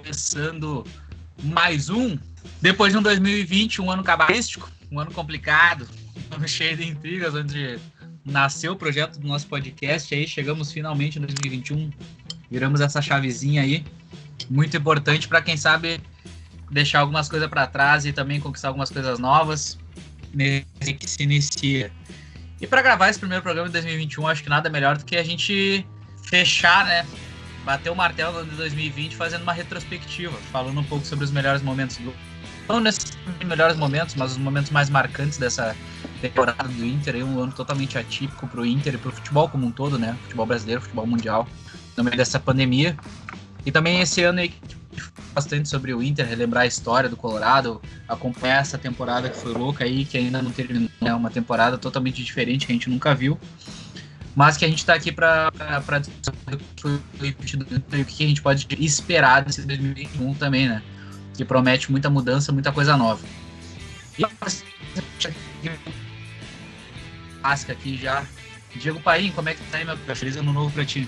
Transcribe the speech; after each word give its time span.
Começando 0.00 0.86
mais 1.42 1.90
um. 1.90 2.18
Depois 2.60 2.90
de 2.90 2.98
um 2.98 3.02
2020, 3.02 3.82
um 3.82 3.90
ano 3.90 4.02
cabalístico, 4.02 4.70
um 4.90 4.98
ano 4.98 5.12
complicado, 5.12 5.86
um 6.30 6.36
ano 6.36 6.48
cheio 6.48 6.74
de 6.74 6.88
intrigas, 6.88 7.34
onde 7.34 7.78
nasceu 8.24 8.72
o 8.72 8.76
projeto 8.76 9.18
do 9.18 9.28
nosso 9.28 9.46
podcast. 9.46 10.14
Aí 10.14 10.26
chegamos 10.26 10.72
finalmente 10.72 11.18
em 11.18 11.20
2021, 11.20 11.90
viramos 12.50 12.80
essa 12.80 13.02
chavezinha 13.02 13.60
aí, 13.60 13.84
muito 14.48 14.74
importante 14.74 15.28
para 15.28 15.42
quem 15.42 15.56
sabe 15.56 16.00
deixar 16.70 17.00
algumas 17.00 17.28
coisas 17.28 17.48
para 17.48 17.66
trás 17.66 18.06
e 18.06 18.12
também 18.12 18.40
conquistar 18.40 18.68
algumas 18.68 18.90
coisas 18.90 19.18
novas 19.18 19.78
nesse 20.32 20.94
que 20.98 21.08
se 21.08 21.22
inicia. 21.22 21.92
E 22.58 22.66
para 22.66 22.80
gravar 22.80 23.10
esse 23.10 23.18
primeiro 23.18 23.42
programa 23.42 23.68
de 23.68 23.74
2021, 23.74 24.26
acho 24.28 24.42
que 24.42 24.48
nada 24.48 24.70
melhor 24.70 24.96
do 24.96 25.04
que 25.04 25.16
a 25.16 25.22
gente 25.22 25.86
fechar, 26.24 26.86
né? 26.86 27.06
Bater 27.64 27.90
o 27.90 27.94
martelo 27.94 28.44
de 28.44 28.56
2020 28.56 29.16
fazendo 29.16 29.42
uma 29.42 29.52
retrospectiva, 29.52 30.36
falando 30.52 30.80
um 30.80 30.84
pouco 30.84 31.04
sobre 31.04 31.24
os 31.24 31.30
melhores 31.30 31.62
momentos 31.62 31.96
do. 31.98 32.12
Não 32.68 32.78
necessariamente 32.78 33.46
melhores 33.46 33.76
momentos, 33.76 34.14
mas 34.14 34.32
os 34.32 34.38
momentos 34.38 34.70
mais 34.70 34.88
marcantes 34.88 35.38
dessa 35.38 35.76
temporada 36.20 36.68
do 36.68 36.84
Inter. 36.84 37.16
Um 37.24 37.42
ano 37.42 37.52
totalmente 37.52 37.98
atípico 37.98 38.46
para 38.46 38.60
o 38.60 38.66
Inter 38.66 38.94
e 38.94 38.98
para 38.98 39.08
o 39.08 39.12
futebol 39.12 39.48
como 39.48 39.66
um 39.66 39.72
todo, 39.72 39.98
né? 39.98 40.16
Futebol 40.22 40.46
brasileiro, 40.46 40.80
futebol 40.80 41.06
mundial, 41.06 41.48
no 41.96 42.04
meio 42.04 42.16
dessa 42.16 42.38
pandemia. 42.38 42.96
E 43.66 43.72
também 43.72 44.00
esse 44.00 44.22
ano 44.22 44.40
aí 44.40 44.54
bastante 45.34 45.68
sobre 45.68 45.94
o 45.94 46.02
Inter, 46.02 46.26
relembrar 46.26 46.64
a 46.64 46.66
história 46.66 47.08
do 47.08 47.16
Colorado, 47.16 47.80
acompanhar 48.08 48.60
essa 48.60 48.76
temporada 48.76 49.28
que 49.28 49.36
foi 49.36 49.52
louca 49.52 49.84
aí, 49.84 50.04
que 50.04 50.18
ainda 50.18 50.42
não 50.42 50.50
terminou, 50.50 50.90
né? 51.00 51.14
uma 51.14 51.30
temporada 51.30 51.78
totalmente 51.78 52.22
diferente 52.22 52.66
que 52.66 52.72
a 52.72 52.74
gente 52.74 52.90
nunca 52.90 53.14
viu 53.14 53.38
mas 54.40 54.56
que 54.56 54.64
a 54.64 54.68
gente 54.68 54.78
está 54.78 54.94
aqui 54.94 55.12
para 55.12 55.52
o 57.92 58.04
que 58.06 58.24
a 58.24 58.26
gente 58.26 58.40
pode 58.40 58.66
esperar 58.82 59.44
desse 59.44 59.66
2021 59.66 60.32
também, 60.32 60.66
né? 60.66 60.82
Que 61.36 61.44
promete 61.44 61.92
muita 61.92 62.08
mudança, 62.08 62.50
muita 62.50 62.72
coisa 62.72 62.96
nova. 62.96 63.22
E 64.18 64.24
clássica 67.42 67.72
aqui 67.74 67.98
já. 67.98 68.24
Diego 68.76 68.98
Paim, 69.00 69.30
como 69.32 69.50
é 69.50 69.52
que 69.52 69.62
tá 69.64 69.76
aí, 69.76 69.84
meu 69.84 69.94
Feliz 70.16 70.38
ano 70.38 70.54
novo 70.54 70.70
para 70.70 70.86
ti. 70.86 71.06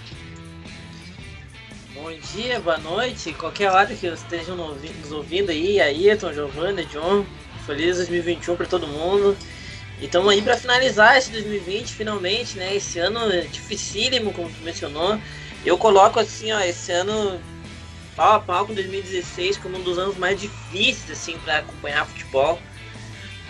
Bom 1.95 2.13
dia, 2.35 2.61
boa 2.61 2.77
noite, 2.77 3.33
qualquer 3.33 3.71
hora 3.71 3.95
que 3.95 4.09
estejam 4.09 4.59
nos 4.59 5.11
ouvindo 5.11 5.49
aí, 5.49 5.81
Ayrton, 5.81 6.35
Giovanni, 6.35 6.85
John, 6.85 7.25
feliz 7.65 7.97
2021 7.97 8.57
para 8.57 8.67
todo 8.67 8.87
mundo. 8.87 9.35
E 10.03 10.07
estamos 10.07 10.29
aí 10.31 10.43
para 10.43 10.57
finalizar 10.57 11.17
esse 11.17 11.31
2020, 11.31 11.93
finalmente, 11.93 12.59
né? 12.59 12.75
Esse 12.75 12.99
ano 12.99 13.21
dificílimo, 13.47 14.33
como 14.33 14.51
tu 14.51 14.61
mencionou. 14.65 15.17
Eu 15.65 15.79
coloco 15.79 16.19
assim, 16.19 16.51
ó, 16.51 16.59
esse 16.59 16.91
ano 16.91 17.41
pau 18.17 18.35
a 18.35 18.41
pau 18.41 18.67
com 18.67 18.75
2016 18.75 19.59
como 19.59 19.79
um 19.79 19.81
dos 19.81 19.99
anos 19.99 20.17
mais 20.17 20.41
difíceis, 20.41 21.09
assim, 21.09 21.39
para 21.39 21.59
acompanhar 21.59 22.05
futebol. 22.05 22.59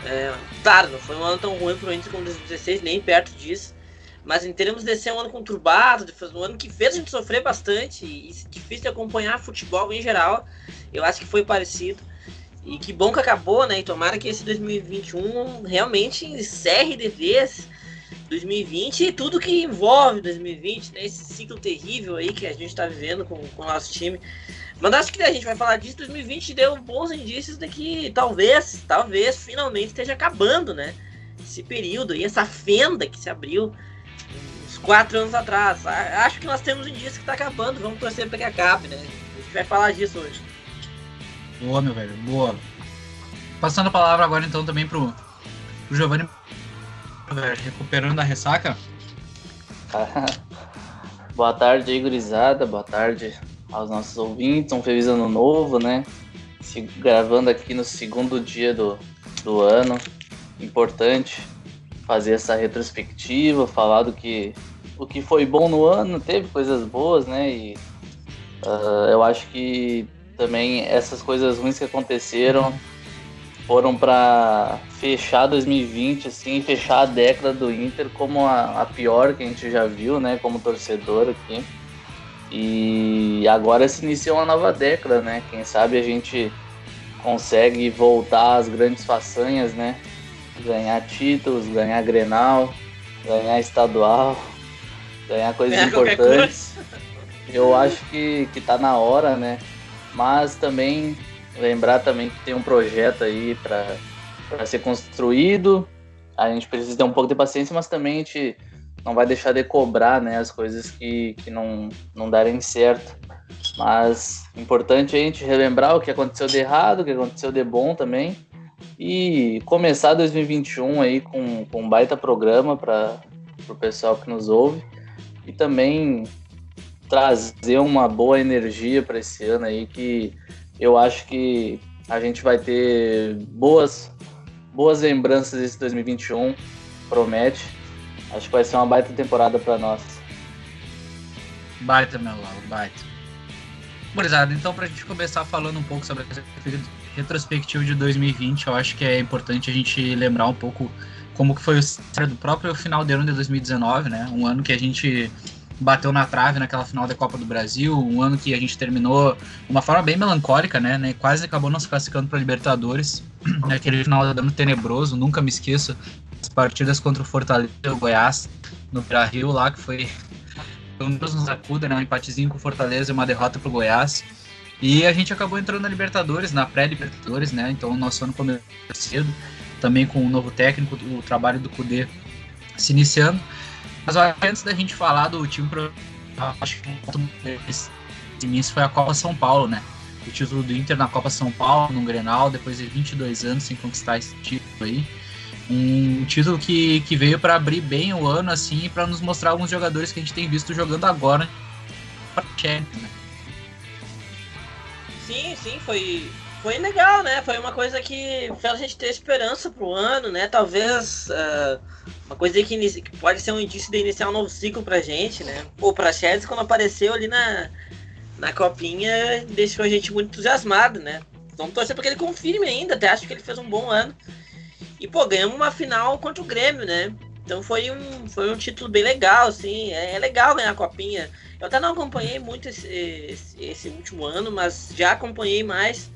É, 0.05 0.35
claro, 0.63 0.91
não 0.91 0.99
foi 0.99 1.17
um 1.17 1.23
ano 1.23 1.39
tão 1.39 1.57
ruim 1.57 1.75
pro 1.79 1.91
Inter 1.91 2.13
como 2.13 2.23
2016, 2.23 2.83
nem 2.83 3.01
perto 3.01 3.33
disso. 3.33 3.75
Mas 4.23 4.45
em 4.45 4.53
termos 4.53 4.85
de 4.85 4.95
ser 4.95 5.11
um 5.13 5.21
ano 5.21 5.31
conturbado, 5.31 6.05
de 6.05 6.13
fazer 6.13 6.37
um 6.37 6.43
ano 6.43 6.59
que 6.59 6.69
fez 6.69 6.93
a 6.93 6.99
gente 6.99 7.11
sofrer 7.11 7.43
bastante 7.43 8.05
e 8.05 8.31
difícil 8.51 8.83
de 8.83 8.89
acompanhar 8.89 9.39
futebol 9.39 9.91
em 9.91 10.03
geral, 10.03 10.45
eu 10.93 11.03
acho 11.03 11.21
que 11.21 11.27
foi 11.27 11.47
parecido. 11.47 12.03
E 12.65 12.79
que 12.79 12.93
bom 12.93 13.13
que 13.13 13.19
acabou, 13.19 13.67
né? 13.67 13.81
E 13.81 13.83
tomara 13.83 14.19
que 14.19 14.29
esse 14.29 14.45
2021 14.45 15.63
realmente 15.63 16.25
encerre 16.25 16.97
de 16.97 17.09
vez 17.09 17.69
2020 18.29 19.05
e 19.05 19.13
tudo 19.13 19.41
que 19.41 19.65
envolve 19.65 20.21
2020, 20.21 20.93
né? 20.93 21.05
Esse 21.05 21.25
ciclo 21.25 21.59
terrível 21.59 22.17
aí 22.17 22.33
que 22.33 22.47
a 22.47 22.53
gente 22.53 22.67
está 22.67 22.87
vivendo 22.87 23.25
com, 23.25 23.37
com 23.37 23.63
o 23.63 23.67
nosso 23.67 23.93
time. 23.93 24.21
Mas 24.81 24.95
acho 24.95 25.13
que 25.13 25.23
a 25.23 25.33
gente 25.33 25.45
vai 25.45 25.57
falar 25.57 25.77
disso. 25.77 25.97
2020 25.99 26.55
deu 26.55 26.77
bons 26.77 27.11
indícios 27.11 27.59
de 27.59 27.69
que 27.69 28.11
talvez, 28.11 28.83
talvez, 28.87 29.45
finalmente 29.45 29.89
esteja 29.89 30.13
acabando, 30.13 30.73
né? 30.73 30.95
Esse 31.43 31.63
período 31.63 32.15
e 32.15 32.25
essa 32.25 32.47
fenda 32.47 33.07
que 33.07 33.19
se 33.19 33.29
abriu 33.29 33.73
uns 34.65 34.79
quatro 34.79 35.19
anos 35.19 35.35
atrás. 35.35 35.85
Acho 35.87 36.41
que 36.41 36.47
nós 36.47 36.61
temos 36.61 36.87
indícios 36.87 37.15
que 37.15 37.23
está 37.23 37.35
acabando. 37.35 37.81
Vamos 37.81 37.99
torcer 37.99 38.29
para 38.29 38.39
que 38.39 38.45
acabe, 38.45 38.89
né? 38.89 38.97
A 38.97 39.43
gente 39.43 39.53
vai 39.53 39.65
falar 39.65 39.93
disso 39.93 40.19
hoje. 40.19 40.52
Boa, 41.63 41.81
meu 41.81 41.95
velho, 41.95 42.13
boa. 42.25 42.57
Passando 43.61 43.87
a 43.87 43.91
palavra 43.91 44.25
agora 44.25 44.45
então 44.45 44.65
também 44.65 44.85
pro, 44.85 45.15
pro 45.87 45.97
Giovanni, 45.97 46.29
recuperando 47.65 48.19
a 48.19 48.25
ressaca. 48.25 48.77
boa 51.37 51.53
tarde 51.53 51.93
aí, 51.93 52.01
gurizada. 52.01 52.67
Boa 52.67 52.83
tarde 52.83 53.39
aos 53.71 53.89
nossos 53.89 54.19
ouvintes. 54.19 54.73
Um 54.73 54.83
feliz 54.83 55.07
ano 55.07 55.29
novo, 55.29 55.79
né? 55.79 56.05
Se, 56.61 56.81
gravando 56.81 57.49
aqui 57.49 57.75
no 57.75 57.85
segundo 57.85 58.41
dia 58.41 58.75
do, 58.75 58.99
do 59.45 59.61
ano. 59.61 59.97
Importante 60.59 61.41
fazer 62.05 62.33
essa 62.33 62.57
retrospectiva, 62.57 63.69
falar 63.69 64.03
do 64.03 64.13
que, 64.13 64.53
o 64.99 65.07
que 65.07 65.23
foi 65.23 65.47
bom 65.47 65.69
no 65.69 65.87
ano, 65.87 66.19
teve 66.19 66.49
coisas 66.49 66.85
boas, 66.85 67.25
né? 67.27 67.49
E 67.49 67.77
uh, 68.67 69.09
eu 69.09 69.23
acho 69.23 69.47
que 69.47 70.09
também 70.37 70.85
essas 70.87 71.23
coisas 71.23 71.59
ruins 71.59 71.79
que 71.79 71.85
aconteceram 71.85 72.73
foram 73.67 73.97
para 73.97 74.79
fechar 74.99 75.47
2020, 75.47 76.29
assim, 76.29 76.61
fechar 76.63 77.01
a 77.01 77.07
década 77.07 77.53
do 77.53 77.73
Inter 77.73 78.09
como 78.11 78.47
a, 78.47 78.83
a, 78.83 78.87
pior 78.87 79.35
que 79.35 79.43
a 79.43 79.47
gente 79.47 79.71
já 79.71 79.87
viu, 79.87 80.19
né, 80.21 80.39
como 80.43 80.59
torcedor 80.59 81.29
aqui. 81.31 81.65
E 82.51 83.49
agora 83.49 83.89
se 83.89 84.05
inicia 84.05 84.35
uma 84.35 84.45
nova 84.45 84.73
década, 84.73 85.23
né? 85.23 85.43
Quem 85.51 85.65
sabe 85.65 85.97
a 85.97 86.03
gente 86.03 86.53
consegue 87.23 87.89
voltar 87.89 88.57
às 88.57 88.69
grandes 88.69 89.05
façanhas, 89.05 89.73
né? 89.73 89.97
Ganhar 90.63 91.01
títulos, 91.07 91.67
ganhar 91.67 92.03
Grenal, 92.03 92.75
ganhar 93.25 93.59
estadual, 93.59 94.37
ganhar 95.27 95.55
coisas 95.55 95.79
ganhar 95.79 95.89
importantes. 95.89 96.75
Eu 97.49 97.75
acho 97.75 98.05
que, 98.11 98.47
que 98.53 98.61
tá 98.61 98.77
na 98.77 98.99
hora, 98.99 99.35
né? 99.35 99.59
Mas 100.15 100.55
também 100.55 101.17
lembrar 101.59 102.01
também 102.01 102.31
que 102.31 102.45
tem 102.45 102.55
um 102.55 102.63
projeto 102.63 103.25
aí 103.25 103.57
para 103.63 104.67
ser 104.67 104.81
construído. 104.81 105.87
A 106.37 106.49
gente 106.51 106.69
precisa 106.69 106.97
ter 106.97 107.03
um 107.03 107.13
pouco 107.13 107.29
de 107.29 107.35
paciência, 107.35 107.75
mas 107.75 107.89
também 107.89 108.15
a 108.15 108.19
gente 108.19 108.57
não 109.05 109.15
vai 109.15 109.27
deixar 109.27 109.53
de 109.53 109.65
cobrar 109.65 110.21
né, 110.21 110.39
as 110.39 110.51
coisas 110.51 110.91
que, 110.91 111.35
que 111.35 111.51
não, 111.51 111.89
não 112.15 112.31
darem 112.31 112.61
certo. 112.61 113.17
Mas 113.77 114.45
importante 114.57 115.17
a 115.17 115.19
gente 115.19 115.45
relembrar 115.45 115.97
o 115.97 116.01
que 116.01 116.11
aconteceu 116.11 116.47
de 116.47 116.59
errado, 116.59 117.01
o 117.01 117.05
que 117.05 117.11
aconteceu 117.11 117.53
de 117.53 117.63
bom 117.65 117.95
também. 117.95 118.37
E 118.99 119.61
começar 119.65 120.15
2021 120.15 121.01
aí 121.01 121.21
com, 121.21 121.65
com 121.67 121.83
um 121.83 121.89
baita 121.89 122.17
programa 122.17 122.77
para 122.77 123.21
o 123.69 123.75
pessoal 123.75 124.17
que 124.17 124.29
nos 124.29 124.49
ouve. 124.49 124.83
E 125.47 125.53
também 125.53 126.25
trazer 127.13 127.79
uma 127.79 128.09
boa 128.09 128.41
energia 128.41 129.03
para 129.03 129.19
esse 129.19 129.45
ano 129.45 129.67
aí 129.67 129.87
que 129.87 130.33
eu 130.81 130.97
acho 130.97 131.27
que 131.27 131.79
a 132.09 132.19
gente 132.19 132.43
vai 132.43 132.59
ter 132.59 133.35
boas 133.51 134.11
boas 134.73 135.03
lembranças 135.03 135.61
desse 135.61 135.79
2021 135.79 136.55
promete. 137.11 137.63
Acho 138.35 138.47
que 138.47 138.53
vai 138.53 138.65
ser 138.65 138.77
uma 138.77 138.87
baita 138.87 139.13
temporada 139.13 139.59
para 139.59 139.77
nós. 139.77 140.01
Baita 141.83 142.19
meu 142.19 142.33
lado 142.33 142.67
baita. 142.67 143.05
Gurizada, 144.15 144.55
então 144.55 144.73
para 144.73 144.87
a 144.87 144.89
gente 144.89 145.05
começar 145.05 145.45
falando 145.45 145.79
um 145.79 145.83
pouco 145.83 146.07
sobre 146.07 146.25
a 146.25 146.27
retrospectiva 147.15 147.85
de 147.85 147.95
2020 147.95 148.69
eu 148.69 148.75
acho 148.75 148.97
que 148.97 149.05
é 149.05 149.19
importante 149.19 149.71
a 149.71 149.75
gente 149.75 150.15
lembrar 150.15 150.49
um 150.49 150.55
pouco 150.55 150.91
como 151.35 151.55
que 151.55 151.61
foi 151.61 151.79
o 151.79 152.27
do 152.27 152.37
próprio 152.37 152.75
final 152.75 153.05
de 153.05 153.13
ano 153.13 153.27
de 153.27 153.33
2019 153.33 154.09
né? 154.09 154.31
Um 154.33 154.47
ano 154.47 154.63
que 154.63 154.73
a 154.73 154.79
gente 154.79 155.31
bateu 155.83 156.13
na 156.13 156.25
trave 156.25 156.59
naquela 156.59 156.85
final 156.85 157.07
da 157.07 157.15
Copa 157.15 157.37
do 157.37 157.45
Brasil, 157.45 157.99
um 157.99 158.23
ano 158.23 158.39
que 158.39 158.55
a 158.55 158.59
gente 158.59 158.79
terminou 158.79 159.35
de 159.35 159.71
uma 159.71 159.83
forma 159.83 160.03
bem 160.03 160.17
melancólica, 160.17 160.81
né, 160.81 160.97
né 160.97 161.15
quase 161.15 161.45
acabou 161.45 161.71
não 161.71 161.81
se 161.81 161.89
classificando 161.89 162.29
para 162.29 162.39
Libertadores, 162.39 163.23
aquele 163.71 164.03
final 164.03 164.33
do 164.33 164.41
ano 164.41 164.51
tenebroso, 164.51 165.17
nunca 165.17 165.41
me 165.41 165.49
esqueço 165.49 165.97
as 166.41 166.49
partidas 166.49 166.99
contra 166.99 167.23
o 167.23 167.27
Fortaleza 167.27 167.71
e 167.85 167.89
o 167.89 167.97
Goiás 167.97 168.49
no 168.91 169.03
Beira-Rio 169.03 169.51
lá, 169.51 169.71
que 169.71 169.81
foi 169.81 170.09
um 171.01 171.17
Deus 171.17 171.35
nos 171.35 171.49
acuda, 171.49 171.89
né, 171.89 171.97
um 171.97 172.01
empatezinho 172.01 172.49
com 172.49 172.57
o 172.57 172.61
Fortaleza 172.61 173.11
e 173.11 173.15
uma 173.15 173.27
derrota 173.27 173.59
para 173.59 173.69
o 173.69 173.73
Goiás, 173.73 174.23
e 174.81 175.05
a 175.07 175.13
gente 175.13 175.33
acabou 175.33 175.59
entrando 175.59 175.83
na 175.83 175.89
Libertadores, 175.89 176.53
na 176.53 176.65
pré-Libertadores, 176.65 177.53
né, 177.53 177.71
então 177.71 177.91
o 177.91 177.97
nosso 177.97 178.23
ano 178.25 178.33
começou 178.33 178.63
cedo, 178.95 179.35
também 179.81 180.07
com 180.07 180.21
o 180.21 180.25
um 180.25 180.31
novo 180.31 180.51
técnico, 180.51 180.95
o 180.95 181.23
trabalho 181.23 181.59
do 181.59 181.69
Cudê 181.69 182.07
se 182.77 182.93
iniciando, 182.93 183.41
mas 184.05 184.17
antes 184.43 184.63
da 184.63 184.75
gente 184.75 184.95
falar 184.95 185.29
do 185.29 185.47
time, 185.47 185.69
acho 186.61 186.83
que 186.83 186.91
esse 187.69 187.91
início 188.43 188.75
foi 188.75 188.83
a 188.83 188.89
Copa 188.89 189.15
São 189.15 189.35
Paulo, 189.35 189.69
né? 189.69 189.83
O 190.27 190.31
título 190.31 190.63
do 190.63 190.73
Inter 190.73 190.97
na 190.97 191.09
Copa 191.09 191.31
São 191.31 191.51
Paulo, 191.51 191.93
no 191.93 192.03
Grenal, 192.03 192.51
depois 192.51 192.79
de 192.79 192.87
22 192.87 193.45
anos 193.45 193.65
sem 193.65 193.77
conquistar 193.77 194.19
esse 194.19 194.35
título 194.37 194.85
aí. 194.85 195.07
Um 195.71 196.25
título 196.27 196.59
que, 196.59 197.01
que 197.03 197.17
veio 197.17 197.39
para 197.39 197.55
abrir 197.55 197.81
bem 197.81 198.13
o 198.13 198.27
ano, 198.27 198.51
assim, 198.51 198.91
para 198.93 199.07
nos 199.07 199.21
mostrar 199.21 199.51
alguns 199.51 199.71
jogadores 199.71 200.13
que 200.13 200.21
a 200.21 200.23
gente 200.23 200.35
tem 200.35 200.49
visto 200.49 200.75
jogando 200.75 201.05
agora 201.05 201.49
para 202.35 202.45
né? 202.71 203.11
Sim, 205.27 205.57
sim, 205.57 205.79
foi, 205.85 206.31
foi 206.63 206.79
legal, 206.79 207.23
né? 207.25 207.43
Foi 207.43 207.59
uma 207.59 207.73
coisa 207.73 208.01
que 208.01 208.53
fez 208.61 208.75
a 208.75 208.77
gente 208.77 208.97
ter 208.97 209.09
esperança 209.09 209.69
pro 209.69 209.93
ano, 209.93 210.31
né? 210.31 210.47
Talvez 210.47 211.29
uh, 211.29 211.81
uma 212.27 212.37
coisa 212.37 212.63
que, 212.63 212.75
inicia, 212.75 213.03
que, 213.03 213.17
pode 213.17 213.41
ser 213.41 213.51
um 213.51 213.61
indício 213.61 213.91
de 213.91 213.99
iniciar 213.99 214.29
um 214.29 214.33
novo 214.33 214.49
ciclo 214.49 214.83
pra 214.83 215.01
gente, 215.01 215.43
né? 215.43 215.67
Pô, 215.77 215.93
pra 215.93 216.13
Chelsea, 216.13 216.47
quando 216.47 216.61
apareceu 216.61 217.13
ali 217.13 217.27
na, 217.27 217.69
na 218.39 218.53
copinha, 218.53 219.45
deixou 219.49 219.85
a 219.85 219.89
gente 219.89 220.13
muito 220.13 220.29
entusiasmado, 220.29 221.01
né? 221.01 221.21
Vamos 221.57 221.75
torcer 221.75 221.97
pra 221.97 222.03
que 222.03 222.09
ele 222.09 222.17
confirme 222.17 222.67
ainda, 222.67 222.95
até 222.95 223.09
acho 223.09 223.27
que 223.27 223.33
ele 223.33 223.43
fez 223.43 223.59
um 223.59 223.69
bom 223.69 223.91
ano. 223.91 224.15
E, 225.01 225.09
pô, 225.09 225.27
ganhamos 225.27 225.57
uma 225.57 225.73
final 225.73 226.17
contra 226.19 226.43
o 226.43 226.47
Grêmio, 226.47 226.87
né? 226.87 227.13
Então 227.45 227.61
foi 227.61 227.91
um, 227.91 228.29
foi 228.29 228.53
um 228.53 228.57
título 228.57 228.89
bem 228.89 229.03
legal, 229.03 229.49
assim. 229.49 229.93
É, 229.93 230.15
é 230.15 230.19
legal 230.21 230.55
ganhar 230.55 230.71
a 230.71 230.75
copinha. 230.75 231.29
Eu 231.61 231.67
até 231.67 231.81
não 231.81 231.93
acompanhei 231.93 232.39
muito 232.39 232.69
esse, 232.69 232.87
esse, 232.87 233.65
esse, 233.65 233.89
último 233.89 234.25
ano, 234.25 234.53
mas 234.53 234.93
já 234.97 235.11
acompanhei 235.11 235.65
mais. 235.65 236.09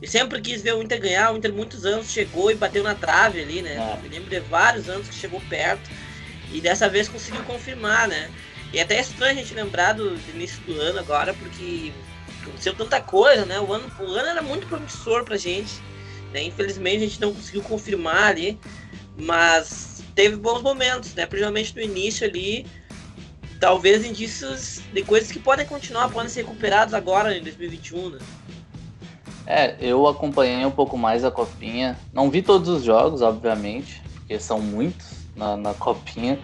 E 0.00 0.08
sempre 0.08 0.40
quis 0.40 0.62
ver 0.62 0.74
o 0.74 0.82
Inter 0.82 1.00
ganhar. 1.00 1.32
O 1.32 1.36
Inter 1.36 1.52
muitos 1.52 1.84
anos 1.84 2.10
chegou 2.10 2.50
e 2.50 2.54
bateu 2.54 2.82
na 2.82 2.94
trave 2.94 3.40
ali, 3.40 3.62
né? 3.62 3.74
É. 3.74 4.02
Me 4.02 4.08
lembro 4.08 4.30
de 4.30 4.40
vários 4.40 4.88
anos 4.88 5.08
que 5.08 5.14
chegou 5.14 5.40
perto. 5.48 5.90
E 6.52 6.60
dessa 6.60 6.88
vez 6.88 7.08
conseguiu 7.08 7.42
confirmar, 7.44 8.08
né? 8.08 8.30
E 8.72 8.80
até 8.80 8.96
é 8.96 9.00
estranho 9.00 9.32
a 9.32 9.42
gente 9.42 9.54
lembrar 9.54 9.92
do, 9.92 10.10
do 10.10 10.30
início 10.34 10.60
do 10.62 10.80
ano 10.80 10.98
agora, 10.98 11.32
porque 11.34 11.92
aconteceu 12.42 12.74
tanta 12.74 13.00
coisa, 13.00 13.44
né? 13.44 13.60
O 13.60 13.72
ano, 13.72 13.90
o 13.98 14.12
ano 14.12 14.28
era 14.28 14.42
muito 14.42 14.66
promissor 14.66 15.24
pra 15.24 15.36
gente. 15.36 15.80
Né? 16.32 16.42
Infelizmente 16.42 16.96
a 16.96 17.06
gente 17.06 17.20
não 17.20 17.32
conseguiu 17.32 17.62
confirmar 17.62 18.24
ali. 18.24 18.58
Mas 19.16 20.02
teve 20.14 20.36
bons 20.36 20.60
momentos, 20.60 21.14
né? 21.14 21.24
Principalmente 21.24 21.74
no 21.74 21.82
início 21.82 22.26
ali 22.26 22.66
talvez 23.64 24.04
indícios 24.04 24.82
de 24.92 25.02
coisas 25.02 25.32
que 25.32 25.38
podem 25.38 25.64
continuar, 25.64 26.10
podem 26.10 26.28
ser 26.28 26.42
recuperados 26.42 26.92
agora 26.92 27.34
em 27.34 27.42
2021, 27.42 28.10
né? 28.10 28.18
É, 29.46 29.74
eu 29.80 30.06
acompanhei 30.06 30.64
um 30.64 30.70
pouco 30.70 30.96
mais 30.96 31.24
a 31.24 31.30
Copinha. 31.30 31.98
Não 32.12 32.30
vi 32.30 32.42
todos 32.42 32.68
os 32.68 32.82
jogos, 32.82 33.20
obviamente, 33.20 34.02
porque 34.14 34.38
são 34.38 34.60
muitos 34.60 35.26
na, 35.36 35.56
na 35.56 35.74
Copinha. 35.74 36.38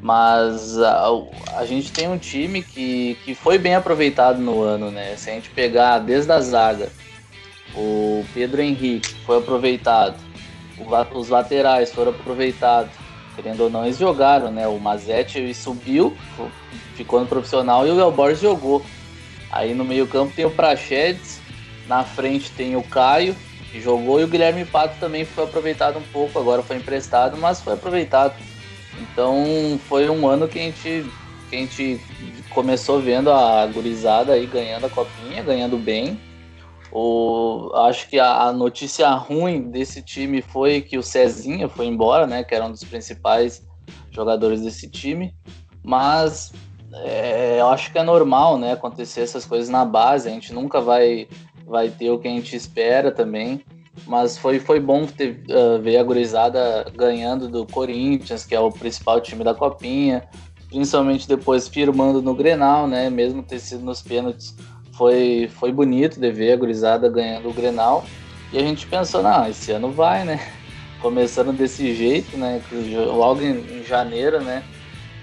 Mas 0.00 0.78
a, 0.78 1.08
a, 1.56 1.66
gente 1.66 1.90
tem 1.90 2.08
um 2.08 2.18
time 2.18 2.62
que, 2.62 3.16
que 3.24 3.34
foi 3.34 3.58
bem 3.58 3.74
aproveitado 3.74 4.38
no 4.38 4.62
ano, 4.62 4.90
né? 4.90 5.16
Se 5.16 5.30
a 5.30 5.32
gente 5.32 5.50
pegar 5.50 5.98
desde 5.98 6.30
a 6.30 6.40
zaga, 6.40 6.90
o 7.74 8.24
Pedro 8.32 8.60
Henrique 8.60 9.14
foi 9.24 9.38
aproveitado, 9.38 10.16
o, 10.78 11.18
os 11.18 11.28
laterais 11.28 11.92
foram 11.92 12.12
aproveitados, 12.12 12.92
querendo 13.34 13.64
ou 13.64 13.70
não, 13.70 13.84
eles 13.84 13.98
jogaram, 13.98 14.52
né? 14.52 14.68
O 14.68 14.78
Mazete 14.78 15.52
subiu, 15.54 16.16
ficou 16.94 17.18
no 17.18 17.26
profissional 17.26 17.86
e 17.86 17.90
o 17.90 17.96
Léo 17.96 18.12
Borges 18.12 18.40
jogou. 18.40 18.84
Aí 19.50 19.74
no 19.74 19.84
meio-campo 19.84 20.34
tem 20.36 20.44
o 20.44 20.50
Prachedes, 20.50 21.40
na 21.88 22.04
frente 22.04 22.50
tem 22.52 22.76
o 22.76 22.82
Caio, 22.82 23.34
que 23.70 23.80
jogou, 23.80 24.20
e 24.20 24.24
o 24.24 24.28
Guilherme 24.28 24.64
Pato 24.64 24.98
também 24.98 25.24
foi 25.24 25.44
aproveitado 25.44 25.98
um 25.98 26.02
pouco, 26.12 26.38
agora 26.38 26.62
foi 26.62 26.76
emprestado, 26.76 27.36
mas 27.36 27.60
foi 27.60 27.74
aproveitado. 27.74 28.34
Então 29.00 29.78
foi 29.88 30.08
um 30.08 30.26
ano 30.26 30.48
que 30.48 30.58
a 30.58 30.62
gente, 30.62 31.06
que 31.50 31.56
a 31.56 31.58
gente 31.58 32.00
começou 32.50 33.00
vendo 33.00 33.30
a 33.30 33.66
gurizada 33.66 34.32
aí 34.32 34.46
ganhando 34.46 34.86
a 34.86 34.90
copinha, 34.90 35.42
ganhando 35.42 35.76
bem. 35.76 36.18
O, 36.90 37.72
acho 37.74 38.08
que 38.08 38.18
a, 38.18 38.44
a, 38.44 38.52
notícia 38.52 39.10
ruim 39.10 39.70
desse 39.70 40.00
time 40.00 40.40
foi 40.40 40.80
que 40.80 40.96
o 40.96 41.02
Cezinha 41.02 41.68
foi 41.68 41.86
embora, 41.86 42.26
né? 42.26 42.42
Que 42.42 42.54
era 42.54 42.64
um 42.64 42.70
dos 42.70 42.84
principais 42.84 43.62
jogadores 44.10 44.62
desse 44.62 44.88
time. 44.88 45.34
Mas 45.84 46.52
é, 47.04 47.60
eu 47.60 47.68
acho 47.68 47.92
que 47.92 47.98
é 47.98 48.02
normal, 48.02 48.56
né? 48.56 48.72
Acontecer 48.72 49.20
essas 49.20 49.44
coisas 49.44 49.68
na 49.68 49.84
base. 49.84 50.28
A 50.28 50.32
gente 50.32 50.54
nunca 50.54 50.80
vai, 50.80 51.28
vai 51.66 51.88
ter 51.88 52.10
o 52.10 52.18
que 52.18 52.28
a 52.28 52.30
gente 52.30 52.54
espera 52.54 53.10
também. 53.10 53.62
Mas 54.06 54.38
foi, 54.38 54.60
foi 54.60 54.78
bom 54.78 55.06
ter, 55.06 55.42
uh, 55.50 55.80
ver 55.80 55.96
a 55.96 56.02
gurizada 56.02 56.84
ganhando 56.94 57.48
do 57.48 57.66
Corinthians, 57.66 58.44
que 58.44 58.54
é 58.54 58.60
o 58.60 58.70
principal 58.70 59.20
time 59.20 59.42
da 59.42 59.54
Copinha. 59.54 60.22
Principalmente 60.68 61.26
depois 61.26 61.66
firmando 61.66 62.20
no 62.20 62.34
Grenal, 62.34 62.86
né? 62.86 63.08
Mesmo 63.08 63.42
ter 63.42 63.58
sido 63.58 63.84
nos 63.84 64.02
pênaltis 64.02 64.54
foi, 64.92 65.48
foi 65.54 65.72
bonito 65.72 66.20
de 66.20 66.30
ver 66.30 66.52
a 66.52 66.56
gurizada 66.56 67.08
ganhando 67.08 67.48
o 67.48 67.52
Grenal. 67.52 68.04
E 68.52 68.58
a 68.58 68.62
gente 68.62 68.86
pensou, 68.86 69.22
não, 69.22 69.48
esse 69.48 69.72
ano 69.72 69.90
vai, 69.90 70.24
né? 70.24 70.40
Começando 71.00 71.52
desse 71.52 71.94
jeito, 71.94 72.36
né? 72.36 72.62
Logo 73.06 73.42
em, 73.42 73.80
em 73.80 73.84
janeiro, 73.84 74.42
né? 74.42 74.62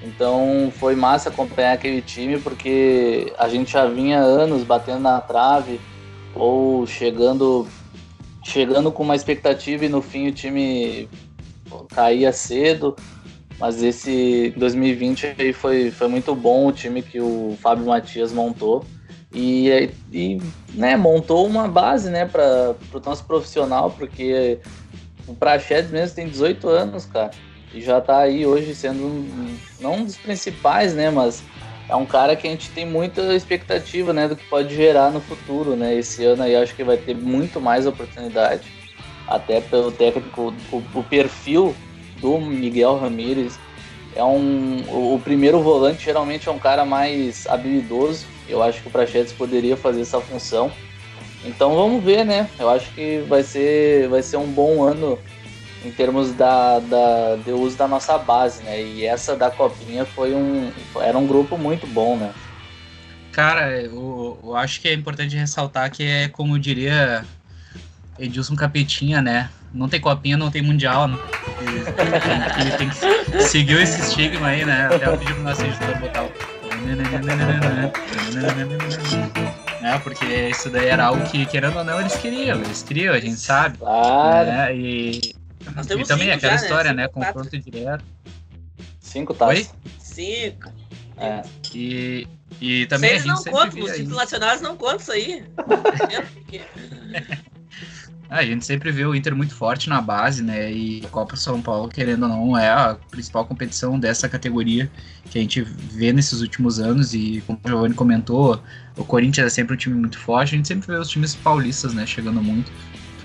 Então 0.04 0.72
foi 0.76 0.96
massa 0.96 1.30
acompanhar 1.30 1.74
aquele 1.74 2.02
time 2.02 2.38
porque 2.40 3.32
a 3.38 3.48
gente 3.48 3.72
já 3.72 3.86
vinha 3.86 4.20
anos 4.20 4.64
batendo 4.64 5.00
na 5.00 5.22
trave 5.22 5.80
ou 6.36 6.86
chegando 6.86 7.68
chegando 8.44 8.92
com 8.92 9.04
uma 9.04 9.16
expectativa 9.16 9.86
e 9.86 9.90
no 9.90 10.02
fim 10.02 10.28
o 10.28 10.32
time 10.32 11.10
caía 11.94 12.32
cedo. 12.32 12.96
Mas 13.60 13.82
esse 13.82 14.54
2020 14.58 15.36
aí 15.38 15.54
foi, 15.54 15.92
foi 15.92 16.08
muito 16.08 16.36
bom 16.36 16.68
o 16.68 16.72
time 16.72 17.02
que 17.02 17.22
o 17.22 17.58
Fábio 17.62 17.86
Matias 17.86 18.34
montou. 18.34 18.84
E, 19.34 19.90
e 20.12 20.40
né, 20.74 20.96
montou 20.96 21.48
uma 21.48 21.68
base 21.68 22.10
né, 22.10 22.26
para 22.26 22.76
o 22.94 23.00
nosso 23.04 23.24
profissional, 23.26 23.90
porque 23.92 24.60
o 25.28 25.34
Prachedes 25.34 25.92
mesmo 25.92 26.16
tem 26.16 26.28
18 26.28 26.68
anos, 26.68 27.06
cara. 27.06 27.32
E 27.74 27.82
já 27.82 27.98
está 27.98 28.20
aí 28.20 28.46
hoje 28.46 28.76
sendo 28.76 29.26
não 29.80 29.96
um 29.96 30.06
dos 30.06 30.18
principais, 30.18 30.94
né? 30.94 31.10
Mas 31.10 31.44
é 31.90 31.96
um 31.96 32.06
cara 32.06 32.36
que 32.36 32.48
a 32.48 32.52
gente 32.52 32.70
tem 32.72 32.86
muita 32.86 33.34
expectativa, 33.34 34.14
né? 34.14 34.28
Do 34.28 34.36
que 34.36 34.46
pode 34.46 34.76
gerar 34.76 35.12
no 35.12 35.22
futuro, 35.22 35.76
né? 35.76 35.96
Esse 35.96 36.24
ano 36.24 36.44
aí 36.44 36.56
acho 36.56 36.76
que 36.76 36.84
vai 36.84 36.98
ter 36.98 37.16
muito 37.16 37.60
mais 37.60 37.86
oportunidade. 37.86 38.64
Até 39.28 39.62
pelo 39.62 39.92
técnico, 39.92 40.54
o, 40.72 40.84
o 40.94 41.04
perfil 41.04 41.76
do 42.20 42.40
Miguel 42.40 42.98
Ramírez 42.98 43.60
é 44.16 44.24
um. 44.24 44.84
O, 44.88 45.16
o 45.16 45.20
primeiro 45.20 45.62
volante 45.62 46.04
geralmente 46.04 46.50
é 46.50 46.52
um 46.52 46.60
cara 46.60 46.86
mais 46.86 47.48
habilidoso 47.48 48.34
eu 48.48 48.62
acho 48.62 48.82
que 48.82 48.88
o 48.88 48.92
Prachetes 48.92 49.34
poderia 49.34 49.78
fazer 49.78 50.02
essa 50.02 50.20
função. 50.20 50.72
Então 51.46 51.76
vamos 51.76 52.04
ver, 52.04 52.26
né? 52.26 52.50
Eu 52.60 52.70
acho 52.70 52.94
que 52.94 53.24
vai 53.28 53.44
ser, 53.44 54.08
vai 54.08 54.22
ser 54.22 54.38
um 54.38 54.48
bom 54.48 54.82
ano 54.84 55.20
em 55.84 55.92
termos 55.92 56.32
da, 56.34 56.80
da, 56.80 57.36
de 57.44 57.52
uso 57.52 57.78
da 57.78 57.88
nossa 57.88 58.18
base, 58.18 58.64
né? 58.64 58.82
E 58.82 59.06
essa 59.06 59.36
da 59.36 59.52
Copinha 59.52 60.06
foi 60.06 60.34
um, 60.34 60.72
era 61.02 61.18
um 61.18 61.28
grupo 61.28 61.58
muito 61.58 61.86
bom, 61.88 62.16
né? 62.16 62.32
Cara, 63.32 63.82
eu, 63.82 64.40
eu 64.44 64.56
acho 64.56 64.80
que 64.80 64.88
é 64.88 64.94
importante 64.94 65.36
ressaltar 65.36 65.92
que 65.92 66.04
é 66.04 66.28
como 66.28 66.60
diria 66.60 67.26
Edilson 68.18 68.56
Capetinha, 68.56 69.22
né? 69.22 69.50
Não 69.74 69.90
tem 69.90 70.00
copinha, 70.00 70.38
não 70.38 70.52
tem 70.52 70.62
mundial. 70.62 71.08
Né? 71.08 71.18
Ele, 72.62 72.72
tem 72.78 72.90
que 72.90 73.42
seguir 73.42 73.82
esse 73.82 74.02
estigma 74.02 74.50
aí, 74.50 74.64
né? 74.64 74.86
Até 74.86 75.08
eu 75.08 75.18
pedi 75.18 75.34
pro 75.34 75.44
nosso 75.44 75.64
editor 75.64 75.98
botar 75.98 76.24
o 76.24 76.32
né? 79.82 80.00
Porque 80.04 80.26
isso 80.26 80.70
daí 80.70 80.90
era 80.90 81.06
algo 81.06 81.26
que, 81.26 81.48
querendo 81.48 81.78
ou 81.78 81.84
não, 81.84 82.00
eles 82.00 82.16
queriam, 82.16 82.62
eles 82.62 82.84
queriam, 82.84 83.16
a 83.16 83.20
gente 83.20 83.38
sabe. 83.38 83.80
Claro. 83.80 84.46
Né? 84.46 84.76
E, 84.76 85.34
e 86.00 86.06
também 86.06 86.32
aquela 86.32 86.54
já, 86.54 86.62
né? 86.62 86.68
história, 86.68 86.94
né? 86.94 87.04
né? 87.04 87.08
Confronto 87.08 87.58
direto. 87.58 88.04
Cinco 89.00 89.34
taças. 89.34 89.58
Oi? 89.58 89.68
Cinco. 90.00 90.72
É. 91.18 91.42
E, 91.74 92.28
e 92.60 92.86
também 92.88 93.12
Vocês 93.12 93.26
a 93.26 93.36
gente 93.36 93.46
não 93.46 93.52
contam, 93.52 93.84
os 93.84 93.92
títulos 93.92 94.18
nacionais 94.18 94.62
não 94.62 94.78
contam 94.78 94.98
isso 94.98 95.12
aí. 95.12 95.44
A 98.34 98.44
gente 98.44 98.66
sempre 98.66 98.92
vê 98.92 99.06
o 99.06 99.14
Inter 99.14 99.36
muito 99.36 99.54
forte 99.54 99.88
na 99.88 100.02
base, 100.02 100.42
né? 100.42 100.74
E 100.74 101.06
a 101.06 101.10
Copa 101.10 101.36
São 101.36 101.62
Paulo, 101.62 101.88
querendo 101.88 102.24
ou 102.24 102.30
não, 102.30 102.58
é 102.58 102.68
a 102.68 102.98
principal 103.12 103.46
competição 103.46 104.00
dessa 104.00 104.28
categoria 104.28 104.90
que 105.30 105.38
a 105.38 105.42
gente 105.42 105.62
vê 105.62 106.12
nesses 106.12 106.42
últimos 106.42 106.80
anos. 106.80 107.14
E 107.14 107.44
como 107.46 107.60
o 107.64 107.68
Giovanni 107.68 107.94
comentou, 107.94 108.60
o 108.98 109.06
Corinthians 109.06 109.46
é 109.46 109.50
sempre 109.52 109.76
um 109.76 109.78
time 109.78 109.94
muito 109.94 110.18
forte. 110.18 110.56
A 110.56 110.58
gente 110.58 110.68
sempre 110.68 110.88
vê 110.88 110.96
os 110.96 111.10
times 111.10 111.36
paulistas, 111.36 111.94
né? 111.94 112.08
Chegando 112.08 112.42
muito. 112.42 112.72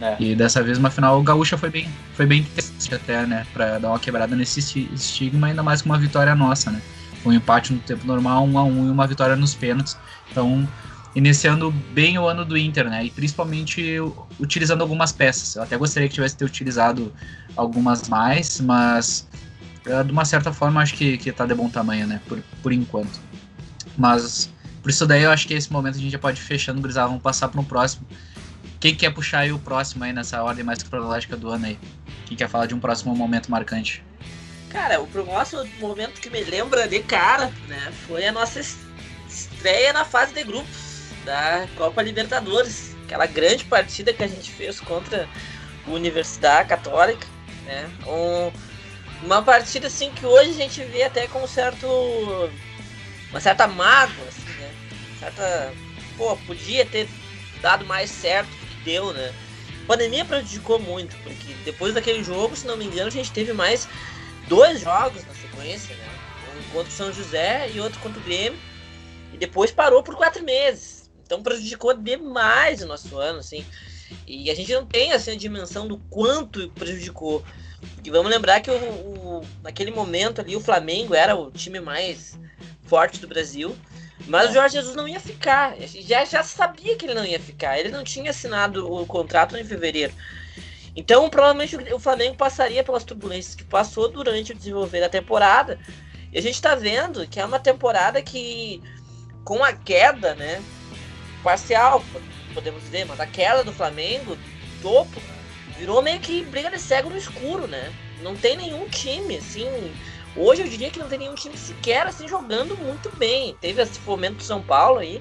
É. 0.00 0.17
E 0.19 0.35
dessa 0.35 0.62
vez, 0.62 0.78
uma 0.78 0.90
final 0.90 1.21
gaúcha 1.23 1.59
foi 1.59 1.71
bem, 1.71 1.88
foi 2.14 2.26
bem 2.26 2.40
interessante 2.40 2.95
até, 2.95 3.26
né? 3.26 3.47
Pra 3.52 3.78
dar 3.78 3.88
uma 3.88 3.99
quebrada 3.99 4.37
nesse 4.37 4.61
estigma, 4.93 5.49
ainda 5.49 5.62
mais 5.62 5.83
com 5.83 5.88
uma 5.88 5.99
vitória 5.99 6.35
nossa, 6.35 6.71
né? 6.71 6.81
Um 7.25 7.33
empate 7.33 7.73
no 7.73 7.81
tempo 7.81 8.07
normal, 8.07 8.45
um 8.45 8.59
a 8.59 8.64
um 8.64 8.87
e 8.87 8.90
uma 8.90 9.07
vitória 9.07 9.35
nos 9.35 9.55
pênaltis. 9.55 9.97
Então, 10.31 10.69
iniciando 11.14 11.71
bem 11.93 12.19
o 12.19 12.26
ano 12.28 12.45
do 12.45 12.57
Inter, 12.57 12.88
né? 12.88 13.05
E 13.05 13.11
principalmente 13.11 13.97
utilizando 14.38 14.83
algumas 14.83 15.11
peças. 15.11 15.57
Eu 15.57 15.62
até 15.62 15.76
gostaria 15.76 16.09
que 16.09 16.14
tivesse 16.14 16.37
ter 16.37 16.45
utilizado 16.45 17.12
algumas 17.57 18.09
mais, 18.09 18.61
mas 18.61 19.26
uh, 19.87 20.05
de 20.05 20.12
uma 20.12 20.25
certa 20.25 20.52
forma 20.52 20.81
acho 20.81 20.95
que, 20.95 21.19
que 21.19 21.33
tá 21.33 21.45
de 21.45 21.55
bom 21.55 21.69
tamanho, 21.69 22.07
né? 22.07 22.21
Por, 22.28 22.38
por 22.62 22.73
enquanto. 22.73 23.21
Mas 23.97 24.49
por 24.81 24.90
isso 24.90 25.07
daí 25.07 25.25
eu 25.25 25.31
acho 25.31 25.47
que 25.49 25.55
esse 25.55 25.73
momento 25.73 25.97
a 25.97 25.99
gente 25.99 26.12
já 26.12 26.19
pode 26.19 26.38
ir 26.38 26.43
fechando, 26.43 26.81
Grisal. 26.81 27.09
Vamos 27.09 27.23
passar 27.23 27.49
para 27.49 27.61
o 27.61 27.64
próximo. 27.64 28.07
Quem 28.80 28.94
quer 28.94 29.12
puxar 29.12 29.40
aí 29.40 29.52
o 29.52 29.58
próximo 29.58 30.04
aí 30.04 30.12
nessa 30.12 30.42
ordem 30.42 30.64
mais 30.64 30.82
cronológica 30.82 31.37
do 31.37 31.50
ano 31.50 31.66
aí? 31.66 31.78
Quem 32.26 32.37
quer 32.37 32.49
falar 32.49 32.66
de 32.66 32.75
um 32.75 32.80
próximo 32.80 33.14
momento 33.14 33.50
marcante? 33.50 34.04
Cara, 34.70 35.00
o 35.00 35.06
próximo 35.06 35.66
momento 35.80 36.20
que 36.20 36.30
me 36.30 36.44
lembra 36.44 36.87
de 36.87 37.00
cara, 37.00 37.52
né, 37.66 37.92
foi 38.06 38.26
a 38.26 38.32
nossa 38.32 38.61
estreia 39.28 39.92
na 39.92 40.04
fase 40.04 40.32
de 40.32 40.44
grupos 40.44 41.11
da 41.25 41.66
Copa 41.76 42.02
Libertadores. 42.02 42.94
aquela 43.04 43.26
grande 43.26 43.64
partida 43.64 44.12
que 44.12 44.23
a 44.23 44.28
gente 44.28 44.50
fez 44.50 44.78
contra 44.78 45.28
a 45.87 45.90
Universidade 45.90 46.68
Católica, 46.68 47.26
né? 47.64 47.90
Um, 48.06 48.52
uma 49.26 49.42
partida 49.42 49.87
assim 49.87 50.12
que 50.12 50.25
hoje 50.25 50.50
a 50.50 50.54
gente 50.54 50.85
vê 50.85 51.02
até 51.02 51.26
com 51.26 51.47
certo 51.47 51.87
uma 53.30 53.40
certa 53.40 53.66
mágoa, 53.66 54.28
assim, 54.28 54.50
né? 54.61 54.70
Certa, 55.18 55.73
pô, 56.16 56.37
podia 56.47 56.85
ter 56.85 57.08
dado 57.61 57.85
mais 57.87 58.11
certo 58.11 58.67
deu, 58.85 59.12
né? 59.12 59.32
A 59.85 59.87
pandemia 59.87 60.25
prejudicou 60.25 60.78
muito, 60.78 61.16
porque 61.23 61.54
depois 61.64 61.94
daquele 61.94 62.23
jogo, 62.23 62.54
se 62.54 62.66
não 62.66 62.76
me 62.76 62.85
engano, 62.85 63.08
a 63.08 63.11
gente 63.11 63.32
teve 63.32 63.52
mais 63.52 63.88
dois 64.49 64.80
jogos 64.80 65.25
na 65.25 65.35
sequência, 65.35 65.94
né? 65.94 66.04
Um 66.58 66.73
contra 66.73 66.88
o 66.88 66.92
São 66.92 67.12
José 67.12 67.70
e 67.73 67.80
outro 67.80 67.99
contra 68.00 68.20
o 68.20 68.23
Grêmio. 68.23 68.58
E 69.32 69.38
depois 69.38 69.70
parou 69.70 70.02
por 70.02 70.14
quatro 70.14 70.42
meses. 70.44 71.11
Então 71.25 71.42
prejudicou 71.42 71.94
demais 71.94 72.82
o 72.82 72.87
nosso 72.87 73.16
ano, 73.18 73.38
assim. 73.38 73.64
E 74.26 74.50
a 74.50 74.54
gente 74.54 74.73
não 74.73 74.87
tem 74.87 75.12
assim, 75.12 75.32
a 75.32 75.37
dimensão 75.37 75.87
do 75.87 75.99
quanto 76.11 76.68
prejudicou. 76.70 77.44
E 78.04 78.11
vamos 78.11 78.30
lembrar 78.30 78.61
que 78.61 78.70
o, 78.70 78.75
o, 78.75 79.47
naquele 79.62 79.90
momento 79.90 80.40
ali 80.40 80.56
o 80.56 80.61
Flamengo 80.61 81.14
era 81.14 81.37
o 81.37 81.50
time 81.50 81.80
mais 81.80 82.38
forte 82.85 83.20
do 83.20 83.28
Brasil. 83.28 83.76
Mas 84.26 84.50
o 84.50 84.54
Jorge 84.54 84.75
Jesus 84.75 84.96
não 84.96 85.06
ia 85.06 85.20
ficar. 85.20 85.75
Já, 85.80 86.25
já 86.25 86.42
sabia 86.42 86.96
que 86.96 87.06
ele 87.06 87.14
não 87.14 87.25
ia 87.25 87.40
ficar. 87.40 87.78
Ele 87.78 87.88
não 87.88 88.04
tinha 88.04 88.30
assinado 88.30 88.92
o 88.92 89.06
contrato 89.06 89.56
em 89.56 89.64
fevereiro. 89.64 90.12
Então, 90.96 91.30
provavelmente 91.30 91.76
o 91.92 91.98
Flamengo 91.98 92.37
passaria 92.37 92.82
pelas 92.82 93.04
turbulências 93.04 93.54
que 93.54 93.64
passou 93.64 94.08
durante 94.08 94.52
o 94.52 94.54
desenvolver 94.54 95.00
da 95.00 95.08
temporada. 95.08 95.78
E 96.32 96.38
a 96.38 96.42
gente 96.42 96.54
está 96.54 96.75
vendo 96.75 97.26
que 97.26 97.38
é 97.38 97.44
uma 97.44 97.60
temporada 97.60 98.20
que, 98.20 98.82
com 99.44 99.62
a 99.62 99.72
queda, 99.72 100.34
né? 100.34 100.62
Parcial, 101.42 102.02
podemos 102.52 102.82
dizer, 102.82 103.06
mas 103.06 103.20
a 103.20 103.26
queda 103.26 103.62
do 103.62 103.72
Flamengo, 103.72 104.37
topo, 104.82 105.22
virou 105.78 106.02
meio 106.02 106.18
que 106.18 106.44
briga 106.44 106.70
de 106.70 106.80
cego 106.80 107.08
no 107.08 107.16
escuro, 107.16 107.68
né? 107.68 107.92
Não 108.20 108.34
tem 108.34 108.56
nenhum 108.56 108.88
time, 108.88 109.37
assim, 109.37 109.94
Hoje 110.38 110.62
eu 110.62 110.68
diria 110.68 110.90
que 110.90 110.99
não 110.99 111.09
tem 111.09 111.18
nenhum 111.18 111.35
time 111.35 111.57
sequer 111.57 112.07
assim 112.07 112.28
jogando 112.28 112.76
muito 112.76 113.11
bem. 113.16 113.57
Teve 113.61 113.83
esse 113.83 114.00
momento 114.00 114.37
do 114.37 114.42
São 114.42 114.62
Paulo 114.62 115.00
aí. 115.00 115.21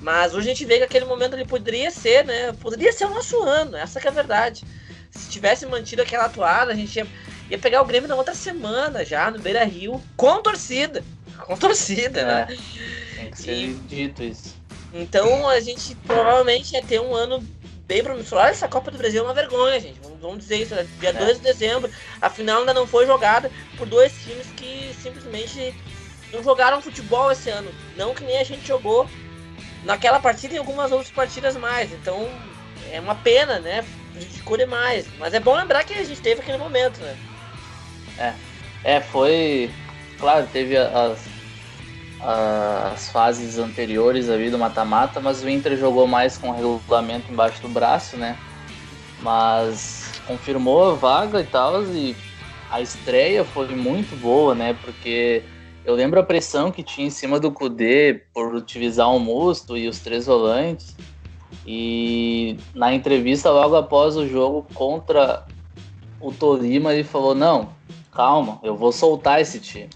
Mas 0.00 0.34
hoje 0.34 0.50
a 0.50 0.54
gente 0.54 0.66
vê 0.66 0.76
que 0.78 0.84
aquele 0.84 1.06
momento 1.06 1.34
ele 1.34 1.46
poderia 1.46 1.90
ser, 1.90 2.26
né? 2.26 2.52
Poderia 2.60 2.92
ser 2.92 3.06
o 3.06 3.10
nosso 3.10 3.42
ano, 3.42 3.74
essa 3.74 3.98
que 3.98 4.06
é 4.06 4.10
a 4.10 4.14
verdade. 4.14 4.62
Se 5.10 5.30
tivesse 5.30 5.64
mantido 5.64 6.02
aquela 6.02 6.26
atuada, 6.26 6.72
a 6.72 6.74
gente 6.74 6.96
ia, 6.96 7.06
ia 7.50 7.58
pegar 7.58 7.80
o 7.80 7.86
Grêmio 7.86 8.08
na 8.08 8.14
outra 8.14 8.34
semana 8.34 9.02
já, 9.02 9.30
no 9.30 9.38
Beira 9.38 9.64
Rio, 9.64 10.02
com 10.16 10.42
torcida. 10.42 11.02
Com 11.44 11.56
torcida, 11.56 12.20
é, 12.20 12.24
né? 12.24 12.58
Tem 13.16 13.30
que 13.30 13.38
ser 13.38 13.54
e, 13.54 13.74
dito 13.74 14.22
isso. 14.22 14.54
Então 14.92 15.48
a 15.48 15.58
gente 15.58 15.96
provavelmente 16.06 16.72
ia 16.74 16.82
ter 16.82 17.00
um 17.00 17.12
ano 17.12 17.44
bem 17.86 18.02
promissor. 18.02 18.38
Olha, 18.38 18.50
essa 18.50 18.68
Copa 18.68 18.90
do 18.90 18.98
Brasil 18.98 19.20
é 19.20 19.24
uma 19.24 19.34
vergonha, 19.34 19.80
gente. 19.80 20.00
Vamos, 20.02 20.20
vamos 20.20 20.38
dizer 20.38 20.56
isso. 20.56 20.74
Né? 20.74 20.86
Dia 21.00 21.10
é. 21.10 21.12
2 21.12 21.38
de 21.38 21.42
dezembro, 21.44 21.90
a 22.20 22.30
final 22.30 22.60
ainda 22.60 22.74
não 22.74 22.86
foi 22.86 23.06
jogada 23.06 23.50
por 23.76 23.86
dois 23.86 24.12
times 24.24 24.46
que 24.56 24.94
simplesmente 25.00 25.74
não 26.32 26.42
jogaram 26.42 26.82
futebol 26.82 27.30
esse 27.30 27.50
ano. 27.50 27.70
Não 27.96 28.14
que 28.14 28.24
nem 28.24 28.38
a 28.38 28.44
gente 28.44 28.66
jogou 28.66 29.08
naquela 29.84 30.18
partida 30.18 30.54
e 30.54 30.58
algumas 30.58 30.90
outras 30.90 31.10
partidas 31.10 31.56
mais. 31.56 31.92
Então 31.92 32.28
é 32.90 33.00
uma 33.00 33.14
pena, 33.14 33.58
né? 33.60 33.84
Ficou 34.30 34.56
demais. 34.56 35.06
Mas 35.18 35.34
é 35.34 35.40
bom 35.40 35.54
lembrar 35.54 35.84
que 35.84 35.94
a 35.94 36.04
gente 36.04 36.20
teve 36.20 36.40
aquele 36.40 36.58
momento, 36.58 37.00
né? 37.00 37.16
É, 38.18 38.34
é 38.96 39.00
foi. 39.00 39.70
Claro, 40.18 40.48
teve 40.52 40.76
as, 40.76 41.18
as 42.24 43.10
fases 43.10 43.58
anteriores 43.58 44.30
ali 44.30 44.50
do 44.50 44.58
mata-mata, 44.58 45.20
mas 45.20 45.42
o 45.42 45.48
Inter 45.48 45.76
jogou 45.76 46.06
mais 46.06 46.38
com 46.38 46.48
o 46.48 46.54
regulamento 46.54 47.30
embaixo 47.30 47.60
do 47.60 47.68
braço, 47.68 48.16
né? 48.16 48.38
Mas 49.20 50.20
confirmou 50.26 50.92
a 50.92 50.94
vaga 50.94 51.40
e 51.40 51.44
tal, 51.44 51.82
e 51.84 52.16
a 52.70 52.80
estreia 52.80 53.44
foi 53.44 53.68
muito 53.68 54.16
boa, 54.16 54.54
né? 54.54 54.74
Porque 54.82 55.42
eu 55.84 55.94
lembro 55.94 56.18
a 56.18 56.22
pressão 56.22 56.72
que 56.72 56.82
tinha 56.82 57.06
em 57.06 57.10
cima 57.10 57.38
do 57.38 57.52
Kudê 57.52 58.22
por 58.32 58.54
utilizar 58.54 59.14
o 59.14 59.20
Musto 59.20 59.76
e 59.76 59.86
os 59.86 59.98
três 59.98 60.24
volantes. 60.24 60.96
E 61.66 62.56
na 62.74 62.94
entrevista 62.94 63.50
logo 63.50 63.76
após 63.76 64.16
o 64.16 64.26
jogo 64.26 64.66
contra 64.72 65.44
o 66.18 66.32
Tolima, 66.32 66.94
ele 66.94 67.04
falou: 67.04 67.34
Não, 67.34 67.68
calma, 68.10 68.58
eu 68.62 68.74
vou 68.74 68.92
soltar 68.92 69.40
esse 69.40 69.60
time. 69.60 69.90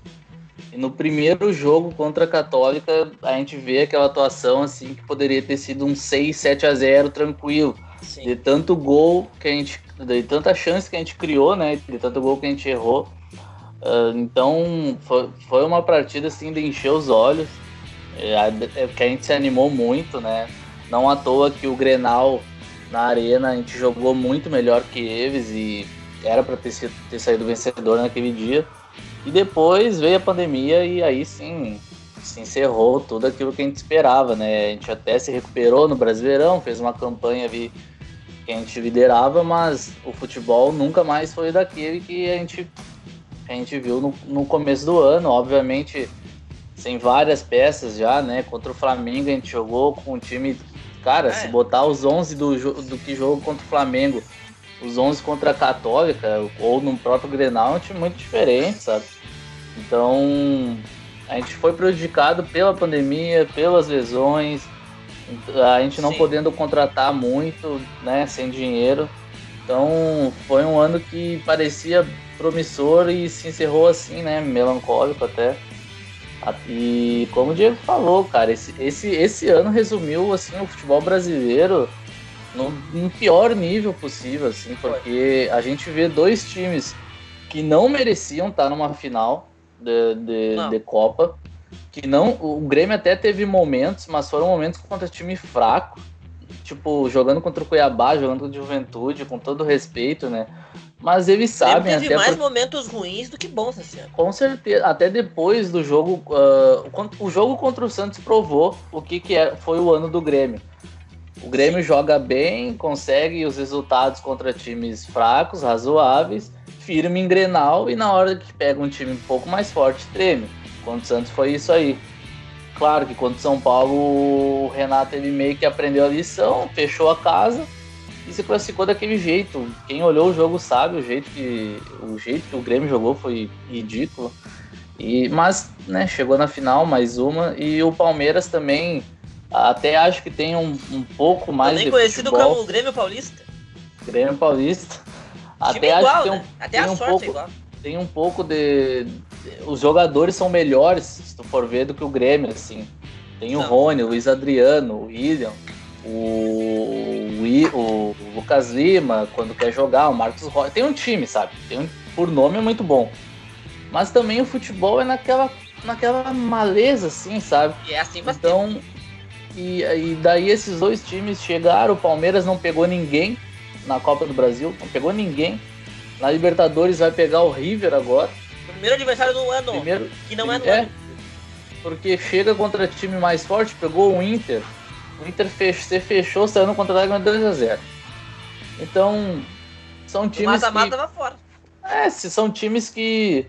E 0.73 0.77
no 0.77 0.91
primeiro 0.91 1.53
jogo 1.53 1.95
contra 1.95 2.25
a 2.25 2.27
Católica, 2.27 3.11
a 3.23 3.33
gente 3.33 3.57
vê 3.57 3.83
aquela 3.83 4.07
atuação 4.07 4.63
assim 4.63 4.95
que 4.95 5.03
poderia 5.03 5.41
ter 5.41 5.57
sido 5.57 5.85
um 5.85 5.95
6, 5.95 6.37
7 6.37 6.67
a 6.67 6.75
0 6.75 7.11
tranquilo. 7.11 7.75
Sim. 8.03 8.25
De 8.25 8.37
tanto 8.37 8.77
gol 8.77 9.29
que 9.41 9.49
a 9.49 9.51
gente. 9.51 9.81
De 9.99 10.23
tanta 10.23 10.55
chance 10.55 10.89
que 10.89 10.97
a 10.97 10.99
gente 10.99 11.17
criou, 11.17 11.57
né? 11.57 11.77
De 11.89 11.99
tanto 11.99 12.21
gol 12.21 12.37
que 12.37 12.47
a 12.47 12.51
gente 12.51 12.69
errou. 12.69 13.09
Uh, 13.81 14.17
então 14.17 14.99
foi, 15.01 15.31
foi 15.49 15.65
uma 15.65 15.83
partida 15.83 16.29
assim 16.29 16.53
de 16.53 16.65
encher 16.65 16.93
os 16.93 17.09
olhos. 17.09 17.49
É, 18.17 18.35
é, 18.83 18.89
que 18.89 19.03
a 19.03 19.09
gente 19.09 19.25
se 19.25 19.33
animou 19.33 19.71
muito, 19.71 20.21
né? 20.21 20.49
Não 20.91 21.09
à 21.09 21.15
toa 21.15 21.51
que 21.51 21.67
o 21.67 21.77
Grenal 21.77 22.41
na 22.91 23.01
arena 23.03 23.51
a 23.51 23.57
gente 23.57 23.77
jogou 23.79 24.15
muito 24.15 24.51
melhor 24.51 24.83
que 24.83 24.99
eles 24.99 25.51
e 25.51 25.87
era 26.25 26.43
para 26.43 26.57
ter, 26.57 26.91
ter 27.11 27.19
saído 27.19 27.45
vencedor 27.45 27.99
naquele 27.99 28.33
dia. 28.33 28.67
E 29.28 29.30
depois 29.30 30.00
veio 30.00 30.16
a 30.16 30.20
pandemia 30.20 30.87
e 30.87 31.02
aí 31.02 31.23
sim 31.23 31.78
se 32.23 32.40
encerrou 32.40 32.99
tudo 32.99 33.26
aquilo 33.26 33.52
que 33.52 33.61
a 33.61 33.64
gente 33.66 33.76
esperava, 33.76 34.35
né? 34.35 34.68
A 34.68 34.70
gente 34.70 34.90
até 34.90 35.18
se 35.18 35.30
recuperou 35.30 35.87
no 35.87 35.94
Brasileirão, 35.94 36.62
fez 36.62 36.80
uma 36.80 36.94
campanha 36.94 37.44
ali 37.44 37.70
que 38.47 38.52
a 38.52 38.56
gente 38.56 38.80
liderava, 38.80 39.44
mas 39.44 39.92
o 40.02 40.14
futebol 40.14 40.73
nunca 40.73 41.04
mais 41.04 41.35
foi 41.35 41.52
daquele 41.52 42.00
que 42.00 42.26
a 42.30 42.38
gente, 42.38 42.66
a 43.47 43.52
gente 43.52 43.78
viu 43.78 44.00
no, 44.00 44.14
no 44.26 44.47
começo 44.47 44.87
do 44.87 44.99
ano. 44.99 45.28
Obviamente, 45.28 46.08
sem 46.75 46.97
várias 46.97 47.42
peças 47.42 47.99
já, 47.99 48.23
né? 48.23 48.42
Contra 48.42 48.73
o 48.73 48.75
Flamengo 48.75 49.28
a 49.28 49.32
gente 49.32 49.50
jogou 49.50 49.92
com 49.92 50.14
um 50.14 50.18
time. 50.18 50.58
Cara, 51.04 51.28
é. 51.28 51.32
se 51.32 51.49
botar 51.49 51.85
os 51.85 52.02
11 52.02 52.35
do, 52.35 52.82
do 52.82 52.97
que 52.97 53.14
jogou 53.14 53.42
contra 53.42 53.62
o 53.62 53.68
Flamengo 53.68 54.23
os 54.80 54.97
11 54.97 55.23
contra 55.23 55.50
a 55.50 55.54
Católica 55.54 56.49
ou 56.58 56.80
no 56.80 56.97
próprio 56.97 57.30
Grenal 57.30 57.75
é 57.75 57.76
um 57.76 57.80
time 57.80 57.99
muito 57.99 58.16
diferente, 58.16 58.82
sabe? 58.82 59.04
Então 59.78 60.76
a 61.28 61.37
gente 61.37 61.54
foi 61.54 61.73
prejudicado 61.73 62.42
pela 62.44 62.75
pandemia, 62.75 63.47
pelas 63.54 63.88
lesões, 63.88 64.66
a 65.54 65.80
gente 65.82 66.00
não 66.00 66.12
Sim. 66.12 66.18
podendo 66.18 66.50
contratar 66.50 67.12
muito, 67.12 67.80
né, 68.02 68.26
sem 68.26 68.50
dinheiro. 68.50 69.08
Então 69.62 70.32
foi 70.47 70.64
um 70.64 70.78
ano 70.78 70.99
que 70.99 71.42
parecia 71.44 72.06
promissor 72.38 73.11
e 73.11 73.28
se 73.28 73.49
encerrou 73.49 73.88
assim, 73.88 74.23
né, 74.23 74.40
melancólico 74.40 75.25
até. 75.25 75.56
E 76.66 77.28
como 77.32 77.50
o 77.50 77.54
Diego 77.54 77.76
falou, 77.76 78.25
cara, 78.25 78.50
esse, 78.52 78.75
esse, 78.78 79.08
esse 79.08 79.49
ano 79.49 79.70
resumiu 79.70 80.32
assim 80.32 80.58
o 80.58 80.66
futebol 80.66 81.00
brasileiro 81.00 81.88
no, 82.54 82.70
no 82.92 83.11
pior 83.11 83.54
nível 83.54 83.92
possível, 83.92 84.47
assim, 84.47 84.75
porque 84.80 85.50
a 85.52 85.61
gente 85.61 85.90
vê 85.90 86.08
dois 86.08 86.49
times 86.49 86.94
que 87.50 87.62
não 87.62 87.88
mereciam 87.88 88.49
estar 88.49 88.70
numa 88.70 88.94
final 88.94 89.48
de, 89.80 90.14
de, 90.14 90.70
de, 90.70 90.80
Copa. 90.80 91.37
Que 91.92 92.06
não. 92.06 92.38
O 92.40 92.61
Grêmio 92.61 92.94
até 92.94 93.16
teve 93.16 93.44
momentos, 93.44 94.06
mas 94.06 94.30
foram 94.30 94.47
momentos 94.47 94.80
contra 94.80 95.08
time 95.08 95.37
fraco. 95.37 96.00
Tipo, 96.64 97.08
jogando 97.08 97.40
contra 97.40 97.62
o 97.62 97.66
Cuiabá, 97.66 98.16
jogando 98.16 98.40
contra 98.40 98.61
o 98.61 98.62
Juventude, 98.62 99.25
com 99.25 99.38
todo 99.38 99.64
respeito, 99.64 100.28
né? 100.28 100.47
Mas 101.00 101.28
eles 101.28 101.50
sabem 101.50 101.99
teve 101.99 102.16
mais 102.16 102.37
por... 102.37 102.38
momentos 102.38 102.88
ruins 102.88 103.30
do 103.30 103.38
que 103.38 103.47
bons 103.47 103.78
esse 103.78 104.00
ano. 104.00 104.11
Com 104.12 104.32
certeza. 104.32 104.85
Até 104.85 105.08
depois 105.08 105.70
do 105.70 105.82
jogo. 105.85 106.23
Uh, 106.26 107.11
o 107.20 107.30
jogo 107.30 107.56
contra 107.56 107.85
o 107.85 107.90
Santos 107.90 108.18
provou 108.18 108.76
o 108.90 109.00
que, 109.00 109.20
que 109.20 109.37
é, 109.37 109.54
foi 109.54 109.78
o 109.78 109.92
ano 109.94 110.08
do 110.08 110.20
Grêmio. 110.20 110.61
O 111.42 111.49
Grêmio 111.49 111.82
joga 111.82 112.18
bem, 112.18 112.76
consegue 112.76 113.47
os 113.47 113.56
resultados 113.56 114.20
contra 114.20 114.52
times 114.52 115.06
fracos, 115.06 115.62
razoáveis, 115.62 116.50
firme 116.88 117.21
em 117.21 117.28
Grenal 117.28 117.90
e 117.90 117.95
na 117.95 118.11
hora 118.11 118.35
que 118.35 118.50
pega 118.54 118.80
um 118.80 118.88
time 118.88 119.12
um 119.12 119.16
pouco 119.28 119.47
mais 119.47 119.71
forte, 119.71 120.07
treme. 120.11 120.49
Contra 120.83 121.02
o 121.02 121.07
Santos 121.07 121.30
foi 121.30 121.52
isso 121.52 121.71
aí. 121.71 121.99
Claro 122.76 123.04
que 123.04 123.14
contra 123.14 123.37
o 123.37 123.40
São 123.40 123.61
Paulo 123.61 123.92
o 123.92 124.73
Renato 124.75 125.14
ele 125.14 125.30
meio 125.30 125.54
que 125.54 125.66
aprendeu 125.66 126.07
a 126.07 126.09
lição, 126.09 126.66
fechou 126.75 127.11
a 127.11 127.16
casa 127.16 127.66
e 128.26 128.33
se 128.33 128.42
classificou 128.42 128.87
daquele 128.87 129.18
jeito. 129.18 129.68
Quem 129.87 130.02
olhou 130.02 130.30
o 130.30 130.35
jogo 130.35 130.59
sabe 130.59 130.97
o 130.97 131.02
jeito 131.02 131.28
que 131.30 131.78
o 132.02 132.18
jeito 132.18 132.49
que 132.49 132.57
o 132.57 132.62
Grêmio 132.62 132.88
jogou 132.88 133.14
foi 133.14 133.50
ridículo. 133.71 134.33
E 134.99 135.28
mas, 135.28 135.71
né, 135.87 136.07
chegou 136.07 136.38
na 136.38 136.49
final 136.49 136.87
mais 136.87 137.18
uma 137.18 137.54
e 137.59 137.83
o 137.83 137.92
Palmeiras 137.92 138.47
também 138.47 139.04
até 139.50 139.95
acho 139.95 140.23
que 140.23 140.30
tem 140.30 140.57
um, 140.57 140.78
um 140.90 141.02
pouco 141.02 141.52
mais 141.52 141.73
Também 141.73 141.85
de 141.85 141.90
conhecido 141.90 142.30
futebol. 142.30 142.54
como 142.54 142.66
Grêmio 142.66 142.95
Paulista. 142.95 143.42
Grêmio 144.07 144.35
Paulista. 144.38 145.18
Até 145.61 145.99
igual, 145.99 146.07
acho 146.07 146.23
que 146.23 146.23
tem 146.23 146.33
um, 146.33 146.35
né? 146.37 146.45
Até 146.61 146.69
tem 146.69 146.81
a 146.81 146.91
um 146.93 146.97
sorte 146.97 147.11
pouco, 147.11 147.25
é 147.25 147.29
igual. 147.29 147.50
Tem 147.83 147.99
um 147.99 148.07
pouco 148.07 148.43
de, 148.43 149.07
Os 149.67 149.81
jogadores 149.81 150.35
são 150.35 150.49
melhores, 150.49 151.05
se 151.05 151.37
tu 151.37 151.45
for 151.45 151.67
ver, 151.67 151.87
do 151.87 151.95
que 151.95 152.05
o 152.05 152.09
Grêmio, 152.09 152.50
assim. 152.50 152.87
Tem 153.38 153.55
o 153.57 153.61
Não. 153.61 153.69
Rony, 153.69 154.03
o 154.03 154.09
Luiz 154.09 154.27
Adriano, 154.27 154.95
o 154.95 155.07
William. 155.07 155.53
o, 156.05 156.09
o, 157.73 157.77
o 157.77 158.17
Lucas 158.35 158.71
Lima, 158.71 159.29
quando 159.35 159.55
quer 159.55 159.73
jogar, 159.73 160.09
o 160.09 160.15
Marcos 160.15 160.43
Rocha. 160.49 160.71
Tem 160.71 160.83
um 160.83 160.93
time, 160.93 161.27
sabe? 161.27 161.53
Tem 161.69 161.79
um, 161.81 161.88
por 162.15 162.31
nome 162.31 162.59
é 162.59 162.61
muito 162.61 162.83
bom. 162.83 163.11
Mas 163.91 164.11
também 164.11 164.41
o 164.41 164.45
futebol 164.45 165.00
é 165.00 165.05
naquela, 165.05 165.50
naquela 165.85 166.33
maleza, 166.33 167.07
assim, 167.07 167.41
sabe? 167.41 167.75
E 167.88 167.95
é 167.95 168.00
assim 168.00 168.23
bastante. 168.23 168.47
Então, 168.49 168.81
e, 169.57 169.83
e 169.83 170.19
daí 170.21 170.50
esses 170.50 170.81
dois 170.81 171.03
times 171.03 171.41
chegaram, 171.43 171.95
o 171.95 171.97
Palmeiras 171.97 172.45
não 172.45 172.59
pegou 172.59 172.87
ninguém 172.87 173.37
na 173.88 173.99
Copa 173.99 174.26
do 174.26 174.35
Brasil, 174.35 174.75
não 174.78 174.87
pegou 174.87 175.12
ninguém. 175.12 175.61
Na 176.21 176.30
Libertadores 176.30 176.99
vai 176.99 177.11
pegar 177.11 177.42
o 177.42 177.50
River 177.50 177.95
agora. 177.95 178.30
Primeiro 178.66 178.95
adversário 178.95 179.33
do 179.33 179.50
ano. 179.50 179.73
Primeiro, 179.73 180.11
que 180.28 180.37
não 180.37 180.52
é 180.52 180.59
no 180.59 180.64
é, 180.66 180.80
ano. 180.80 180.88
Porque 181.83 182.18
chega 182.18 182.54
contra 182.54 182.87
time 182.87 183.18
mais 183.18 183.45
forte, 183.45 183.75
pegou 183.75 184.16
o 184.16 184.23
Inter. 184.23 184.62
O 185.25 185.28
Inter 185.28 185.47
fech, 185.47 185.83
você 185.83 185.99
fechou, 185.99 186.47
saiu 186.47 186.66
no 186.66 186.75
contra-ataque 186.75 187.25
2x0. 187.25 187.78
Então, 188.80 189.42
são 190.07 190.28
times 190.28 190.61
mata-mata 190.61 190.90
que... 190.90 190.97
tava 190.97 191.09
fora. 191.09 191.37
É, 191.85 192.11
se 192.11 192.30
são 192.30 192.50
times 192.50 192.90
que, 192.90 193.47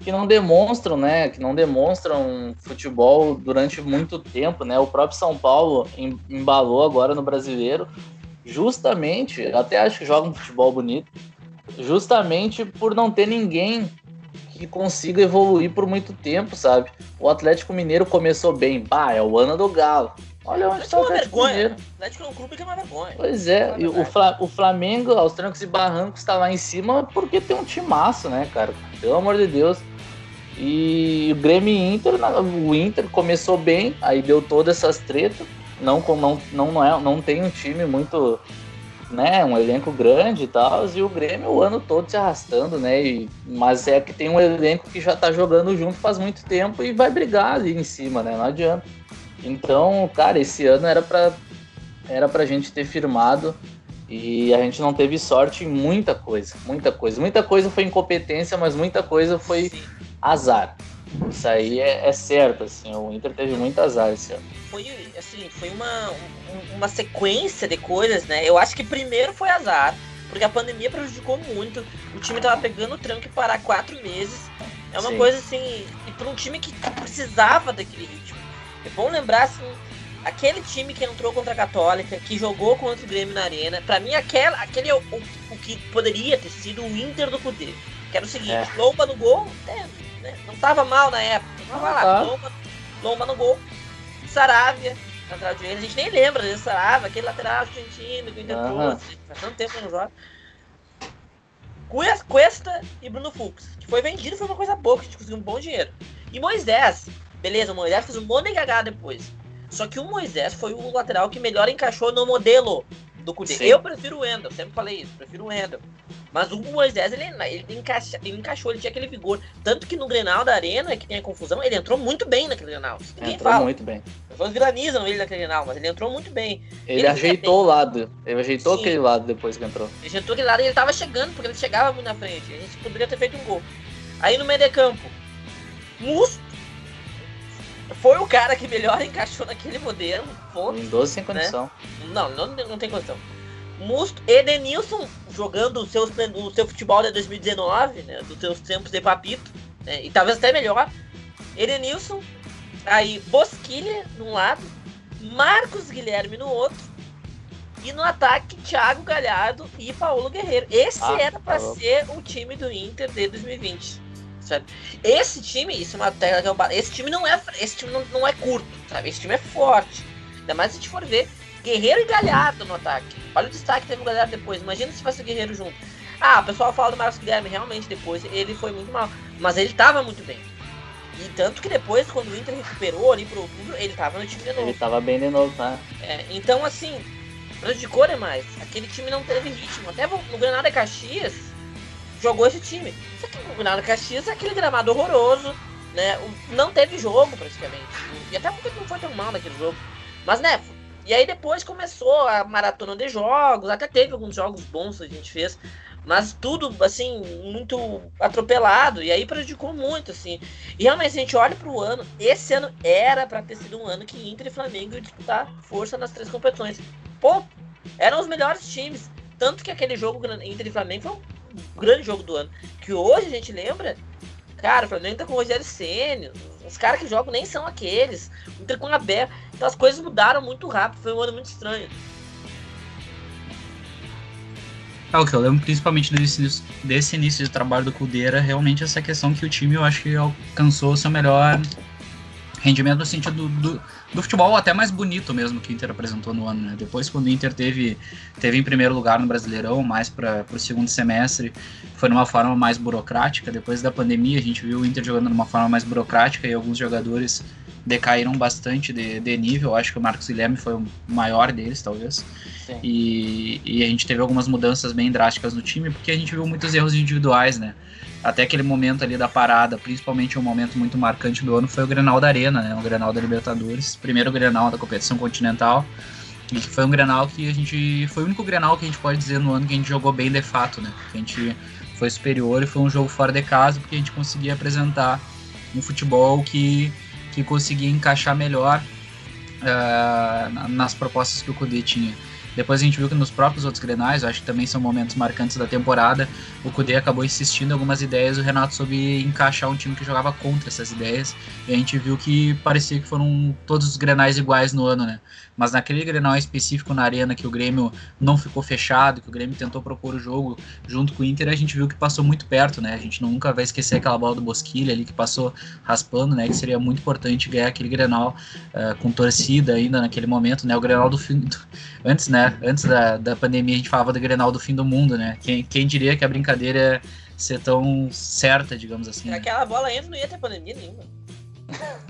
que 0.00 0.12
não 0.12 0.26
demonstram, 0.26 0.96
né? 0.96 1.28
Que 1.28 1.40
não 1.40 1.54
demonstram 1.54 2.54
futebol 2.58 3.34
durante 3.34 3.80
muito 3.80 4.18
tempo, 4.18 4.64
né? 4.64 4.78
O 4.78 4.86
próprio 4.86 5.18
São 5.18 5.36
Paulo 5.36 5.88
em- 5.96 6.18
embalou 6.28 6.84
agora 6.84 7.14
no 7.14 7.22
brasileiro, 7.22 7.88
justamente, 8.48 9.46
até 9.48 9.78
acho 9.78 9.98
que 9.98 10.06
joga 10.06 10.28
um 10.28 10.34
futebol 10.34 10.72
bonito, 10.72 11.06
justamente 11.78 12.64
por 12.64 12.94
não 12.94 13.10
ter 13.10 13.26
ninguém 13.26 13.88
que 14.52 14.66
consiga 14.66 15.22
evoluir 15.22 15.70
por 15.70 15.86
muito 15.86 16.12
tempo, 16.12 16.56
sabe? 16.56 16.90
O 17.20 17.28
Atlético 17.28 17.72
Mineiro 17.72 18.04
começou 18.04 18.52
bem, 18.56 18.80
pá, 18.84 19.12
é 19.12 19.22
o 19.22 19.38
ano 19.38 19.56
do 19.56 19.68
Galo. 19.68 20.10
Olha 20.44 20.70
onde 20.70 20.82
está 20.82 20.96
o 20.96 21.00
é 21.00 21.02
uma 21.02 21.08
Atlético 21.10 21.36
vergonha. 21.36 21.52
Mineiro. 21.54 21.74
O 21.74 21.94
Atlético 21.94 22.24
é 22.24 22.26
um 22.28 22.32
clube 22.32 22.56
que 22.56 22.62
é 22.62 22.64
uma 22.64 22.74
vergonha. 22.74 23.14
Pois 23.16 23.46
é, 23.46 23.74
e 23.78 23.86
o. 23.86 24.04
Fla- 24.06 24.36
o 24.40 24.48
Flamengo, 24.48 25.12
aos 25.12 25.34
trancos 25.34 25.60
e 25.60 25.66
barrancos, 25.66 26.24
tá 26.24 26.34
lá 26.34 26.50
em 26.50 26.56
cima 26.56 27.04
porque 27.12 27.40
tem 27.40 27.54
um 27.54 27.64
timaço, 27.64 28.28
né, 28.30 28.48
cara? 28.52 28.72
Pelo 29.00 29.14
amor 29.14 29.36
de 29.36 29.46
Deus. 29.46 29.78
E 30.56 31.28
o 31.32 31.40
Grêmio 31.40 31.72
Inter, 31.76 32.14
o 32.66 32.74
Inter 32.74 33.08
começou 33.10 33.56
bem, 33.56 33.94
aí 34.00 34.20
deu 34.22 34.42
todas 34.42 34.78
essas 34.78 34.98
tretas. 34.98 35.46
Não, 35.80 36.00
não, 36.00 36.40
não, 36.52 36.72
não, 36.72 36.84
é, 36.84 37.00
não 37.00 37.22
tem 37.22 37.42
um 37.42 37.50
time 37.50 37.84
muito, 37.86 38.38
né, 39.10 39.44
um 39.44 39.56
elenco 39.56 39.92
grande 39.92 40.44
e 40.44 40.46
tal. 40.46 40.88
E 40.88 41.02
o 41.02 41.08
Grêmio 41.08 41.50
o 41.50 41.62
ano 41.62 41.80
todo 41.80 42.10
se 42.10 42.16
arrastando, 42.16 42.78
né? 42.78 43.02
E, 43.02 43.28
mas 43.44 43.86
é 43.86 44.00
que 44.00 44.12
tem 44.12 44.28
um 44.28 44.40
elenco 44.40 44.88
que 44.90 45.00
já 45.00 45.14
tá 45.14 45.30
jogando 45.32 45.76
junto 45.76 45.94
faz 45.94 46.18
muito 46.18 46.44
tempo 46.44 46.82
e 46.82 46.92
vai 46.92 47.10
brigar 47.10 47.54
ali 47.54 47.76
em 47.76 47.84
cima, 47.84 48.22
né? 48.22 48.36
Não 48.36 48.44
adianta. 48.44 48.84
Então, 49.42 50.10
cara, 50.14 50.38
esse 50.38 50.66
ano 50.66 50.86
era 50.86 51.00
pra, 51.00 51.32
era 52.08 52.28
pra 52.28 52.44
gente 52.44 52.72
ter 52.72 52.84
firmado 52.84 53.54
e 54.08 54.54
a 54.54 54.58
gente 54.58 54.80
não 54.80 54.94
teve 54.94 55.18
sorte 55.18 55.64
em 55.64 55.68
muita 55.68 56.14
coisa, 56.14 56.54
muita 56.64 56.90
coisa. 56.90 57.20
Muita 57.20 57.42
coisa 57.42 57.70
foi 57.70 57.84
incompetência, 57.84 58.56
mas 58.56 58.74
muita 58.74 59.02
coisa 59.02 59.38
foi 59.38 59.68
Sim. 59.68 59.82
azar. 60.20 60.76
Isso 61.30 61.46
aí 61.48 61.80
é, 61.80 62.08
é 62.08 62.12
certo, 62.12 62.64
assim, 62.64 62.94
o 62.94 63.12
Inter 63.12 63.32
teve 63.34 63.54
muito 63.56 63.78
azar 63.80 64.12
esse 64.12 64.32
ano. 64.32 64.44
Foi, 64.70 64.86
assim, 65.16 65.48
foi 65.50 65.70
uma, 65.70 66.10
um- 66.10 66.76
uma 66.76 66.88
sequência 66.88 67.66
de 67.68 67.76
coisas, 67.76 68.26
né? 68.26 68.44
Eu 68.44 68.56
acho 68.58 68.74
que 68.74 68.84
primeiro 68.84 69.32
foi 69.32 69.48
azar, 69.50 69.94
porque 70.28 70.44
a 70.44 70.48
pandemia 70.48 70.90
prejudicou 70.90 71.38
muito. 71.38 71.86
O 72.14 72.20
time 72.20 72.40
tava 72.40 72.60
pegando 72.60 72.96
tranco 72.98 73.26
e 73.26 73.30
parar 73.30 73.62
quatro 73.62 74.00
meses. 74.02 74.50
É 74.92 74.98
uma 75.00 75.10
Sim. 75.10 75.18
coisa 75.18 75.38
assim, 75.38 75.86
e 76.06 76.12
para 76.12 76.28
um 76.28 76.34
time 76.34 76.58
que 76.58 76.72
precisava 77.00 77.72
daquele 77.72 78.06
ritmo. 78.06 78.38
É 78.86 78.90
bom 78.90 79.10
lembrar, 79.10 79.42
assim, 79.44 79.70
aquele 80.24 80.60
time 80.62 80.94
que 80.94 81.04
entrou 81.04 81.32
contra 81.32 81.52
a 81.52 81.56
Católica, 81.56 82.16
que 82.18 82.38
jogou 82.38 82.76
contra 82.76 83.04
o 83.04 83.08
Grêmio 83.08 83.34
na 83.34 83.44
Arena, 83.44 83.82
pra 83.84 84.00
mim 84.00 84.14
aquela, 84.14 84.56
aquele 84.58 84.88
é 84.88 84.94
o, 84.94 84.98
o, 84.98 85.22
o 85.50 85.58
que 85.58 85.76
poderia 85.90 86.38
ter 86.38 86.50
sido 86.50 86.82
o 86.84 86.96
Inter 86.96 87.30
do 87.30 87.38
Cudê. 87.38 87.74
Que 88.10 88.16
era 88.16 88.24
o 88.24 88.28
seguinte, 88.28 88.52
É. 88.52 89.06
No 89.06 89.16
gol, 89.16 89.46
é, 89.66 89.84
né, 90.30 90.38
não 90.46 90.54
tava 90.56 90.84
mal 90.84 91.10
na 91.10 91.20
época, 91.20 91.50
tava 91.68 91.90
lá, 91.90 92.02
Tá. 92.02 92.20
Lomba, 92.22 92.52
Lomba 93.02 93.26
no 93.26 93.36
gol, 93.36 93.58
Saravia, 94.28 94.96
lateral 95.30 95.54
direito, 95.54 95.78
a 95.78 95.80
gente 95.82 95.96
nem 95.96 96.10
lembra 96.10 96.42
desse 96.42 96.64
Saravia, 96.64 97.08
aquele 97.08 97.26
lateral 97.26 97.60
argentino 97.60 98.32
que 98.32 98.52
Aham. 98.52 98.68
trouxe, 98.96 99.18
faz 99.26 99.40
tanto 99.40 99.54
tempo 99.56 99.72
que 99.72 99.80
não 99.82 99.90
joga. 99.90 100.12
Cues- 101.88 102.22
Cuesta 102.22 102.80
e 103.00 103.08
Bruno 103.08 103.30
Fux, 103.30 103.76
que 103.80 103.86
foi 103.86 104.02
vendido 104.02 104.36
foi 104.36 104.46
uma 104.46 104.56
coisa 104.56 104.76
boa, 104.76 104.96
que 104.96 105.02
a 105.02 105.04
gente 105.04 105.16
conseguiu 105.16 105.38
um 105.38 105.42
bom 105.42 105.58
dinheiro. 105.58 105.90
E 106.30 106.38
Moisés, 106.38 107.06
beleza, 107.40 107.72
o 107.72 107.74
Moisés 107.74 108.04
fez 108.04 108.18
um 108.18 108.26
monte 108.26 108.48
de 108.48 108.54
cagada 108.54 108.90
depois. 108.90 109.32
Só 109.70 109.86
que 109.86 109.98
o 109.98 110.04
Moisés 110.04 110.52
foi 110.54 110.74
o 110.74 110.90
lateral 110.92 111.30
que 111.30 111.40
melhor 111.40 111.68
encaixou 111.68 112.12
no 112.12 112.26
modelo 112.26 112.84
do. 113.32 113.46
Sim. 113.46 113.64
Eu 113.64 113.80
prefiro 113.80 114.16
o 114.16 114.20
Wendel, 114.20 114.50
sempre 114.52 114.72
falei 114.72 115.02
isso, 115.02 115.12
prefiro 115.16 115.44
o 115.44 115.46
Wendel. 115.48 115.80
Mas 116.32 116.52
o 116.52 116.58
Moisés, 116.60 117.12
ele, 117.12 117.24
ele, 117.24 117.64
encaixa, 117.70 118.18
ele 118.22 118.38
encaixou, 118.38 118.70
ele 118.70 118.80
tinha 118.80 118.90
aquele 118.90 119.06
vigor. 119.06 119.40
Tanto 119.64 119.86
que 119.86 119.96
no 119.96 120.06
Grenal 120.06 120.44
da 120.44 120.54
Arena, 120.54 120.96
que 120.96 121.06
tem 121.06 121.18
a 121.18 121.22
confusão, 121.22 121.62
ele 121.62 121.74
entrou 121.74 121.96
muito 121.98 122.26
bem 122.26 122.48
naquele 122.48 122.70
Grenal. 122.70 122.98
Ninguém 123.16 123.34
Entrou 123.34 123.52
fala. 123.52 123.64
muito 123.64 123.82
bem. 123.82 124.02
As 124.06 124.36
pessoas 124.36 124.52
viranizam 124.52 125.06
ele 125.06 125.16
naquele 125.16 125.40
Grenal, 125.40 125.64
mas 125.66 125.76
ele 125.76 125.88
entrou 125.88 126.10
muito 126.10 126.30
bem. 126.30 126.62
Ele, 126.86 127.00
Ele 127.00 127.06
ajeitou 127.06 127.62
o 127.62 127.66
lado, 127.66 128.10
ele 128.26 128.40
ajeitou 128.40 128.74
Sim. 128.76 128.80
aquele 128.82 128.98
lado 128.98 129.26
depois 129.26 129.56
que 129.56 129.64
entrou. 129.64 129.88
Ele 130.02 130.18
entrou 130.18 130.34
aquele 130.34 130.46
lado 130.48 130.60
e 130.60 130.66
ele 130.66 130.74
tava 130.74 130.92
chegando, 130.92 131.32
porque 131.34 131.46
ele 131.48 131.54
chegava 131.58 131.92
muito 131.92 132.04
na 132.04 132.14
frente. 132.14 132.52
A 132.52 132.56
gente 132.56 132.76
poderia 132.78 133.06
ter 133.06 133.16
feito 133.16 133.36
um 133.36 133.44
gol. 133.44 133.62
Aí 134.20 134.36
no 134.36 134.44
meio 134.44 134.58
de 134.58 134.68
campo, 134.68 135.08
Musto 136.00 136.38
foi 138.00 138.18
o 138.18 138.26
cara 138.26 138.54
que 138.56 138.68
melhor 138.68 139.00
encaixou 139.02 139.46
naquele 139.46 139.78
modelo. 139.78 140.26
Ponto. 140.52 140.78
Em 140.78 140.88
12 140.88 141.12
sem 141.12 141.24
condição. 141.24 141.70
Não, 142.12 142.30
não, 142.30 142.46
não 142.46 142.78
tem 142.78 142.90
questão. 142.90 143.16
Musto, 143.78 144.22
Edenilson 144.26 145.08
jogando 145.30 145.78
o 145.78 145.86
seu, 145.86 146.04
o 146.04 146.50
seu 146.50 146.66
futebol 146.66 147.02
de 147.02 147.12
2019, 147.12 148.02
né, 148.02 148.20
dos 148.22 148.38
seus 148.38 148.60
tempos 148.60 148.90
de 148.90 149.00
papito, 149.00 149.52
né, 149.84 150.02
e 150.04 150.10
talvez 150.10 150.38
até 150.38 150.52
melhor. 150.52 150.90
Edenilson, 151.56 152.20
aí 152.84 153.20
Bosquilha 153.28 154.04
num 154.16 154.32
lado, 154.32 154.62
Marcos 155.20 155.90
Guilherme 155.90 156.36
no 156.36 156.48
outro, 156.48 156.88
e 157.84 157.92
no 157.92 158.02
ataque 158.02 158.56
Thiago 158.56 159.02
Galhardo 159.02 159.70
e 159.78 159.92
Paulo 159.92 160.28
Guerreiro. 160.28 160.66
Esse 160.70 161.02
Ah, 161.02 161.16
era 161.20 161.38
pra 161.38 161.58
tá 161.58 161.74
ser 161.74 162.04
o 162.10 162.20
time 162.20 162.56
do 162.56 162.70
Inter 162.70 163.10
de 163.10 163.28
2020. 163.28 164.07
Sabe? 164.48 164.64
Esse 165.04 165.42
time, 165.42 165.74
isso 165.74 165.96
é 165.96 166.00
uma 166.00 166.10
tecla 166.10 166.40
que 166.40 166.48
eu 166.48 166.56
Esse 166.70 166.90
time 166.92 167.10
não 167.10 167.26
é, 167.26 167.40
esse 167.60 167.76
time 167.76 167.92
não, 167.92 168.02
não 168.06 168.26
é 168.26 168.32
curto, 168.32 168.66
sabe? 168.88 169.10
Esse 169.10 169.20
time 169.20 169.34
é 169.34 169.38
forte. 169.38 170.02
Ainda 170.40 170.54
mais 170.54 170.72
se 170.72 170.78
a 170.78 170.80
gente 170.80 170.90
for 170.90 171.04
ver 171.04 171.28
Guerreiro 171.62 172.00
e 172.00 172.04
Galhardo 172.06 172.64
no 172.64 172.74
ataque. 172.74 173.16
Olha 173.34 173.48
o 173.48 173.50
destaque 173.50 173.82
que 173.82 173.88
teve 173.88 174.00
o 174.00 174.04
Galhardo 174.04 174.30
depois. 174.30 174.62
Imagina 174.62 174.90
se 174.90 175.02
fosse 175.02 175.20
o 175.20 175.24
Guerreiro 175.24 175.54
junto. 175.54 175.74
Ah, 176.20 176.40
o 176.40 176.44
pessoal 176.44 176.72
fala 176.72 176.92
do 176.92 176.96
Marcos 176.96 177.18
Guilherme, 177.18 177.48
realmente 177.48 177.88
depois 177.88 178.24
ele 178.24 178.54
foi 178.54 178.72
muito 178.72 178.90
mal. 178.90 179.08
Mas 179.38 179.56
ele 179.58 179.72
tava 179.74 180.02
muito 180.02 180.24
bem. 180.24 180.40
E 181.20 181.28
tanto 181.30 181.60
que 181.60 181.68
depois, 181.68 182.10
quando 182.10 182.28
o 182.28 182.36
Inter 182.36 182.54
recuperou 182.54 183.12
ali 183.12 183.26
pro 183.26 183.42
outubro, 183.42 183.76
ele 183.76 183.92
tava 183.92 184.18
no 184.18 184.26
time 184.26 184.42
de 184.42 184.52
novo. 184.52 184.68
Ele 184.68 184.78
tava 184.78 185.00
bem 185.00 185.18
de 185.18 185.28
novo, 185.28 185.52
né? 185.60 185.78
É, 186.00 186.24
então, 186.30 186.64
assim, 186.64 186.98
prejudicou 187.60 188.06
demais. 188.06 188.44
Aquele 188.62 188.86
time 188.86 189.10
não 189.10 189.22
teve 189.24 189.50
ritmo. 189.50 189.90
Até 189.90 190.06
no 190.06 190.38
Granada 190.38 190.70
Caxias 190.70 191.34
jogou 192.20 192.46
esse 192.46 192.60
time. 192.60 192.92
Só 193.20 193.26
que 193.26 193.38
no 193.48 193.54
Granada 193.54 193.82
Caxias 193.82 194.28
é 194.28 194.32
aquele 194.32 194.54
gramado 194.54 194.90
horroroso, 194.90 195.54
né? 195.94 196.18
O- 196.18 196.54
Não 196.54 196.72
teve 196.72 196.98
jogo 196.98 197.36
praticamente. 197.36 197.84
E 198.30 198.36
até 198.36 198.50
porque 198.50 198.70
não 198.78 198.86
foi 198.86 198.98
tão 198.98 199.12
mal 199.14 199.32
naquele 199.32 199.56
jogo. 199.58 199.76
Mas, 200.26 200.40
né? 200.40 200.60
E 201.06 201.14
aí 201.14 201.26
depois 201.26 201.64
começou 201.64 202.28
a 202.28 202.44
maratona 202.44 202.94
de 202.94 203.08
jogos. 203.08 203.70
Até 203.70 203.86
teve 203.86 204.12
alguns 204.12 204.34
jogos 204.34 204.62
bons 204.64 204.98
que 204.98 205.04
a 205.04 205.08
gente 205.08 205.30
fez. 205.32 205.58
Mas 206.04 206.32
tudo, 206.38 206.74
assim, 206.82 207.20
muito 207.44 208.00
atropelado. 208.20 209.02
E 209.02 209.10
aí 209.10 209.24
prejudicou 209.26 209.72
muito, 209.72 210.10
assim. 210.10 210.38
E 210.78 210.84
realmente, 210.84 211.08
a 211.08 211.20
gente 211.20 211.36
olha 211.36 211.56
pro 211.56 211.80
ano, 211.80 212.04
esse 212.18 212.52
ano 212.54 212.74
era 212.84 213.26
pra 213.26 213.42
ter 213.42 213.56
sido 213.56 213.78
um 213.80 213.86
ano 213.86 214.04
que 214.04 214.28
Inter 214.30 214.46
e 214.46 214.50
Flamengo 214.50 214.94
iam 214.94 215.00
disputar 215.00 215.50
força 215.62 215.96
nas 215.98 216.10
três 216.12 216.28
competições. 216.28 216.78
Pô, 217.20 217.42
eram 217.98 218.20
os 218.20 218.26
melhores 218.26 218.66
times. 218.68 219.10
Tanto 219.38 219.62
que 219.64 219.70
aquele 219.70 219.96
jogo 219.96 220.20
Inter 220.42 220.66
e 220.66 220.70
Flamengo 220.70 221.02
foi 221.02 221.12
um 221.12 221.20
grande 221.76 222.02
jogo 222.04 222.22
do 222.22 222.36
ano. 222.36 222.50
Que 222.80 222.92
hoje 222.92 223.26
a 223.26 223.30
gente 223.30 223.52
lembra, 223.52 223.96
cara, 224.56 224.86
o 224.86 224.88
Flamengo 224.88 225.16
tá 225.16 225.26
com 225.26 225.32
o 225.32 225.36
Rogério 225.36 225.64
Ceni. 225.64 226.30
Os 226.66 226.76
caras 226.76 227.00
que 227.00 227.08
jogam 227.08 227.32
nem 227.32 227.46
são 227.46 227.66
aqueles. 227.66 228.30
O 228.58 228.62
Inter 228.62 228.78
com 228.78 228.86
a 228.88 228.98
Bé. 228.98 229.28
Então 229.54 229.66
as 229.66 229.74
coisas 229.74 230.00
mudaram 230.00 230.42
muito 230.42 230.68
rápido. 230.68 231.00
Foi 231.00 231.12
um 231.12 231.20
ano 231.20 231.32
muito 231.32 231.46
estranho. 231.46 231.88
É, 235.12 235.16
o 235.16 235.24
que 235.24 235.34
eu 235.34 235.40
lembro 235.40 235.60
principalmente 235.64 236.12
desse, 236.14 236.40
início- 236.42 236.64
desse 236.84 237.16
início 237.16 237.44
de 237.44 237.50
trabalho 237.50 237.86
do 237.86 237.92
Cudê 237.92 238.24
era 238.24 238.40
realmente 238.40 238.84
essa 238.84 239.00
questão 239.00 239.32
que 239.32 239.44
o 239.46 239.48
time, 239.48 239.74
eu 239.74 239.82
acho 239.82 240.02
que 240.02 240.14
alcançou 240.14 240.96
seu 240.98 241.10
melhor 241.10 241.58
rendimento 242.60 242.98
no 242.98 243.06
sentido 243.06 243.48
do, 243.48 243.48
do, 243.48 243.82
do 244.12 244.22
futebol 244.22 244.56
até 244.56 244.72
mais 244.72 244.90
bonito 244.90 245.34
mesmo 245.34 245.60
que 245.60 245.70
o 245.70 245.72
Inter 245.72 245.90
apresentou 245.90 246.32
no 246.32 246.48
ano, 246.48 246.62
né? 246.62 246.74
Depois, 246.78 247.10
quando 247.10 247.26
o 247.26 247.28
Inter 247.28 247.52
teve, 247.52 247.96
teve 248.40 248.56
em 248.56 248.62
primeiro 248.62 248.94
lugar 248.94 249.20
no 249.20 249.26
Brasileirão, 249.26 249.82
mais 249.82 250.08
para 250.08 250.46
o 250.52 250.58
segundo 250.58 250.88
semestre, 250.88 251.52
foi 251.94 252.08
numa 252.08 252.24
forma 252.24 252.56
mais 252.56 252.78
burocrática. 252.78 253.52
Depois 253.52 253.82
da 253.82 253.90
pandemia, 253.90 254.38
a 254.38 254.42
gente 254.42 254.64
viu 254.64 254.80
o 254.80 254.86
Inter 254.86 255.04
jogando 255.04 255.28
numa 255.28 255.44
forma 255.44 255.68
mais 255.68 255.84
burocrática 255.84 256.48
e 256.48 256.54
alguns 256.54 256.78
jogadores 256.78 257.44
decaíram 257.84 258.32
bastante 258.32 258.92
de, 258.92 259.20
de 259.20 259.36
nível. 259.36 259.74
Acho 259.74 259.92
que 259.92 259.98
o 259.98 260.02
Marcos 260.02 260.26
Guilherme 260.28 260.56
foi 260.56 260.74
o 260.74 260.86
maior 261.06 261.52
deles, 261.52 261.82
talvez. 261.82 262.24
E, 262.82 263.60
e, 263.64 263.82
a 263.82 263.86
gente 263.86 264.06
teve 264.06 264.20
algumas 264.20 264.46
mudanças 264.46 264.92
bem 264.92 265.10
drásticas 265.10 265.54
no 265.54 265.62
time, 265.62 265.90
porque 265.90 266.10
a 266.10 266.16
gente 266.16 266.34
viu 266.34 266.46
muitos 266.46 266.74
erros 266.74 266.94
individuais, 266.94 267.58
né? 267.58 267.74
Até 268.22 268.42
aquele 268.42 268.62
momento 268.62 269.04
ali 269.04 269.16
da 269.16 269.28
parada, 269.28 269.78
principalmente 269.78 270.38
um 270.38 270.42
momento 270.42 270.76
muito 270.76 270.98
marcante 270.98 271.44
do 271.44 271.56
ano, 271.56 271.68
foi 271.68 271.84
o 271.84 271.86
Grenal 271.86 272.20
da 272.20 272.26
Arena, 272.28 272.60
né? 272.60 272.74
O 272.74 272.82
Grenal 272.82 273.12
da 273.12 273.20
Libertadores, 273.20 273.94
primeiro 273.94 274.32
Grenal 274.32 274.70
da 274.70 274.78
competição 274.78 275.16
continental. 275.16 275.86
E 276.52 276.60
foi 276.60 276.84
um 276.84 276.90
Grenal 276.90 277.28
que 277.28 277.48
a 277.48 277.54
gente. 277.54 278.08
Foi 278.08 278.24
o 278.24 278.26
único 278.26 278.42
Grenal 278.42 278.76
que 278.76 278.84
a 278.84 278.88
gente 278.88 278.98
pode 278.98 279.18
dizer 279.18 279.38
no 279.38 279.52
ano 279.52 279.66
que 279.66 279.74
a 279.74 279.76
gente 279.76 279.88
jogou 279.88 280.12
bem 280.12 280.30
de 280.30 280.42
fato, 280.42 280.80
né? 280.80 280.92
Que 281.12 281.18
a 281.18 281.20
gente 281.20 281.56
foi 281.96 282.10
superior 282.10 282.62
e 282.62 282.66
foi 282.66 282.82
um 282.82 282.90
jogo 282.90 283.08
fora 283.08 283.30
de 283.30 283.42
casa, 283.42 283.78
porque 283.80 283.94
a 283.94 283.98
gente 283.98 284.12
conseguia 284.12 284.54
apresentar 284.54 285.20
um 285.74 285.82
futebol 285.82 286.42
que 286.42 286.92
que 287.32 287.44
conseguia 287.44 287.88
encaixar 287.88 288.34
melhor 288.34 288.82
uh, 289.62 290.68
nas 290.68 290.92
propostas 290.94 291.42
que 291.42 291.50
o 291.50 291.54
Kudê 291.54 291.82
tinha. 291.82 292.12
Depois 292.58 292.80
a 292.80 292.84
gente 292.84 292.98
viu 292.98 293.08
que 293.08 293.14
nos 293.14 293.30
próprios 293.30 293.64
outros 293.64 293.80
grenais, 293.80 294.24
acho 294.24 294.40
que 294.40 294.44
também 294.46 294.66
são 294.66 294.80
momentos 294.80 295.14
marcantes 295.14 295.56
da 295.56 295.68
temporada, 295.68 296.28
o 296.60 296.72
Cudê 296.72 296.96
acabou 296.96 297.24
insistindo 297.24 297.70
em 297.70 297.72
algumas 297.72 298.02
ideias, 298.02 298.36
o 298.36 298.42
Renato 298.42 298.74
soube 298.74 299.22
encaixar 299.22 299.70
um 299.70 299.76
time 299.76 299.94
que 299.94 300.04
jogava 300.04 300.32
contra 300.32 300.68
essas 300.68 300.90
ideias, 300.90 301.36
e 301.68 301.72
a 301.72 301.76
gente 301.76 301.96
viu 302.00 302.18
que 302.18 302.56
parecia 302.56 303.00
que 303.00 303.06
foram 303.06 303.56
todos 303.64 303.86
os 303.86 303.96
grenais 303.96 304.38
iguais 304.38 304.72
no 304.72 304.84
ano, 304.86 305.06
né? 305.06 305.20
Mas 305.58 305.72
naquele 305.72 306.04
grenal 306.04 306.36
específico 306.36 306.94
na 306.94 307.02
arena 307.02 307.34
que 307.34 307.46
o 307.46 307.50
Grêmio 307.50 307.92
não 308.20 308.38
ficou 308.38 308.62
fechado, 308.62 309.20
que 309.20 309.28
o 309.28 309.32
Grêmio 309.32 309.56
tentou 309.56 309.82
propor 309.82 310.14
o 310.14 310.18
jogo 310.20 310.56
junto 310.86 311.12
com 311.12 311.24
o 311.24 311.26
Inter, 311.26 311.48
a 311.48 311.56
gente 311.56 311.74
viu 311.74 311.88
que 311.88 311.96
passou 311.96 312.24
muito 312.24 312.46
perto, 312.46 312.80
né? 312.80 312.94
A 312.94 312.98
gente 312.98 313.20
nunca 313.20 313.52
vai 313.52 313.64
esquecer 313.64 313.96
aquela 313.96 314.16
bola 314.16 314.36
do 314.36 314.40
Bosquilha 314.40 314.92
ali 314.92 315.04
que 315.04 315.12
passou 315.12 315.52
raspando, 315.82 316.36
né? 316.36 316.46
Que 316.46 316.54
seria 316.54 316.78
muito 316.78 317.00
importante 317.00 317.48
ganhar 317.48 317.66
aquele 317.66 317.88
grenal 317.88 318.36
uh, 318.72 318.96
com 318.98 319.10
torcida 319.10 319.74
ainda 319.74 320.00
naquele 320.00 320.28
momento, 320.28 320.64
né? 320.64 320.76
O 320.76 320.80
grenal 320.80 321.10
do 321.10 321.18
fim. 321.18 321.40
Do... 321.40 321.58
Antes, 322.04 322.28
né? 322.28 322.56
Antes 322.62 322.84
da, 322.84 323.16
da 323.16 323.34
pandemia 323.34 323.74
a 323.74 323.78
gente 323.78 323.88
falava 323.88 324.12
do 324.12 324.20
grenal 324.20 324.52
do 324.52 324.60
fim 324.60 324.76
do 324.76 324.84
mundo, 324.84 325.18
né? 325.18 325.36
Quem, 325.40 325.64
quem 325.64 325.88
diria 325.88 326.16
que 326.16 326.24
a 326.24 326.28
brincadeira 326.28 327.02
ser 327.36 327.58
tão 327.60 328.08
certa, 328.12 328.78
digamos 328.78 329.08
assim. 329.08 329.30
Né? 329.30 329.36
Aquela 329.36 329.66
bola 329.66 329.88
ainda 329.88 330.08
não 330.08 330.16
ia 330.16 330.28
ter 330.28 330.38
pandemia 330.38 330.74
nenhuma. 330.74 331.02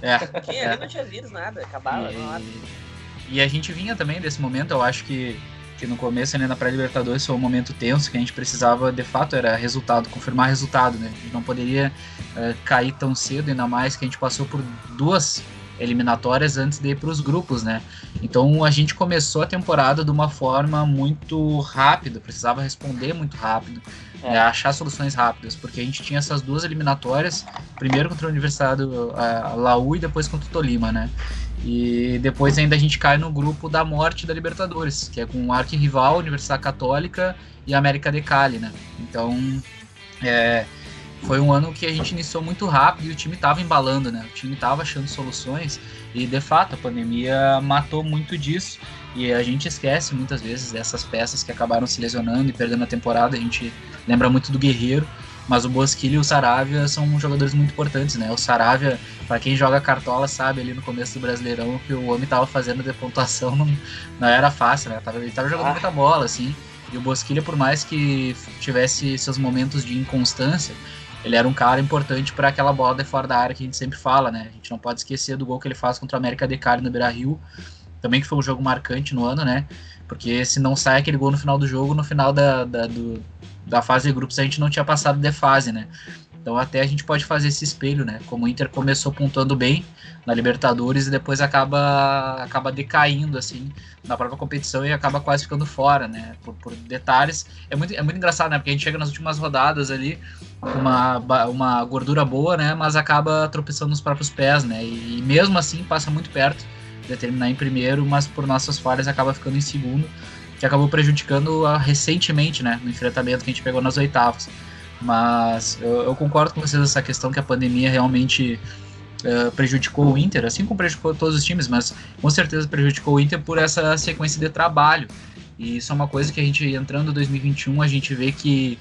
É. 0.01 0.19
Quem 0.41 0.61
ali 0.61 0.75
é. 0.75 0.77
não 0.77 0.87
tinha 0.87 1.05
vírus, 1.05 1.31
nada, 1.31 1.61
acabava 1.61 2.11
e... 2.13 2.88
E 3.31 3.41
a 3.41 3.49
gente 3.49 3.73
vinha 3.73 3.95
também 3.95 4.21
desse 4.21 4.41
momento, 4.41 4.73
eu 4.73 4.83
acho 4.83 5.05
que, 5.05 5.39
que 5.79 5.87
no 5.87 5.97
começo, 5.97 6.37
né, 6.39 6.47
na 6.47 6.57
pré-Libertadores, 6.57 7.25
foi 7.25 7.35
um 7.35 7.39
momento 7.39 7.73
tenso 7.73 8.11
que 8.11 8.17
a 8.17 8.21
gente 8.21 8.33
precisava, 8.33 8.91
de 8.91 9.03
fato, 9.03 9.37
era 9.37 9.55
resultado, 9.57 10.09
confirmar 10.09 10.49
resultado, 10.49 10.99
né? 10.99 11.11
A 11.13 11.23
gente 11.23 11.33
não 11.33 11.43
poderia 11.43 11.93
uh, 12.37 12.55
cair 12.65 12.93
tão 12.93 13.15
cedo, 13.15 13.51
ainda 13.51 13.67
mais 13.67 13.97
que 13.97 14.05
a 14.05 14.09
gente 14.09 14.19
passou 14.19 14.47
por 14.47 14.63
duas 14.97 15.43
eliminatórias 15.79 16.57
antes 16.57 16.79
de 16.79 16.89
ir 16.91 16.97
para 16.99 17.09
os 17.09 17.21
grupos, 17.21 17.63
né? 17.63 17.83
Então 18.23 18.65
a 18.65 18.71
gente 18.71 18.95
começou 18.95 19.43
a 19.43 19.47
temporada 19.47 20.05
de 20.05 20.11
uma 20.11 20.29
forma 20.29 20.85
muito 20.85 21.61
rápida, 21.61 22.19
precisava 22.19 22.63
responder 22.63 23.13
muito 23.13 23.37
rápido, 23.37 23.81
é. 24.23 24.33
né? 24.33 24.39
achar 24.39 24.73
soluções 24.73 25.15
rápidas, 25.15 25.55
porque 25.55 25.81
a 25.81 25.85
gente 25.85 26.03
tinha 26.03 26.19
essas 26.19 26.43
duas 26.43 26.65
eliminatórias, 26.65 27.47
primeiro 27.77 28.09
contra 28.09 28.27
a 28.27 28.31
Universidade 28.31 28.83
a 29.15 29.55
Laú 29.55 29.95
e 29.95 29.99
depois 29.99 30.27
contra 30.27 30.49
o 30.49 30.51
Tolima, 30.51 30.91
né? 30.91 31.09
E 31.65 32.19
depois 32.21 32.57
ainda 32.57 32.77
a 32.77 32.79
gente 32.79 32.99
cai 32.99 33.19
no 33.19 33.31
grupo 33.31 33.69
da 33.69 33.85
morte 33.85 34.27
da 34.27 34.35
Libertadores, 34.35 35.09
que 35.09 35.21
é 35.21 35.27
com 35.27 35.47
o 35.47 35.53
arquirrival, 35.53 36.19
Universidade 36.19 36.63
Católica 36.63 37.37
e 37.67 37.75
América 37.75 38.13
de 38.13 38.23
Cali, 38.23 38.59
né? 38.59 38.73
Então, 39.01 39.37
é, 40.23 40.65
foi 41.23 41.41
um 41.41 41.53
ano 41.53 41.73
que 41.73 41.85
a 41.87 41.93
gente 41.93 42.13
iniciou 42.13 42.43
muito 42.43 42.67
rápido 42.67 43.09
e 43.09 43.11
o 43.11 43.15
time 43.15 43.35
estava 43.35 43.61
embalando, 43.61 44.11
né? 44.11 44.25
O 44.31 44.35
time 44.35 44.55
estava 44.55 44.83
achando 44.83 45.09
soluções 45.09 45.81
e, 46.15 46.27
de 46.27 46.41
fato, 46.41 46.75
a 46.75 46.79
pandemia 46.79 47.61
matou 47.61 48.03
muito 48.05 48.39
disso. 48.39 48.79
E 49.17 49.33
a 49.33 49.43
gente 49.43 49.67
esquece 49.67 50.15
muitas 50.15 50.41
vezes 50.41 50.71
dessas 50.71 51.03
peças 51.03 51.43
que 51.43 51.51
acabaram 51.51 51.87
se 51.87 52.01
lesionando 52.01 52.51
e 52.51 52.53
perdendo 52.53 52.85
a 52.85 52.87
temporada. 52.87 53.37
A 53.37 53.41
gente 53.41 53.73
lembra 54.07 54.31
muito 54.31 54.53
do 54.53 54.59
Guerreiro, 54.59 55.07
mas 55.49 55.65
o 55.65 55.69
Bosquilha 55.69 56.17
e 56.17 56.19
o 56.19 56.25
Saravia 56.25 56.87
são 56.87 57.19
jogadores 57.19 57.55
muito 57.55 57.71
importantes, 57.71 58.17
né? 58.17 58.31
O 58.31 58.37
Saravia, 58.37 59.01
para 59.27 59.41
quem 59.41 59.57
joga 59.57 59.81
cartola, 59.81 60.29
sabe 60.29 60.61
ali 60.61 60.75
no 60.75 60.83
começo 60.83 61.15
do 61.15 61.21
Brasileirão 61.21 61.81
que 61.87 61.95
o 61.95 62.09
homem 62.09 62.29
tava 62.29 62.47
fazendo 62.47 62.83
de 62.83 62.93
pontuação 62.93 63.57
não, 63.57 63.67
não 64.21 64.29
era 64.29 64.51
fácil, 64.51 64.91
né? 64.91 65.01
Ele 65.15 65.31
tava 65.31 65.49
jogando 65.49 65.69
ah. 65.69 65.73
muita 65.73 65.91
bola, 65.91 66.27
assim. 66.27 66.55
E 66.93 66.99
o 66.99 67.01
Bosquilha, 67.01 67.43
por 67.43 67.57
mais 67.57 67.83
que 67.83 68.37
tivesse 68.61 69.17
seus 69.19 69.39
momentos 69.39 69.85
de 69.85 69.99
inconstância, 69.99 70.75
ele 71.25 71.35
era 71.35 71.49
um 71.49 71.53
cara 71.53 71.81
importante 71.81 72.33
para 72.33 72.49
aquela 72.49 72.73
bola 72.73 72.95
de 72.95 73.05
fora 73.05 73.27
da 73.27 73.39
área 73.39 73.55
que 73.55 73.63
a 73.63 73.67
gente 73.67 73.77
sempre 73.77 73.99
fala, 73.99 74.31
né? 74.31 74.49
A 74.51 74.55
gente 74.55 74.71
não 74.71 74.79
pode 74.79 75.01
esquecer 75.01 75.37
do 75.37 75.47
gol 75.47 75.59
que 75.59 75.67
ele 75.67 75.75
faz 75.75 75.99
contra 75.99 76.17
o 76.17 76.21
América 76.21 76.47
de 76.47 76.57
Cali 76.59 76.83
no 76.83 76.91
Beira-Rio, 76.91 77.41
também 78.01 78.21
que 78.21 78.27
foi 78.27 78.39
um 78.39 78.43
jogo 78.43 78.63
marcante 78.63 79.15
no 79.15 79.25
ano, 79.25 79.45
né? 79.45 79.67
Porque 80.07 80.45
se 80.45 80.61
não 80.61 80.77
sai 80.77 81.01
aquele 81.01 81.17
gol 81.17 81.31
no 81.31 81.39
final 81.39 81.59
do 81.59 81.67
jogo, 81.67 81.95
no 81.95 82.05
final 82.05 82.33
da, 82.33 82.65
da 82.65 82.87
do, 82.87 83.23
da 83.69 83.83
fase 83.83 84.09
de 84.09 84.15
grupos 84.15 84.39
a 84.39 84.43
gente 84.43 84.59
não 84.59 84.71
tinha 84.71 84.85
passado 84.85 85.19
de 85.19 85.33
fase, 85.33 85.71
né? 85.71 85.87
Então 86.41 86.57
até 86.57 86.81
a 86.81 86.87
gente 86.87 87.05
pode 87.05 87.25
fazer 87.25 87.49
esse 87.49 87.63
espelho, 87.63 88.05
né? 88.05 88.21
Como 88.27 88.47
o 88.47 88.49
Inter 88.49 88.69
começou 88.71 89.13
pontuando 89.13 89.55
bem 89.55 89.85
na 90.25 90.33
Libertadores 90.33 91.07
e 91.07 91.11
depois 91.11 91.41
acaba 91.41 92.43
acaba 92.43 92.73
decaindo 92.73 93.37
assim 93.37 93.71
na 94.03 94.17
própria 94.17 94.39
competição 94.39 94.85
e 94.85 94.93
acaba 94.93 95.21
quase 95.21 95.43
ficando 95.43 95.67
fora, 95.67 96.09
né? 96.09 96.33
Por, 96.43 96.55
por 96.55 96.75
detalhes. 96.75 97.45
É 97.69 97.77
muito, 97.77 97.95
é 97.95 98.03
muito 98.03 98.17
engraçado, 98.17 98.51
né? 98.51 98.59
Porque 98.59 98.71
a 98.71 98.73
gente 98.73 98.83
chega 98.83 98.97
nas 98.97 99.09
últimas 99.09 99.39
rodadas 99.39 99.91
ali 99.91 100.19
com 100.61 100.71
uma, 100.71 101.19
uma 101.47 101.85
gordura 101.85 102.25
boa, 102.25 102.57
né? 102.57 102.75
Mas 102.75 102.97
acaba 102.97 103.47
tropeçando 103.49 103.91
nos 103.91 104.01
próprios 104.01 104.31
pés, 104.31 104.65
né? 104.65 104.83
E, 104.83 105.19
e 105.19 105.23
mesmo 105.23 105.59
assim 105.59 105.85
passa 105.85 106.11
muito 106.11 106.31
perto 106.31 106.65
de 107.07 107.17
terminar 107.17 107.51
em 107.51 107.55
primeiro, 107.55 108.07
mas 108.07 108.27
por 108.27 108.47
nossas 108.47 108.79
falhas 108.79 109.09
acaba 109.09 109.35
ficando 109.35 109.57
em 109.57 109.63
segundo 109.63 110.09
que 110.59 110.67
acabou 110.67 110.89
prejudicando 110.89 111.65
a, 111.67 111.79
recentemente, 111.79 112.63
né, 112.63 112.81
no 112.83 112.91
enfrentamento 112.91 113.45
que 113.45 113.51
a 113.51 113.53
gente 113.53 113.63
pegou 113.63 113.81
nas 113.81 113.97
oitavas. 113.97 114.49
Mas 115.01 115.79
eu, 115.81 116.03
eu 116.03 116.17
concordo 116.17 116.55
com 116.55 116.61
vocês 116.61 116.81
nessa 116.81 117.01
questão 117.01 117.31
que 117.31 117.39
a 117.39 117.43
pandemia 117.43 117.89
realmente 117.91 118.59
uh, 119.25 119.53
prejudicou 119.53 120.13
o 120.13 120.19
Inter, 120.19 120.45
assim 120.45 120.65
como 120.65 120.77
prejudicou 120.77 121.15
todos 121.15 121.37
os 121.37 121.45
times, 121.45 121.69
mas 121.69 121.95
com 122.21 122.29
certeza 122.29 122.67
prejudicou 122.67 123.15
o 123.15 123.21
Inter 123.21 123.41
por 123.41 123.59
essa 123.59 123.97
sequência 123.97 124.41
de 124.41 124.49
trabalho. 124.49 125.07
E 125.59 125.77
isso 125.77 125.93
é 125.93 125.95
uma 125.95 126.09
coisa 126.09 126.33
que 126.33 126.41
a 126.41 126.45
gente, 126.45 126.65
entrando 126.75 127.11
em 127.11 127.15
2021, 127.15 127.81
a 127.83 127.89
gente 127.89 128.15
vê 128.15 128.33
que, 128.33 128.79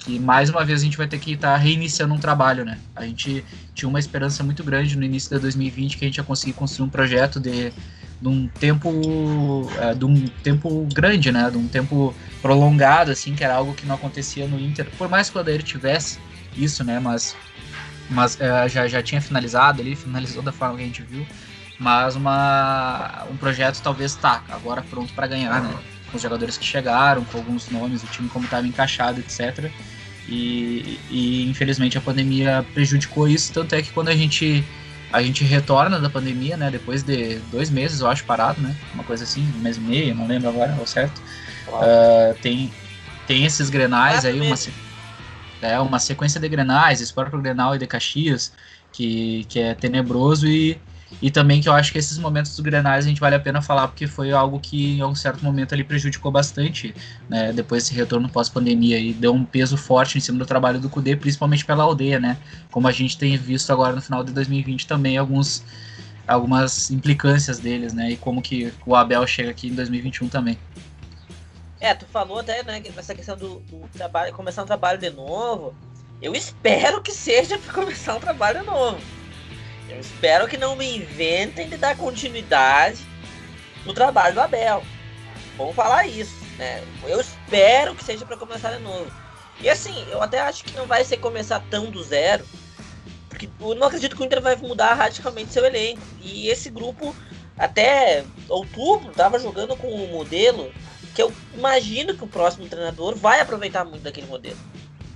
que 0.00 0.18
mais 0.18 0.50
uma 0.50 0.64
vez 0.64 0.80
a 0.80 0.84
gente 0.84 0.96
vai 0.96 1.06
ter 1.06 1.18
que 1.18 1.32
estar 1.32 1.52
tá 1.52 1.56
reiniciando 1.56 2.14
um 2.14 2.18
trabalho, 2.18 2.64
né? 2.64 2.78
A 2.94 3.04
gente 3.04 3.44
tinha 3.74 3.88
uma 3.88 3.98
esperança 3.98 4.42
muito 4.42 4.62
grande 4.62 4.96
no 4.96 5.04
início 5.04 5.30
de 5.30 5.40
2020 5.40 5.96
que 5.96 6.04
a 6.04 6.08
gente 6.08 6.18
ia 6.18 6.24
conseguir 6.24 6.52
construir 6.52 6.86
um 6.86 6.90
projeto 6.90 7.40
de 7.40 7.72
de 8.20 8.28
um 8.28 8.46
tempo 8.46 8.90
é, 9.78 9.94
de 9.94 10.04
um 10.04 10.26
tempo 10.42 10.86
grande, 10.92 11.32
né? 11.32 11.50
De 11.50 11.56
um 11.56 11.66
tempo 11.66 12.14
prolongado, 12.42 13.10
assim, 13.10 13.34
que 13.34 13.42
era 13.42 13.54
algo 13.54 13.74
que 13.74 13.86
não 13.86 13.94
acontecia 13.94 14.46
no 14.46 14.58
Inter. 14.58 14.86
Por 14.98 15.08
mais 15.08 15.30
que 15.30 15.38
o 15.38 15.40
Adair 15.40 15.62
tivesse 15.62 16.18
isso, 16.56 16.84
né? 16.84 17.00
Mas, 17.00 17.34
mas 18.10 18.38
é, 18.40 18.68
já, 18.68 18.86
já 18.86 19.02
tinha 19.02 19.20
finalizado 19.20 19.80
ali, 19.80 19.96
finalizou 19.96 20.42
da 20.42 20.52
forma 20.52 20.76
que 20.76 20.82
a 20.82 20.86
gente 20.86 21.02
viu. 21.02 21.26
Mas 21.78 22.14
uma, 22.14 23.24
um 23.30 23.36
projeto 23.36 23.80
talvez 23.82 24.14
tá 24.14 24.44
agora 24.50 24.82
pronto 24.82 25.12
para 25.14 25.26
ganhar, 25.26 25.62
né? 25.62 25.74
Com 26.10 26.16
os 26.16 26.22
jogadores 26.22 26.58
que 26.58 26.64
chegaram, 26.64 27.24
com 27.24 27.38
alguns 27.38 27.70
nomes, 27.70 28.02
o 28.02 28.06
time 28.06 28.28
como 28.28 28.44
estava 28.44 28.66
encaixado, 28.66 29.20
etc. 29.20 29.70
E, 30.28 31.00
e 31.10 31.48
infelizmente 31.48 31.96
a 31.96 32.00
pandemia 32.00 32.64
prejudicou 32.74 33.26
isso, 33.26 33.52
tanto 33.52 33.74
é 33.74 33.82
que 33.82 33.90
quando 33.90 34.08
a 34.08 34.14
gente 34.14 34.64
a 35.12 35.22
gente 35.22 35.44
retorna 35.44 35.98
da 35.98 36.08
pandemia, 36.08 36.56
né? 36.56 36.70
Depois 36.70 37.02
de 37.02 37.38
dois 37.50 37.70
meses, 37.70 38.00
eu 38.00 38.08
acho, 38.08 38.24
parado, 38.24 38.60
né? 38.60 38.76
Uma 38.94 39.04
coisa 39.04 39.24
assim, 39.24 39.42
um 39.56 39.60
mês 39.60 39.76
e 39.76 39.80
meio, 39.80 40.14
não 40.14 40.26
lembro 40.26 40.48
agora, 40.48 40.74
ao 40.78 40.86
certo. 40.86 41.20
Uh, 41.68 42.34
tem, 42.40 42.72
tem 43.26 43.44
esses 43.44 43.70
grenais 43.70 44.24
aí, 44.24 44.40
uma, 44.40 44.56
é, 45.62 45.78
uma 45.80 45.98
sequência 45.98 46.40
de 46.40 46.48
grenais, 46.48 47.00
esse 47.00 47.12
próprio 47.12 47.40
Grenal 47.40 47.74
e 47.74 47.78
de 47.78 47.86
Caxias, 47.86 48.52
que, 48.92 49.44
que 49.48 49.60
é 49.60 49.74
tenebroso 49.74 50.46
e 50.46 50.80
e 51.20 51.30
também 51.30 51.60
que 51.60 51.68
eu 51.68 51.72
acho 51.72 51.92
que 51.92 51.98
esses 51.98 52.18
momentos 52.18 52.52
dos 52.52 52.60
Grenais 52.60 53.04
a 53.04 53.08
gente 53.08 53.20
vale 53.20 53.34
a 53.34 53.40
pena 53.40 53.60
falar, 53.60 53.88
porque 53.88 54.06
foi 54.06 54.32
algo 54.32 54.60
que 54.60 54.98
em 54.98 55.04
um 55.04 55.14
certo 55.14 55.44
momento 55.44 55.74
ali 55.74 55.82
prejudicou 55.82 56.30
bastante, 56.30 56.94
né? 57.28 57.52
Depois 57.52 57.82
desse 57.82 57.94
retorno 57.94 58.28
pós-pandemia 58.28 58.98
e 58.98 59.12
deu 59.12 59.32
um 59.32 59.44
peso 59.44 59.76
forte 59.76 60.18
em 60.18 60.20
cima 60.20 60.38
do 60.38 60.46
trabalho 60.46 60.78
do 60.78 60.88
CUDE, 60.88 61.16
principalmente 61.16 61.64
pela 61.64 61.84
aldeia, 61.84 62.20
né? 62.20 62.38
Como 62.70 62.86
a 62.86 62.92
gente 62.92 63.18
tem 63.18 63.36
visto 63.36 63.72
agora 63.72 63.94
no 63.94 64.00
final 64.00 64.22
de 64.22 64.32
2020 64.32 64.86
também 64.86 65.16
alguns 65.16 65.64
algumas 66.26 66.90
implicâncias 66.90 67.58
deles, 67.58 67.92
né? 67.92 68.12
E 68.12 68.16
como 68.16 68.40
que 68.40 68.72
o 68.86 68.94
Abel 68.94 69.26
chega 69.26 69.50
aqui 69.50 69.68
em 69.68 69.74
2021 69.74 70.28
também. 70.28 70.56
É, 71.80 71.94
tu 71.94 72.06
falou 72.06 72.38
até, 72.38 72.62
né, 72.62 72.80
nessa 72.94 73.14
questão 73.14 73.36
do, 73.36 73.60
do 73.60 73.88
trabalho, 73.92 74.32
começar 74.32 74.62
um 74.62 74.66
trabalho 74.66 74.98
de 74.98 75.10
novo. 75.10 75.74
Eu 76.22 76.34
espero 76.34 77.02
que 77.02 77.10
seja 77.10 77.58
para 77.58 77.72
começar 77.72 78.14
um 78.14 78.20
trabalho 78.20 78.62
novo 78.64 79.00
eu 79.90 80.00
espero 80.00 80.48
que 80.48 80.56
não 80.56 80.76
me 80.76 80.98
inventem 80.98 81.68
de 81.68 81.76
dar 81.76 81.96
continuidade 81.96 83.00
no 83.84 83.92
trabalho 83.92 84.34
do 84.34 84.40
Abel. 84.40 84.82
Vamos 85.56 85.74
falar 85.74 86.06
isso, 86.06 86.34
né? 86.56 86.82
Eu 87.04 87.20
espero 87.20 87.94
que 87.94 88.04
seja 88.04 88.24
para 88.24 88.36
começar 88.36 88.72
de 88.72 88.82
novo. 88.82 89.10
E 89.60 89.68
assim, 89.68 90.06
eu 90.10 90.22
até 90.22 90.40
acho 90.40 90.64
que 90.64 90.76
não 90.76 90.86
vai 90.86 91.04
ser 91.04 91.18
começar 91.18 91.62
tão 91.70 91.90
do 91.90 92.02
zero, 92.02 92.44
Porque 93.28 93.48
eu 93.60 93.74
não 93.74 93.86
acredito 93.86 94.16
que 94.16 94.22
o 94.22 94.24
Inter 94.24 94.40
vai 94.40 94.56
mudar 94.56 94.94
radicalmente 94.94 95.52
seu 95.52 95.64
elenco. 95.64 96.02
E 96.20 96.48
esse 96.48 96.70
grupo, 96.70 97.14
até 97.58 98.24
outubro, 98.48 99.10
estava 99.10 99.38
jogando 99.38 99.76
com 99.76 99.88
um 99.88 100.08
modelo 100.08 100.72
que 101.14 101.22
eu 101.22 101.32
imagino 101.54 102.14
que 102.14 102.24
o 102.24 102.28
próximo 102.28 102.68
treinador 102.68 103.16
vai 103.16 103.40
aproveitar 103.40 103.84
muito 103.84 104.02
daquele 104.02 104.26
modelo. 104.26 104.58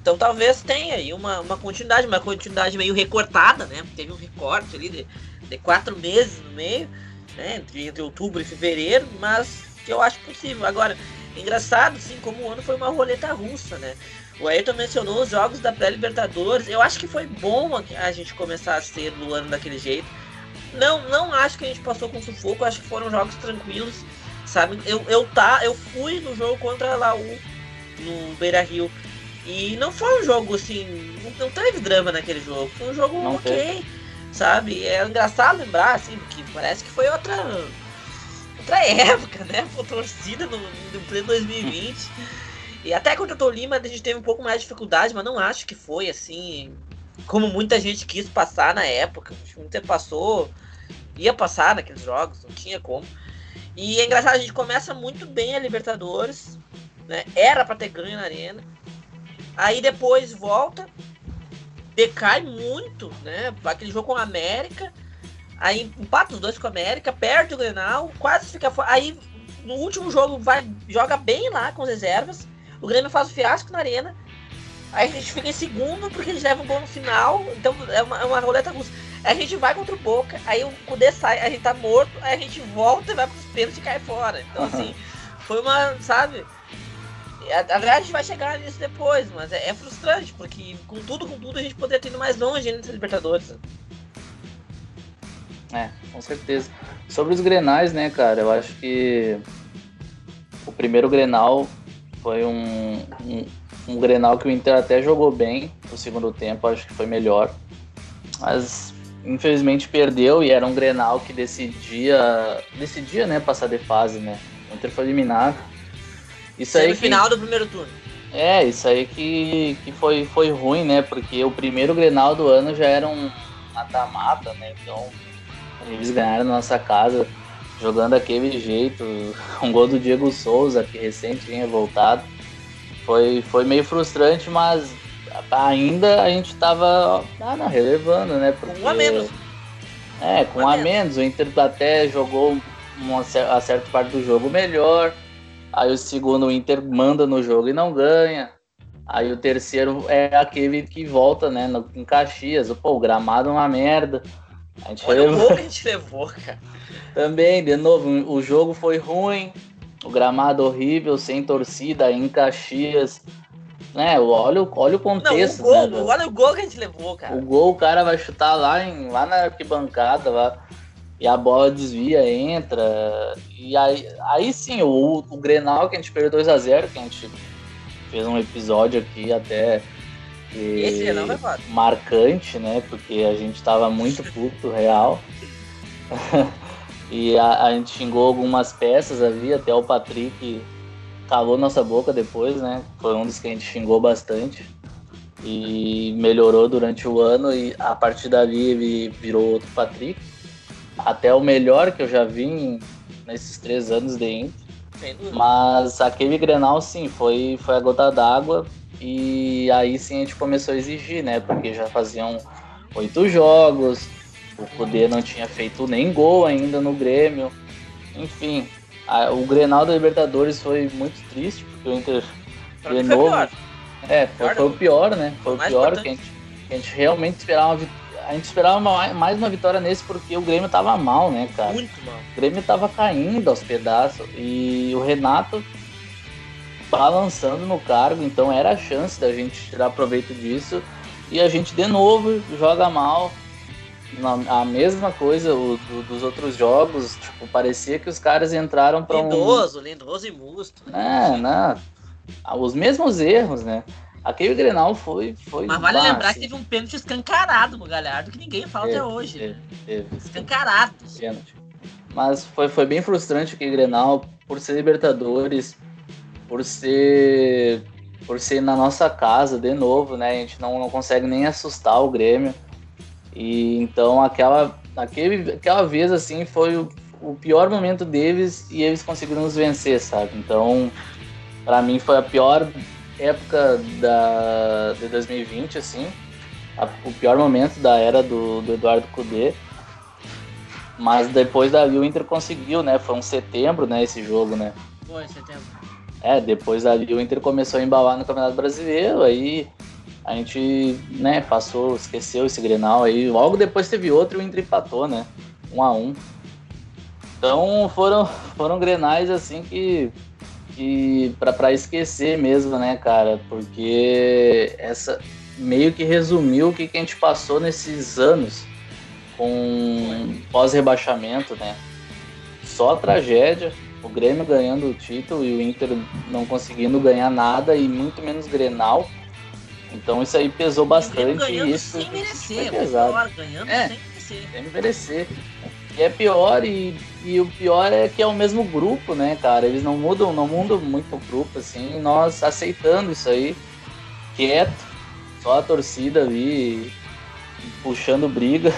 Então 0.04 0.18
talvez 0.18 0.60
tenha 0.60 0.96
aí 0.96 1.14
uma, 1.14 1.40
uma 1.40 1.56
continuidade, 1.56 2.06
uma 2.06 2.20
continuidade 2.20 2.76
meio 2.76 2.92
recortada, 2.92 3.64
né? 3.64 3.82
Teve 3.96 4.12
um 4.12 4.16
recorte 4.16 4.76
ali 4.76 4.90
de, 4.90 5.06
de 5.48 5.56
quatro 5.56 5.98
meses 5.98 6.42
no 6.42 6.50
meio, 6.50 6.86
né? 7.34 7.56
Entre, 7.56 7.86
entre 7.86 8.02
outubro 8.02 8.38
e 8.38 8.44
fevereiro, 8.44 9.08
mas 9.18 9.64
que 9.82 9.90
eu 9.90 10.02
acho 10.02 10.18
possível. 10.18 10.66
Agora, 10.66 10.94
engraçado, 11.34 11.98
sim, 11.98 12.18
como 12.20 12.42
o 12.42 12.52
ano 12.52 12.60
foi 12.60 12.76
uma 12.76 12.90
roleta 12.90 13.32
russa, 13.32 13.78
né? 13.78 13.96
O 14.38 14.46
Ayrton 14.46 14.74
mencionou 14.74 15.22
os 15.22 15.30
jogos 15.30 15.60
da 15.60 15.72
pré-Libertadores. 15.72 16.68
Eu 16.68 16.82
acho 16.82 16.98
que 16.98 17.06
foi 17.06 17.26
bom 17.26 17.70
a 17.96 18.12
gente 18.12 18.34
começar 18.34 18.76
a 18.76 18.82
ser 18.82 19.10
no 19.12 19.32
ano 19.32 19.48
daquele 19.48 19.78
jeito. 19.78 20.06
Não, 20.74 21.08
não 21.08 21.32
acho 21.32 21.56
que 21.56 21.64
a 21.64 21.68
gente 21.68 21.80
passou 21.80 22.10
com 22.10 22.20
sufoco, 22.20 22.62
acho 22.62 22.82
que 22.82 22.88
foram 22.88 23.10
jogos 23.10 23.36
tranquilos, 23.36 24.04
sabe? 24.44 24.78
Eu, 24.84 25.02
eu, 25.08 25.26
tá, 25.28 25.60
eu 25.62 25.74
fui 25.74 26.20
no 26.20 26.36
jogo 26.36 26.58
contra 26.58 26.92
a 26.92 26.96
Laú 26.96 27.38
no 28.00 28.34
Beira 28.34 28.60
Rio. 28.60 28.90
E 29.46 29.76
não 29.76 29.92
foi 29.92 30.22
um 30.22 30.24
jogo 30.24 30.54
assim. 30.54 30.86
Não 31.38 31.50
teve 31.50 31.80
drama 31.80 32.10
naquele 32.10 32.40
jogo. 32.40 32.70
Foi 32.78 32.90
um 32.90 32.94
jogo 32.94 33.22
não 33.22 33.34
ok, 33.36 33.52
teve. 33.52 33.86
sabe? 34.32 34.86
É 34.86 35.04
engraçado 35.04 35.58
lembrar, 35.58 35.94
assim, 35.94 36.16
porque 36.16 36.42
parece 36.52 36.84
que 36.84 36.90
foi 36.90 37.08
outra. 37.08 37.34
Outra 38.58 38.78
época, 38.86 39.44
né? 39.44 39.66
Foi 39.74 39.84
torcida 39.84 40.46
no, 40.46 40.58
no 40.58 41.00
pleno 41.08 41.26
2020. 41.26 41.96
E 42.84 42.92
até 42.92 43.16
contra 43.16 43.34
o 43.34 43.38
Tolima 43.38 43.76
a 43.76 43.86
gente 43.86 44.02
teve 44.02 44.18
um 44.18 44.22
pouco 44.22 44.42
mais 44.42 44.56
de 44.56 44.62
dificuldade, 44.62 45.14
mas 45.14 45.24
não 45.24 45.38
acho 45.38 45.66
que 45.66 45.74
foi 45.74 46.08
assim. 46.08 46.74
Como 47.26 47.48
muita 47.48 47.78
gente 47.78 48.06
quis 48.06 48.28
passar 48.28 48.74
na 48.74 48.84
época. 48.84 49.34
Inter 49.58 49.82
passou. 49.84 50.50
Ia 51.16 51.32
passar 51.32 51.74
naqueles 51.74 52.02
jogos, 52.02 52.42
não 52.42 52.50
tinha 52.50 52.80
como. 52.80 53.06
E 53.76 54.00
é 54.00 54.06
engraçado, 54.06 54.34
a 54.34 54.38
gente 54.38 54.52
começa 54.52 54.94
muito 54.94 55.26
bem 55.26 55.54
a 55.54 55.58
Libertadores. 55.58 56.58
Né? 57.06 57.24
Era 57.36 57.64
para 57.64 57.76
ter 57.76 57.88
ganho 57.88 58.16
na 58.16 58.24
arena. 58.24 58.62
Aí 59.56 59.80
depois 59.80 60.32
volta, 60.32 60.86
decai 61.94 62.40
muito, 62.40 63.12
né? 63.22 63.54
Aquele 63.64 63.90
jogo 63.90 64.08
com 64.08 64.16
a 64.16 64.22
América. 64.22 64.92
Aí 65.58 65.92
empata 65.98 66.34
os 66.34 66.40
dois 66.40 66.58
com 66.58 66.66
a 66.66 66.70
América, 66.70 67.12
perde 67.12 67.54
o 67.54 67.58
Grenal, 67.58 68.12
quase 68.18 68.46
fica 68.46 68.70
fora. 68.70 68.90
Aí 68.90 69.18
no 69.64 69.74
último 69.74 70.10
jogo 70.10 70.38
vai 70.38 70.68
joga 70.88 71.16
bem 71.16 71.50
lá 71.50 71.72
com 71.72 71.82
as 71.82 71.88
reservas. 71.88 72.46
O 72.80 72.86
Grêmio 72.86 73.10
faz 73.10 73.30
o 73.30 73.32
fiasco 73.34 73.72
na 73.72 73.78
arena. 73.78 74.14
Aí 74.92 75.08
a 75.08 75.12
gente 75.12 75.32
fica 75.32 75.48
em 75.48 75.52
segundo 75.52 76.10
porque 76.10 76.30
eles 76.30 76.42
levam 76.42 76.64
um 76.64 76.68
gol 76.68 76.80
no 76.80 76.86
final. 76.86 77.44
Então 77.56 77.74
é 77.88 78.02
uma, 78.02 78.20
é 78.20 78.24
uma 78.24 78.40
roleta 78.40 78.70
russa. 78.70 78.90
Aí 79.24 79.32
a 79.32 79.40
gente 79.40 79.56
vai 79.56 79.74
contra 79.74 79.94
o 79.94 79.98
Boca, 79.98 80.38
aí 80.44 80.62
o 80.64 80.70
Kudê 80.84 81.10
sai, 81.10 81.40
a 81.40 81.48
gente 81.48 81.62
tá 81.62 81.72
morto, 81.72 82.12
aí 82.20 82.34
a 82.34 82.36
gente 82.38 82.60
volta 82.60 83.10
e 83.10 83.14
vai 83.14 83.26
pros 83.26 83.44
pênaltis 83.46 83.78
e 83.78 83.80
cai 83.80 83.98
fora. 83.98 84.42
Então 84.42 84.64
assim, 84.64 84.94
foi 85.46 85.62
uma, 85.62 85.96
sabe? 86.00 86.44
A, 87.52 87.60
a 87.60 87.78
verdade 87.78 88.10
vai 88.10 88.24
chegar 88.24 88.58
nisso 88.58 88.78
depois, 88.78 89.26
mas 89.34 89.52
é, 89.52 89.68
é, 89.68 89.74
frustrante, 89.74 90.32
porque 90.34 90.76
com 90.86 91.00
tudo, 91.00 91.26
com 91.26 91.38
tudo, 91.38 91.58
a 91.58 91.62
gente 91.62 91.74
poderia 91.74 92.00
ter 92.00 92.08
ido 92.08 92.18
mais 92.18 92.36
longe 92.36 92.70
nessa 92.72 92.92
Libertadores. 92.92 93.54
É, 95.72 95.90
com 96.12 96.20
certeza. 96.20 96.70
Sobre 97.08 97.34
os 97.34 97.40
Grenais, 97.40 97.92
né, 97.92 98.10
cara, 98.10 98.40
eu 98.40 98.50
acho 98.50 98.72
que 98.74 99.38
o 100.66 100.72
primeiro 100.72 101.08
Grenal 101.08 101.66
foi 102.22 102.44
um, 102.44 103.04
um, 103.24 103.46
um 103.88 104.00
Grenal 104.00 104.38
que 104.38 104.46
o 104.46 104.50
Inter 104.50 104.76
até 104.76 105.02
jogou 105.02 105.30
bem 105.30 105.72
no 105.90 105.98
segundo 105.98 106.32
tempo, 106.32 106.66
acho 106.66 106.86
que 106.86 106.94
foi 106.94 107.06
melhor. 107.06 107.52
Mas 108.40 108.94
infelizmente 109.24 109.88
perdeu 109.88 110.42
e 110.42 110.50
era 110.50 110.66
um 110.66 110.74
Grenal 110.74 111.20
que 111.20 111.32
decidia, 111.32 112.62
decidia, 112.78 113.26
né, 113.26 113.40
passar 113.40 113.68
de 113.68 113.78
fase, 113.78 114.18
né? 114.18 114.38
O 114.70 114.74
Inter 114.74 114.90
foi 114.90 115.04
eliminado. 115.04 115.56
Isso 116.58 116.78
aí 116.78 116.88
no 116.88 116.94
que, 116.94 117.00
final 117.00 117.28
do 117.28 117.38
primeiro 117.38 117.66
turno. 117.66 117.92
É, 118.32 118.64
isso 118.64 118.88
aí 118.88 119.06
que, 119.06 119.76
que 119.84 119.92
foi, 119.92 120.24
foi 120.24 120.50
ruim, 120.50 120.84
né? 120.84 121.02
Porque 121.02 121.44
o 121.44 121.50
primeiro 121.50 121.94
Grenal 121.94 122.34
do 122.34 122.48
ano 122.48 122.74
já 122.74 122.86
era 122.86 123.06
um 123.06 123.30
mata-mata, 123.72 124.52
né? 124.54 124.72
Então 124.82 125.08
eles 125.86 126.10
ganharam 126.10 126.44
na 126.44 126.54
nossa 126.54 126.78
casa 126.78 127.26
jogando 127.80 128.10
daquele 128.10 128.58
jeito. 128.58 129.04
Um 129.62 129.72
gol 129.72 129.86
do 129.86 129.98
Diego 129.98 130.30
Souza, 130.30 130.84
que 130.84 130.98
recente 130.98 131.46
tinha 131.46 131.66
voltado. 131.66 132.22
Foi, 133.06 133.42
foi 133.42 133.64
meio 133.64 133.84
frustrante, 133.84 134.50
mas 134.50 134.92
ainda 135.50 136.22
a 136.22 136.28
gente 136.28 136.54
tava 136.56 137.24
ah, 137.40 137.68
relevando, 137.68 138.34
né? 138.34 138.52
Porque, 138.52 138.80
com 138.80 138.86
um 138.86 138.88
a 138.88 138.94
menos. 138.94 139.30
É, 140.20 140.44
com 140.44 140.60
um 140.60 140.68
a 140.68 140.76
menos. 140.76 141.16
O 141.16 141.22
Inter 141.22 141.48
até 141.56 142.08
jogou 142.08 142.58
uma, 142.98 143.20
a 143.20 143.60
certa 143.60 143.88
parte 143.90 144.10
do 144.10 144.24
jogo 144.24 144.50
melhor. 144.50 145.12
Aí 145.76 145.92
o 145.92 145.98
segundo, 145.98 146.46
o 146.46 146.52
Inter 146.52 146.80
manda 146.80 147.26
no 147.26 147.42
jogo 147.42 147.68
e 147.68 147.72
não 147.72 147.92
ganha. 147.92 148.50
Aí 149.06 149.32
o 149.32 149.36
terceiro 149.36 150.04
é 150.08 150.34
aquele 150.36 150.82
que 150.82 151.04
volta, 151.04 151.50
né? 151.50 151.66
No, 151.66 151.90
em 151.94 152.04
Caxias. 152.04 152.72
Pô, 152.72 152.92
o 152.92 153.00
gramado 153.00 153.48
é 153.48 153.52
uma 153.52 153.68
merda. 153.68 154.22
A 154.84 154.90
gente 154.90 155.04
Olha 155.06 155.22
levou... 155.22 155.36
o 155.36 155.40
gol 155.40 155.48
que 155.48 155.60
a 155.60 155.64
gente 155.64 155.84
levou, 155.84 156.26
cara. 156.28 156.58
Também, 157.12 157.64
de 157.64 157.76
novo, 157.76 158.08
o 158.32 158.40
jogo 158.40 158.72
foi 158.72 158.98
ruim, 158.98 159.52
o 160.04 160.10
gramado 160.10 160.64
horrível, 160.64 161.18
sem 161.18 161.42
torcida, 161.42 162.10
em 162.10 162.28
Caxias. 162.28 163.20
Né, 163.94 164.18
olha, 164.18 164.66
olha 164.76 164.96
o 164.96 165.00
contexto. 165.00 165.62
Não, 165.62 165.68
o 165.68 165.72
gol, 165.72 165.86
né, 165.88 166.12
olha 166.12 166.26
o 166.26 166.30
gol 166.30 166.54
que 166.54 166.60
a 166.60 166.64
gente 166.64 166.78
levou, 166.78 167.16
cara. 167.16 167.36
O 167.36 167.42
gol 167.42 167.70
o 167.70 167.76
cara 167.76 168.02
vai 168.02 168.18
chutar 168.18 168.54
lá, 168.54 168.82
em, 168.82 169.08
lá 169.08 169.26
na 169.26 169.36
arquibancada, 169.44 170.30
lá, 170.30 170.66
e 171.24 171.26
a 171.26 171.38
bola 171.38 171.70
desvia, 171.70 172.30
entra. 172.30 173.34
E 173.58 173.74
aí, 173.74 174.06
aí 174.28 174.52
sim, 174.52 174.82
o, 174.82 175.24
o 175.30 175.36
Grenal 175.38 175.88
que 175.88 175.96
a 175.96 175.98
gente 175.98 176.12
perdeu 176.12 176.38
2x0, 176.38 176.92
que 176.92 176.98
a 176.98 177.02
gente 177.02 177.30
fez 178.10 178.26
um 178.26 178.38
episódio 178.38 179.00
aqui 179.00 179.32
até. 179.32 179.80
Esse 180.54 181.10
não 181.14 181.26
vai 181.26 181.58
Marcante, 181.70 182.58
né? 182.58 182.82
Porque 182.90 183.26
a 183.26 183.34
gente 183.34 183.62
tava 183.62 183.88
muito 183.88 184.22
puto, 184.32 184.70
real. 184.70 185.18
E 187.10 187.38
a, 187.38 187.66
a, 187.66 187.70
gente 187.70 187.90
xingou 187.90 188.26
algumas 188.26 188.72
peças 188.72 189.22
ali, 189.22 189.52
até 189.52 189.72
o 189.72 189.82
Patrick 189.82 190.60
calou 191.28 191.56
nossa 191.56 191.84
boca 191.84 192.12
depois, 192.12 192.56
né? 192.56 192.82
Foi 192.98 193.14
um 193.14 193.26
dos 193.26 193.38
que 193.38 193.46
a 193.46 193.50
gente 193.50 193.64
xingou 193.64 194.00
bastante. 194.00 194.68
E 195.44 196.12
melhorou 196.16 196.66
durante 196.66 197.06
o 197.06 197.20
ano 197.20 197.52
e 197.52 197.74
a 197.78 197.94
partir 197.94 198.30
dali 198.30 198.70
ele 198.70 199.08
virou 199.10 199.52
outro 199.52 199.68
Patrick. 199.74 200.18
Até 200.98 201.34
o 201.34 201.40
melhor 201.40 201.92
que 201.92 202.02
eu 202.02 202.08
já 202.08 202.24
vi 202.24 202.78
nesses 203.26 203.58
três 203.58 203.90
anos 203.90 204.16
de 204.16 204.30
Inter. 204.30 204.64
Mas 205.32 206.00
aquele 206.00 206.38
Grenal, 206.38 206.80
sim, 206.80 207.08
foi, 207.08 207.58
foi 207.62 207.76
a 207.76 207.80
gota 207.80 208.10
d'água. 208.10 208.66
E 209.00 209.70
aí 209.72 209.98
sim 209.98 210.16
a 210.16 210.20
gente 210.20 210.36
começou 210.36 210.72
a 210.74 210.76
exigir, 210.76 211.22
né? 211.22 211.40
Porque 211.40 211.74
já 211.74 211.86
faziam 211.86 212.38
oito 212.94 213.28
jogos, 213.28 214.08
o 214.56 214.64
Cudê 214.76 215.08
não 215.08 215.20
tinha 215.20 215.48
feito 215.48 215.86
nem 215.86 216.12
gol 216.12 216.46
ainda 216.46 216.80
no 216.80 216.92
Grêmio. 216.92 217.50
Enfim, 218.14 218.68
a, 219.06 219.30
o 219.32 219.44
Grenal 219.46 219.84
da 219.84 219.92
Libertadores 219.92 220.62
foi 220.62 220.88
muito 220.94 221.20
triste, 221.30 221.64
porque 221.64 221.88
o 221.88 221.92
Inter 221.92 222.24
novo. 223.02 223.48
É, 224.08 224.26
foi, 224.26 224.54
foi, 224.54 224.66
o 224.66 224.70
pior, 224.70 225.16
né? 225.16 225.34
Foi 225.42 225.54
o 225.54 225.58
pior 225.58 225.92
que 225.92 226.08
a 226.08 226.10
gente, 226.12 226.32
a 226.70 226.74
gente 226.74 226.94
realmente 226.94 227.38
esperava 227.38 227.72
uma 227.72 227.78
a 228.28 228.32
gente 228.32 228.44
esperava 228.44 228.80
mais 228.80 229.38
uma 229.38 229.48
vitória 229.48 229.80
nesse 229.80 230.02
porque 230.04 230.36
o 230.36 230.40
Grêmio 230.40 230.68
tava 230.68 230.96
mal, 230.96 231.30
né, 231.30 231.48
cara? 231.56 231.72
Muito 231.72 232.04
mal. 232.04 232.14
O 232.32 232.36
Grêmio 232.36 232.62
tava 232.62 232.88
caindo 232.88 233.48
aos 233.48 233.62
pedaços 233.62 234.26
e 234.36 234.92
o 234.94 235.02
Renato 235.02 235.62
balançando 236.90 237.66
no 237.66 237.80
cargo, 237.80 238.22
então 238.22 238.52
era 238.52 238.70
a 238.70 238.76
chance 238.76 239.20
da 239.20 239.32
gente 239.32 239.70
tirar 239.70 239.90
proveito 239.90 240.32
disso. 240.32 240.82
E 241.30 241.40
a 241.40 241.48
gente 241.48 241.74
de 241.74 241.86
novo 241.86 242.40
joga 242.58 242.88
mal, 242.88 243.32
a 244.48 244.64
mesma 244.64 245.10
coisa 245.10 245.54
o, 245.54 245.76
do, 245.76 246.02
dos 246.02 246.22
outros 246.22 246.56
jogos, 246.56 247.16
tipo, 247.16 247.48
parecia 247.48 247.98
que 247.98 248.08
os 248.08 248.18
caras 248.18 248.52
entraram 248.52 249.04
para 249.04 249.18
um... 249.18 249.24
Lindoso, 249.24 249.80
Lindoso 249.80 250.26
e 250.26 250.30
Musto. 250.30 250.82
É, 250.92 251.36
né? 251.36 251.76
Os 252.56 252.74
mesmos 252.74 253.20
erros, 253.20 253.64
né? 253.64 253.82
Aquele 254.24 254.54
Grenal 254.54 254.94
foi... 254.94 255.36
foi 255.48 255.66
Mas 255.66 255.80
vale 255.80 256.00
lembrar 256.00 256.32
que 256.32 256.40
teve 256.40 256.54
um 256.54 256.64
pênalti 256.64 256.96
escancarado 256.96 257.76
no 257.76 257.84
Galhardo, 257.84 258.30
que 258.30 258.38
ninguém 258.38 258.66
fala 258.66 258.86
teve, 258.86 258.98
até 258.98 259.06
hoje. 259.06 259.38
Teve, 259.38 259.56
teve, 259.84 260.16
escancarado. 260.16 260.94
Pênalti. 261.18 261.54
Mas 262.14 262.44
foi, 262.44 262.68
foi 262.68 262.86
bem 262.86 263.02
frustrante 263.02 263.54
aquele 263.54 263.72
Grenal, 263.72 264.24
por 264.46 264.58
ser 264.58 264.74
Libertadores, 264.74 265.76
por 266.48 266.64
ser... 266.64 267.82
Por 268.26 268.40
ser 268.40 268.62
na 268.62 268.74
nossa 268.74 269.10
casa, 269.10 269.60
de 269.60 269.74
novo, 269.74 270.16
né? 270.16 270.30
A 270.30 270.34
gente 270.34 270.58
não, 270.58 270.78
não 270.78 270.88
consegue 270.88 271.26
nem 271.26 271.44
assustar 271.44 272.02
o 272.02 272.10
Grêmio. 272.10 272.54
E 273.36 273.76
então 273.82 274.22
aquela, 274.22 274.78
aquele, 274.96 275.52
aquela 275.52 275.86
vez 275.86 276.10
assim 276.10 276.46
foi 276.46 276.74
o, 276.74 276.88
o 277.20 277.34
pior 277.34 277.68
momento 277.68 278.02
deles 278.02 278.66
e 278.70 278.82
eles 278.82 279.02
conseguiram 279.02 279.42
nos 279.42 279.56
vencer, 279.56 280.00
sabe? 280.00 280.30
Então, 280.36 280.90
para 281.66 281.82
mim 281.82 281.98
foi 281.98 282.16
a 282.16 282.22
pior 282.22 282.66
época 283.18 283.80
da 284.00 284.94
de 284.98 285.08
2020 285.08 285.78
assim. 285.78 286.06
a, 286.76 286.88
o 287.04 287.12
pior 287.12 287.36
momento 287.36 287.78
da 287.80 287.96
era 287.98 288.22
do, 288.22 288.60
do 288.62 288.74
Eduardo 288.74 289.06
Cudê. 289.08 289.52
Mas 290.98 291.28
depois 291.28 291.72
dali 291.72 291.98
o 291.98 292.04
Inter 292.04 292.24
conseguiu, 292.24 292.82
né? 292.82 292.98
Foi 292.98 293.16
um 293.16 293.22
setembro, 293.22 293.86
né, 293.86 294.02
esse 294.04 294.22
jogo, 294.22 294.54
né? 294.54 294.72
Foi, 295.06 295.26
setembro. 295.26 295.62
É, 296.20 296.40
depois 296.40 296.84
dali 296.84 297.12
o 297.12 297.20
Inter 297.20 297.40
começou 297.40 297.80
a 297.80 297.82
embalar 297.82 298.16
no 298.16 298.24
Campeonato 298.24 298.54
Brasileiro, 298.54 299.22
aí 299.22 299.68
a 300.24 300.34
gente, 300.34 300.98
né, 301.10 301.40
passou, 301.42 301.96
esqueceu 301.96 302.46
esse 302.46 302.60
Grenal 302.60 303.04
aí. 303.04 303.28
Logo 303.28 303.56
depois 303.56 303.88
teve 303.88 304.10
outro 304.10 304.40
e 304.40 304.42
o 304.42 304.46
Inter 304.46 304.60
empatou, 304.60 305.06
né? 305.06 305.26
Um 305.72 305.82
a 305.82 305.92
um. 305.92 306.14
Então 307.36 307.90
foram, 307.94 308.24
foram 308.56 308.78
Grenais 308.78 309.28
assim 309.28 309.62
que 309.62 310.10
que 310.74 311.34
para 311.38 311.72
esquecer 311.72 312.38
mesmo, 312.38 312.78
né, 312.78 312.96
cara? 312.96 313.40
Porque 313.48 314.74
essa 314.78 315.20
meio 315.56 315.92
que 315.92 316.04
resumiu 316.04 316.70
o 316.70 316.72
que, 316.72 316.88
que 316.88 316.96
a 316.96 317.00
gente 317.00 317.16
passou 317.16 317.60
nesses 317.60 318.18
anos 318.18 318.64
com 319.36 320.40
pós-rebaixamento, 320.50 321.56
né? 321.56 321.76
Só 322.64 322.96
tragédia, 322.96 323.72
o 324.02 324.08
Grêmio 324.08 324.44
ganhando 324.44 324.88
o 324.88 324.94
título 324.94 325.44
e 325.44 325.54
o 325.54 325.60
Inter 325.60 325.90
não 326.30 326.44
conseguindo 326.44 326.98
ganhar 327.00 327.30
nada 327.30 327.76
e 327.76 327.88
muito 327.88 328.22
menos 328.22 328.46
Grenal. 328.46 329.08
Então 329.92 330.22
isso 330.22 330.36
aí 330.36 330.48
pesou 330.48 330.84
bastante. 330.84 331.38
Ganhando 331.38 331.70
isso 331.70 332.00
sem 332.00 332.10
merecer, 332.10 332.70
pesado. 332.70 333.30
ganhando 333.36 333.70
é, 333.70 333.88
sem 333.88 333.98
merecer. 333.98 334.48
Sem 334.52 334.62
merecer. 334.70 335.26
E 335.96 336.02
é 336.02 336.08
pior, 336.08 336.64
e, 336.64 336.96
e 337.24 337.40
o 337.40 337.46
pior 337.46 337.92
é 337.92 338.08
que 338.08 338.20
é 338.20 338.26
o 338.26 338.32
mesmo 338.32 338.64
grupo, 338.64 339.14
né, 339.14 339.36
cara? 339.40 339.66
Eles 339.66 339.82
não 339.82 339.96
mudam, 339.96 340.32
não 340.32 340.48
mudam 340.48 340.78
muito 340.78 341.14
o 341.14 341.20
grupo, 341.20 341.58
assim, 341.58 342.00
nós 342.00 342.42
aceitando 342.42 343.12
isso 343.12 343.28
aí, 343.28 343.56
quieto, 344.34 344.74
só 345.40 345.60
a 345.60 345.62
torcida 345.62 346.22
ali 346.22 346.92
puxando 347.82 348.28
briga 348.28 348.72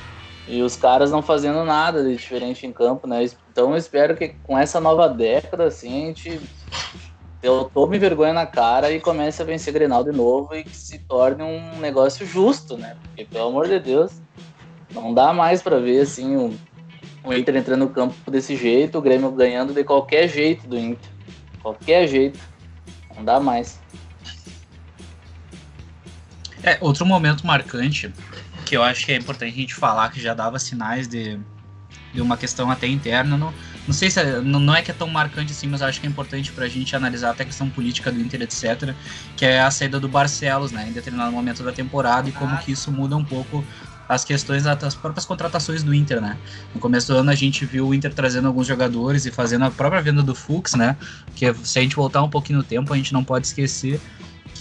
e 0.48 0.62
os 0.62 0.74
caras 0.74 1.10
não 1.10 1.20
fazendo 1.20 1.62
nada 1.64 2.02
de 2.02 2.16
diferente 2.16 2.66
em 2.66 2.72
campo, 2.72 3.06
né? 3.06 3.22
Então 3.50 3.72
eu 3.72 3.76
espero 3.76 4.16
que 4.16 4.28
com 4.42 4.58
essa 4.58 4.80
nova 4.80 5.08
década, 5.08 5.64
assim, 5.64 6.04
a 6.04 6.06
gente 6.06 6.40
eu 7.42 7.64
tome 7.64 7.98
vergonha 7.98 8.32
na 8.32 8.46
cara 8.46 8.92
e 8.92 9.00
comece 9.00 9.42
a 9.42 9.44
vencer 9.44 9.74
Grenal 9.74 10.04
de 10.04 10.12
novo 10.12 10.54
e 10.54 10.62
que 10.62 10.76
se 10.76 10.98
torne 11.00 11.42
um 11.42 11.80
negócio 11.80 12.24
justo, 12.24 12.76
né? 12.78 12.96
Porque, 13.02 13.24
pelo 13.24 13.48
amor 13.48 13.66
de 13.66 13.80
Deus, 13.80 14.12
não 14.94 15.12
dá 15.14 15.32
mais 15.32 15.62
para 15.62 15.78
ver 15.78 16.00
assim 16.00 16.36
o, 16.36 16.54
o 17.24 17.32
Inter 17.32 17.56
entrando 17.56 17.80
no 17.80 17.88
campo 17.90 18.30
desse 18.30 18.56
jeito, 18.56 18.98
o 18.98 19.02
Grêmio 19.02 19.30
ganhando 19.30 19.72
de 19.72 19.84
qualquer 19.84 20.28
jeito 20.28 20.66
do 20.66 20.78
Inter. 20.78 21.10
Qualquer 21.62 22.06
jeito. 22.08 22.38
Não 23.16 23.24
dá 23.24 23.38
mais. 23.38 23.80
É, 26.62 26.78
outro 26.80 27.04
momento 27.04 27.46
marcante 27.46 28.12
que 28.64 28.76
eu 28.76 28.82
acho 28.82 29.04
que 29.04 29.12
é 29.12 29.16
importante 29.16 29.52
a 29.52 29.56
gente 29.56 29.74
falar, 29.74 30.10
que 30.10 30.20
já 30.20 30.32
dava 30.32 30.58
sinais 30.58 31.06
de, 31.06 31.38
de 32.12 32.20
uma 32.20 32.36
questão 32.36 32.70
até 32.70 32.86
interna. 32.86 33.52
Não 33.86 33.94
sei 33.94 34.10
se 34.10 34.20
é, 34.20 34.40
não, 34.40 34.74
é 34.74 34.82
que 34.82 34.90
é 34.90 34.94
tão 34.94 35.08
marcante 35.08 35.52
assim, 35.52 35.66
mas 35.66 35.82
acho 35.82 36.00
que 36.00 36.06
é 36.06 36.10
importante 36.10 36.52
para 36.52 36.64
a 36.64 36.68
gente 36.68 36.94
analisar 36.94 37.30
até 37.30 37.42
a 37.42 37.46
questão 37.46 37.68
política 37.68 38.12
do 38.12 38.20
Inter, 38.20 38.42
etc., 38.42 38.94
que 39.36 39.44
é 39.44 39.60
a 39.60 39.70
saída 39.70 39.98
do 39.98 40.08
Barcelos, 40.08 40.70
né, 40.70 40.86
em 40.88 40.92
determinado 40.92 41.32
momento 41.32 41.62
da 41.62 41.72
temporada 41.72 42.28
e 42.28 42.32
como 42.32 42.56
que 42.58 42.72
isso 42.72 42.92
muda 42.92 43.16
um 43.16 43.24
pouco 43.24 43.64
as 44.08 44.24
questões 44.24 44.64
das 44.64 44.94
próprias 44.94 45.24
contratações 45.24 45.82
do 45.82 45.94
Inter, 45.94 46.20
né? 46.20 46.36
No 46.74 46.80
começo 46.80 47.06
do 47.06 47.18
ano 47.18 47.30
a 47.30 47.34
gente 47.34 47.64
viu 47.64 47.88
o 47.88 47.94
Inter 47.94 48.12
trazendo 48.12 48.46
alguns 48.46 48.66
jogadores 48.66 49.24
e 49.24 49.30
fazendo 49.30 49.64
a 49.64 49.70
própria 49.70 50.02
venda 50.02 50.22
do 50.22 50.34
Fux, 50.34 50.74
né? 50.74 50.96
Que 51.34 51.54
se 51.54 51.78
a 51.78 51.82
gente 51.82 51.96
voltar 51.96 52.22
um 52.22 52.28
pouquinho 52.28 52.58
no 52.58 52.64
tempo, 52.64 52.92
a 52.92 52.96
gente 52.96 53.12
não 53.12 53.24
pode 53.24 53.46
esquecer 53.46 54.00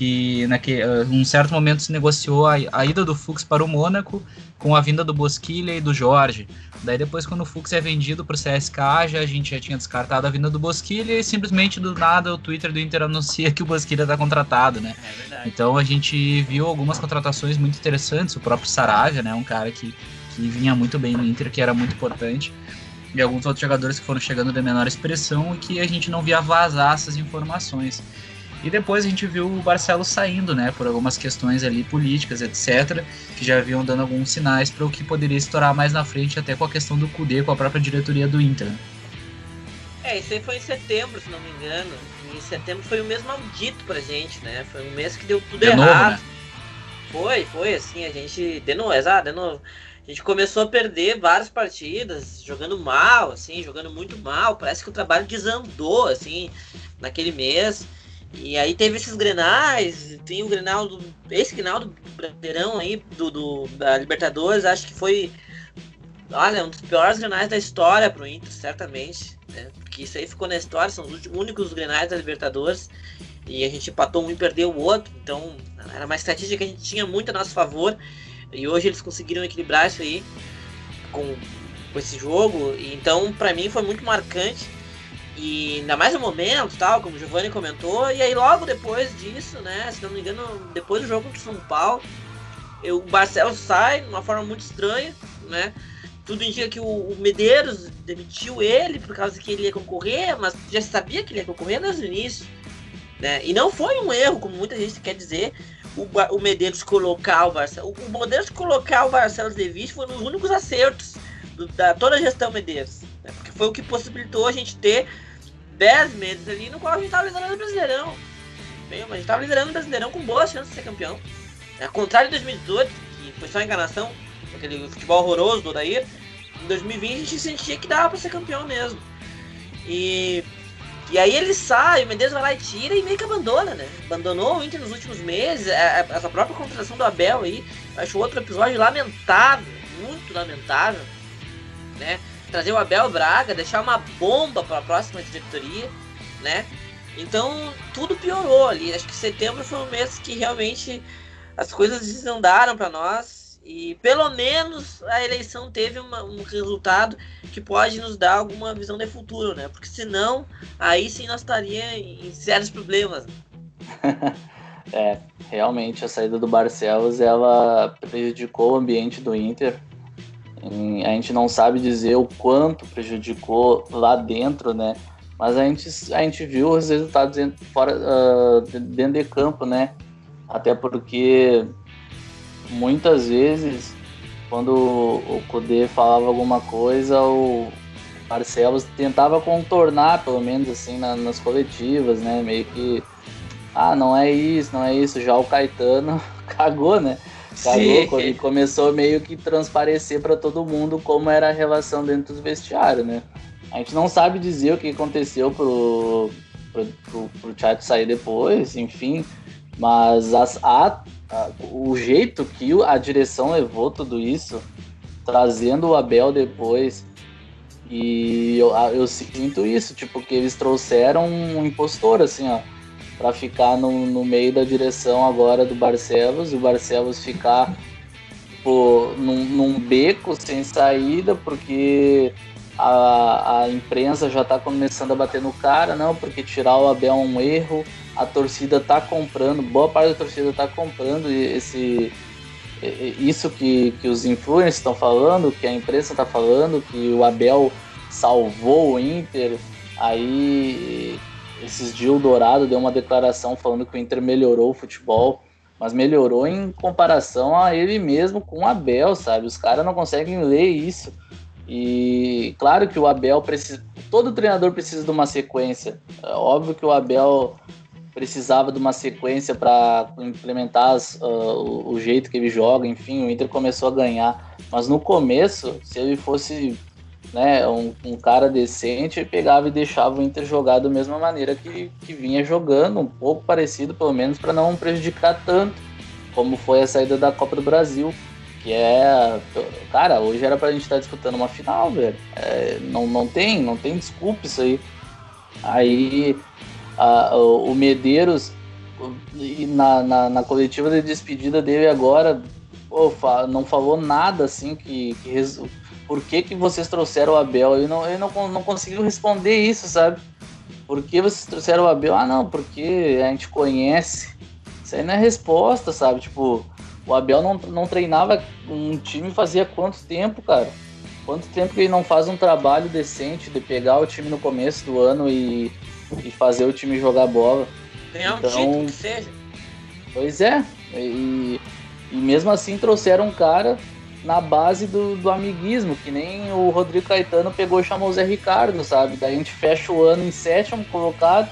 que 0.02 0.48
naquele 0.48 0.84
uh, 0.84 1.08
um 1.12 1.24
certo 1.24 1.54
momento 1.54 1.84
se 1.84 1.92
negociou 1.92 2.48
a, 2.48 2.56
a, 2.72 2.84
ida 2.84 3.06
do 3.06 3.14
Fux 3.14 3.44
para 3.44 3.64
o 3.64 3.68
Mônaco 3.68 4.20
com 4.58 4.76
a 4.76 4.82
vinda 4.82 5.04
do 5.04 5.14
Bosquilha 5.14 5.76
e 5.76 5.80
do 5.80 5.94
Jorge. 5.94 6.48
Daí 6.82 6.98
depois 6.98 7.28
quando 7.28 7.42
o 7.42 7.46
Fux 7.46 7.72
é 7.72 7.80
vendido 7.80 8.26
para 8.26 8.36
o 8.36 8.40
CSK, 8.40 9.10
já 9.10 9.20
a 9.20 9.28
gente 9.28 9.52
já 9.52 9.60
tinha 9.60 9.78
descartado 9.78 10.26
a 10.26 10.30
vinda 10.32 10.50
do 10.50 10.58
Bosquilha 10.58 11.20
e 11.20 11.24
simplesmente 11.24 11.80
do 11.80 11.94
nada 11.94 12.34
o 12.34 12.38
Twitter 12.40 12.74
do 12.74 12.80
Inter 12.80 13.04
anuncia 13.04 13.52
que 13.52 13.62
o 13.62 13.66
Bosquilha 13.66 14.02
está 14.02 14.18
contratado, 14.18 14.82
né? 14.82 14.96
É 15.30 15.48
então 15.48 15.78
a 15.78 15.84
gente 15.84 16.42
viu 16.50 16.66
algumas 16.66 16.98
contratações 16.98 17.56
muito 17.60 17.78
interessantes, 17.78 18.36
o 18.36 18.40
próprio 18.40 18.68
Saravia, 18.68 19.22
né, 19.22 19.36
um 19.36 19.44
cara 19.44 19.70
que, 19.70 19.94
que 20.36 20.42
vinha 20.50 20.74
muito 20.74 20.98
bem 20.98 21.16
no 21.16 21.24
Inter, 21.24 21.52
que 21.52 21.62
era 21.62 21.76
muito 21.76 21.94
importante. 21.94 22.52
E 23.14 23.22
alguns 23.22 23.46
outros 23.46 23.62
jogadores 23.62 24.00
que 24.00 24.06
foram 24.06 24.20
chegando 24.20 24.52
de 24.52 24.62
menor 24.64 24.88
expressão 24.88 25.54
e 25.54 25.58
que 25.60 25.80
a 25.80 25.88
gente 25.88 26.10
não 26.10 26.24
via 26.24 26.42
vazar 26.42 26.96
essas 26.96 27.18
informações. 27.18 28.02
E 28.63 28.69
depois 28.69 29.06
a 29.06 29.10
gente 29.10 29.26
viu 29.26 29.47
o 29.47 29.62
Barcelos 29.62 30.08
saindo, 30.08 30.54
né, 30.56 30.71
por 30.78 30.86
algumas 30.86 31.17
questões 31.17 31.63
ali 31.63 31.84
políticas, 31.84 32.41
etc, 32.41 33.04
que 33.36 33.43
já 33.43 33.58
haviam 33.58 33.84
dando 33.84 34.02
alguns 34.02 34.30
sinais 34.30 34.69
para 34.69 34.86
o 34.86 34.89
que 34.89 35.04
poderia 35.04 35.38
estourar 35.38 35.74
mais 35.74 35.91
na 35.91 36.06
frente, 36.06 36.38
até 36.38 36.56
com 36.56 36.65
a 36.65 36.69
questão 36.69 36.97
do 36.97 37.08
Cudê, 37.08 37.41
com 37.41 37.52
a 37.52 37.56
própria 37.56 37.82
diretoria 37.82 38.28
do 38.28 38.39
Inter. 38.39 38.67
Né? 38.67 38.78
É, 40.04 40.17
isso 40.17 40.34
aí 40.34 40.41
foi 40.41 40.58
em 40.58 40.62
setembro, 40.62 41.19
se 41.21 41.30
não 41.30 41.39
me 41.39 41.50
engano. 41.52 41.91
E 42.32 42.38
em 42.38 42.41
setembro 42.41 42.84
foi 42.84 43.02
o 43.02 43.06
mês 43.06 43.24
maldito 43.24 43.84
pra 43.86 44.00
gente, 44.00 44.43
né? 44.43 44.65
Foi 44.71 44.88
um 44.88 44.91
mês 44.91 45.15
que 45.15 45.26
deu 45.26 45.41
tudo 45.50 45.60
de 45.60 45.67
errado. 45.67 46.12
Novo, 46.12 46.21
né? 46.24 46.32
Foi, 47.12 47.45
foi 47.45 47.76
assim, 47.76 48.06
a 48.06 48.12
gente. 48.12 48.60
De 48.62 48.74
novo, 48.74 48.93
exato, 48.93 49.30
de 49.30 49.36
novo. 49.36 49.62
A 50.06 50.10
gente 50.10 50.24
começou 50.24 50.63
a 50.63 50.67
perder 50.67 51.19
várias 51.19 51.50
partidas, 51.50 52.41
jogando 52.43 52.80
mal, 52.80 53.32
assim, 53.32 53.62
jogando 53.63 53.91
muito 53.91 54.17
mal. 54.17 54.56
Parece 54.56 54.84
que 54.84 54.89
o 54.89 54.93
trabalho 54.93 55.28
desandou, 55.28 56.08
assim, 56.08 56.50
naquele 57.00 57.32
mês. 57.32 57.86
E 58.34 58.58
aí 58.58 58.74
teve 58.74 58.98
esses 58.98 59.15
grenais, 59.15 60.17
tem 60.26 60.41
o 60.44 60.48
grenal 60.48 60.88
do. 60.88 61.00
Esse 61.30 61.54
grenal 61.54 61.80
do 61.82 61.94
Brasileirão 62.15 62.80
aí, 62.80 63.04
do, 63.17 63.30
do, 63.30 63.67
da 63.78 63.98
Libertadores, 63.98 64.65
acho 64.65 64.88
que 64.88 64.94
foi. 64.94 65.32
Olha, 66.32 66.63
um 66.65 66.70
dos 66.70 66.80
piores 66.82 67.20
grenais 67.20 67.50
da 67.50 67.58
história 67.58 68.10
pro 68.10 68.26
Inter, 68.26 68.52
certamente. 68.52 69.38
Né? 69.50 69.70
Porque 69.80 70.04
isso 70.04 70.17
aí 70.17 70.26
ficou 70.26 70.48
na 70.48 70.56
história, 70.56 70.89
são 70.89 71.06
os 71.06 71.26
únicos 71.26 71.74
grenais 71.74 72.10
da 72.10 72.15
Libertadores. 72.15 72.89
E 73.48 73.65
a 73.65 73.70
gente 73.70 73.89
empatou 73.89 74.26
um 74.26 74.32
e 74.32 74.36
perdeu 74.36 74.72
o 74.72 74.82
outro. 74.82 75.12
Então 75.22 75.58
era 75.94 76.06
uma 76.06 76.15
estratégia 76.15 76.58
que 76.58 76.63
a 76.63 76.67
gente 76.67 76.82
tinha 76.82 77.06
muito 77.06 77.30
a 77.30 77.34
nosso 77.34 77.52
favor. 77.52 77.98
E 78.54 78.67
hoje 78.67 78.88
eles 78.88 79.02
conseguiram 79.02 79.44
equilibrar 79.44 79.88
isso 79.88 80.02
aí 80.02 80.24
com, 81.12 81.36
com 81.91 82.00
esse 82.00 82.17
jogo. 82.17 82.74
E, 82.78 82.94
então, 82.94 83.34
para 83.34 83.54
mim, 83.54 83.70
foi 83.70 83.82
muito 83.82 84.06
marcante 84.06 84.70
e 85.38 85.80
ainda 85.80 85.96
mais 85.96 86.13
no 86.13 86.20
momento, 86.20 86.78
tal, 86.78 87.02
como 87.02 87.15
o 87.15 87.20
Giovanni 87.20 87.50
comentou. 87.50 88.12
E 88.12 88.22
aí 88.22 88.34
logo 88.34 88.65
depois 88.65 89.17
disso, 89.20 89.60
né? 89.62 89.89
Se 89.91 90.02
não 90.02 90.10
me 90.10 90.20
engano, 90.20 90.44
depois 90.74 91.02
do 91.02 91.08
jogo 91.08 91.24
contra 91.24 91.39
o 91.39 91.44
São 91.44 91.56
Paulo, 91.67 92.02
eu, 92.84 92.98
o 92.98 93.02
Barcelos 93.02 93.58
sai 93.58 94.02
de 94.02 94.08
uma 94.08 94.22
forma 94.22 94.44
muito 94.44 94.62
estranha, 94.62 95.15
né? 95.50 95.74
Tudo 96.26 96.44
indica 96.44 96.67
que 96.70 96.80
o, 96.80 96.86
o 96.86 97.17
Medeiros 97.20 97.89
demitiu 98.06 98.62
ele 98.62 99.00
por 99.00 99.15
causa 99.15 99.39
que 99.39 99.52
ele 99.52 99.63
ia 99.63 99.72
concorrer, 99.72 100.38
mas 100.39 100.54
já 100.72 100.82
sabia 100.82 101.24
que 101.24 101.34
ele 101.34 101.39
ia 101.39 101.46
concorrer 101.46 101.82
desde 101.82 102.04
o 102.04 102.06
início. 102.06 102.46
Né? 103.20 103.44
E 103.46 103.54
não 103.54 103.72
foi 103.72 104.00
um 104.00 104.12
erro, 104.13 104.39
como 104.39 104.56
muita 104.56 104.76
gente 104.76 105.00
quer 105.00 105.15
dizer, 105.15 105.54
o, 105.96 106.08
o 106.36 106.39
Medeiros 106.39 106.84
colocar 106.84 107.48
o 107.48 107.52
Barcelos. 107.52 107.94
O, 107.98 108.06
o 108.06 108.20
Medeiros 108.20 108.50
colocar 108.50 109.06
o 109.06 109.10
Barcelos 109.10 109.56
de 109.56 109.67
vice 109.70 109.94
foi 109.94 110.06
um 110.06 110.10
dos 110.10 110.22
únicos 110.22 110.52
acertos 110.52 111.15
do, 111.56 111.67
da 111.67 111.94
toda 111.94 112.15
a 112.15 112.20
gestão 112.20 112.52
Medeiros. 112.52 113.02
Foi 113.62 113.67
o 113.67 113.71
que 113.71 113.84
possibilitou 113.84 114.47
a 114.47 114.52
gente 114.52 114.76
ter 114.78 115.08
10 115.78 116.15
meses 116.15 116.50
ali 116.50 116.72
no 116.72 116.80
qual 116.80 116.93
a 116.93 116.95
gente 116.95 117.05
estava 117.05 117.28
liderando 117.28 117.53
o 117.53 117.57
Brasileirão. 117.57 118.16
Bem, 118.89 119.01
mas 119.01 119.12
a 119.12 119.16
gente 119.18 119.22
estava 119.22 119.41
liderando 119.43 119.70
o 119.70 119.74
Brasileirão 119.74 120.09
com 120.09 120.20
boas 120.22 120.51
chances 120.51 120.70
de 120.70 120.76
ser 120.78 120.82
campeão. 120.82 121.20
Ao 121.80 121.91
contrário 121.91 122.32
de 122.32 122.39
2018, 122.39 122.91
que 122.91 123.32
foi 123.39 123.47
só 123.47 123.62
enganação, 123.62 124.12
aquele 124.55 124.89
futebol 124.89 125.22
horroroso 125.22 125.62
do 125.62 125.70
Odair, 125.70 126.07
em 126.64 126.68
2020 126.70 127.14
a 127.14 127.18
gente 127.20 127.39
sentia 127.39 127.78
que 127.78 127.88
dava 127.88 128.09
para 128.09 128.18
ser 128.18 128.32
campeão 128.32 128.66
mesmo. 128.66 128.99
E, 129.86 130.43
e 131.12 131.20
aí 131.20 131.36
ele 131.36 131.53
sai, 131.53 132.03
o 132.03 132.07
Mendes 132.07 132.32
vai 132.32 132.41
lá 132.41 132.53
e 132.55 132.57
tira 132.57 132.95
e 132.95 133.03
meio 133.03 133.16
que 133.16 133.26
abandona, 133.26 133.76
né? 133.76 133.88
Abandonou 134.05 134.57
o 134.57 134.64
Inter 134.64 134.80
nos 134.80 134.91
últimos 134.91 135.20
meses, 135.20 135.68
essa 135.68 136.32
própria 136.32 136.55
contratação 136.55 136.97
do 136.97 137.03
Abel 137.03 137.43
aí, 137.43 137.64
acho 137.95 138.18
outro 138.18 138.39
episódio 138.39 138.80
lamentável, 138.80 139.72
muito 140.01 140.34
lamentável, 140.34 141.01
né? 141.99 142.20
Trazer 142.52 142.72
o 142.72 142.78
Abel 142.78 143.10
Braga, 143.10 143.56
deixar 143.56 143.82
uma 143.82 143.97
bomba 144.20 144.64
para 144.64 144.80
a 144.80 144.82
próxima 144.82 145.24
diretoria, 145.24 145.89
né? 146.41 146.66
Então 147.18 147.74
tudo 147.93 148.16
piorou 148.16 148.68
ali. 148.68 148.93
Acho 148.93 149.08
que 149.08 149.16
setembro 149.16 149.64
foi 149.64 149.80
um 149.80 149.89
mês 149.89 150.20
que 150.20 150.38
realmente 150.38 151.02
as 151.56 151.72
coisas 151.72 152.02
desandaram 152.02 152.76
para 152.76 152.89
nós 152.89 153.60
e 153.64 153.95
pelo 154.02 154.30
menos 154.32 155.04
a 155.04 155.24
eleição 155.24 155.72
teve 155.72 155.99
uma, 155.99 156.24
um 156.24 156.41
resultado 156.43 157.16
que 157.54 157.62
pode 157.62 157.99
nos 157.99 158.18
dar 158.18 158.38
alguma 158.38 158.74
visão 158.74 158.97
de 158.97 159.06
futuro, 159.08 159.56
né? 159.56 159.68
Porque 159.68 159.88
senão 159.88 160.45
aí 160.80 161.10
sim 161.10 161.28
nós 161.28 161.41
estaríamos 161.41 161.93
em 161.95 162.34
sérios 162.34 162.70
problemas. 162.70 163.26
é, 164.91 165.18
realmente 165.49 166.04
a 166.04 166.08
saída 166.08 166.39
do 166.39 166.47
Barcelos 166.47 167.22
ela 167.22 167.95
prejudicou 168.10 168.74
o 168.74 168.76
ambiente 168.76 169.22
do 169.22 169.36
Inter 169.36 169.80
a 170.64 171.09
gente 171.09 171.34
não 171.34 171.49
sabe 171.49 171.80
dizer 171.80 172.16
o 172.16 172.28
quanto 172.38 172.86
prejudicou 172.86 173.88
lá 173.91 174.16
dentro, 174.16 174.74
né? 174.74 174.95
Mas 175.38 175.57
a 175.57 175.66
gente, 175.66 175.89
a 176.14 176.22
gente 176.22 176.45
viu 176.45 176.70
os 176.70 176.89
resultados 176.89 177.36
dentro, 177.36 177.66
fora, 177.66 177.97
uh, 177.97 178.80
dentro 178.80 179.14
de 179.14 179.24
campo, 179.24 179.66
né? 179.66 179.91
Até 180.47 180.76
porque 180.76 181.66
muitas 182.70 183.28
vezes, 183.28 183.93
quando 184.49 184.72
o 184.72 185.41
Kudê 185.47 185.88
falava 185.88 186.28
alguma 186.28 186.62
coisa, 186.62 187.22
o 187.24 187.72
Barcelos 188.30 188.86
tentava 188.95 189.41
contornar, 189.41 190.24
pelo 190.24 190.39
menos 190.39 190.70
assim, 190.70 190.99
na, 190.99 191.16
nas 191.16 191.39
coletivas, 191.39 192.20
né? 192.20 192.43
Meio 192.43 192.66
que, 192.66 193.03
ah, 193.74 193.95
não 193.95 194.16
é 194.16 194.32
isso, 194.32 194.70
não 194.74 194.84
é 194.84 194.93
isso. 194.93 195.20
Já 195.20 195.36
o 195.36 195.43
Caetano 195.43 196.22
cagou, 196.45 197.01
né? 197.01 197.18
Cagou 197.64 198.20
e 198.20 198.34
começou 198.34 198.93
meio 198.93 199.20
que 199.22 199.36
transparecer 199.36 200.22
para 200.22 200.38
todo 200.38 200.66
mundo 200.66 200.99
como 201.04 201.30
era 201.30 201.49
a 201.49 201.52
relação 201.52 202.04
dentro 202.04 202.34
do 202.34 202.41
vestiário, 202.41 203.04
né? 203.04 203.22
A 203.72 203.78
gente 203.78 203.93
não 203.93 204.08
sabe 204.08 204.39
dizer 204.39 204.74
o 204.74 204.78
que 204.78 204.89
aconteceu 204.89 205.52
pro, 205.52 206.30
pro, 206.72 206.86
pro, 207.10 207.30
pro 207.41 207.82
sair 207.82 208.06
depois, 208.06 208.76
enfim, 208.76 209.26
mas 209.78 210.34
as, 210.34 210.62
a, 210.64 211.04
a, 211.30 211.49
o 211.72 211.95
jeito 211.95 212.43
que 212.45 212.72
a 212.84 212.97
direção 212.97 213.52
levou 213.52 213.89
tudo 213.91 214.20
isso, 214.20 214.62
trazendo 215.26 215.89
o 215.89 215.95
Abel 215.95 216.32
depois, 216.32 217.06
e 217.89 218.58
eu, 218.58 218.72
eu 218.93 219.08
sinto 219.08 219.66
isso, 219.66 219.93
tipo, 219.93 220.22
que 220.22 220.34
eles 220.34 220.56
trouxeram 220.56 221.28
um 221.28 221.66
impostor, 221.66 222.22
assim, 222.22 222.49
ó, 222.49 222.60
para 223.22 223.32
ficar 223.32 223.78
no, 223.78 224.07
no 224.07 224.26
meio 224.26 224.51
da 224.51 224.63
direção 224.63 225.24
agora 225.24 225.63
do 225.63 225.76
Barcelos, 225.76 226.51
e 226.51 226.55
o 226.55 226.59
Barcelos 226.59 227.24
ficar 227.24 227.72
tipo, 228.49 229.13
num, 229.15 229.45
num 229.45 229.80
beco 229.80 230.36
sem 230.36 230.63
saída, 230.63 231.36
porque 231.36 232.34
a, 232.76 233.61
a 233.61 233.69
imprensa 233.69 234.28
já 234.28 234.41
está 234.41 234.57
começando 234.57 235.11
a 235.11 235.15
bater 235.15 235.39
no 235.39 235.53
cara, 235.53 235.95
não, 235.95 236.15
porque 236.15 236.41
tirar 236.41 236.78
o 236.78 236.88
Abel 236.88 237.13
é 237.13 237.15
um 237.15 237.39
erro, 237.39 237.86
a 238.15 238.26
torcida 238.26 238.78
está 238.78 238.99
comprando, 238.99 239.61
boa 239.61 239.88
parte 239.88 240.09
da 240.09 240.15
torcida 240.15 240.49
está 240.49 240.67
comprando 240.67 241.30
esse 241.30 242.11
isso 243.19 243.47
que, 243.51 243.91
que 244.01 244.07
os 244.07 244.26
influencers 244.26 244.78
estão 244.78 244.95
falando, 244.95 245.51
que 245.51 245.67
a 245.67 245.72
imprensa 245.72 246.13
está 246.13 246.26
falando, 246.26 246.82
que 246.82 247.11
o 247.13 247.24
Abel 247.24 247.72
salvou 248.09 248.93
o 248.93 248.99
Inter, 248.99 249.59
aí 249.99 251.19
esses 251.64 251.93
dias 251.95 252.12
o 252.12 252.20
Dourado 252.20 252.68
deu 252.68 252.80
uma 252.80 252.91
declaração 252.91 253.55
falando 253.55 253.86
que 253.86 253.95
o 253.95 253.99
Inter 253.99 254.22
melhorou 254.22 254.72
o 254.72 254.74
futebol, 254.74 255.43
mas 255.80 255.93
melhorou 255.93 256.45
em 256.45 256.72
comparação 256.72 257.55
a 257.55 257.76
ele 257.76 257.97
mesmo 257.99 258.41
com 258.41 258.59
o 258.59 258.68
Abel, 258.68 259.16
sabe? 259.16 259.45
Os 259.45 259.57
caras 259.57 259.86
não 259.86 259.93
conseguem 259.93 260.43
ler 260.43 260.68
isso. 260.68 261.14
E 261.68 262.55
claro 262.57 262.88
que 262.88 262.99
o 262.99 263.07
Abel 263.07 263.41
precisa. 263.41 263.84
Todo 264.09 264.34
treinador 264.34 264.74
precisa 264.74 265.03
de 265.03 265.12
uma 265.12 265.26
sequência. 265.26 266.01
É 266.22 266.34
óbvio 266.34 266.76
que 266.76 266.86
o 266.86 266.91
Abel 266.91 267.55
precisava 268.14 268.72
de 268.72 268.78
uma 268.78 268.91
sequência 268.91 269.55
para 269.55 270.09
implementar 270.20 270.91
as, 270.91 271.16
uh, 271.16 271.88
o, 271.88 271.99
jeito 271.99 272.30
que 272.30 272.38
ele 272.38 272.49
joga. 272.49 272.86
Enfim, 272.86 273.26
o 273.26 273.30
Inter 273.30 273.47
começou 273.47 273.88
a 273.88 273.91
ganhar. 273.91 274.55
Mas 274.72 274.88
no 274.88 274.99
começo, 274.99 275.80
se 275.84 275.99
ele 275.99 276.16
fosse 276.16 276.78
né, 277.34 277.67
um, 277.67 277.93
um 278.05 278.17
cara 278.17 278.49
decente, 278.49 279.23
pegava 279.23 279.67
e 279.67 279.71
deixava 279.71 280.19
o 280.19 280.23
Inter 280.23 280.45
jogar 280.45 280.79
da 280.79 280.89
mesma 280.89 281.17
maneira 281.17 281.55
que, 281.55 281.91
que 282.05 282.13
vinha 282.13 282.43
jogando, 282.43 282.99
um 282.99 283.05
pouco 283.05 283.43
parecido, 283.43 283.93
pelo 283.93 284.13
menos, 284.13 284.38
para 284.38 284.51
não 284.51 284.75
prejudicar 284.75 285.41
tanto, 285.45 285.75
como 286.36 286.57
foi 286.57 286.82
a 286.82 286.88
saída 286.88 287.17
da 287.17 287.32
Copa 287.32 287.55
do 287.55 287.61
Brasil 287.61 288.13
que 288.63 288.71
é. 288.71 289.39
Cara, 289.91 290.19
hoje 290.19 290.45
era 290.45 290.57
pra 290.57 290.71
gente 290.71 290.84
estar 290.84 290.99
disputando 290.99 291.36
uma 291.36 291.47
final, 291.47 291.91
velho. 291.91 292.15
É, 292.36 292.79
não, 292.82 293.07
não 293.07 293.27
tem, 293.27 293.61
não 293.61 293.75
tem 293.75 293.97
desculpa 293.97 294.45
isso 294.45 294.61
aí. 294.61 294.79
Aí 295.63 296.38
a, 296.97 297.36
o, 297.36 297.73
Medeiros, 297.73 298.51
na, 299.67 300.03
na, 300.03 300.29
na, 300.29 300.43
coletiva 300.43 300.89
de 300.89 301.01
despedida 301.01 301.61
dele 301.61 301.88
agora, 301.88 302.41
pô, 302.89 303.11
não 303.49 303.65
falou 303.65 303.99
nada 303.99 304.45
assim 304.45 304.75
que. 304.75 305.15
que. 305.23 305.34
Por 306.12 306.22
que, 306.22 306.41
que 306.41 306.55
vocês 306.55 306.89
trouxeram 306.89 307.32
o 307.32 307.38
Abel? 307.38 307.78
Ele 307.78 307.88
não, 307.88 308.05
ele 308.05 308.18
não, 308.18 308.30
não 308.49 308.62
conseguiu 308.62 309.01
responder 309.01 309.55
isso, 309.55 309.88
sabe? 309.88 310.20
Por 310.86 311.01
que 311.01 311.22
vocês 311.22 311.45
trouxeram 311.45 311.86
o 311.86 311.88
Abel? 311.88 312.14
Ah, 312.14 312.26
não, 312.26 312.49
porque 312.49 313.18
a 313.24 313.30
gente 313.30 313.47
conhece. 313.47 314.36
Isso 314.84 314.93
aí 314.93 315.05
não 315.05 315.14
é 315.14 315.18
resposta, 315.18 315.93
sabe? 315.93 316.20
Tipo, 316.20 316.66
o 317.07 317.16
Abel 317.16 317.41
não, 317.41 317.53
não 317.53 317.88
treinava 317.88 318.43
um 318.68 318.97
time 318.97 319.32
fazia 319.32 319.64
quanto 319.64 320.03
tempo, 320.03 320.41
cara? 320.41 320.70
Quanto 321.26 321.47
tempo 321.47 321.74
que 321.74 321.80
ele 321.80 321.88
não 321.88 322.03
faz 322.03 322.28
um 322.28 322.36
trabalho 322.36 322.89
decente 322.89 323.49
de 323.49 323.62
pegar 323.62 323.97
o 323.99 324.05
time 324.05 324.28
no 324.28 324.38
começo 324.38 324.84
do 324.84 324.99
ano 324.99 325.30
e, 325.30 325.72
e 326.26 326.30
fazer 326.30 326.66
o 326.66 326.74
time 326.74 326.99
jogar 326.99 327.28
bola? 327.28 327.66
Ganhar 328.12 328.38
então, 328.38 328.49
um 328.49 328.53
título 328.53 328.86
que 328.88 328.91
seja. 328.91 329.30
Pois 330.14 330.41
é. 330.41 330.62
E, 330.93 331.57
e 332.12 332.18
mesmo 332.18 332.51
assim 332.51 332.78
trouxeram 332.78 333.30
um 333.30 333.32
cara 333.32 333.78
na 334.24 334.39
base 334.39 334.86
do, 334.88 335.15
do 335.15 335.32
amiguismo, 335.32 335.95
que 335.95 336.11
nem 336.11 336.51
o 336.51 336.69
Rodrigo 336.69 337.07
Caetano 337.07 337.51
pegou 337.51 337.80
e 337.80 337.84
chamou 337.84 338.09
o 338.09 338.13
Zé 338.13 338.24
Ricardo, 338.24 338.84
sabe? 338.84 339.17
Daí 339.17 339.34
a 339.34 339.38
gente 339.38 339.51
fecha 339.51 339.91
o 339.91 340.03
ano 340.03 340.24
em 340.24 340.32
sétimo 340.32 340.86
colocado, 340.86 341.49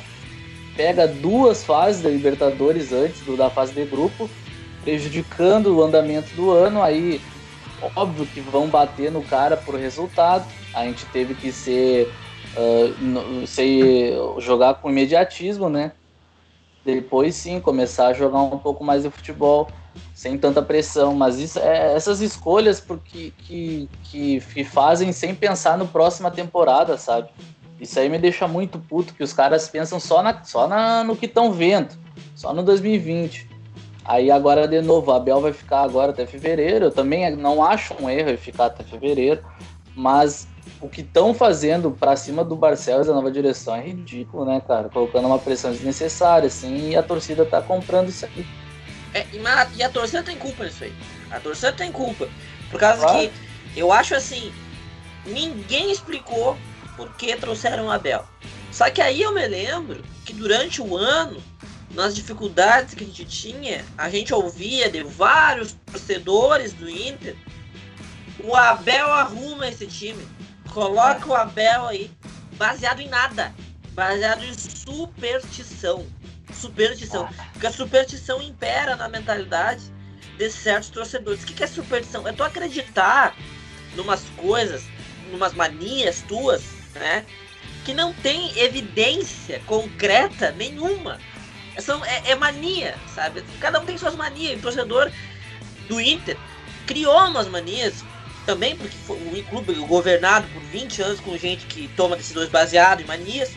pega 0.76 1.08
duas 1.08 1.64
fases 1.64 2.02
da 2.02 2.10
Libertadores 2.10 2.94
antes 2.94 3.22
do, 3.22 3.36
da 3.36 3.50
fase 3.50 3.74
de 3.74 3.86
grupo 3.86 4.30
prejudicando 4.84 5.76
o 5.76 5.84
andamento 5.84 6.34
do 6.36 6.52
ano. 6.52 6.82
Aí, 6.82 7.20
óbvio 7.96 8.26
que 8.28 8.40
vão 8.40 8.68
bater 8.68 9.12
no 9.12 9.24
cara 9.24 9.58
por 9.58 9.76
resultado. 9.76 10.46
A 10.74 10.86
gente 10.86 11.06
teve 11.08 11.34
que 11.34 11.52
ser, 11.52 12.12
uh, 12.56 13.48
ser 13.48 14.14
jogar 14.38 14.76
com 14.76 14.90
imediatismo, 14.90 15.70
né? 15.70 15.92
Depois 16.86 17.36
sim, 17.36 17.60
começar 17.60 18.08
a 18.08 18.14
jogar 18.14 18.42
um 18.42 18.58
pouco 18.58 18.84
mais 18.84 19.04
de 19.04 19.10
futebol 19.10 19.70
sem 20.14 20.38
tanta 20.38 20.62
pressão. 20.62 21.14
Mas 21.14 21.40
isso, 21.40 21.60
é, 21.60 21.94
essas 21.94 22.22
escolhas 22.22 22.80
porque, 22.80 23.34
que, 23.38 23.90
que, 24.04 24.40
que 24.40 24.64
fazem 24.64 25.12
sem 25.12 25.34
pensar 25.34 25.78
no 25.78 25.88
próxima 25.88 26.30
temporada, 26.30 26.98
sabe? 26.98 27.30
Isso 27.80 28.00
aí 28.00 28.10
me 28.10 28.20
deixa 28.20 28.48
muito 28.48 28.78
puto, 28.78 29.14
que 29.14 29.24
os 29.24 29.32
caras 29.32 29.70
pensam 29.70 30.00
só, 30.00 30.22
na, 30.22 30.44
só 30.44 30.68
na, 30.68 31.04
no 31.04 31.16
que 31.16 31.26
estão 31.26 31.52
vendo, 31.52 31.96
só 32.36 32.54
no 32.54 32.62
2020. 32.62 33.50
Aí 34.04 34.30
agora 34.32 34.68
de 34.68 34.82
novo, 34.82 35.12
a 35.12 35.18
Abel 35.18 35.40
vai 35.40 35.54
ficar 35.54 35.84
agora 35.84 36.12
até 36.12 36.26
fevereiro. 36.26 36.86
Eu 36.86 36.92
também 36.92 37.36
não 37.36 37.64
acho 37.64 37.94
um 38.02 38.10
erro 38.10 38.36
ficar 38.38 38.66
até 38.66 38.84
fevereiro, 38.84 39.44
mas 39.96 40.48
o 40.82 40.90
que 40.90 41.02
estão 41.02 41.34
fazendo 41.34 41.92
para 41.92 42.16
cima 42.16 42.44
do 42.44 42.56
Barcelos 42.56 43.08
da 43.08 43.14
nova 43.14 43.32
direção 43.32 43.76
é 43.76 43.82
ridículo, 43.82 44.46
né, 44.46 44.62
cara? 44.66 44.90
Colocando 44.90 45.28
uma 45.28 45.40
pressão 45.40 45.72
desnecessária, 45.72 46.48
assim, 46.48 46.90
e 46.90 46.96
a 46.96 47.04
torcida 47.04 47.46
tá 47.46 47.62
comprando 47.62 48.10
isso 48.10 48.26
aqui. 48.26 48.46
É, 49.14 49.26
e 49.76 49.84
a 49.84 49.90
torcida 49.90 50.24
tem 50.24 50.38
culpa 50.38 50.66
nisso 50.66 50.84
aí. 50.84 50.94
A 51.32 51.40
torcida 51.40 51.74
tem 51.74 51.92
culpa. 51.92 52.30
Por 52.70 52.80
causa 52.80 53.06
que 53.08 53.32
eu 53.76 53.92
acho 53.92 54.16
assim, 54.16 54.54
ninguém 55.26 55.92
explicou 55.92 56.58
por 56.96 57.12
que 57.16 57.36
trouxeram 57.36 57.88
o 57.88 57.92
Abel. 57.92 58.26
Só 58.72 58.90
que 58.90 59.02
aí 59.02 59.22
eu 59.22 59.34
me 59.34 59.48
lembro 59.48 60.04
que 60.26 60.34
durante 60.34 60.82
o 60.82 60.96
ano 60.96 61.42
nas 61.94 62.16
dificuldades 62.16 62.94
que 62.94 63.04
a 63.04 63.08
gente 63.08 63.26
tinha, 63.26 63.84
a 63.98 64.10
gente 64.10 64.34
ouvia 64.34 64.90
de 64.90 65.04
vários 65.04 65.76
torcedores 65.86 66.72
do 66.74 66.90
Inter, 66.90 67.36
o 68.44 68.56
Abel 68.56 69.12
arruma 69.12 69.68
esse 69.68 69.88
time. 69.88 70.26
Coloca 70.72 71.28
o 71.28 71.34
Abel 71.34 71.88
aí, 71.88 72.12
baseado 72.54 73.02
em 73.02 73.10
nada. 73.10 73.54
Baseado 73.94 74.44
em 74.44 74.54
superstição. 74.54 76.06
Superstição. 76.60 77.30
Porque 77.54 77.68
a 77.68 77.72
superstição 77.72 78.42
impera 78.42 78.96
na 78.96 79.08
mentalidade 79.08 79.84
de 80.38 80.50
certos 80.50 80.90
torcedores. 80.90 81.44
O 81.44 81.46
que 81.46 81.64
é 81.64 81.68
superstição? 81.68 82.28
É 82.28 82.34
tu 82.34 82.44
acreditar 82.44 83.36
numas 83.96 84.24
coisas, 84.38 84.84
numas 85.32 85.54
manias 85.54 86.24
tuas, 86.28 86.64
né? 86.96 87.26
Que 87.86 87.94
não 87.94 88.14
tem 88.14 88.58
evidência 88.60 89.62
concreta 89.66 90.52
nenhuma 90.52 91.20
são, 91.82 92.04
é, 92.06 92.32
é, 92.32 92.36
mania, 92.36 92.96
sabe? 93.14 93.44
Cada 93.60 93.80
um 93.80 93.86
tem 93.86 93.98
suas 93.98 94.16
manias. 94.16 94.60
O 94.60 94.62
torcedor 94.62 95.12
do 95.88 96.00
Inter 96.00 96.38
criou 96.86 97.28
umas 97.28 97.48
manias 97.48 98.04
também, 98.46 98.76
porque 98.76 98.96
foi 99.06 99.18
um 99.18 99.44
clube 99.44 99.74
governado 99.74 100.48
por 100.50 100.62
20 100.64 101.02
anos 101.02 101.20
com 101.20 101.38
gente 101.38 101.66
que 101.66 101.88
toma 101.90 102.16
decisões 102.16 102.50
baseadas 102.50 103.04
em 103.04 103.08
manias. 103.08 103.52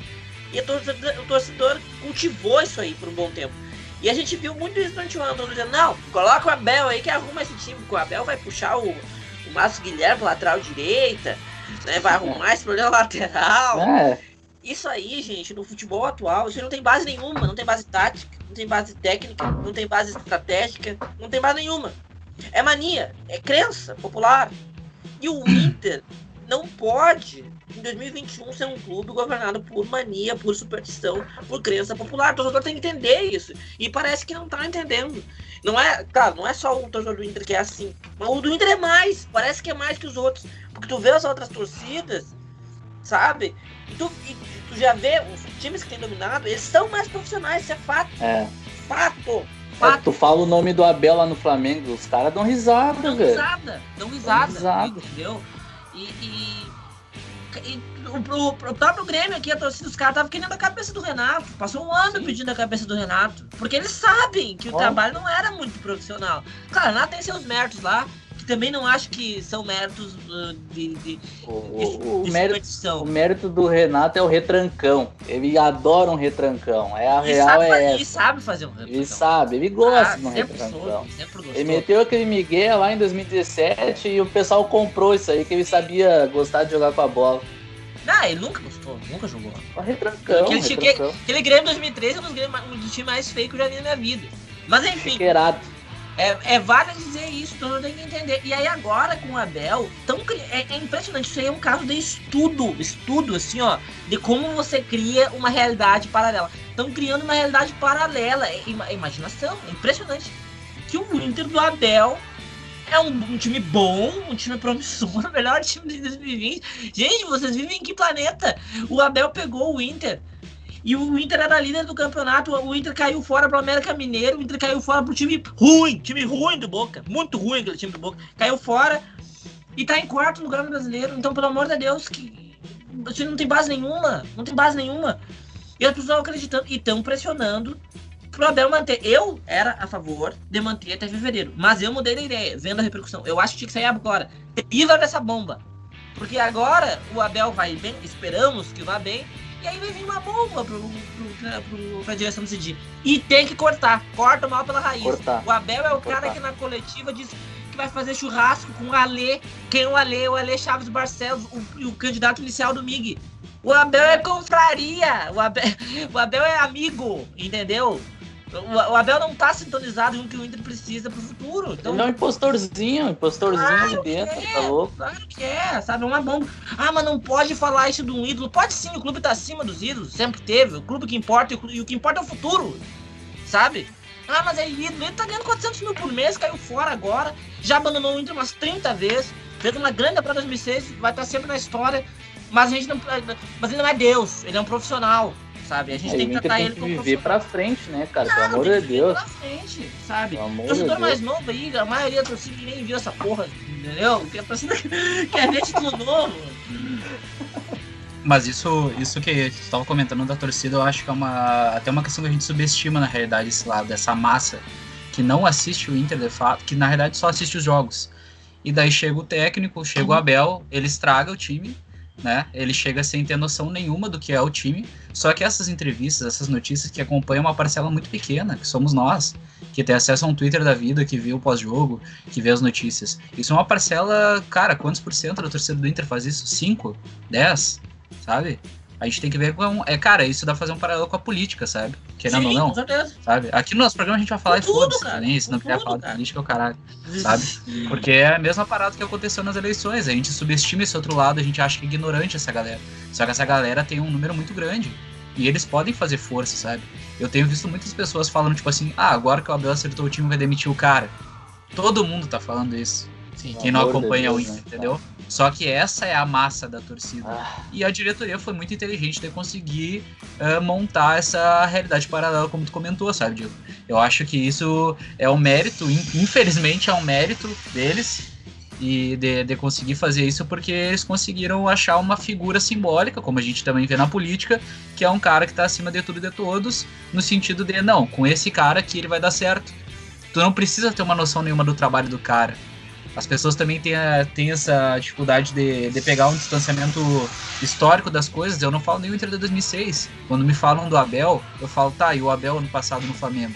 E 0.53 0.61
o 0.61 0.67
torcedor, 0.67 1.19
o 1.19 1.27
torcedor 1.27 1.81
cultivou 2.03 2.61
isso 2.61 2.81
aí 2.81 2.95
por 2.95 3.09
um 3.09 3.15
bom 3.15 3.31
tempo. 3.31 3.55
E 4.03 4.11
a 4.11 4.15
gente 4.15 4.37
viu 4.37 4.55
muito 4.55 4.79
isso 4.79 4.95
durante 4.95 5.17
o 5.17 5.23
ano, 5.23 5.37
todo 5.37 5.51
dizendo, 5.51 5.71
não, 5.71 5.97
coloca 6.13 6.49
o 6.49 6.51
Abel 6.51 6.89
aí 6.89 7.01
que 7.01 7.09
arruma 7.09 7.43
esse 7.43 7.55
time, 7.55 7.79
porque 7.81 7.95
o 7.95 7.99
Abel 7.99 8.25
vai 8.25 8.37
puxar 8.37 8.77
o, 8.77 8.91
o 8.91 9.51
Márcio 9.53 9.83
Guilherme 9.85 10.25
lateral 10.25 10.59
direita, 10.59 11.39
né? 11.87 12.01
Vai 12.01 12.15
arrumar 12.15 12.53
esse 12.53 12.65
problema 12.65 12.91
lateral. 12.99 13.81
É. 13.81 14.19
Isso 14.63 14.89
aí, 14.89 15.23
gente, 15.23 15.55
no 15.55 15.65
futebol 15.65 16.05
atual, 16.05 16.49
isso 16.49 16.61
não 16.61 16.69
tem 16.69 16.83
base 16.83 17.05
nenhuma, 17.05 17.47
não 17.47 17.55
tem 17.55 17.65
base 17.65 17.85
tática, 17.85 18.37
não 18.49 18.55
tem 18.55 18.67
base 18.67 18.95
técnica, 18.95 19.51
não 19.51 19.73
tem 19.73 19.87
base 19.87 20.17
estratégica, 20.17 20.97
não 21.19 21.29
tem 21.29 21.41
base 21.41 21.57
nenhuma. 21.57 21.93
É 22.53 22.63
mania, 22.63 23.15
é 23.29 23.39
crença 23.39 23.95
popular. 23.97 24.51
E 25.21 25.29
o 25.29 25.49
Inter 25.49 26.03
não 26.49 26.67
pode, 26.67 27.45
em 27.79 27.83
2021, 27.83 28.53
ser 28.53 28.67
um 28.67 28.79
clube 28.79 29.13
governado 29.13 29.61
por 29.63 29.85
mania, 29.87 30.35
por 30.37 30.55
superstição, 30.55 31.25
por 31.49 31.61
crença 31.63 31.95
popular. 31.97 32.33
O 32.33 32.37
torcedor 32.37 32.63
tem 32.63 32.79
que 32.79 32.87
entender 32.87 33.23
isso. 33.23 33.53
E 33.79 33.89
parece 33.89 34.25
que 34.27 34.35
não 34.35 34.49
tá 34.49 34.65
entendendo. 34.67 35.23
Não 35.65 35.79
é, 35.79 36.05
claro, 36.13 36.37
não 36.37 36.47
é 36.47 36.53
só 36.53 36.77
o 36.77 36.89
torcedor 36.89 37.17
do 37.17 37.25
Inter 37.25 37.45
que 37.45 37.55
é 37.55 37.59
assim. 37.59 37.95
Mas 38.19 38.29
o 38.29 38.41
do 38.41 38.53
Inter 38.53 38.69
é 38.69 38.77
mais. 38.77 39.29
Parece 39.33 39.63
que 39.63 39.71
é 39.71 39.75
mais 39.75 39.99
que 39.99 40.07
os 40.07 40.17
outros. 40.17 40.45
Porque 40.73 40.89
tu 40.89 40.99
vê 40.99 41.11
as 41.11 41.25
outras 41.25 41.49
torcidas, 41.49 42.35
sabe? 43.03 43.55
E 43.89 43.95
tu, 43.95 44.11
e 44.29 44.37
tu 44.69 44.77
já 44.77 44.93
vê 44.95 45.23
os 45.33 45.41
times 45.61 45.83
que 45.83 45.91
têm 45.91 45.99
dominado, 45.99 46.49
eles 46.49 46.61
são 46.61 46.89
mais 46.89 47.07
profissionais, 47.09 47.63
isso 47.65 47.73
é 47.73 47.77
fato. 47.77 48.11
É. 48.23 48.49
Fato. 48.89 49.47
É, 49.81 49.97
tu 49.97 50.13
fala 50.13 50.37
o 50.43 50.47
nome 50.47 50.73
do 50.73 50.85
Abel 50.85 51.17
lá 51.17 51.27
no 51.27 51.35
Flamengo, 51.35 51.93
os 51.93 52.07
caras 52.07 52.33
dão 52.33 52.45
risada, 52.45 53.01
Dão 53.01 53.17
velho. 53.17 53.31
risada, 53.31 53.83
dão 53.99 54.09
risada, 54.09 54.53
risada. 54.53 54.87
entendeu? 54.87 55.43
E, 55.95 56.05
e 56.05 56.72
o, 58.09 58.49
o 58.49 58.75
próprio 58.75 59.05
Grêmio 59.05 59.37
aqui, 59.37 59.53
a 59.53 59.57
torcida 59.57 59.85
dos 59.89 59.97
caras 59.97 60.15
tava 60.15 60.29
querendo 60.29 60.53
a 60.53 60.57
cabeça 60.57 60.93
do 60.93 61.01
Renato. 61.01 61.47
Passou 61.59 61.87
um 61.87 61.93
ano 61.93 62.19
Sim. 62.19 62.25
pedindo 62.25 62.51
a 62.51 62.55
cabeça 62.55 62.87
do 62.87 62.95
Renato. 62.95 63.45
Porque 63.59 63.77
eles 63.77 63.91
sabem 63.91 64.57
que 64.57 64.69
o 64.69 64.77
trabalho 64.77 65.15
não 65.15 65.29
era 65.29 65.51
muito 65.53 65.79
profissional. 65.81 66.45
Claro, 66.71 66.89
o 66.89 66.93
Renato 66.93 67.13
tem 67.13 67.23
seus 67.23 67.45
méritos 67.45 67.81
lá, 67.81 68.07
que 68.43 68.49
também 68.49 68.71
não 68.71 68.87
acho 68.87 69.09
que 69.09 69.41
são 69.43 69.63
méritos 69.65 70.15
uh, 70.29 70.53
de, 70.73 70.89
de, 70.97 71.21
O, 71.47 71.51
o 71.51 72.23
de 72.25 72.31
mérito, 72.31 72.55
superstição. 72.57 73.03
o 73.03 73.07
mérito 73.07 73.49
do 73.49 73.67
Renato 73.67 74.19
é 74.19 74.23
o 74.23 74.27
retrancão. 74.27 75.09
Ele 75.29 75.57
adora 75.57 76.11
um 76.11 76.17
retrancão. 76.17 76.97
É, 76.99 77.07
a 77.09 77.23
E 77.25 77.33
real 77.33 77.49
sabe, 77.49 77.65
é 77.65 77.69
fa- 77.69 77.81
e 77.81 77.85
essa. 78.03 78.05
sabe 78.05 78.41
fazer 78.43 78.67
um 78.67 78.71
Ele 78.71 78.81
retrancão. 78.81 79.05
sabe, 79.17 79.57
ele 79.57 79.69
gosta 79.69 80.13
Ah, 80.13 80.17
de 80.17 80.27
um 80.27 80.31
retrancão. 80.31 80.71
soube. 80.71 81.09
Ele 81.55 81.65
meteu 81.65 82.01
aquele 82.01 82.25
Miguel 82.25 82.79
lá 82.79 82.93
em 82.93 82.99
2017 82.99 84.09
e 84.09 84.21
o 84.21 84.27
pessoal 84.27 84.65
comprou 84.65 85.15
isso 85.15 85.31
aí, 85.31 85.45
que 85.45 85.55
ele 85.55 85.65
sabia 85.65 86.27
gostar 86.33 86.65
de 86.65 86.73
jogar 86.73 86.93
com 86.93 87.01
a 87.01 87.09
bola. 87.09 87.41
Ah, 88.07 88.29
ele 88.29 88.41
nunca 88.41 88.61
gostou, 88.61 88.99
nunca 89.09 89.29
jogou. 89.29 89.53
O 89.77 89.81
retrancão, 89.81 90.45
Aquele 90.45 90.61
retrancão. 90.61 91.11
Aquele 91.23 91.43
Grêmio 91.43 91.65
2013 91.67 92.17
é 92.17 92.21
um 92.21 92.25
dos, 92.25 92.33
Grêmio, 92.33 92.59
um 92.73 92.77
dos 92.77 92.91
times 92.93 93.07
mais 93.07 93.31
feios 93.31 93.51
que 93.51 93.55
eu 93.55 93.59
já 93.61 93.69
vi 93.69 93.77
na 93.77 93.83
minha 93.83 93.97
vida. 93.97 94.27
Mas 94.67 94.85
enfim, 94.85 95.11
Chiqueirado. 95.13 95.59
É, 96.17 96.55
é 96.55 96.59
válido 96.61 96.99
dizer 96.99 97.29
isso, 97.29 97.57
todo 97.59 97.73
mundo 97.73 97.83
tem 97.83 97.95
que 97.95 98.03
entender. 98.03 98.41
E 98.45 98.53
aí 98.53 98.67
agora 98.67 99.17
com 99.17 99.33
o 99.33 99.39
Abel, 99.39 99.91
tão, 100.07 100.19
é, 100.51 100.67
é 100.75 100.77
impressionante, 100.77 101.29
isso 101.29 101.41
aí 101.41 101.47
é 101.47 101.51
um 101.51 101.59
caso 101.59 101.87
de 101.87 101.97
estudo, 101.97 102.75
estudo 102.79 103.35
assim, 103.35 103.61
ó, 103.61 103.79
de 104.09 104.19
como 104.19 104.55
você 104.55 104.81
cria 104.81 105.31
uma 105.31 105.49
realidade 105.49 106.09
paralela. 106.09 106.51
Estão 106.69 106.91
criando 106.91 107.23
uma 107.23 107.35
realidade 107.35 107.73
paralela, 107.75 108.47
é, 108.47 108.63
é 108.89 108.93
imaginação, 108.93 109.57
é 109.69 109.71
impressionante. 109.71 110.31
Que 110.89 110.99
o 110.99 111.23
Inter 111.23 111.49
do 111.49 111.59
Abel 111.59 112.19
é 112.91 112.99
um, 113.01 113.09
um 113.09 113.39
time 113.39 113.59
bom, 113.59 114.13
um 114.29 114.35
time 114.35 114.59
promissor, 114.59 115.09
o 115.27 115.33
melhor 115.33 115.63
time 115.63 115.89
de 115.89 116.01
2020. 116.03 116.93
Gente, 116.95 117.25
vocês 117.25 117.57
vivem 117.57 117.79
em 117.79 117.83
que 117.83 117.95
planeta? 117.95 118.55
O 118.91 119.01
Abel 119.01 119.31
pegou 119.31 119.75
o 119.75 119.81
Inter 119.81 120.21
e 120.85 120.97
o 120.97 121.19
Inter 121.19 121.41
era 121.41 121.61
líder 121.61 121.85
do 121.85 121.95
campeonato, 121.95 122.53
o 122.53 122.75
Inter 122.75 122.93
caiu 122.93 123.23
fora 123.23 123.49
pro 123.49 123.59
América 123.59 123.95
Mineiro, 123.95 124.39
o 124.39 124.43
Inter 124.43 124.59
caiu 124.59 124.81
fora 124.81 125.03
pro 125.03 125.15
time 125.15 125.43
ruim, 125.57 125.99
time 125.99 126.25
ruim 126.25 126.59
do 126.59 126.67
Boca, 126.67 127.05
muito 127.09 127.39
ruim 127.39 127.61
aquele 127.61 127.77
time 127.77 127.93
do 127.93 127.99
Boca. 127.99 128.19
Caiu 128.37 128.59
fora 128.59 129.01
e 129.77 129.85
tá 129.85 129.99
em 129.99 130.07
quarto 130.07 130.43
lugar 130.43 130.65
no 130.65 130.71
brasileiro. 130.71 131.17
Então, 131.17 131.33
pelo 131.33 131.47
amor 131.47 131.69
de 131.69 131.77
Deus, 131.77 132.09
que 132.09 132.53
isso 133.11 133.25
não 133.25 133.37
tem 133.37 133.47
base 133.47 133.69
nenhuma, 133.69 134.25
não 134.37 134.45
tem 134.45 134.55
base 134.55 134.77
nenhuma. 134.77 135.21
E 135.79 135.87
as 135.87 135.95
pessoas 135.95 136.19
acreditando 136.19 136.65
e 136.69 136.77
estão 136.77 137.03
pressionando 137.03 137.79
pro 138.31 138.47
Abel 138.47 138.71
manter. 138.71 139.01
Eu 139.05 139.41
era 139.47 139.77
a 139.79 139.87
favor 139.87 140.35
de 140.51 140.61
manter 140.61 140.95
até 140.95 141.07
fevereiro, 141.07 141.53
mas 141.57 141.81
eu 141.81 141.93
mudei 141.93 142.17
de 142.17 142.25
ideia, 142.25 142.59
vendo 142.59 142.81
a 142.81 142.83
repercussão. 142.83 143.23
Eu 143.25 143.39
acho 143.39 143.53
que 143.53 143.59
tinha 143.61 143.67
que 143.67 143.73
sair 143.73 143.85
agora. 143.85 144.31
Tira 144.69 144.99
dessa 144.99 145.21
bomba. 145.21 145.61
Porque 146.17 146.39
agora 146.39 147.01
o 147.15 147.21
Abel 147.21 147.53
vai 147.53 147.75
bem, 147.77 147.95
esperamos 148.03 148.73
que 148.73 148.83
vá 148.83 148.99
bem, 148.99 149.25
e 149.63 149.69
aí 149.69 149.79
vai 149.79 149.91
vir 149.91 150.05
uma 150.05 150.21
bomba 150.21 150.65
pro, 150.65 150.81
pro, 150.81 151.35
pra, 151.41 151.61
pro, 151.63 152.05
pra 152.05 152.15
direção 152.15 152.43
decidir. 152.45 152.77
E 153.05 153.19
tem 153.19 153.47
que 153.47 153.55
cortar. 153.55 154.03
Corta 154.17 154.47
o 154.47 154.51
mal 154.51 154.65
pela 154.65 154.81
raiz. 154.81 155.03
Cortar. 155.03 155.43
O 155.47 155.51
Abel 155.51 155.85
é 155.85 155.89
o 155.93 156.01
Cortar. 156.01 156.21
cara 156.21 156.35
que 156.35 156.41
na 156.41 156.53
coletiva 156.53 157.13
diz 157.13 157.29
que 157.29 157.77
vai 157.77 157.89
fazer 157.89 158.15
churrasco 158.15 158.73
com 158.75 158.85
o 158.85 158.95
Alê. 158.95 159.41
Quem 159.71 159.83
é 159.83 159.89
o 159.89 159.97
Alê? 159.97 160.29
O 160.29 160.37
Alê 160.37 160.59
Chaves 160.59 160.89
Barcelos, 160.89 161.45
o, 161.53 161.87
o 161.89 161.93
candidato 161.93 162.43
inicial 162.43 162.75
do 162.75 162.83
MIG. 162.83 163.19
O 163.63 163.73
Abel 163.73 164.03
é 164.03 164.19
confraria. 164.19 165.31
O 165.33 165.41
Abel, 165.41 165.65
o 166.13 166.19
Abel 166.19 166.43
é 166.43 166.59
amigo, 166.59 167.27
entendeu? 167.37 168.01
O, 168.53 168.97
Abel 168.97 169.19
não 169.19 169.35
tá 169.35 169.55
sintonizado 169.55 170.19
com 170.19 170.25
o 170.25 170.29
que 170.29 170.37
o 170.37 170.45
Inter 170.45 170.61
precisa 170.63 171.09
pro 171.09 171.21
futuro. 171.21 171.73
Então, 171.73 171.95
Ele 171.95 172.03
é 172.03 172.05
um 172.05 172.09
impostorzinho, 172.11 173.09
impostorzinho 173.09 173.67
Claro 173.67 173.85
ali 173.85 174.03
dentro, 174.03 174.41
que 174.41 174.53
tá 174.53 174.61
louco? 174.61 174.95
Claro 174.95 175.27
que 175.27 175.43
é, 175.43 175.81
sabe? 175.81 176.05
É 176.05 176.07
uma 176.07 176.21
bomba. 176.21 176.47
Ah, 176.77 176.93
mas 176.93 177.05
não 177.05 177.19
pode 177.19 177.55
falar 177.55 177.89
isso 177.89 178.03
de 178.03 178.11
um 178.11 178.27
ídolo. 178.27 178.51
Pode 178.51 178.75
sim, 178.75 178.91
o 178.95 179.01
clube 179.01 179.21
tá 179.21 179.31
acima 179.31 179.65
dos 179.65 179.83
ídolos, 179.83 180.13
sempre 180.13 180.41
teve. 180.43 180.77
O 180.77 180.83
clube 180.83 181.07
que 181.07 181.17
importa 181.17 181.55
e 181.55 181.81
o, 181.81 181.85
que 181.85 181.95
importa 181.95 182.21
é 182.21 182.23
o 182.23 182.27
futuro, 182.27 182.79
sabe? 183.47 183.89
Ah, 184.29 184.43
mas 184.45 184.59
é 184.59 184.69
ídolo. 184.69 185.05
Ele 185.05 185.13
tá 185.13 185.25
ganhando 185.25 185.45
400 185.45 185.81
mil 185.81 185.95
por 185.95 186.13
mês, 186.13 186.37
caiu 186.37 186.57
fora 186.57 186.91
agora. 186.91 187.35
Já 187.63 187.79
abandonou 187.79 188.17
o 188.17 188.21
Inter 188.21 188.35
umas 188.35 188.53
30 188.53 188.93
vezes. 188.95 189.33
Fez 189.61 189.75
uma 189.77 189.91
grande 189.91 190.17
temporada 190.17 190.41
2006, 190.41 190.93
vai 190.99 191.13
estar 191.13 191.25
sempre 191.25 191.49
na 191.49 191.57
história. 191.57 192.05
Mas 192.51 192.71
a 192.71 192.77
gente 192.77 192.89
não. 192.89 193.01
Mas 193.61 193.73
ele 193.73 193.81
não 193.81 193.89
é 193.89 193.95
Deus, 193.95 194.45
ele 194.45 194.59
é 194.59 194.61
um 194.61 194.65
profissional, 194.65 195.33
sabe? 195.73 195.93
A 195.95 195.99
gente 195.99 196.13
Aí 196.13 196.19
tem 196.19 196.27
o 196.27 196.31
que 196.31 196.41
tratar 196.41 196.57
tem 196.57 196.67
ele 196.67 196.75
que 196.75 196.81
como 196.81 197.03
viver 197.03 197.19
pra 197.19 197.41
frente, 197.41 197.91
né, 197.91 198.07
cara? 198.13 198.29
Pelo 198.29 198.41
Não, 198.41 198.47
amor 198.47 198.65
tem 198.65 198.81
de 198.81 198.87
Deus. 198.89 199.13
Pra 199.15 199.27
frente, 199.27 199.91
sabe? 200.07 200.37
Pelo 200.37 200.49
amor 200.49 200.67
Torcedor 200.67 201.01
mais 201.01 201.21
novo 201.21 201.51
aí, 201.51 201.77
a 201.77 201.85
maioria 201.87 202.23
da 202.23 202.29
torcida 202.29 202.57
nem 202.63 202.85
viu 202.85 202.97
essa 202.97 203.11
porra, 203.13 203.49
entendeu? 203.67 204.27
Que 204.31 204.39
a 204.39 204.43
torcida 204.43 204.75
quer 205.33 205.51
ver 205.51 205.63
título 205.63 205.97
novo. 205.97 206.35
Mas 208.23 208.47
isso, 208.47 208.93
isso 208.99 209.21
que 209.21 209.51
tu 209.51 209.61
estava 209.61 209.85
comentando 209.85 210.25
da 210.27 210.37
torcida, 210.37 210.77
eu 210.77 210.83
acho 210.83 211.05
que 211.05 211.11
é 211.11 211.13
uma 211.13 211.71
até 211.71 211.91
uma 211.91 212.03
questão 212.03 212.23
que 212.23 212.29
a 212.29 212.33
gente 212.33 212.45
subestima 212.45 213.01
na 213.01 213.07
realidade 213.07 213.49
esse 213.49 213.67
lado, 213.67 213.89
dessa 213.89 214.15
massa 214.15 214.61
que 215.11 215.23
não 215.23 215.45
assiste 215.45 215.91
o 215.91 215.97
Inter 215.97 216.19
de 216.19 216.31
fato, 216.31 216.65
que 216.65 216.77
na 216.77 216.87
realidade 216.87 217.17
só 217.17 217.29
assiste 217.29 217.57
os 217.57 217.65
jogos. 217.65 218.11
E 218.65 218.71
daí 218.71 218.93
chega 218.93 219.19
o 219.19 219.25
técnico, 219.25 219.85
chega 219.85 220.09
o 220.09 220.13
Abel, 220.13 220.65
ele 220.71 220.87
estraga 220.87 221.33
o 221.33 221.37
time, 221.37 221.77
né? 222.23 222.47
Ele 222.55 222.73
chega 222.73 223.03
sem 223.03 223.25
ter 223.25 223.37
noção 223.37 223.71
nenhuma 223.71 224.09
do 224.09 224.19
que 224.19 224.33
é 224.33 224.41
o 224.41 224.49
time. 224.49 224.87
Só 225.13 225.33
que 225.33 225.45
essas 225.45 225.69
entrevistas, 225.69 226.27
essas 226.27 226.49
notícias 226.49 226.91
que 226.91 227.01
acompanham 227.01 227.43
uma 227.43 227.55
parcela 227.55 227.91
muito 227.91 228.09
pequena, 228.09 228.57
que 228.57 228.67
somos 228.67 228.93
nós, 228.93 229.35
que 229.73 229.83
tem 229.83 229.95
acesso 229.95 230.25
a 230.25 230.29
um 230.29 230.35
Twitter 230.35 230.65
da 230.65 230.75
vida, 230.75 231.05
que 231.05 231.19
vê 231.19 231.33
o 231.33 231.39
pós-jogo, 231.39 232.01
que 232.31 232.41
vê 232.41 232.51
as 232.51 232.61
notícias. 232.61 233.19
Isso 233.37 233.53
é 233.53 233.57
uma 233.57 233.65
parcela, 233.65 234.43
cara, 234.49 234.75
quantos 234.75 235.01
por 235.01 235.13
cento 235.13 235.43
da 235.43 235.49
torcida 235.49 235.79
do 235.79 235.87
Inter 235.87 236.07
faz 236.07 236.25
isso? 236.25 236.47
5? 236.47 236.97
10? 237.31 237.81
Sabe? 238.21 238.59
A 239.03 239.07
gente 239.07 239.21
tem 239.21 239.29
que 239.29 239.37
ver 239.37 239.53
com. 239.53 239.83
É, 239.85 239.99
cara, 239.99 240.25
isso 240.25 240.47
dá 240.47 240.53
pra 240.53 240.61
fazer 240.61 240.71
um 240.71 240.79
paralelo 240.79 241.09
com 241.09 241.17
a 241.17 241.19
política, 241.19 241.67
sabe? 241.67 241.97
Querendo 242.17 242.45
ou 242.45 242.53
Sim, 242.53 242.57
não, 242.57 242.69
com 242.69 242.75
certeza. 242.77 243.17
sabe? 243.21 243.49
Aqui 243.51 243.75
no 243.75 243.83
nosso 243.83 243.97
programa 243.97 244.17
a 244.17 244.21
gente 244.21 244.29
vai 244.29 244.39
falar 244.39 244.61
Com 244.61 244.63
e 244.63 244.67
tudo, 244.67 244.81
foda-se, 244.83 245.05
cara, 245.05 245.21
nem 245.21 245.41
se 245.41 245.51
não 245.51 245.59
quiser 245.59 245.83
falar 245.83 245.97
de 245.97 246.07
política, 246.13 246.39
é 246.39 246.41
o 246.41 246.45
caralho. 246.45 246.77
Sabe? 247.21 247.43
Porque 247.89 248.13
é 248.13 248.37
a 248.37 248.39
mesma 248.39 248.65
parada 248.65 248.97
que 248.97 249.03
aconteceu 249.03 249.43
nas 249.43 249.57
eleições. 249.57 250.07
A 250.07 250.13
gente 250.13 250.33
subestima 250.33 250.85
esse 250.85 250.97
outro 250.97 251.17
lado, 251.17 251.41
a 251.41 251.43
gente 251.43 251.61
acha 251.61 251.81
que 251.81 251.85
é 251.85 251.89
ignorante 251.89 252.37
essa 252.37 252.53
galera. 252.53 252.79
Só 253.13 253.25
que 253.25 253.33
essa 253.33 253.45
galera 253.45 253.83
tem 253.83 253.99
um 253.99 254.09
número 254.09 254.33
muito 254.33 254.55
grande. 254.55 254.95
E 255.37 255.49
eles 255.49 255.65
podem 255.65 255.93
fazer 255.93 256.17
força, 256.17 256.57
sabe? 256.57 256.85
Eu 257.19 257.29
tenho 257.29 257.45
visto 257.45 257.67
muitas 257.67 257.93
pessoas 257.93 258.29
falando, 258.29 258.55
tipo 258.55 258.69
assim, 258.69 258.93
ah, 258.97 259.13
agora 259.13 259.43
que 259.43 259.51
o 259.51 259.55
Abel 259.55 259.73
acertou 259.73 260.07
o 260.07 260.11
time, 260.11 260.29
vai 260.29 260.39
demitir 260.39 260.71
o 260.71 260.77
cara. 260.77 261.11
Todo 261.75 262.05
mundo 262.05 262.29
tá 262.29 262.39
falando 262.39 262.77
isso. 262.77 263.11
Sim. 263.35 263.57
Quem 263.61 263.73
não 263.73 263.83
de 263.83 263.91
acompanha 263.91 264.31
o 264.31 264.37
Deus, 264.37 264.49
Inter, 264.49 264.55
né, 264.55 264.63
entendeu? 264.67 265.01
Só 265.33 265.51
que 265.51 265.67
essa 265.67 266.05
é 266.05 266.15
a 266.15 266.27
massa 266.27 266.69
da 266.69 266.79
torcida. 266.83 267.27
Ah, 267.27 267.63
E 267.73 267.83
a 267.83 267.91
diretoria 267.91 268.39
foi 268.39 268.53
muito 268.53 268.75
inteligente 268.75 269.19
de 269.19 269.31
conseguir 269.31 270.05
eh, 270.39 270.61
montar 270.61 271.19
essa 271.19 271.65
realidade 271.65 272.07
paralela, 272.07 272.51
como 272.51 272.67
tu 272.67 272.71
comentou, 272.71 273.11
sabe, 273.15 273.37
Diego? 273.37 273.53
Eu 273.89 273.97
acho 273.99 274.27
que 274.27 274.37
isso 274.37 274.95
é 275.19 275.31
um 275.31 275.39
mérito, 275.39 275.91
in- 275.91 276.07
infelizmente 276.23 276.91
é 276.91 276.93
um 276.93 277.01
mérito 277.01 277.49
deles, 277.73 278.25
e 278.79 279.17
de, 279.17 279.43
de 279.45 279.57
conseguir 279.57 279.95
fazer 279.95 280.27
isso 280.27 280.45
porque 280.45 280.71
eles 280.71 281.03
conseguiram 281.03 281.67
achar 281.67 281.97
uma 281.97 282.17
figura 282.19 282.61
simbólica, 282.61 283.23
como 283.23 283.39
a 283.39 283.43
gente 283.43 283.65
também 283.65 283.87
vê 283.87 283.97
na 283.97 284.07
política, 284.07 284.61
que 284.97 285.03
é 285.03 285.09
um 285.09 285.19
cara 285.19 285.47
que 285.47 285.55
tá 285.55 285.65
acima 285.65 285.91
de 285.91 286.03
tudo 286.03 286.19
e 286.19 286.21
de 286.21 286.31
todos, 286.31 286.85
no 287.11 287.23
sentido 287.23 287.65
de, 287.65 287.81
não, 287.81 288.07
com 288.07 288.27
esse 288.27 288.51
cara 288.51 288.81
aqui 288.81 288.99
ele 288.99 289.09
vai 289.09 289.19
dar 289.19 289.31
certo. 289.31 289.73
Tu 290.35 290.41
não 290.41 290.53
precisa 290.53 290.93
ter 290.93 291.03
uma 291.03 291.15
noção 291.15 291.41
nenhuma 291.43 291.65
do 291.65 291.73
trabalho 291.73 292.09
do 292.11 292.19
cara. 292.19 292.55
As 293.15 293.27
pessoas 293.27 293.55
também 293.55 293.79
têm, 293.81 293.95
a- 293.95 294.25
têm 294.35 294.51
essa 294.53 294.99
dificuldade 294.99 295.53
de, 295.53 295.91
de 295.91 296.01
pegar 296.01 296.29
um 296.29 296.35
distanciamento 296.37 297.29
histórico 297.61 298.11
das 298.11 298.29
coisas. 298.29 298.63
Eu 298.63 298.71
não 298.71 298.81
falo 298.81 298.99
nem 299.01 299.11
o 299.11 299.15
Inter 299.15 299.29
de 299.31 299.37
2006. 299.39 300.09
Quando 300.29 300.45
me 300.45 300.55
falam 300.55 300.89
do 300.89 300.97
Abel, 300.97 301.43
eu 301.61 301.69
falo, 301.69 301.91
tá, 301.93 302.15
e 302.15 302.23
o 302.23 302.31
Abel 302.31 302.59
ano 302.59 302.69
passado 302.69 303.07
no 303.07 303.13
Flamengo? 303.15 303.55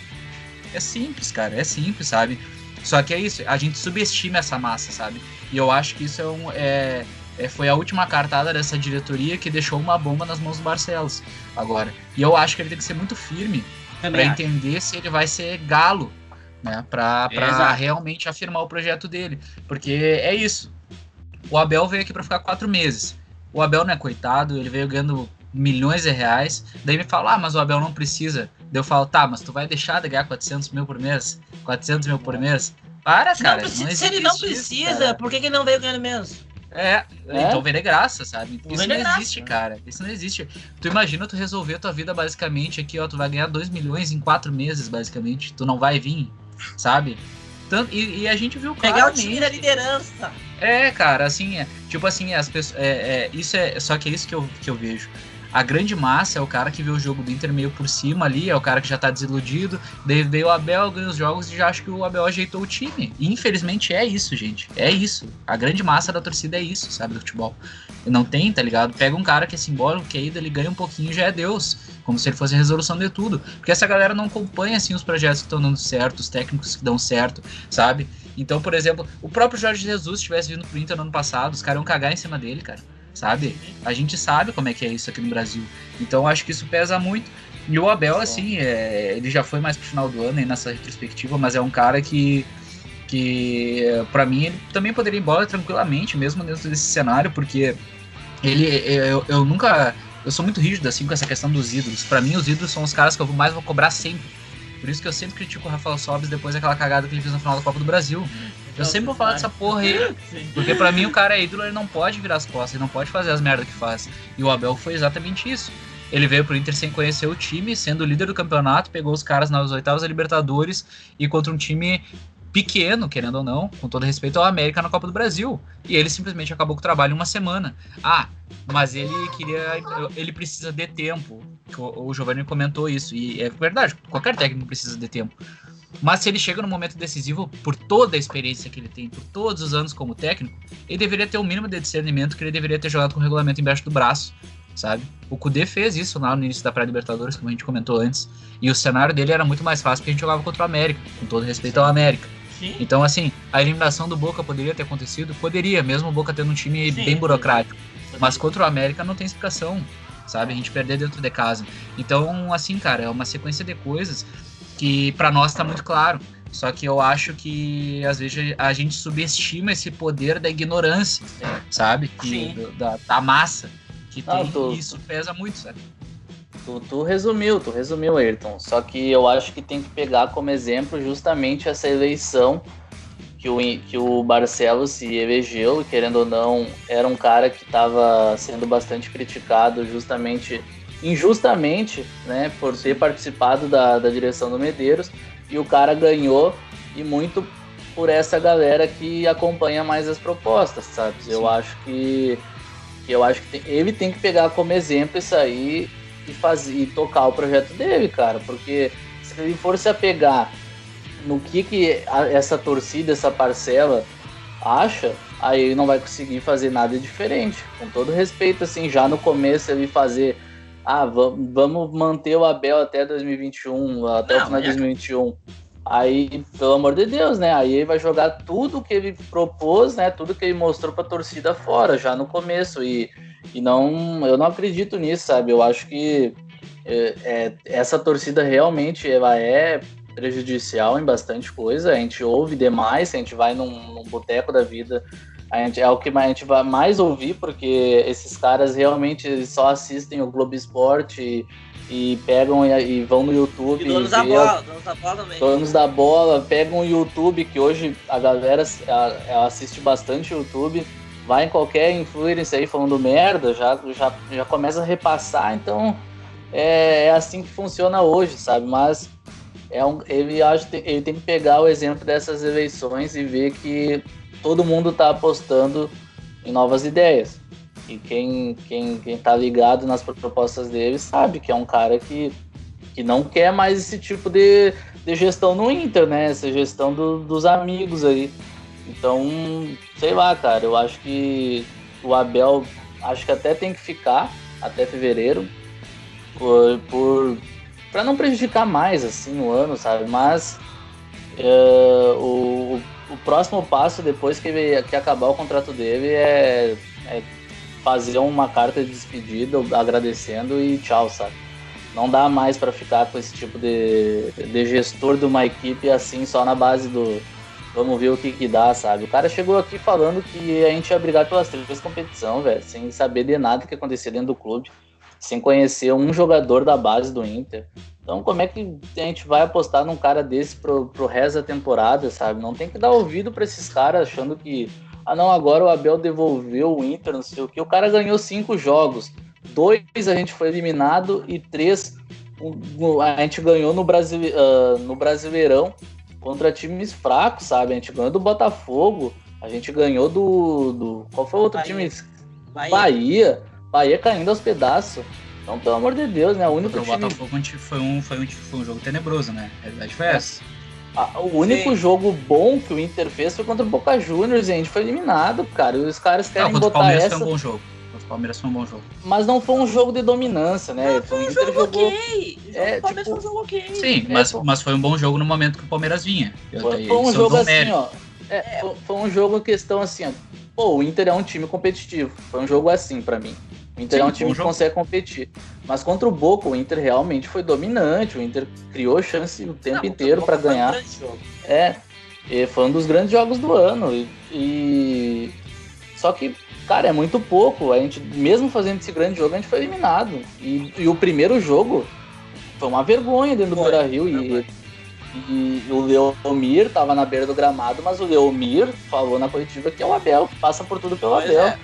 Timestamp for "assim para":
382.71-383.21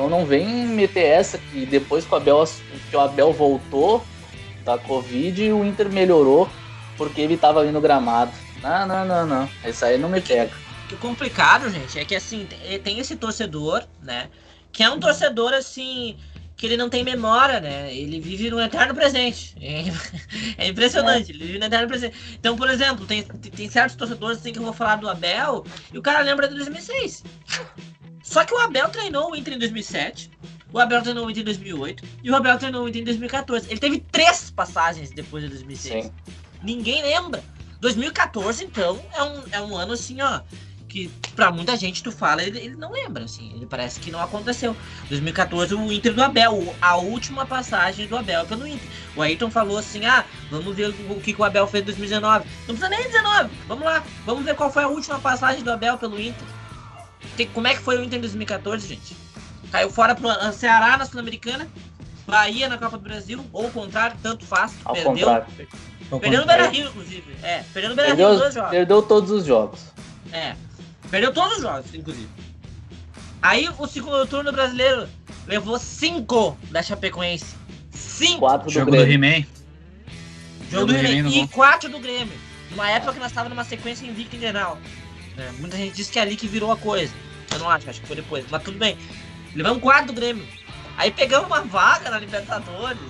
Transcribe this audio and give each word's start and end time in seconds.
Então 0.00 0.08
não 0.08 0.24
vem 0.24 0.46
meter 0.66 1.04
essa 1.04 1.36
que 1.36 1.66
depois 1.66 2.06
que 2.06 2.14
o 2.14 2.16
Abel, 2.16 2.42
que 2.88 2.96
o 2.96 3.00
Abel 3.00 3.34
voltou 3.34 4.02
da 4.64 4.78
Covid, 4.78 5.52
o 5.52 5.62
Inter 5.62 5.92
melhorou 5.92 6.48
porque 6.96 7.20
ele 7.20 7.36
tava 7.36 7.60
ali 7.60 7.70
no 7.70 7.82
gramado. 7.82 8.32
Não, 8.62 8.86
não, 8.86 9.04
não, 9.04 9.26
não. 9.26 9.50
Isso 9.62 9.84
aí 9.84 9.98
não 9.98 10.08
me 10.08 10.22
pega. 10.22 10.52
O 10.90 10.96
complicado, 10.96 11.68
gente, 11.68 11.98
é 11.98 12.04
que 12.06 12.16
assim, 12.16 12.48
tem 12.82 12.98
esse 12.98 13.14
torcedor, 13.14 13.84
né? 14.02 14.30
Que 14.72 14.82
é 14.82 14.88
um 14.88 14.98
torcedor 14.98 15.52
assim 15.52 16.16
que 16.56 16.64
ele 16.64 16.78
não 16.78 16.88
tem 16.88 17.04
memória, 17.04 17.60
né? 17.60 17.94
Ele 17.94 18.20
vive 18.20 18.48
no 18.48 18.58
eterno 18.58 18.94
presente. 18.94 19.54
É, 19.60 19.84
é 20.64 20.68
impressionante, 20.68 21.30
é. 21.30 21.34
ele 21.34 21.44
vive 21.44 21.58
no 21.58 21.66
eterno 21.66 21.88
presente. 21.88 22.16
Então, 22.38 22.56
por 22.56 22.70
exemplo, 22.70 23.04
tem, 23.04 23.22
tem 23.22 23.68
certos 23.68 23.96
torcedores 23.96 24.38
assim 24.38 24.50
que 24.50 24.58
eu 24.58 24.62
vou 24.62 24.72
falar 24.72 24.96
do 24.96 25.10
Abel 25.10 25.62
e 25.92 25.98
o 25.98 26.02
cara 26.02 26.20
lembra 26.20 26.48
de 26.48 26.54
2006. 26.54 27.22
Só 28.30 28.44
que 28.44 28.54
o 28.54 28.58
Abel 28.58 28.88
treinou 28.90 29.32
o 29.32 29.34
Inter 29.34 29.54
em 29.54 29.58
2007, 29.58 30.30
o 30.72 30.78
Abel 30.78 31.02
treinou 31.02 31.26
o 31.26 31.30
Inter 31.32 31.42
em 31.42 31.46
2008 31.46 32.04
e 32.22 32.30
o 32.30 32.36
Abel 32.36 32.56
treinou 32.58 32.84
o 32.84 32.88
Inter 32.88 33.02
em 33.02 33.04
2014. 33.04 33.68
Ele 33.68 33.80
teve 33.80 33.98
três 34.12 34.52
passagens 34.52 35.10
depois 35.10 35.42
de 35.42 35.48
2006. 35.50 36.04
Sim. 36.04 36.12
Ninguém 36.62 37.02
lembra. 37.02 37.42
2014, 37.80 38.62
então, 38.62 39.00
é 39.14 39.22
um, 39.24 39.42
é 39.50 39.60
um 39.60 39.76
ano 39.76 39.94
assim, 39.94 40.20
ó, 40.20 40.42
que 40.88 41.08
para 41.34 41.50
muita 41.50 41.76
gente 41.76 42.04
tu 42.04 42.12
fala, 42.12 42.40
ele, 42.44 42.56
ele, 42.60 42.76
não 42.76 42.92
lembra, 42.92 43.24
assim, 43.24 43.52
ele 43.52 43.66
parece 43.66 43.98
que 43.98 44.12
não 44.12 44.20
aconteceu. 44.20 44.76
2014, 45.08 45.74
o 45.74 45.92
Inter 45.92 46.14
do 46.14 46.22
Abel, 46.22 46.72
a 46.80 46.98
última 46.98 47.44
passagem 47.44 48.06
do 48.06 48.16
Abel 48.16 48.46
pelo 48.46 48.64
Inter. 48.64 48.88
O 49.16 49.22
Ayrton 49.22 49.50
falou 49.50 49.76
assim: 49.76 50.06
ah, 50.06 50.24
vamos 50.48 50.76
ver 50.76 50.90
o 50.90 51.20
que, 51.20 51.32
que 51.32 51.40
o 51.40 51.44
Abel 51.44 51.66
fez 51.66 51.82
em 51.82 51.86
2019. 51.86 52.44
Não 52.68 52.76
precisa 52.76 52.88
nem 52.88 53.02
19, 53.02 53.50
vamos 53.66 53.84
lá, 53.84 54.04
vamos 54.24 54.44
ver 54.44 54.54
qual 54.54 54.72
foi 54.72 54.84
a 54.84 54.88
última 54.88 55.18
passagem 55.18 55.64
do 55.64 55.72
Abel 55.72 55.98
pelo 55.98 56.20
Inter. 56.20 56.59
Tem, 57.36 57.46
como 57.48 57.66
é 57.66 57.74
que 57.74 57.80
foi 57.80 57.98
o 57.98 58.04
Inter 58.04 58.18
em 58.18 58.22
2014, 58.22 58.86
gente? 58.88 59.16
Caiu 59.70 59.90
fora 59.90 60.14
pro 60.14 60.28
Ceará 60.52 60.96
na 60.96 61.04
Sul-Americana, 61.04 61.68
Bahia 62.26 62.68
na 62.68 62.78
Copa 62.78 62.98
do 62.98 63.04
Brasil, 63.04 63.44
ou 63.52 63.66
o 63.66 63.70
contrário, 63.70 64.16
tanto 64.22 64.44
faz, 64.44 64.74
Ao 64.84 64.94
perdeu. 64.94 65.12
Contrário. 65.12 65.46
Perdeu 66.20 66.40
no 66.40 66.46
Beira 66.46 66.68
Rio, 66.68 66.88
inclusive. 66.88 67.36
É, 67.42 67.62
perdeu 67.72 67.90
no 67.90 67.96
Beira 67.96 68.14
Rio 68.14 68.36
dois 68.36 68.54
jogos. 68.54 68.70
Perdeu 68.70 69.02
todos 69.02 69.30
os 69.30 69.44
jogos. 69.44 69.80
É. 70.32 70.56
Perdeu 71.10 71.32
todos 71.32 71.56
os 71.56 71.62
jogos, 71.62 71.94
inclusive. 71.94 72.28
Aí 73.42 73.68
o 73.78 73.86
segundo 73.86 74.26
turno 74.26 74.52
brasileiro 74.52 75.08
levou 75.46 75.78
cinco 75.78 76.56
da 76.70 76.82
Chapecoense. 76.82 77.54
Cinco. 77.90 78.40
Quatro 78.40 78.66
do 78.66 78.72
Jogo 78.72 78.90
Grêmio. 78.90 79.18
do 79.18 79.24
He-Man. 79.24 79.46
Jogo 80.70 80.86
do 80.86 80.96
He-Man. 80.96 81.28
E 81.30 81.48
quatro 81.48 81.88
do 81.88 81.98
Grêmio. 81.98 82.34
Numa 82.70 82.90
época 82.90 83.14
que 83.14 83.18
nós 83.18 83.28
estávamos 83.28 83.56
numa 83.56 83.64
sequência 83.64 84.06
invicta 84.06 84.36
em 84.36 84.40
geral. 84.40 84.78
É, 85.40 85.52
muita 85.58 85.76
gente 85.76 85.94
disse 85.94 86.12
que 86.12 86.18
é 86.18 86.22
ali 86.22 86.36
que 86.36 86.46
virou 86.46 86.70
a 86.70 86.76
coisa. 86.76 87.12
Eu 87.50 87.58
não 87.58 87.70
acho, 87.70 87.88
acho 87.88 88.00
que 88.00 88.06
foi 88.06 88.16
depois. 88.16 88.44
Mas 88.50 88.62
tudo 88.62 88.78
bem. 88.78 88.96
Levamos 89.54 89.82
quatro 89.82 90.08
do 90.08 90.12
Grêmio. 90.12 90.46
Aí 90.98 91.10
pegamos 91.10 91.46
uma 91.46 91.62
vaga 91.62 92.10
na 92.10 92.18
Libertadores. 92.18 93.00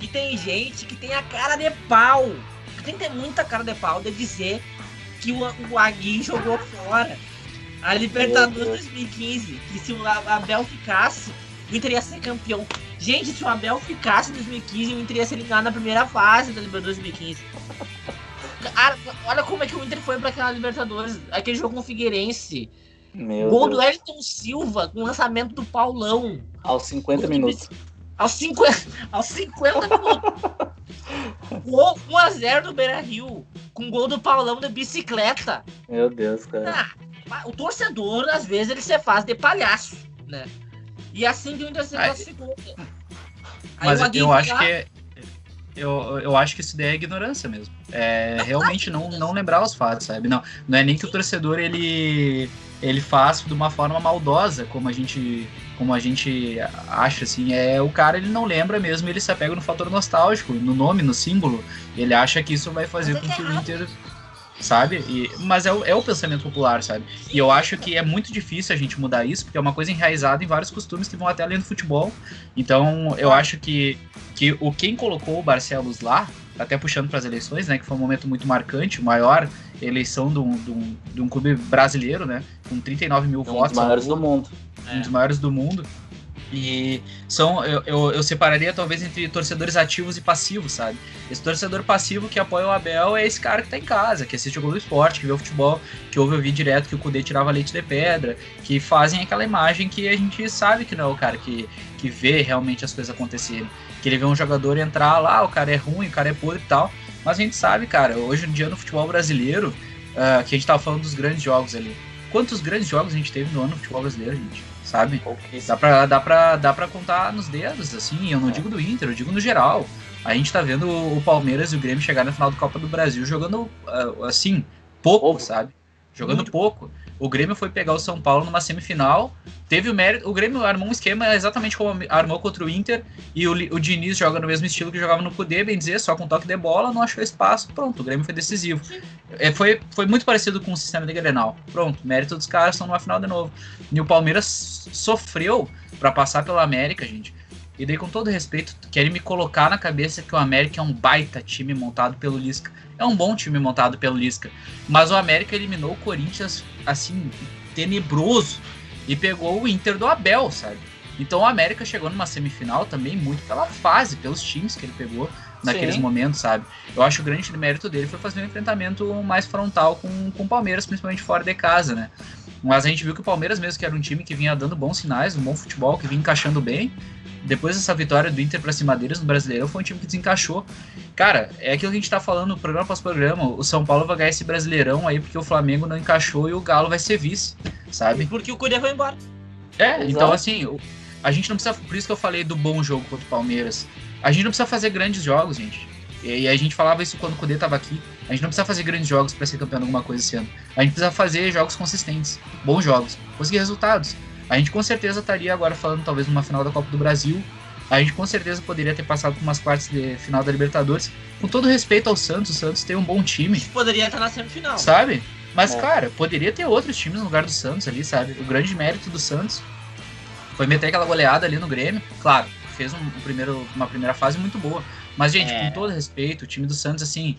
E 0.00 0.08
tem 0.08 0.36
gente 0.36 0.84
que 0.84 0.96
tem 0.96 1.14
a 1.14 1.22
cara 1.22 1.56
de 1.56 1.70
pau. 1.88 2.34
Tem 2.84 2.94
que 2.94 3.04
ter 3.04 3.10
muita 3.10 3.44
cara 3.44 3.62
de 3.62 3.74
pau 3.74 4.02
de 4.02 4.10
dizer 4.10 4.60
que 5.20 5.30
o, 5.32 5.38
o 5.70 5.78
Agui 5.78 6.22
jogou 6.22 6.58
fora. 6.58 7.16
A 7.82 7.94
Libertadores 7.94 8.86
2015. 8.86 9.60
Que 9.72 9.78
se 9.78 9.92
o 9.92 10.06
Abel 10.06 10.64
ficasse, 10.64 11.32
o 11.70 11.76
Inter 11.76 11.92
ia 11.92 12.02
ser 12.02 12.18
campeão. 12.18 12.66
Gente, 12.98 13.32
se 13.32 13.44
o 13.44 13.48
Abel 13.48 13.78
ficasse 13.78 14.30
em 14.32 14.34
2015, 14.34 14.94
o 14.94 15.00
Inter 15.00 15.16
ia 15.18 15.26
ser 15.26 15.36
eliminado 15.36 15.64
na 15.64 15.72
primeira 15.72 16.04
fase 16.04 16.52
da 16.52 16.60
Libertadores 16.60 16.98
2015. 16.98 17.42
Cara, 18.72 18.98
olha 19.26 19.42
como 19.42 19.62
é 19.62 19.66
que 19.66 19.76
o 19.76 19.84
Inter 19.84 19.98
foi 20.00 20.18
para 20.18 20.30
aquela 20.30 20.50
Libertadores. 20.50 21.20
Aquele 21.30 21.56
jogo 21.56 21.74
com 21.74 21.80
o 21.80 21.84
Figueirense. 21.84 22.70
Meu 23.12 23.48
Gol 23.48 23.68
Deus. 23.68 23.80
do 23.80 23.82
Elton 23.82 24.22
Silva 24.22 24.88
com 24.88 25.00
o 25.00 25.04
lançamento 25.04 25.54
do 25.54 25.64
Paulão. 25.64 26.40
Aos 26.62 26.84
50 26.84 27.28
minutos. 27.28 27.68
Aos 28.18 28.32
50, 28.32 28.86
aos 29.12 29.26
50 29.26 29.80
minutos. 29.80 30.74
1x0 31.66 32.62
do 32.62 32.72
Beira 32.72 33.00
Rio. 33.00 33.46
Com 33.72 33.90
gol 33.90 34.08
do 34.08 34.20
Paulão 34.20 34.60
de 34.60 34.68
bicicleta. 34.68 35.64
Meu 35.88 36.10
Deus, 36.10 36.46
cara. 36.46 36.86
Ah, 37.30 37.42
o 37.44 37.52
torcedor, 37.52 38.28
às 38.28 38.44
vezes, 38.44 38.70
ele 38.70 38.80
se 38.80 38.98
faz 38.98 39.24
de 39.24 39.34
palhaço, 39.34 39.96
né? 40.26 40.46
E 41.12 41.24
assim 41.24 41.56
que 41.56 41.64
o 41.64 41.68
Inter 41.68 41.84
se 41.84 41.96
classificou. 41.96 42.54
Mas 43.80 44.00
eu 44.14 44.32
acho 44.32 44.56
que 44.58 44.64
é, 44.64 44.86
eu, 45.76 46.20
eu 46.20 46.36
acho 46.36 46.54
que 46.54 46.60
isso 46.60 46.76
daí 46.76 46.86
é 46.86 46.94
ignorância 46.94 47.48
mesmo. 47.48 47.72
É 47.90 48.38
realmente 48.44 48.90
não, 48.90 49.10
não 49.10 49.32
lembrar 49.32 49.62
os 49.62 49.74
fatos, 49.74 50.06
sabe? 50.06 50.28
Não, 50.28 50.42
não 50.68 50.78
é 50.78 50.82
nem 50.82 50.96
que 50.96 51.04
o 51.04 51.10
torcedor 51.10 51.58
ele, 51.58 52.48
ele 52.80 53.00
faz 53.00 53.42
de 53.44 53.52
uma 53.52 53.70
forma 53.70 53.98
maldosa, 53.98 54.64
como 54.66 54.88
a 54.88 54.92
gente 54.92 55.48
como 55.76 55.92
a 55.92 55.98
gente 55.98 56.56
acha 56.88 57.24
assim, 57.24 57.52
é 57.52 57.82
o 57.82 57.88
cara 57.88 58.16
ele 58.16 58.28
não 58.28 58.44
lembra 58.44 58.78
mesmo, 58.78 59.08
ele 59.08 59.20
se 59.20 59.32
apega 59.32 59.56
no 59.56 59.60
fator 59.60 59.90
nostálgico, 59.90 60.52
no 60.52 60.72
nome, 60.72 61.02
no 61.02 61.12
símbolo. 61.12 61.64
Ele 61.96 62.14
acha 62.14 62.40
que 62.44 62.54
isso 62.54 62.70
vai 62.70 62.86
fazer 62.86 63.20
com 63.20 63.28
que 63.28 63.42
o 63.42 63.52
Inter 63.52 63.88
sabe? 64.60 64.96
E, 65.08 65.30
mas 65.40 65.66
é 65.66 65.72
o, 65.72 65.84
é 65.84 65.94
o 65.94 66.02
pensamento 66.02 66.42
popular, 66.42 66.82
sabe? 66.82 67.04
E 67.32 67.38
eu 67.38 67.50
acho 67.50 67.76
que 67.76 67.96
é 67.96 68.02
muito 68.02 68.32
difícil 68.32 68.74
a 68.74 68.78
gente 68.78 69.00
mudar 69.00 69.24
isso, 69.24 69.44
porque 69.44 69.58
é 69.58 69.60
uma 69.60 69.72
coisa 69.72 69.90
enraizada 69.90 70.42
em 70.42 70.46
vários 70.46 70.70
costumes 70.70 71.08
que 71.08 71.16
vão 71.16 71.28
até 71.28 71.42
além 71.42 71.58
do 71.58 71.64
futebol. 71.64 72.12
Então, 72.56 73.14
eu 73.18 73.32
acho 73.32 73.58
que, 73.58 73.98
que 74.34 74.56
o 74.60 74.72
quem 74.72 74.96
colocou 74.96 75.38
o 75.38 75.42
Barcelos 75.42 76.00
lá, 76.00 76.28
até 76.58 76.78
puxando 76.78 77.08
para 77.08 77.18
as 77.18 77.24
eleições, 77.24 77.68
né, 77.68 77.78
que 77.78 77.84
foi 77.84 77.96
um 77.96 78.00
momento 78.00 78.28
muito 78.28 78.46
marcante, 78.46 79.02
maior 79.02 79.48
eleição 79.82 80.32
de 80.32 80.38
um, 80.38 80.56
de 80.56 80.70
um, 80.70 80.96
de 81.14 81.20
um 81.20 81.28
clube 81.28 81.54
brasileiro, 81.56 82.24
né, 82.24 82.42
com 82.68 82.80
39 82.80 83.28
mil 83.28 83.40
um 83.40 83.44
votos. 83.44 83.72
Um 83.72 83.74
dos 83.74 83.76
maiores 83.76 84.06
do 84.06 84.16
mundo. 84.16 84.48
Um 84.92 85.00
dos 85.00 85.08
maiores 85.08 85.38
do 85.38 85.50
mundo. 85.50 85.86
E 86.56 87.02
são, 87.28 87.64
eu, 87.64 87.82
eu, 87.86 88.12
eu, 88.12 88.22
separaria 88.22 88.72
talvez 88.72 89.02
entre 89.02 89.28
torcedores 89.28 89.76
ativos 89.76 90.16
e 90.16 90.20
passivos, 90.20 90.72
sabe? 90.72 90.98
Esse 91.30 91.42
torcedor 91.42 91.82
passivo 91.82 92.28
que 92.28 92.38
apoia 92.38 92.66
o 92.66 92.70
Abel 92.70 93.16
é 93.16 93.26
esse 93.26 93.40
cara 93.40 93.62
que 93.62 93.68
tá 93.68 93.76
em 93.76 93.82
casa, 93.82 94.24
que 94.24 94.36
assiste 94.36 94.58
o 94.58 94.62
Globo 94.62 94.76
Esporte, 94.76 95.20
que 95.20 95.26
vê 95.26 95.32
o 95.32 95.38
futebol, 95.38 95.80
que 96.10 96.18
ouve 96.18 96.36
ouvir 96.36 96.52
direto 96.52 96.88
que 96.88 96.94
o 96.94 96.98
Cudê 96.98 97.22
tirava 97.22 97.50
leite 97.50 97.72
de 97.72 97.82
pedra, 97.82 98.36
que 98.62 98.78
fazem 98.78 99.22
aquela 99.22 99.44
imagem 99.44 99.88
que 99.88 100.08
a 100.08 100.16
gente 100.16 100.48
sabe 100.48 100.84
que 100.84 100.94
não 100.94 101.10
é 101.10 101.12
o 101.12 101.16
cara 101.16 101.36
que, 101.36 101.68
que 101.98 102.08
vê 102.08 102.42
realmente 102.42 102.84
as 102.84 102.92
coisas 102.92 103.14
acontecerem. 103.14 103.68
Que 104.02 104.08
ele 104.08 104.18
vê 104.18 104.24
um 104.24 104.36
jogador 104.36 104.78
entrar 104.78 105.18
lá, 105.18 105.42
o 105.42 105.48
cara 105.48 105.72
é 105.72 105.76
ruim, 105.76 106.06
o 106.06 106.10
cara 106.10 106.28
é 106.28 106.34
podre 106.34 106.62
e 106.64 106.68
tal. 106.68 106.92
Mas 107.24 107.38
a 107.38 107.42
gente 107.42 107.56
sabe, 107.56 107.86
cara, 107.86 108.16
hoje 108.16 108.46
em 108.46 108.52
dia 108.52 108.68
no 108.68 108.76
futebol 108.76 109.08
brasileiro, 109.08 109.68
uh, 109.68 110.44
que 110.44 110.54
a 110.54 110.58
gente 110.58 110.66
tava 110.66 110.78
falando 110.78 111.02
dos 111.02 111.14
grandes 111.14 111.42
jogos 111.42 111.74
ali 111.74 111.96
quantos 112.34 112.60
grandes 112.60 112.88
jogos 112.88 113.14
a 113.14 113.16
gente 113.16 113.30
teve 113.30 113.54
no 113.54 113.60
ano 113.60 113.70
do 113.70 113.76
futebol 113.76 114.02
brasileiro, 114.02 114.34
gente? 114.34 114.73
Sabe? 114.84 115.22
Dá 115.66 115.76
pra, 115.76 116.06
dá, 116.06 116.20
pra, 116.20 116.56
dá 116.56 116.72
pra 116.72 116.86
contar 116.86 117.32
nos 117.32 117.48
dedos, 117.48 117.94
assim. 117.94 118.30
Eu 118.30 118.38
não 118.38 118.50
digo 118.50 118.68
do 118.68 118.80
Inter, 118.80 119.08
eu 119.08 119.14
digo 119.14 119.32
no 119.32 119.40
geral. 119.40 119.86
A 120.24 120.34
gente 120.34 120.52
tá 120.52 120.62
vendo 120.62 120.88
o 120.88 121.20
Palmeiras 121.22 121.72
e 121.72 121.76
o 121.76 121.80
Grêmio 121.80 122.02
chegar 122.02 122.24
na 122.24 122.32
final 122.32 122.50
do 122.50 122.56
Copa 122.56 122.78
do 122.78 122.88
Brasil 122.88 123.24
jogando, 123.24 123.68
ah, 123.86 124.26
assim, 124.26 124.64
pouco, 125.02 125.40
sabe? 125.40 125.74
Jogando 126.14 126.38
Muito. 126.38 126.52
pouco. 126.52 126.90
O 127.18 127.28
Grêmio 127.28 127.54
foi 127.54 127.68
pegar 127.68 127.92
o 127.92 127.98
São 127.98 128.20
Paulo 128.20 128.44
numa 128.44 128.60
semifinal. 128.60 129.34
Teve 129.68 129.88
o 129.88 129.94
mérito. 129.94 130.28
O 130.28 130.32
Grêmio 130.32 130.64
armou 130.64 130.88
um 130.88 130.92
esquema 130.92 131.34
exatamente 131.34 131.76
como 131.76 132.00
armou 132.08 132.40
contra 132.40 132.64
o 132.64 132.68
Inter. 132.68 133.04
E 133.34 133.46
o, 133.46 133.52
o 133.52 133.78
Diniz 133.78 134.16
joga 134.18 134.40
no 134.40 134.46
mesmo 134.46 134.66
estilo 134.66 134.90
que 134.90 134.98
jogava 134.98 135.22
no 135.22 135.30
Cudê, 135.30 135.62
bem 135.64 135.78
dizer, 135.78 136.00
só 136.00 136.16
com 136.16 136.26
toque 136.26 136.46
de 136.46 136.56
bola, 136.56 136.92
não 136.92 137.02
achou 137.02 137.22
espaço. 137.22 137.68
Pronto, 137.72 138.00
o 138.00 138.04
Grêmio 138.04 138.24
foi 138.24 138.34
decisivo. 138.34 138.80
É, 139.38 139.52
foi, 139.52 139.80
foi 139.90 140.06
muito 140.06 140.24
parecido 140.24 140.60
com 140.60 140.72
o 140.72 140.76
sistema 140.76 141.06
de 141.06 141.12
Grenal. 141.12 141.56
Pronto, 141.72 141.98
mérito 142.04 142.36
dos 142.36 142.46
caras, 142.46 142.74
estão 142.74 142.86
numa 142.86 142.98
final 142.98 143.20
de 143.20 143.26
novo. 143.26 143.52
E 143.92 144.00
o 144.00 144.04
Palmeiras 144.04 144.88
sofreu 144.92 145.68
para 145.98 146.10
passar 146.10 146.44
pela 146.44 146.62
América, 146.62 147.06
gente. 147.06 147.34
E 147.78 147.84
daí, 147.84 147.96
com 147.96 148.08
todo 148.08 148.30
respeito, 148.30 148.76
querem 148.90 149.10
me 149.10 149.18
colocar 149.18 149.68
na 149.68 149.76
cabeça 149.76 150.22
que 150.22 150.34
o 150.34 150.38
América 150.38 150.80
é 150.80 150.82
um 150.82 150.92
baita 150.92 151.42
time 151.42 151.74
montado 151.74 152.16
pelo 152.16 152.38
Lisca. 152.38 152.70
É 152.96 153.04
um 153.04 153.16
bom 153.16 153.34
time 153.34 153.58
montado 153.58 153.98
pelo 153.98 154.16
Lisca. 154.16 154.50
Mas 154.88 155.10
o 155.10 155.16
América 155.16 155.56
eliminou 155.56 155.92
o 155.92 155.96
Corinthians, 155.96 156.62
assim, 156.86 157.30
tenebroso. 157.74 158.60
E 159.08 159.16
pegou 159.16 159.60
o 159.60 159.68
Inter 159.68 159.98
do 159.98 160.06
Abel, 160.06 160.50
sabe? 160.50 160.78
Então 161.18 161.40
o 161.40 161.46
América 161.46 161.84
chegou 161.84 162.08
numa 162.10 162.26
semifinal 162.26 162.86
também 162.86 163.16
muito 163.16 163.42
pela 163.46 163.66
fase, 163.66 164.16
pelos 164.16 164.42
times 164.42 164.74
que 164.74 164.86
ele 164.86 164.94
pegou 164.96 165.30
naqueles 165.62 165.94
Sim. 165.94 166.00
momentos, 166.00 166.40
sabe? 166.40 166.64
Eu 166.94 167.02
acho 167.02 167.16
que 167.16 167.22
o 167.22 167.24
grande 167.24 167.56
mérito 167.56 167.88
dele 167.88 168.06
foi 168.06 168.18
fazer 168.18 168.40
um 168.40 168.44
enfrentamento 168.44 169.12
mais 169.22 169.46
frontal 169.46 169.96
com, 169.96 170.30
com 170.32 170.44
o 170.44 170.48
Palmeiras, 170.48 170.86
principalmente 170.86 171.22
fora 171.22 171.44
de 171.44 171.54
casa, 171.54 171.94
né? 171.94 172.10
Mas 172.62 172.84
a 172.84 172.88
gente 172.88 173.04
viu 173.04 173.14
que 173.14 173.20
o 173.20 173.24
Palmeiras 173.24 173.58
mesmo, 173.58 173.78
que 173.78 173.84
era 173.84 173.94
um 173.94 174.00
time 174.00 174.24
que 174.24 174.34
vinha 174.34 174.56
dando 174.56 174.74
bons 174.74 174.98
sinais, 174.98 175.36
um 175.36 175.42
bom 175.42 175.54
futebol, 175.54 175.98
que 175.98 176.06
vinha 176.06 176.20
encaixando 176.20 176.60
bem, 176.60 176.90
depois 177.44 177.76
dessa 177.76 177.94
vitória 177.94 178.30
do 178.30 178.40
Inter 178.40 178.60
para 178.60 178.72
cima 178.72 178.96
deles 178.96 179.20
no 179.20 179.26
Brasileirão, 179.26 179.68
foi 179.68 179.82
um 179.82 179.84
time 179.84 180.00
que 180.00 180.06
desencaixou. 180.06 180.64
Cara, 181.14 181.50
é 181.58 181.72
aquilo 181.72 181.92
que 181.92 181.98
a 181.98 182.00
gente 182.00 182.10
tá 182.10 182.18
falando 182.18 182.56
programa 182.56 182.84
após 182.84 183.00
programa. 183.00 183.48
O 183.48 183.62
São 183.62 183.84
Paulo 183.84 184.06
vai 184.06 184.16
ganhar 184.16 184.30
esse 184.30 184.44
Brasileirão 184.44 185.06
aí 185.06 185.20
porque 185.20 185.36
o 185.36 185.42
Flamengo 185.42 185.86
não 185.86 185.96
encaixou 185.96 186.48
e 186.48 186.54
o 186.54 186.60
Galo 186.60 186.88
vai 186.88 186.98
ser 186.98 187.18
vice, 187.18 187.54
sabe? 187.90 188.26
Porque 188.26 188.50
o 188.50 188.56
Cudê 188.56 188.80
foi 188.80 188.92
embora. 188.92 189.16
É, 189.78 189.96
Exato. 189.96 190.10
então 190.10 190.32
assim, 190.32 190.66
a 191.22 191.30
gente 191.30 191.48
não 191.48 191.56
precisa. 191.56 191.74
Por 191.74 191.96
isso 191.96 192.06
que 192.06 192.12
eu 192.12 192.16
falei 192.16 192.44
do 192.44 192.56
bom 192.56 192.82
jogo 192.82 193.04
contra 193.10 193.24
o 193.24 193.28
Palmeiras. 193.28 193.86
A 194.22 194.32
gente 194.32 194.44
não 194.44 194.50
precisa 194.50 194.66
fazer 194.66 194.90
grandes 194.90 195.22
jogos, 195.22 195.58
gente. 195.58 195.86
E 196.22 196.48
a 196.48 196.56
gente 196.56 196.74
falava 196.74 197.02
isso 197.02 197.18
quando 197.18 197.34
o 197.34 197.36
Cudê 197.36 197.56
tava 197.56 197.76
aqui. 197.76 198.00
A 198.26 198.32
gente 198.32 198.40
não 198.40 198.48
precisa 198.48 198.64
fazer 198.64 198.82
grandes 198.82 199.06
jogos 199.06 199.34
para 199.34 199.46
ser 199.46 199.58
campeão 199.58 199.80
de 199.80 199.84
alguma 199.84 200.02
coisa 200.02 200.22
esse 200.22 200.34
ano. 200.36 200.48
A 200.74 200.82
gente 200.82 200.92
precisa 200.92 201.10
fazer 201.10 201.52
jogos 201.52 201.76
consistentes, 201.76 202.40
bons 202.64 202.82
jogos, 202.82 203.18
conseguir 203.36 203.58
resultados. 203.58 204.16
A 204.54 204.56
gente 204.56 204.70
com 204.70 204.84
certeza 204.84 205.18
estaria 205.18 205.52
agora 205.52 205.74
falando 205.74 206.04
talvez 206.04 206.28
numa 206.28 206.40
final 206.40 206.62
da 206.62 206.70
Copa 206.70 206.88
do 206.88 206.96
Brasil. 206.96 207.42
A 207.90 207.98
gente 207.98 208.12
com 208.12 208.24
certeza 208.24 208.62
poderia 208.62 208.94
ter 208.94 209.02
passado 209.02 209.34
por 209.34 209.42
umas 209.42 209.58
quartas 209.58 209.88
de 209.88 210.14
final 210.14 210.44
da 210.44 210.52
Libertadores. 210.52 211.10
Com 211.40 211.48
todo 211.48 211.66
respeito 211.66 212.08
ao 212.08 212.14
Santos, 212.14 212.52
o 212.52 212.54
Santos 212.54 212.84
tem 212.84 212.94
um 212.94 213.02
bom 213.02 213.20
time. 213.20 213.60
Poderia 213.72 214.06
estar 214.06 214.20
na 214.20 214.30
semifinal. 214.30 214.78
Sabe? 214.78 215.20
Mas, 215.56 215.74
cara, 215.74 216.08
poderia 216.10 216.52
ter 216.52 216.66
outros 216.66 216.96
times 216.96 217.18
no 217.18 217.24
lugar 217.24 217.44
do 217.44 217.50
Santos 217.50 217.88
ali, 217.88 218.04
sabe? 218.04 218.36
O 218.40 218.44
grande 218.44 218.76
mérito 218.76 219.10
do 219.10 219.18
Santos 219.18 219.60
foi 220.56 220.68
meter 220.68 220.86
aquela 220.86 221.04
goleada 221.04 221.44
ali 221.46 221.58
no 221.58 221.66
Grêmio. 221.66 222.00
Claro, 222.22 222.46
fez 222.76 222.94
um, 222.94 222.98
um 222.98 223.20
primeiro, 223.24 223.66
uma 223.74 223.88
primeira 223.88 224.14
fase 224.14 224.38
muito 224.38 224.56
boa. 224.56 224.84
Mas, 225.16 225.32
gente, 225.32 225.52
é. 225.52 225.64
com 225.64 225.72
todo 225.72 225.92
respeito, 225.92 226.42
o 226.42 226.46
time 226.46 226.64
do 226.64 226.74
Santos, 226.74 227.02
assim, 227.02 227.36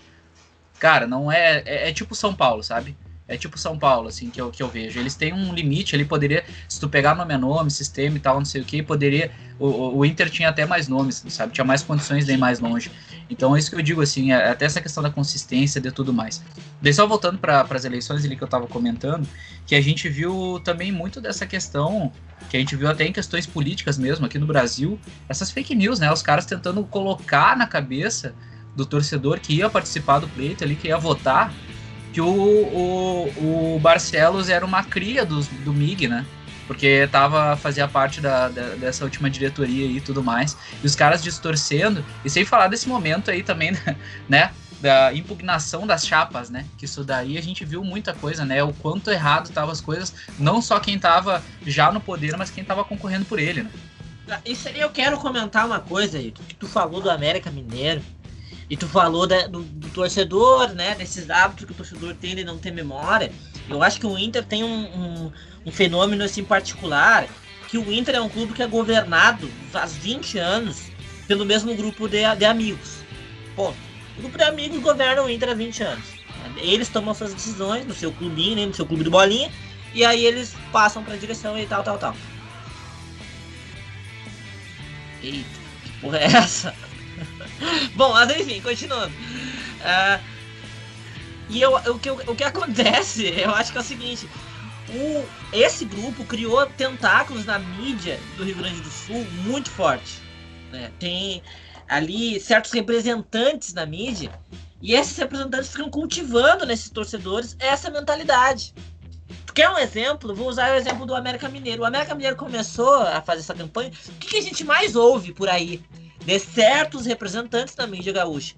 cara, 0.79 1.07
não 1.07 1.31
é, 1.31 1.63
é. 1.65 1.89
É 1.89 1.93
tipo 1.93 2.13
São 2.13 2.35
Paulo, 2.35 2.61
sabe? 2.61 2.93
É 3.27 3.35
tipo 3.35 3.57
São 3.57 3.77
Paulo, 3.77 4.07
assim, 4.07 4.29
que 4.29 4.39
eu, 4.39 4.51
que 4.51 4.61
eu 4.61 4.67
vejo. 4.67 4.99
Eles 4.99 5.15
têm 5.15 5.33
um 5.33 5.51
limite 5.51 5.95
ali, 5.95 6.05
poderia, 6.05 6.45
se 6.69 6.79
tu 6.79 6.87
pegar 6.87 7.15
nome 7.15 7.33
a 7.33 7.37
nome, 7.37 7.71
sistema 7.71 8.17
e 8.17 8.19
tal, 8.19 8.37
não 8.37 8.45
sei 8.45 8.61
o 8.61 8.65
que, 8.65 8.83
poderia. 8.83 9.31
O, 9.57 9.97
o 9.97 10.05
Inter 10.05 10.29
tinha 10.29 10.49
até 10.49 10.63
mais 10.63 10.87
nomes, 10.87 11.23
sabe? 11.29 11.51
Tinha 11.51 11.65
mais 11.65 11.81
condições 11.81 12.25
de 12.25 12.33
ir 12.33 12.37
mais 12.37 12.59
longe. 12.59 12.91
Então 13.27 13.55
é 13.55 13.59
isso 13.59 13.71
que 13.71 13.75
eu 13.75 13.81
digo, 13.81 14.01
assim, 14.01 14.31
é, 14.31 14.51
até 14.51 14.65
essa 14.65 14.79
questão 14.79 15.01
da 15.01 15.09
consistência 15.09 15.81
de 15.81 15.91
tudo 15.91 16.13
mais. 16.13 16.43
Daí 16.79 16.93
só 16.93 17.07
voltando 17.07 17.39
para 17.39 17.65
as 17.67 17.83
eleições 17.83 18.23
ali 18.23 18.35
que 18.35 18.43
eu 18.43 18.47
estava 18.47 18.67
comentando, 18.67 19.27
que 19.65 19.73
a 19.73 19.81
gente 19.81 20.07
viu 20.07 20.61
também 20.63 20.91
muito 20.91 21.19
dessa 21.19 21.47
questão, 21.47 22.11
que 22.49 22.57
a 22.57 22.59
gente 22.59 22.75
viu 22.75 22.87
até 22.87 23.05
em 23.05 23.11
questões 23.11 23.47
políticas 23.47 23.97
mesmo 23.97 24.25
aqui 24.25 24.37
no 24.37 24.45
Brasil, 24.45 24.99
essas 25.27 25.49
fake 25.49 25.73
news, 25.73 25.99
né? 25.99 26.11
Os 26.11 26.21
caras 26.21 26.45
tentando 26.45 26.83
colocar 26.83 27.57
na 27.57 27.65
cabeça 27.65 28.35
do 28.75 28.85
torcedor 28.85 29.39
que 29.39 29.55
ia 29.55 29.69
participar 29.69 30.19
do 30.19 30.27
pleito 30.27 30.63
ali, 30.63 30.75
que 30.75 30.89
ia 30.89 30.97
votar, 30.97 31.51
que 32.15 32.21
o, 32.21 32.29
o, 32.29 33.75
o 33.75 33.79
Barcelos 33.79 34.47
era 34.47 34.65
uma 34.65 34.81
cria 34.81 35.25
do, 35.25 35.41
do 35.65 35.73
MIG, 35.73 36.07
né? 36.07 36.25
Porque 36.65 37.09
tava, 37.11 37.57
fazia 37.57 37.89
parte 37.89 38.21
da, 38.21 38.47
da, 38.47 38.69
dessa 38.75 39.03
última 39.03 39.29
diretoria 39.29 39.85
e 39.85 39.99
tudo 39.99 40.23
mais. 40.23 40.55
E 40.81 40.87
os 40.87 40.95
caras 40.95 41.21
distorcendo, 41.21 42.05
e 42.23 42.29
sem 42.29 42.45
falar 42.45 42.69
desse 42.69 42.87
momento 42.87 43.29
aí 43.29 43.43
também, 43.43 43.73
né? 44.29 44.53
Da 44.79 45.13
impugnação 45.13 45.85
das 45.85 46.07
chapas, 46.07 46.49
né? 46.49 46.65
Que 46.77 46.85
isso 46.85 47.03
daí 47.03 47.37
a 47.37 47.41
gente 47.41 47.65
viu 47.65 47.83
muita 47.83 48.13
coisa, 48.13 48.45
né? 48.45 48.63
O 48.63 48.71
quanto 48.71 49.11
errado 49.11 49.47
estavam 49.47 49.71
as 49.71 49.81
coisas, 49.81 50.13
não 50.39 50.61
só 50.61 50.79
quem 50.79 50.97
tava 50.97 51.43
já 51.67 51.91
no 51.91 51.99
poder, 51.99 52.37
mas 52.37 52.49
quem 52.49 52.63
tava 52.63 52.85
concorrendo 52.85 53.25
por 53.25 53.39
ele, 53.39 53.63
né? 53.63 53.69
Isso 54.45 54.69
aí 54.69 54.79
eu 54.79 54.89
quero 54.89 55.19
comentar 55.19 55.65
uma 55.65 55.81
coisa 55.81 56.17
aí, 56.17 56.31
que 56.31 56.55
tu 56.55 56.65
falou 56.65 57.01
do 57.01 57.11
América 57.11 57.51
Mineiro. 57.51 58.01
E 58.69 58.75
tu 58.75 58.87
falou 58.87 59.27
da, 59.27 59.47
do, 59.47 59.61
do, 59.61 59.89
torcedor, 59.89 60.69
né? 60.73 60.95
Desses 60.95 61.29
hábitos 61.29 61.65
que 61.65 61.71
o 61.71 61.75
torcedor 61.75 62.15
tem 62.15 62.35
de 62.35 62.43
não 62.43 62.57
ter 62.57 62.71
memória. 62.71 63.31
Eu 63.69 63.83
acho 63.83 63.99
que 63.99 64.07
o 64.07 64.17
Inter 64.17 64.43
tem 64.43 64.63
um, 64.63 64.85
um, 64.85 65.31
um 65.67 65.71
fenômeno 65.71 66.23
assim 66.23 66.43
particular, 66.43 67.27
que 67.67 67.77
o 67.77 67.93
Inter 67.93 68.15
é 68.15 68.21
um 68.21 68.29
clube 68.29 68.53
que 68.53 68.63
é 68.63 68.67
governado 68.67 69.49
faz 69.71 69.93
20 69.93 70.37
anos 70.39 70.89
pelo 71.27 71.45
mesmo 71.45 71.75
grupo 71.75 72.07
de, 72.07 72.23
de 72.35 72.45
amigos. 72.45 72.97
Ponto. 73.55 73.77
O 74.17 74.21
grupo 74.21 74.37
de 74.37 74.43
amigos 74.43 74.79
governa 74.81 75.21
o 75.23 75.29
Inter 75.29 75.49
há 75.49 75.53
20 75.53 75.83
anos. 75.83 76.05
Eles 76.57 76.89
tomam 76.89 77.13
suas 77.13 77.33
decisões 77.33 77.85
no 77.85 77.93
seu 77.93 78.11
clubinho, 78.11 78.55
né, 78.55 78.65
no 78.65 78.73
seu 78.73 78.85
clube 78.85 79.03
de 79.03 79.09
bolinha, 79.09 79.51
e 79.93 80.05
aí 80.05 80.25
eles 80.25 80.55
passam 80.71 81.03
para 81.03 81.15
a 81.15 81.17
direção 81.17 81.57
e 81.57 81.65
tal, 81.65 81.83
tal, 81.83 81.97
tal. 81.97 82.15
Eita, 85.23 85.49
que 85.83 85.91
porra 86.01 86.19
é 86.19 86.25
essa? 86.25 86.73
Bom, 87.95 88.13
mas 88.13 88.29
enfim, 88.29 88.61
continuando. 88.61 89.13
Uh, 89.13 90.23
e 91.49 91.61
eu, 91.61 91.75
o, 91.75 91.99
que, 91.99 92.09
o 92.09 92.35
que 92.35 92.43
acontece, 92.43 93.27
eu 93.39 93.51
acho 93.51 93.71
que 93.71 93.77
é 93.77 93.81
o 93.81 93.83
seguinte: 93.83 94.29
o, 94.89 95.25
esse 95.53 95.85
grupo 95.85 96.25
criou 96.25 96.65
tentáculos 96.65 97.45
na 97.45 97.59
mídia 97.59 98.19
do 98.37 98.43
Rio 98.43 98.55
Grande 98.55 98.81
do 98.81 98.89
Sul 98.89 99.25
muito 99.43 99.69
forte. 99.69 100.21
Né? 100.71 100.91
Tem 100.99 101.41
ali 101.87 102.39
certos 102.39 102.71
representantes 102.71 103.73
na 103.73 103.85
mídia, 103.85 104.31
e 104.81 104.93
esses 104.93 105.15
representantes 105.17 105.71
ficam 105.71 105.89
cultivando 105.89 106.65
nesses 106.65 106.89
torcedores 106.89 107.55
essa 107.59 107.89
mentalidade. 107.89 108.73
Quer 109.53 109.69
um 109.69 109.77
exemplo? 109.77 110.35
Vou 110.35 110.49
usar 110.49 110.73
o 110.73 110.75
exemplo 110.75 111.05
do 111.05 111.15
América 111.15 111.47
Mineiro. 111.47 111.83
O 111.83 111.85
América 111.85 112.13
Mineiro 112.13 112.35
começou 112.35 112.93
a 112.95 113.21
fazer 113.21 113.39
essa 113.39 113.53
campanha. 113.53 113.89
O 114.09 114.11
que, 114.19 114.27
que 114.27 114.37
a 114.37 114.41
gente 114.41 114.65
mais 114.65 114.97
ouve 114.97 115.31
por 115.31 115.47
aí? 115.47 115.81
De 116.25 116.39
certos 116.39 117.05
representantes 117.05 117.75
da 117.75 117.85
mídia 117.85 118.11
gaúcha. 118.11 118.55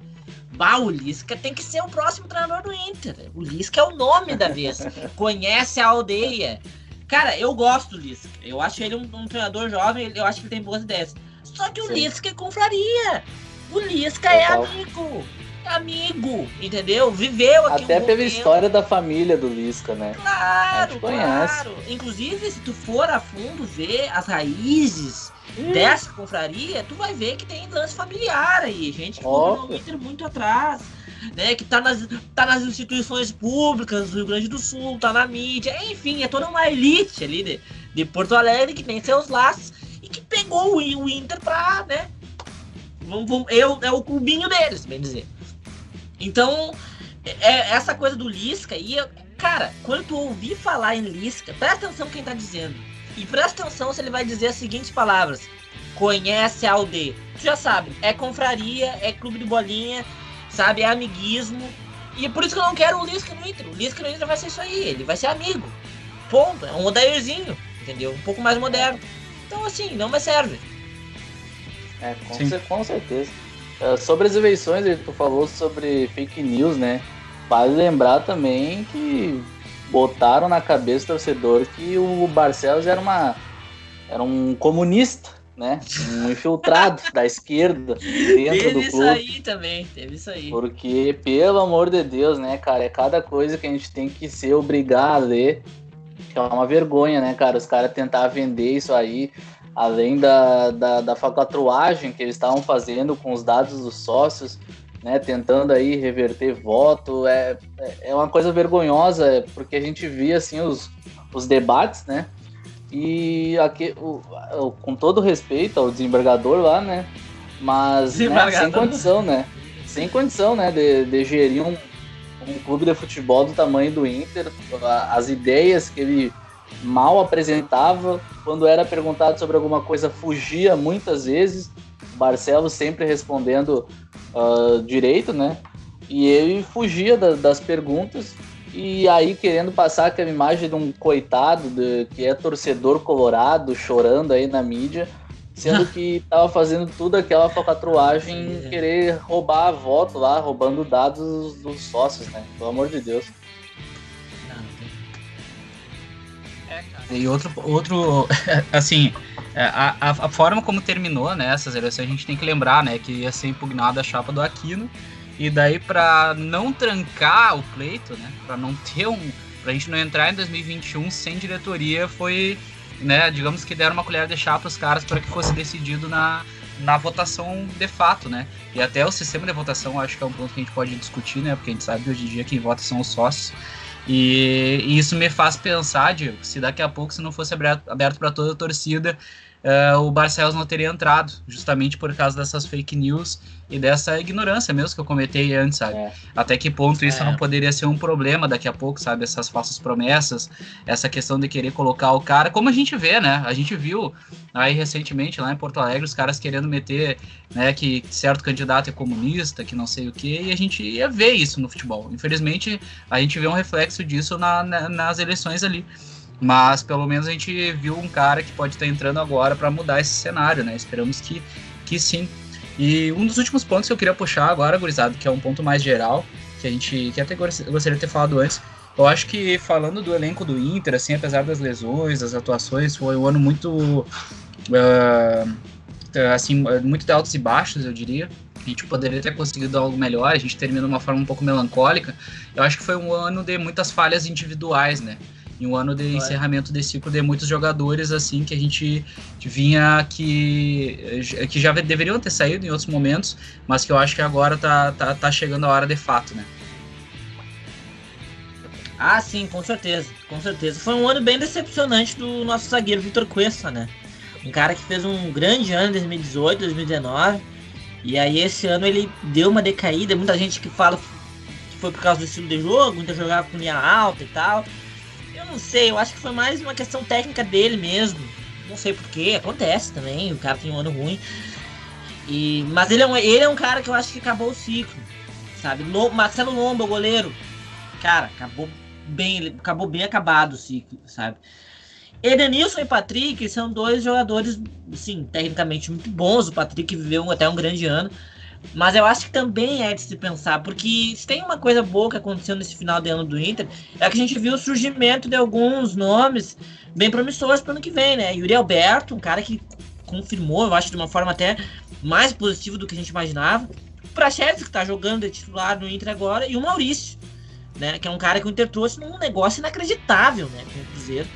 Bah, 0.53 0.79
o 0.79 0.89
Lisca 0.89 1.35
tem 1.35 1.53
que 1.53 1.63
ser 1.63 1.81
o 1.81 1.89
próximo 1.89 2.27
treinador 2.27 2.63
do 2.63 2.73
Inter. 2.73 3.29
O 3.35 3.41
Lisca 3.41 3.81
é 3.81 3.83
o 3.83 3.95
nome 3.95 4.35
da 4.35 4.47
vez. 4.47 4.79
Conhece 5.15 5.79
a 5.79 5.87
aldeia. 5.87 6.59
Cara, 7.07 7.37
eu 7.37 7.53
gosto 7.53 7.91
do 7.91 7.97
Lisca. 7.97 8.29
Eu 8.41 8.59
acho 8.61 8.81
ele 8.83 8.95
um, 8.95 9.07
um 9.13 9.27
treinador 9.27 9.69
jovem, 9.69 10.11
eu 10.15 10.25
acho 10.25 10.39
que 10.39 10.47
ele 10.47 10.55
tem 10.55 10.61
boas 10.61 10.83
ideias. 10.83 11.15
Só 11.43 11.69
que 11.69 11.81
o 11.81 11.87
Sim. 11.87 11.93
Lisca 11.93 12.29
é 12.29 12.33
confraria. 12.33 13.23
O 13.71 13.79
Lisca 13.79 14.29
é 14.29 14.47
Total. 14.47 14.63
é 14.63 14.67
amigo. 14.67 15.25
Amigo, 15.65 16.47
entendeu? 16.61 17.11
Viveu 17.11 17.67
aqui 17.67 17.83
Até 17.83 17.99
um 17.99 18.05
pela 18.05 18.23
história 18.23 18.69
da 18.69 18.81
família 18.81 19.35
do 19.35 19.49
Lisca, 19.49 19.93
né? 19.93 20.13
Claro, 20.15 20.97
claro. 20.97 21.75
Inclusive, 21.89 22.49
se 22.49 22.61
tu 22.61 22.73
for 22.73 23.09
a 23.09 23.19
fundo 23.19 23.65
ver 23.65 24.09
as 24.13 24.27
raízes 24.27 25.29
hum. 25.57 25.71
dessa 25.71 26.11
confraria, 26.11 26.83
tu 26.83 26.95
vai 26.95 27.13
ver 27.13 27.35
que 27.35 27.45
tem 27.45 27.67
lance 27.69 27.95
familiar 27.95 28.61
aí, 28.61 28.91
gente 28.91 29.19
que 29.19 29.25
oh. 29.25 29.67
Inter 29.71 29.97
muito 29.97 30.25
atrás, 30.25 30.81
né? 31.35 31.55
Que 31.55 31.63
tá 31.63 31.81
nas, 31.81 32.07
tá 32.35 32.45
nas 32.45 32.63
instituições 32.63 33.31
públicas 33.31 34.11
do 34.11 34.17
Rio 34.17 34.25
Grande 34.25 34.47
do 34.47 34.59
Sul, 34.59 34.99
tá 34.99 35.11
na 35.11 35.27
mídia, 35.27 35.75
enfim, 35.85 36.23
é 36.23 36.27
toda 36.27 36.47
uma 36.47 36.67
elite 36.67 37.23
ali 37.23 37.43
de, 37.43 37.59
de 37.93 38.05
Porto 38.05 38.35
Alegre 38.35 38.73
que 38.73 38.83
tem 38.83 39.01
seus 39.01 39.27
laços 39.27 39.73
e 40.01 40.07
que 40.07 40.21
pegou 40.21 40.75
o, 40.75 41.03
o 41.03 41.09
Inter 41.09 41.39
pra, 41.39 41.85
né? 41.87 42.09
Vamos, 43.01 43.29
vamos, 43.29 43.47
eu, 43.49 43.79
é 43.81 43.91
o 43.91 44.01
clubinho 44.01 44.49
deles, 44.49 44.85
bem 44.85 44.99
dizer. 44.99 45.25
Então, 46.19 46.73
é, 47.23 47.31
é 47.41 47.69
essa 47.71 47.95
coisa 47.95 48.15
do 48.15 48.27
Lisca, 48.27 48.75
e, 48.75 48.95
cara, 49.37 49.73
quando 49.83 50.07
tu 50.07 50.17
ouvir 50.17 50.55
falar 50.55 50.95
em 50.95 51.01
Lisca, 51.01 51.53
presta 51.57 51.87
atenção 51.87 52.09
quem 52.09 52.23
tá 52.23 52.33
dizendo 52.33 52.75
e 53.17 53.25
presta 53.25 53.63
atenção 53.63 53.91
se 53.91 53.99
ele 53.99 54.11
vai 54.11 54.23
dizer 54.23 54.47
as 54.47 54.55
seguintes 54.55 54.91
palavras: 54.91 55.49
conhece 55.95 56.65
a 56.65 56.73
aldeia. 56.73 57.15
Tu 57.37 57.43
já 57.43 57.55
sabe, 57.55 57.91
é 58.01 58.13
confraria, 58.13 58.97
é 59.01 59.11
clube 59.11 59.39
de 59.39 59.45
bolinha, 59.45 60.05
sabe? 60.49 60.83
É 60.83 60.85
amiguismo. 60.85 61.67
E 62.15 62.25
é 62.25 62.29
por 62.29 62.43
isso 62.43 62.55
que 62.55 62.61
eu 62.61 62.65
não 62.65 62.75
quero 62.75 62.99
o 62.99 63.05
Lisca 63.05 63.35
no 63.35 63.47
Inter. 63.47 63.67
O 63.67 63.73
Lisca 63.73 64.01
no 64.01 64.09
Inter 64.09 64.25
vai 64.25 64.37
ser 64.37 64.47
isso 64.47 64.61
aí, 64.61 64.89
ele 64.89 65.03
vai 65.03 65.17
ser 65.17 65.27
amigo. 65.27 65.67
Ponto. 66.29 66.65
É 66.65 66.71
um 66.71 66.85
Odairzinho, 66.85 67.55
entendeu? 67.81 68.11
Um 68.11 68.21
pouco 68.21 68.41
mais 68.41 68.57
moderno. 68.57 68.99
Então, 69.45 69.63
assim, 69.65 69.95
não 69.95 70.09
me 70.09 70.19
serve. 70.19 70.59
É, 72.01 72.15
com, 72.27 72.59
com 72.67 72.83
certeza. 72.83 73.31
Uh, 73.79 73.97
sobre 73.97 74.27
as 74.27 74.35
eleições, 74.35 74.99
tu 75.05 75.11
falou 75.13 75.47
sobre 75.47 76.07
fake 76.13 76.41
news, 76.41 76.75
né? 76.75 77.01
Vale 77.47 77.75
lembrar 77.75 78.21
também 78.21 78.83
que 78.91 79.41
botaram 79.89 80.49
na 80.49 80.61
cabeça 80.61 81.05
do 81.05 81.07
torcedor 81.07 81.65
que 81.75 81.97
o 81.97 82.27
Barcelos 82.27 82.87
era 82.87 82.99
uma 82.99 83.35
era 84.09 84.23
um 84.23 84.55
comunista, 84.55 85.29
né? 85.55 85.79
Um 86.11 86.31
infiltrado 86.31 87.01
da 87.13 87.25
esquerda 87.25 87.95
dentro 87.95 88.59
teve 88.59 88.73
do 88.73 88.73
clube. 88.73 88.87
isso 88.87 89.01
aí 89.01 89.41
também, 89.41 89.85
teve 89.85 90.15
isso 90.15 90.29
aí. 90.29 90.49
Porque, 90.49 91.17
pelo 91.23 91.59
amor 91.59 91.89
de 91.89 92.03
Deus, 92.03 92.37
né, 92.37 92.57
cara, 92.57 92.83
é 92.83 92.89
cada 92.89 93.21
coisa 93.21 93.57
que 93.57 93.67
a 93.67 93.69
gente 93.69 93.91
tem 93.91 94.07
que 94.07 94.29
ser 94.29 94.53
obrigado 94.53 95.23
a 95.23 95.25
ler, 95.25 95.63
que 96.31 96.37
é 96.37 96.41
uma 96.41 96.65
vergonha, 96.65 97.19
né, 97.19 97.33
cara? 97.33 97.57
Os 97.57 97.65
caras 97.65 97.91
tentar 97.91 98.27
vender 98.27 98.71
isso 98.71 98.93
aí, 98.93 99.31
além 99.75 100.17
da, 100.17 100.71
da, 100.71 101.01
da 101.01 101.15
que 101.15 102.23
eles 102.23 102.35
estavam 102.35 102.61
fazendo 102.61 103.15
com 103.15 103.33
os 103.33 103.43
dados 103.43 103.81
dos 103.81 103.95
sócios, 103.95 104.57
né, 105.03 105.19
tentando 105.19 105.71
aí 105.71 105.95
reverter 105.95 106.53
voto, 106.53 107.27
é, 107.27 107.57
é 108.01 108.13
uma 108.13 108.27
coisa 108.27 108.51
vergonhosa, 108.51 109.45
porque 109.53 109.75
a 109.75 109.81
gente 109.81 110.07
via, 110.07 110.37
assim, 110.37 110.59
os, 110.59 110.89
os 111.33 111.47
debates, 111.47 112.05
né, 112.05 112.27
e 112.91 113.57
aqui, 113.59 113.93
o, 113.97 114.21
o, 114.53 114.71
com 114.71 114.95
todo 114.95 115.19
respeito 115.19 115.79
ao 115.79 115.91
desembargador 115.91 116.59
lá, 116.59 116.81
né? 116.81 117.05
Mas 117.59 118.17
né, 118.19 118.51
sem 118.51 118.71
condição, 118.71 119.21
né? 119.21 119.45
Sem 119.85 120.07
condição, 120.07 120.55
né? 120.55 120.71
De, 120.71 121.05
de 121.05 121.25
gerir 121.25 121.61
um, 121.63 121.75
um 122.47 122.59
clube 122.65 122.85
de 122.85 122.93
futebol 122.93 123.45
do 123.45 123.53
tamanho 123.53 123.91
do 123.91 124.07
Inter. 124.07 124.51
As 125.11 125.29
ideias 125.29 125.89
que 125.89 125.99
ele 125.99 126.33
mal 126.83 127.19
apresentava, 127.19 128.21
quando 128.43 128.65
era 128.67 128.85
perguntado 128.85 129.37
sobre 129.37 129.57
alguma 129.57 129.81
coisa, 129.81 130.09
fugia 130.09 130.75
muitas 130.75 131.25
vezes. 131.25 131.69
Barcelos 132.17 132.73
sempre 132.73 133.05
respondendo 133.05 133.87
uh, 134.33 134.81
direito, 134.83 135.31
né? 135.31 135.57
E 136.09 136.27
ele 136.27 136.63
fugia 136.63 137.17
da, 137.17 137.31
das 137.35 137.59
perguntas 137.59 138.35
e 138.73 139.07
aí 139.07 139.35
querendo 139.35 139.71
passar 139.71 140.07
aquela 140.07 140.29
imagem 140.29 140.69
de 140.69 140.75
um 140.75 140.91
coitado 140.91 141.69
de, 141.69 142.05
que 142.13 142.25
é 142.25 142.33
torcedor 142.33 142.99
colorado, 142.99 143.75
chorando 143.75 144.33
aí 144.33 144.45
na 144.45 144.61
mídia, 144.61 145.07
sendo 145.55 145.85
que 145.91 146.23
tava 146.29 146.47
fazendo 146.49 146.91
tudo 146.97 147.15
aquela 147.15 147.49
falcatruagem, 147.49 148.61
é. 148.65 148.69
querer 148.69 149.17
roubar 149.17 149.69
a 149.69 149.71
voto 149.71 150.19
lá, 150.19 150.39
roubando 150.39 150.83
dados 150.83 151.55
dos 151.55 151.81
sócios, 151.81 152.27
né? 152.29 152.43
Pelo 152.57 152.69
amor 152.69 152.89
de 152.89 153.01
Deus. 153.01 153.25
E 157.09 157.27
outro, 157.27 157.51
outro 157.63 158.27
assim, 158.71 159.13
é, 159.46 159.46
a, 159.59 159.95
a, 159.99 160.09
a, 160.09 160.29
forma 160.29 160.61
como 160.61 160.81
terminou 160.81 161.35
né, 161.35 161.53
essas 161.53 161.75
eleições, 161.75 162.05
a 162.07 162.11
gente 162.11 162.25
tem 162.25 162.37
que 162.37 162.45
lembrar 162.45 162.83
né, 162.83 162.99
que 162.99 163.11
ia 163.11 163.31
ser 163.31 163.47
impugnada 163.47 164.01
a 164.01 164.03
chapa 164.03 164.31
do 164.31 164.41
Aquino, 164.41 164.89
e 165.39 165.49
daí, 165.49 165.79
para 165.79 166.33
não 166.35 166.73
trancar 166.73 167.57
o 167.57 167.63
pleito, 167.75 168.17
né? 168.17 168.31
Para 168.45 168.57
não 168.57 168.73
ter 168.73 169.07
um. 169.07 169.31
Pra 169.63 169.73
gente 169.73 169.89
não 169.89 169.97
entrar 169.97 170.31
em 170.31 170.35
2021 170.35 171.11
sem 171.11 171.37
diretoria, 171.37 172.07
foi. 172.07 172.57
Né, 172.99 173.29
digamos 173.29 173.63
que 173.63 173.75
deram 173.75 173.93
uma 173.93 174.03
colher 174.03 174.27
de 174.27 174.35
chá 174.35 174.57
para 174.57 174.67
os 174.67 174.75
caras 174.75 175.05
para 175.05 175.21
que 175.21 175.27
fosse 175.27 175.53
decidido 175.53 176.09
na, 176.09 176.43
na 176.79 176.97
votação 176.97 177.67
de 177.77 177.87
fato, 177.87 178.27
né? 178.27 178.47
E 178.73 178.81
até 178.81 179.05
o 179.05 179.11
sistema 179.11 179.45
de 179.45 179.53
votação 179.53 179.99
acho 179.99 180.17
que 180.17 180.23
é 180.23 180.25
um 180.25 180.31
ponto 180.31 180.51
que 180.51 180.59
a 180.61 180.63
gente 180.63 180.73
pode 180.73 180.95
discutir, 180.95 181.39
né? 181.39 181.55
Porque 181.55 181.69
a 181.69 181.73
gente 181.73 181.83
sabe 181.83 182.03
que 182.03 182.09
hoje 182.09 182.25
em 182.25 182.27
dia 182.27 182.43
quem 182.43 182.57
vota 182.57 182.81
são 182.81 182.99
os 182.99 183.07
sócios. 183.07 183.53
E, 184.07 184.81
e 184.83 184.97
isso 184.97 185.15
me 185.15 185.29
faz 185.29 185.55
pensar, 185.55 186.13
Diego, 186.15 186.37
se 186.41 186.59
daqui 186.59 186.81
a 186.81 186.89
pouco, 186.89 187.13
se 187.13 187.21
não 187.21 187.31
fosse 187.31 187.53
aberto 187.53 188.17
para 188.17 188.31
toda 188.31 188.53
a 188.53 188.55
torcida, 188.55 189.15
uh, 189.67 189.99
o 189.99 190.09
Barcelos 190.09 190.55
não 190.55 190.65
teria 190.65 190.87
entrado, 190.87 191.33
justamente 191.47 191.97
por 191.97 192.13
causa 192.15 192.37
dessas 192.37 192.65
fake 192.65 192.95
news 192.95 193.39
e 193.69 193.77
dessa 193.77 194.17
ignorância 194.17 194.73
mesmo 194.73 194.95
que 194.95 195.01
eu 195.01 195.05
comentei 195.05 195.53
antes, 195.53 195.79
sabe? 195.79 195.97
É. 195.97 196.13
Até 196.35 196.55
que 196.57 196.71
ponto 196.71 197.03
isso 197.03 197.21
é. 197.21 197.25
não 197.25 197.35
poderia 197.35 197.71
ser 197.71 197.85
um 197.85 197.97
problema 197.97 198.47
daqui 198.47 198.67
a 198.67 198.73
pouco, 198.73 198.99
sabe? 198.99 199.25
Essas 199.25 199.49
falsas 199.49 199.77
promessas, 199.77 200.49
essa 200.85 201.09
questão 201.09 201.37
de 201.37 201.49
querer 201.49 201.71
colocar 201.73 202.13
o 202.13 202.21
cara, 202.21 202.49
como 202.49 202.69
a 202.69 202.71
gente 202.71 202.95
vê, 202.95 203.19
né? 203.19 203.43
A 203.45 203.53
gente 203.53 203.75
viu 203.75 204.13
aí 204.53 204.73
recentemente 204.73 205.41
lá 205.41 205.51
em 205.51 205.57
Porto 205.57 205.79
Alegre 205.79 206.05
os 206.05 206.13
caras 206.13 206.39
querendo 206.39 206.67
meter, 206.67 207.17
né, 207.53 207.73
que 207.73 208.03
certo 208.09 208.43
candidato 208.43 208.89
é 208.89 208.93
comunista, 208.93 209.63
que 209.63 209.75
não 209.75 209.85
sei 209.85 210.07
o 210.07 210.11
que, 210.11 210.41
e 210.41 210.51
a 210.51 210.55
gente 210.55 210.81
ia 210.81 211.09
ver 211.09 211.33
isso 211.33 211.59
no 211.59 211.69
futebol. 211.69 212.09
Infelizmente, 212.11 212.79
a 213.09 213.19
gente 213.19 213.39
vê 213.39 213.47
um 213.47 213.53
reflexo 213.53 214.03
disso 214.03 214.37
na, 214.37 214.63
na, 214.63 214.89
nas 214.89 215.19
eleições 215.19 215.63
ali. 215.63 215.85
Mas 216.39 216.83
pelo 216.83 217.05
menos 217.07 217.27
a 217.27 217.31
gente 217.31 217.71
viu 217.73 217.97
um 217.97 218.07
cara 218.07 218.43
que 218.43 218.51
pode 218.51 218.75
estar 218.75 218.85
entrando 218.85 219.19
agora 219.19 219.55
para 219.55 219.71
mudar 219.71 219.99
esse 219.99 220.11
cenário, 220.11 220.63
né? 220.63 220.75
Esperamos 220.75 221.19
que, 221.19 221.41
que 221.85 221.99
sim. 221.99 222.27
E 222.77 223.11
um 223.13 223.25
dos 223.25 223.37
últimos 223.37 223.63
pontos 223.63 223.87
que 223.87 223.93
eu 223.93 223.97
queria 223.97 224.13
puxar 224.13 224.49
agora, 224.49 224.77
gurizado, 224.77 225.17
que 225.17 225.27
é 225.27 225.31
um 225.31 225.39
ponto 225.39 225.63
mais 225.63 225.81
geral, 225.81 226.23
que 226.61 226.67
a 226.67 226.69
gente 226.69 227.11
que 227.13 227.19
até 227.19 227.35
gostaria 227.35 227.95
de 227.95 227.99
ter 227.99 228.07
falado 228.07 228.39
antes. 228.39 228.61
Eu 228.95 229.07
acho 229.07 229.27
que 229.27 229.57
falando 229.59 230.01
do 230.01 230.13
elenco 230.13 230.43
do 230.43 230.57
Inter, 230.57 230.95
assim, 230.95 231.13
apesar 231.13 231.43
das 231.43 231.59
lesões, 231.59 232.19
das 232.19 232.33
atuações, 232.33 232.95
foi 232.95 233.15
um 233.15 233.27
ano 233.27 233.39
muito. 233.39 234.05
Uh, 234.69 235.55
assim, 236.33 236.63
muito 236.83 237.05
de 237.05 237.11
altos 237.11 237.33
e 237.33 237.37
baixos, 237.37 237.85
eu 237.85 237.93
diria. 237.93 238.29
A 238.55 238.69
gente 238.69 238.85
poderia 238.85 239.21
ter 239.21 239.35
conseguido 239.35 239.77
algo 239.77 239.95
melhor, 239.97 240.33
a 240.33 240.37
gente 240.37 240.57
termina 240.57 240.81
de 240.81 240.87
uma 240.87 240.99
forma 240.99 241.21
um 241.21 241.25
pouco 241.25 241.43
melancólica. 241.43 242.13
Eu 242.55 242.63
acho 242.63 242.77
que 242.77 242.83
foi 242.83 242.95
um 242.95 243.13
ano 243.13 243.43
de 243.43 243.57
muitas 243.57 243.91
falhas 243.91 244.25
individuais, 244.25 244.99
né? 244.99 245.17
Em 245.59 245.65
um 245.65 245.75
ano 245.75 245.95
de 245.95 246.15
encerramento 246.15 246.71
desse 246.71 246.89
ciclo 246.89 247.11
de 247.11 247.21
muitos 247.21 247.47
jogadores 247.47 248.11
assim 248.11 248.43
que 248.43 248.53
a 248.53 248.57
gente 248.57 249.03
vinha 249.39 250.05
que, 250.09 251.21
que 251.49 251.59
já 251.59 251.71
deveriam 251.71 252.19
ter 252.19 252.29
saído 252.29 252.65
em 252.65 252.69
outros 252.69 252.87
momentos, 252.87 253.35
mas 253.67 253.83
que 253.83 253.91
eu 253.91 253.97
acho 253.97 254.15
que 254.15 254.21
agora 254.21 254.57
tá, 254.57 254.91
tá, 254.91 255.15
tá 255.15 255.31
chegando 255.31 255.65
a 255.65 255.69
hora 255.69 255.87
de 255.87 255.95
fato, 255.95 256.35
né? 256.35 256.45
Ah, 258.99 259.21
sim, 259.21 259.45
com 259.47 259.63
certeza, 259.63 260.09
com 260.27 260.41
certeza. 260.41 260.79
Foi 260.79 260.95
um 260.95 261.07
ano 261.07 261.21
bem 261.21 261.37
decepcionante 261.37 262.17
do 262.17 262.43
nosso 262.43 262.69
zagueiro 262.69 263.01
Vitor 263.01 263.25
Cuesta, 263.27 263.69
né? 263.69 263.87
Um 264.43 264.51
cara 264.51 264.73
que 264.73 264.81
fez 264.83 265.05
um 265.05 265.31
grande 265.31 265.71
ano 265.73 265.89
em 265.89 265.91
2018, 265.91 266.59
2019. 266.59 267.41
E 268.03 268.17
aí 268.17 268.39
esse 268.39 268.65
ano 268.65 268.87
ele 268.87 269.09
deu 269.21 269.49
uma 269.49 269.61
decaída. 269.61 270.15
Muita 270.15 270.35
gente 270.35 270.59
que 270.59 270.69
fala 270.69 270.97
que 270.97 271.77
foi 271.77 271.91
por 271.91 272.01
causa 272.01 272.21
do 272.21 272.25
estilo 272.25 272.47
de 272.47 272.59
jogo, 272.59 272.95
muita 272.95 273.13
jogava 273.13 273.47
com 273.49 273.57
linha 273.57 273.77
alta 273.77 274.23
e 274.23 274.27
tal 274.27 274.65
não 275.47 275.59
sei, 275.59 275.91
eu 275.91 275.97
acho 275.97 276.13
que 276.13 276.19
foi 276.19 276.31
mais 276.31 276.61
uma 276.61 276.73
questão 276.73 277.03
técnica 277.03 277.43
dele 277.43 277.77
mesmo. 277.77 278.19
Não 278.69 278.75
sei 278.75 278.93
porquê, 278.93 279.35
acontece 279.37 279.93
também, 279.93 280.31
o 280.31 280.37
cara 280.37 280.57
tem 280.57 280.71
um 280.71 280.77
ano 280.77 280.91
ruim. 280.91 281.19
E, 282.27 282.63
mas 282.69 282.91
ele 282.91 283.01
é, 283.01 283.07
um, 283.07 283.15
ele 283.15 283.43
é 283.43 283.49
um 283.49 283.55
cara 283.55 283.81
que 283.81 283.89
eu 283.89 283.93
acho 283.93 284.11
que 284.11 284.19
acabou 284.19 284.49
o 284.49 284.55
ciclo, 284.55 285.01
sabe? 285.61 285.83
No, 285.83 286.09
Marcelo 286.09 286.51
Lomba, 286.51 286.85
goleiro, 286.85 287.33
cara, 288.01 288.27
acabou 288.27 288.69
bem, 289.07 289.55
acabou 289.57 289.87
bem 289.87 290.03
acabado 290.03 290.53
o 290.53 290.57
ciclo, 290.57 290.99
sabe? 291.05 291.37
Edenilson 292.21 292.81
e 292.81 292.85
Patrick 292.85 293.47
são 293.47 293.71
dois 293.71 294.03
jogadores, 294.03 294.59
sim, 294.93 295.27
tecnicamente 295.31 295.91
muito 295.91 296.09
bons. 296.09 296.47
O 296.47 296.53
Patrick 296.53 296.95
viveu 296.95 297.29
até 297.31 297.47
um 297.47 297.55
grande 297.55 297.85
ano, 297.85 298.11
mas 298.73 298.95
eu 298.95 299.05
acho 299.05 299.25
que 299.25 299.31
também 299.31 299.85
é 299.85 299.93
de 299.93 300.01
se 300.01 300.15
pensar, 300.15 300.61
porque 300.61 301.13
se 301.15 301.25
tem 301.25 301.41
uma 301.41 301.57
coisa 301.57 301.81
boa 301.81 302.09
que 302.09 302.17
aconteceu 302.17 302.55
nesse 302.55 302.75
final 302.75 303.01
de 303.01 303.09
ano 303.09 303.23
do 303.23 303.39
Inter, 303.39 303.67
é 303.99 304.09
que 304.09 304.17
a 304.17 304.19
gente 304.19 304.37
viu 304.37 304.53
o 304.53 304.57
surgimento 304.57 305.29
de 305.29 305.35
alguns 305.35 305.95
nomes 305.95 306.57
bem 306.95 307.09
promissores 307.09 307.61
para 307.61 307.69
o 307.69 307.71
ano 307.71 307.81
que 307.81 307.91
vem, 307.91 308.17
né? 308.17 308.35
Yuri 308.35 308.53
Alberto, 308.53 309.15
um 309.15 309.19
cara 309.19 309.41
que 309.41 309.61
confirmou, 310.05 310.65
eu 310.65 310.73
acho, 310.73 310.89
de 310.89 310.95
uma 310.95 311.07
forma 311.07 311.31
até 311.31 311.57
mais 312.01 312.33
positiva 312.33 312.77
do 312.77 312.85
que 312.85 312.93
a 312.93 312.97
gente 312.97 313.09
imaginava. 313.09 313.69
O 314.03 314.07
Prachedes, 314.09 314.63
que 314.63 314.69
está 314.69 314.83
jogando 314.85 315.21
de 315.21 315.31
titular 315.31 315.79
no 315.79 315.87
Inter 315.87 316.09
agora, 316.09 316.47
e 316.47 316.55
o 316.55 316.61
Maurício, 316.61 317.17
né? 317.77 317.99
Que 317.99 318.07
é 318.07 318.11
um 318.11 318.17
cara 318.17 318.39
que 318.39 318.47
o 318.47 318.49
Inter 318.49 318.67
trouxe 318.69 318.99
num 318.99 319.17
negócio 319.17 319.59
inacreditável, 319.59 320.47
né? 320.49 320.63
O 320.63 320.91
Cruzeiro. 320.91 321.27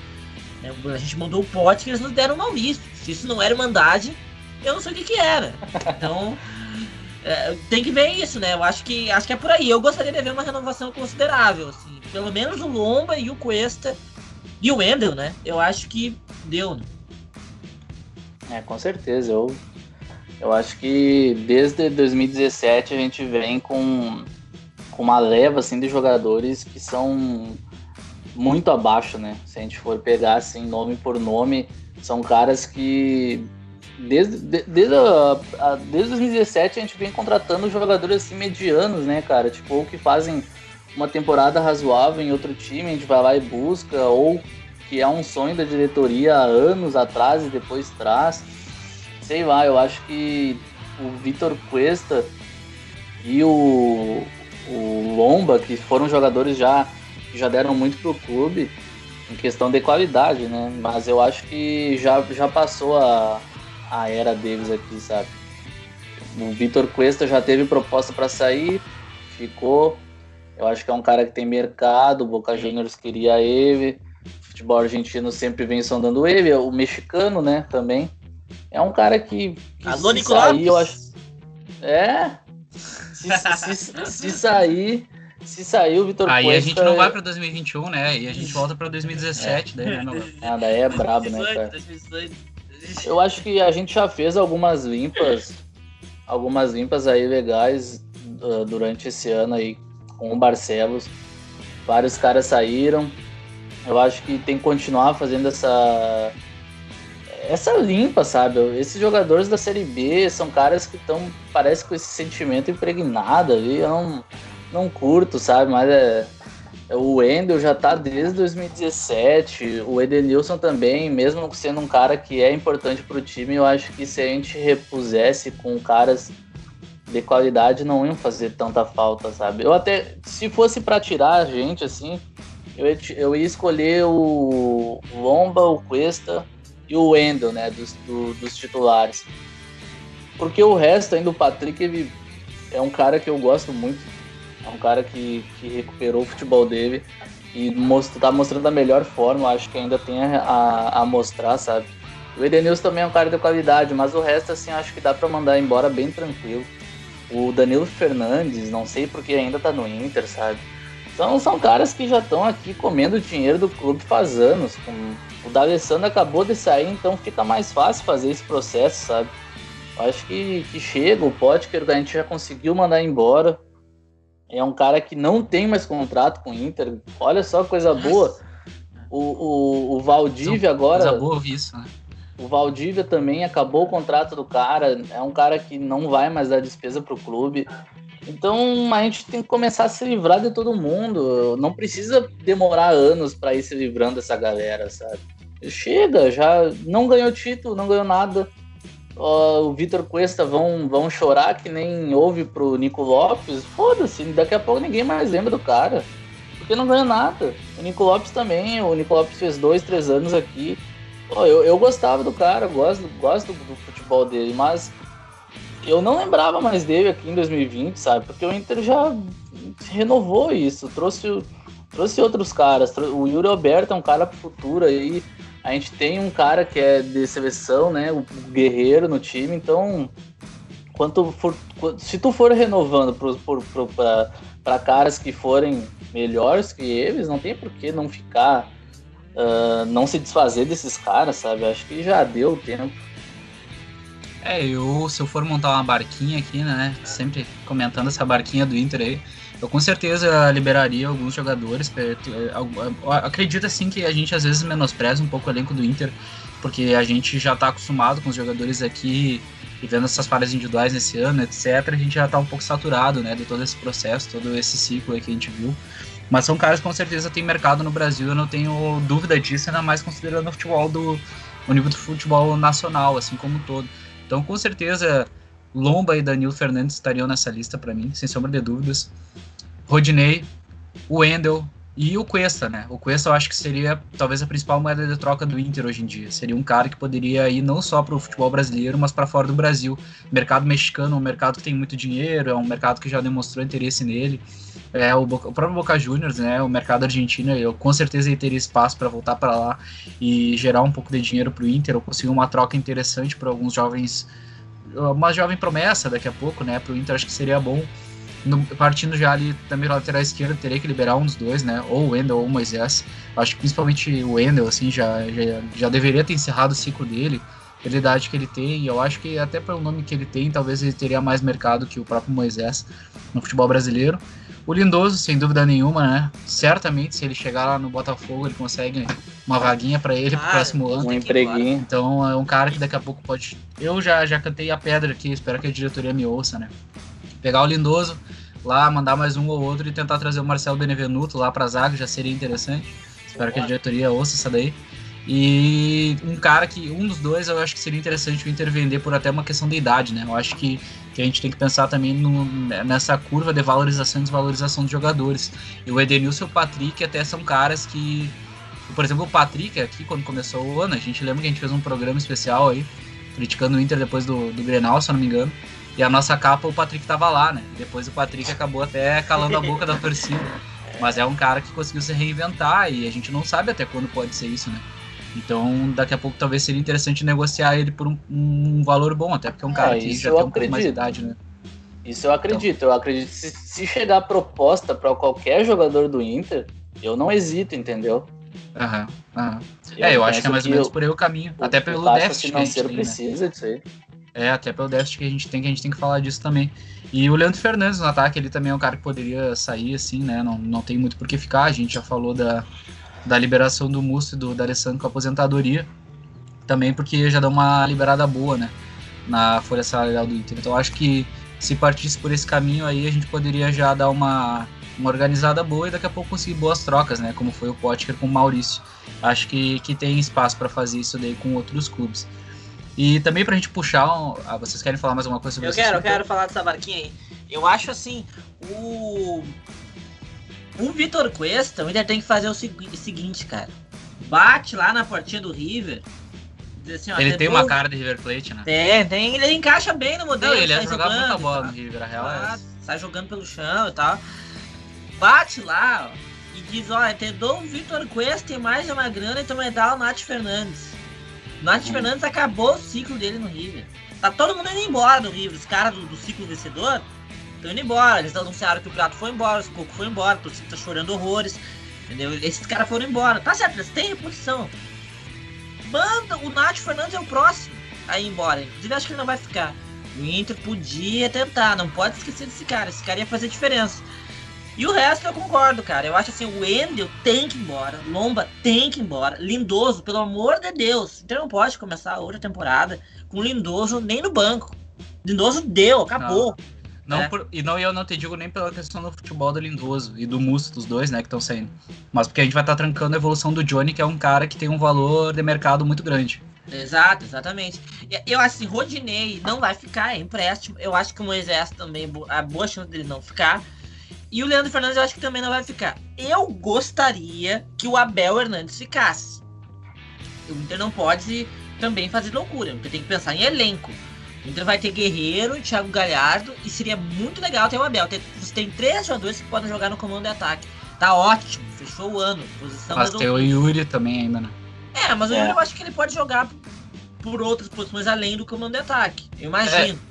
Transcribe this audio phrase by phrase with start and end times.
[0.61, 0.71] Né?
[0.93, 2.81] A gente mandou o pote que eles nos deram o Maurício.
[2.95, 4.15] Se isso não era mandagem,
[4.63, 5.53] eu não sei o que que era.
[5.97, 6.37] Então...
[7.23, 8.53] É, tem que ver isso, né?
[8.53, 9.69] Eu acho que acho que é por aí.
[9.69, 11.99] Eu gostaria de ver uma renovação considerável, assim.
[12.11, 13.95] Pelo menos o Lomba e o Cuesta
[14.61, 15.33] e o Wendel, né?
[15.45, 16.83] Eu acho que deu, né?
[18.49, 19.31] É, com certeza.
[19.31, 19.55] Eu,
[20.39, 24.25] eu acho que desde 2017 a gente vem com,
[24.89, 27.55] com uma leva assim, de jogadores que são
[28.35, 29.37] muito abaixo, né?
[29.45, 31.69] Se a gente for pegar assim, nome por nome,
[32.01, 33.45] são caras que
[34.07, 39.21] desde, de, desde, a, a, desde 2017 a gente vem contratando jogadores assim medianos, né,
[39.21, 39.49] cara?
[39.49, 40.43] Tipo, ou que fazem
[40.95, 44.41] uma temporada razoável em outro time, a gente vai lá e busca, ou
[44.89, 48.43] que é um sonho da diretoria há anos atrás e depois traz.
[49.21, 50.59] Sei lá, eu acho que
[50.99, 52.25] o Vitor Cuesta
[53.23, 54.23] e o,
[54.67, 56.87] o Lomba, que foram jogadores já
[57.31, 58.69] que já deram muito pro clube
[59.31, 60.69] em questão de qualidade, né?
[60.81, 63.39] Mas eu acho que já, já passou a,
[63.91, 65.27] a era deles aqui, sabe?
[66.39, 68.81] O Vitor Cuesta já teve proposta para sair,
[69.37, 69.97] ficou.
[70.57, 73.99] Eu acho que é um cara que tem mercado, o Boca Juniors queria ele.
[74.25, 78.09] O futebol argentino sempre vem sondando ele, o mexicano, né, também.
[78.69, 81.11] É um cara que, que Alô, se sair, eu acho.
[81.81, 82.31] É.
[82.71, 85.07] Se, se, se, se sair,
[85.43, 86.57] se sair o Vitor Aí Cuesta...
[86.57, 88.17] a gente não vai pra 2021, né?
[88.17, 89.83] E a gente volta pra 2017, é.
[89.83, 90.33] daí, né?
[90.41, 91.71] Ah, daí é brabo, né, cara?
[93.05, 95.53] Eu acho que a gente já fez algumas limpas,
[96.25, 98.03] algumas limpas aí legais
[98.41, 99.77] uh, durante esse ano aí
[100.17, 101.07] com o Barcelos.
[101.85, 103.09] Vários caras saíram.
[103.85, 106.31] Eu acho que tem que continuar fazendo essa
[107.49, 108.59] essa limpa, sabe?
[108.77, 113.79] Esses jogadores da Série B são caras que estão, parece com esse sentimento impregnado ali.
[113.79, 114.23] Eu não,
[114.71, 115.71] não curto, sabe?
[115.71, 116.25] Mas é,
[116.93, 122.51] o Wendel já tá desde 2017, o Edenilson também, mesmo sendo um cara que é
[122.51, 126.31] importante pro time, eu acho que se a gente repusesse com caras
[127.11, 129.63] de qualidade não iam fazer tanta falta, sabe?
[129.63, 132.19] Eu até, se fosse para tirar a gente, assim,
[132.77, 132.85] eu
[133.15, 136.45] eu ia escolher o Lomba, o Cuesta
[136.87, 139.25] e o Wendel, né, dos, do, dos titulares.
[140.37, 142.11] Porque o resto, ainda o Patrick, ele
[142.71, 143.99] é um cara que eu gosto muito
[144.65, 147.03] é um cara que, que recuperou o futebol dele
[147.53, 149.49] e most, tá mostrando da melhor forma.
[149.49, 151.85] Acho que ainda tem a, a, mostrar, sabe?
[152.37, 155.13] O Edenilson também é um cara de qualidade, mas o resto, assim, acho que dá
[155.13, 156.63] para mandar embora bem tranquilo.
[157.29, 160.59] O Danilo Fernandes, não sei porque ainda tá no Inter, sabe?
[161.13, 164.77] Então são caras que já estão aqui comendo o dinheiro do clube faz anos.
[165.43, 169.29] O D'Alessandro acabou de sair, então fica mais fácil fazer esse processo, sabe?
[169.99, 173.59] Acho que, que chega, o Potker a gente já conseguiu mandar embora.
[174.51, 176.97] É um cara que não tem mais contrato com o Inter.
[177.19, 178.37] Olha só coisa boa.
[179.09, 181.03] O, o, o Valdívia agora.
[181.03, 181.85] Coisa boa isso, né?
[182.37, 185.01] O Valdívia também acabou o contrato do cara.
[185.11, 187.65] É um cara que não vai mais dar despesa pro clube.
[188.27, 191.55] Então a gente tem que começar a se livrar de todo mundo.
[191.57, 195.19] Não precisa demorar anos para ir se livrando dessa galera, sabe?
[195.63, 198.47] Chega, já não ganhou título, não ganhou nada
[199.15, 204.59] o Vitor Cuesta vão, vão chorar que nem houve pro Nico Lopes, foda-se, daqui a
[204.59, 206.03] pouco ninguém mais lembra do cara.
[206.57, 207.53] Porque não ganha nada.
[207.77, 210.77] O Nico Lopes também, o Nico Lopes fez dois, três anos aqui.
[211.27, 214.91] Pô, eu, eu gostava do cara, gosto, gosto do, do futebol dele, mas
[215.85, 218.25] eu não lembrava mais dele aqui em 2020, sabe?
[218.25, 219.15] Porque o Inter já
[219.89, 221.41] renovou isso, trouxe,
[221.89, 222.95] trouxe outros caras.
[222.97, 225.23] O Yuri Alberto é um cara pro futuro aí.
[225.63, 228.11] A gente tem um cara que é de seleção, né?
[228.11, 230.09] O guerreiro no time, então
[230.93, 231.55] quanto for,
[231.97, 233.15] se tu for renovando
[234.63, 235.83] para caras que forem
[236.13, 238.69] melhores que eles, não tem por que não ficar,
[239.35, 241.65] uh, não se desfazer desses caras, sabe?
[241.65, 242.93] Acho que já deu o tempo.
[244.43, 246.95] É, eu, se eu for montar uma barquinha aqui, né?
[247.03, 249.21] Sempre comentando essa barquinha do Inter aí,
[249.61, 251.91] eu com certeza liberaria alguns jogadores.
[253.23, 256.11] Acredito assim que a gente às vezes menospreza um pouco o elenco do Inter,
[256.61, 259.39] porque a gente já está acostumado com os jogadores aqui
[259.81, 261.87] e vendo essas falhas individuais nesse ano, etc.
[261.87, 265.19] A gente já está um pouco saturado, né, de todo esse processo, todo esse ciclo
[265.19, 265.75] que a gente viu.
[266.29, 269.69] Mas são caras que com certeza têm mercado no Brasil, eu não tenho dúvida disso,
[269.69, 271.19] ainda mais considerando o futebol do
[271.67, 273.87] o nível do futebol nacional, assim como um todo.
[274.25, 275.27] Então, com certeza,
[275.73, 279.11] Lomba e Danilo Fernandes estariam nessa lista para mim, sem sombra de dúvidas.
[279.91, 280.45] Rodinei,
[281.09, 282.85] o Wendel e o Cuesta, né?
[282.87, 286.01] O Cuesta eu acho que seria talvez a principal moeda de troca do Inter hoje
[286.01, 286.31] em dia.
[286.31, 289.47] Seria um cara que poderia ir não só para o futebol brasileiro, mas para fora
[289.47, 289.99] do Brasil.
[290.31, 293.65] Mercado mexicano é um mercado que tem muito dinheiro, é um mercado que já demonstrou
[293.65, 294.39] interesse nele.
[294.93, 296.61] É o, o próprio Boca Juniors, né?
[296.61, 299.79] O mercado argentino, eu com certeza teria espaço para voltar para lá
[300.21, 303.49] e gerar um pouco de dinheiro para o Inter, ou conseguir uma troca interessante para
[303.49, 304.25] alguns jovens,
[304.95, 306.79] uma jovem promessa daqui a pouco, né?
[306.79, 307.83] Para o Inter acho que seria bom
[308.45, 311.83] no, partindo já ali também na lateral esquerda, teria que liberar um dos dois, né?
[311.89, 313.03] Ou o Wendel ou o Moisés.
[313.35, 317.41] Acho que principalmente o Wendel, assim, já, já, já deveria ter encerrado o ciclo dele,
[317.83, 318.81] pela idade que ele tem.
[318.81, 321.85] E eu acho que até pelo nome que ele tem, talvez ele teria mais mercado
[321.85, 322.85] que o próprio Moisés
[323.33, 324.17] no futebol brasileiro.
[324.65, 326.31] O Lindoso, sem dúvida nenhuma, né?
[326.45, 329.07] Certamente, se ele chegar lá no Botafogo, ele consegue
[329.47, 331.09] uma vaguinha para ele ah, pro próximo ano.
[331.09, 331.77] Um empreguinho.
[331.79, 333.57] Então é um cara que daqui a pouco pode.
[333.79, 336.69] Eu já, já cantei a pedra aqui, espero que a diretoria me ouça, né?
[337.41, 338.17] Pegar o Lindoso
[338.63, 341.97] lá, mandar mais um ou outro e tentar trazer o Marcelo Benevenuto lá para zaga,
[341.97, 342.93] já seria interessante.
[343.27, 344.73] Espero que a diretoria ouça essa daí.
[345.27, 348.99] E um cara que, um dos dois, eu acho que seria interessante o Inter vender
[348.99, 350.23] por até uma questão de idade, né?
[350.27, 350.79] Eu acho que,
[351.13, 352.45] que a gente tem que pensar também no,
[352.83, 355.51] nessa curva de valorização e desvalorização dos jogadores.
[355.85, 358.29] E o Edenilson e o Patrick até são caras que.
[358.95, 361.59] Por exemplo, o Patrick aqui, quando começou o ano, a gente lembra que a gente
[361.59, 362.85] fez um programa especial aí,
[363.35, 365.51] criticando o Inter depois do, do Grenal, se eu não me engano.
[365.97, 367.63] E a nossa capa, o Patrick tava lá, né?
[367.77, 370.39] Depois o Patrick acabou até calando a boca da torcida.
[370.99, 374.07] Mas é um cara que conseguiu se reinventar e a gente não sabe até quando
[374.07, 374.79] pode ser isso, né?
[375.35, 379.49] Então, daqui a pouco talvez seria interessante negociar ele por um, um valor bom, até
[379.49, 381.35] porque é um cara é, que já tem um pouco mais de idade, né?
[382.03, 382.77] Isso eu acredito.
[382.77, 382.89] Então.
[382.89, 386.65] Eu acredito que se, se chegar a proposta para qualquer jogador do Inter,
[387.01, 388.25] eu não hesito, entendeu?
[388.75, 389.59] Aham, aham.
[389.97, 391.53] É, eu acho que é mais ou menos eu, por aí o caminho.
[391.57, 393.33] O, até pelo déficit financeiro que a gente tem, né?
[393.33, 393.51] precisa né?
[393.51, 393.81] disso aí.
[394.33, 396.41] É, até pelo déficit que a gente tem, que a gente tem que falar disso
[396.41, 396.71] também.
[397.11, 400.23] E o Leandro Fernandes no ataque, ele também é um cara que poderia sair, assim,
[400.23, 400.41] né?
[400.41, 401.63] Não, não tem muito por que ficar.
[401.63, 402.63] A gente já falou da,
[403.25, 405.85] da liberação do Musto e do D'Alessandro com a aposentadoria.
[406.65, 408.69] Também porque já dá uma liberada boa, né?
[409.27, 410.57] Na folha salarial do Inter.
[410.57, 411.27] Então acho que
[411.59, 414.65] se partisse por esse caminho aí, a gente poderia já dar uma,
[414.97, 417.33] uma organizada boa e daqui a pouco conseguir boas trocas, né?
[417.35, 418.81] Como foi o Potker com o Maurício.
[419.21, 422.25] Acho que, que tem espaço para fazer isso daí com outros clubes.
[422.97, 424.05] E também pra gente puxar.
[424.05, 425.79] Um, ah, vocês querem falar mais alguma coisa sobre isso?
[425.79, 427.13] Eu quero, eu quero falar dessa barquinha aí.
[427.49, 428.25] Eu acho assim,
[428.69, 429.43] o.
[430.79, 433.69] O Vitor Cuesta ainda tem que fazer o seguinte, cara.
[434.27, 436.01] Bate lá na portinha do River.
[436.93, 438.63] Assim, ó, ele tem uma cara de River Plate, né?
[438.65, 439.35] Tem, tem.
[439.35, 440.55] Ele encaixa bem no modelo.
[440.55, 443.89] Não, ele ia jogar muita bola no River, a real é Sai jogando pelo chão
[443.89, 444.19] e tal.
[445.19, 449.41] Bate lá, ó, e diz, ó, te dou o Vitor Cuesta e mais uma grana
[449.41, 450.90] e tu vai dar o Nath Fernandes.
[451.61, 451.87] Nath.
[451.87, 453.85] Fernandes acabou o ciclo dele no River.
[454.19, 455.57] Tá todo mundo indo embora do River.
[455.57, 457.01] Os caras do, do ciclo vencedor
[457.55, 458.19] estão indo embora.
[458.19, 461.13] Eles anunciaram que o Prato foi embora, o Coco foi embora, o torcida tá chorando
[461.13, 461.59] horrores.
[462.05, 462.33] Entendeu?
[462.33, 463.39] Esses caras foram embora.
[463.39, 464.69] Tá certo, eles têm reposição.
[465.89, 467.75] Manda, o Nath Fernandes é o próximo
[468.07, 468.61] a ir embora.
[468.61, 469.73] Inclusive, acho que ele não vai ficar.
[470.17, 472.89] O Inter podia tentar, não pode esquecer desse cara.
[472.89, 474.03] Esse cara ia fazer diferença.
[474.81, 476.07] E o resto eu concordo, cara.
[476.07, 480.01] Eu acho assim, o Wendel tem que ir embora, Lomba tem que ir embora, Lindoso,
[480.01, 481.21] pelo amor de Deus.
[481.23, 482.99] Então não pode começar outra temporada
[483.29, 484.75] com Lindoso nem no banco.
[485.23, 486.55] Lindoso deu, acabou.
[487.05, 487.17] Não.
[487.17, 487.29] Não é.
[487.29, 490.25] por, e não eu não te digo nem pela questão do futebol do Lindoso e
[490.25, 491.69] do Musto, dos dois, né, que estão saindo.
[492.11, 494.17] Mas porque a gente vai estar tá trancando a evolução do Johnny, que é um
[494.17, 496.41] cara que tem um valor de mercado muito grande.
[496.71, 497.79] Exato, exatamente.
[498.25, 500.79] Eu acho assim, Rodinei não vai ficar, é empréstimo.
[500.79, 503.61] Eu acho que o Moisés também, a boa chance dele não ficar.
[504.31, 505.97] E o Leandro Fernandes eu acho que também não vai ficar.
[506.17, 509.41] Eu gostaria que o Abel Hernandes ficasse.
[510.49, 511.45] O Inter não pode
[511.79, 513.91] também fazer loucura, porque tem que pensar em elenco.
[514.45, 518.07] O Inter vai ter Guerreiro, Thiago Galhardo e seria muito legal ter o Abel.
[518.07, 520.65] Tem, você tem três jogadores que podem jogar no comando de ataque.
[520.97, 522.43] Tá ótimo, fechou o ano.
[522.59, 524.49] Posição mas tem o Yuri também ainda, né?
[524.93, 525.51] É, mas o Yuri é.
[525.51, 526.47] eu acho que ele pode jogar
[527.19, 529.29] por outras posições além do comando de ataque.
[529.39, 529.99] Eu imagino.
[530.07, 530.10] É.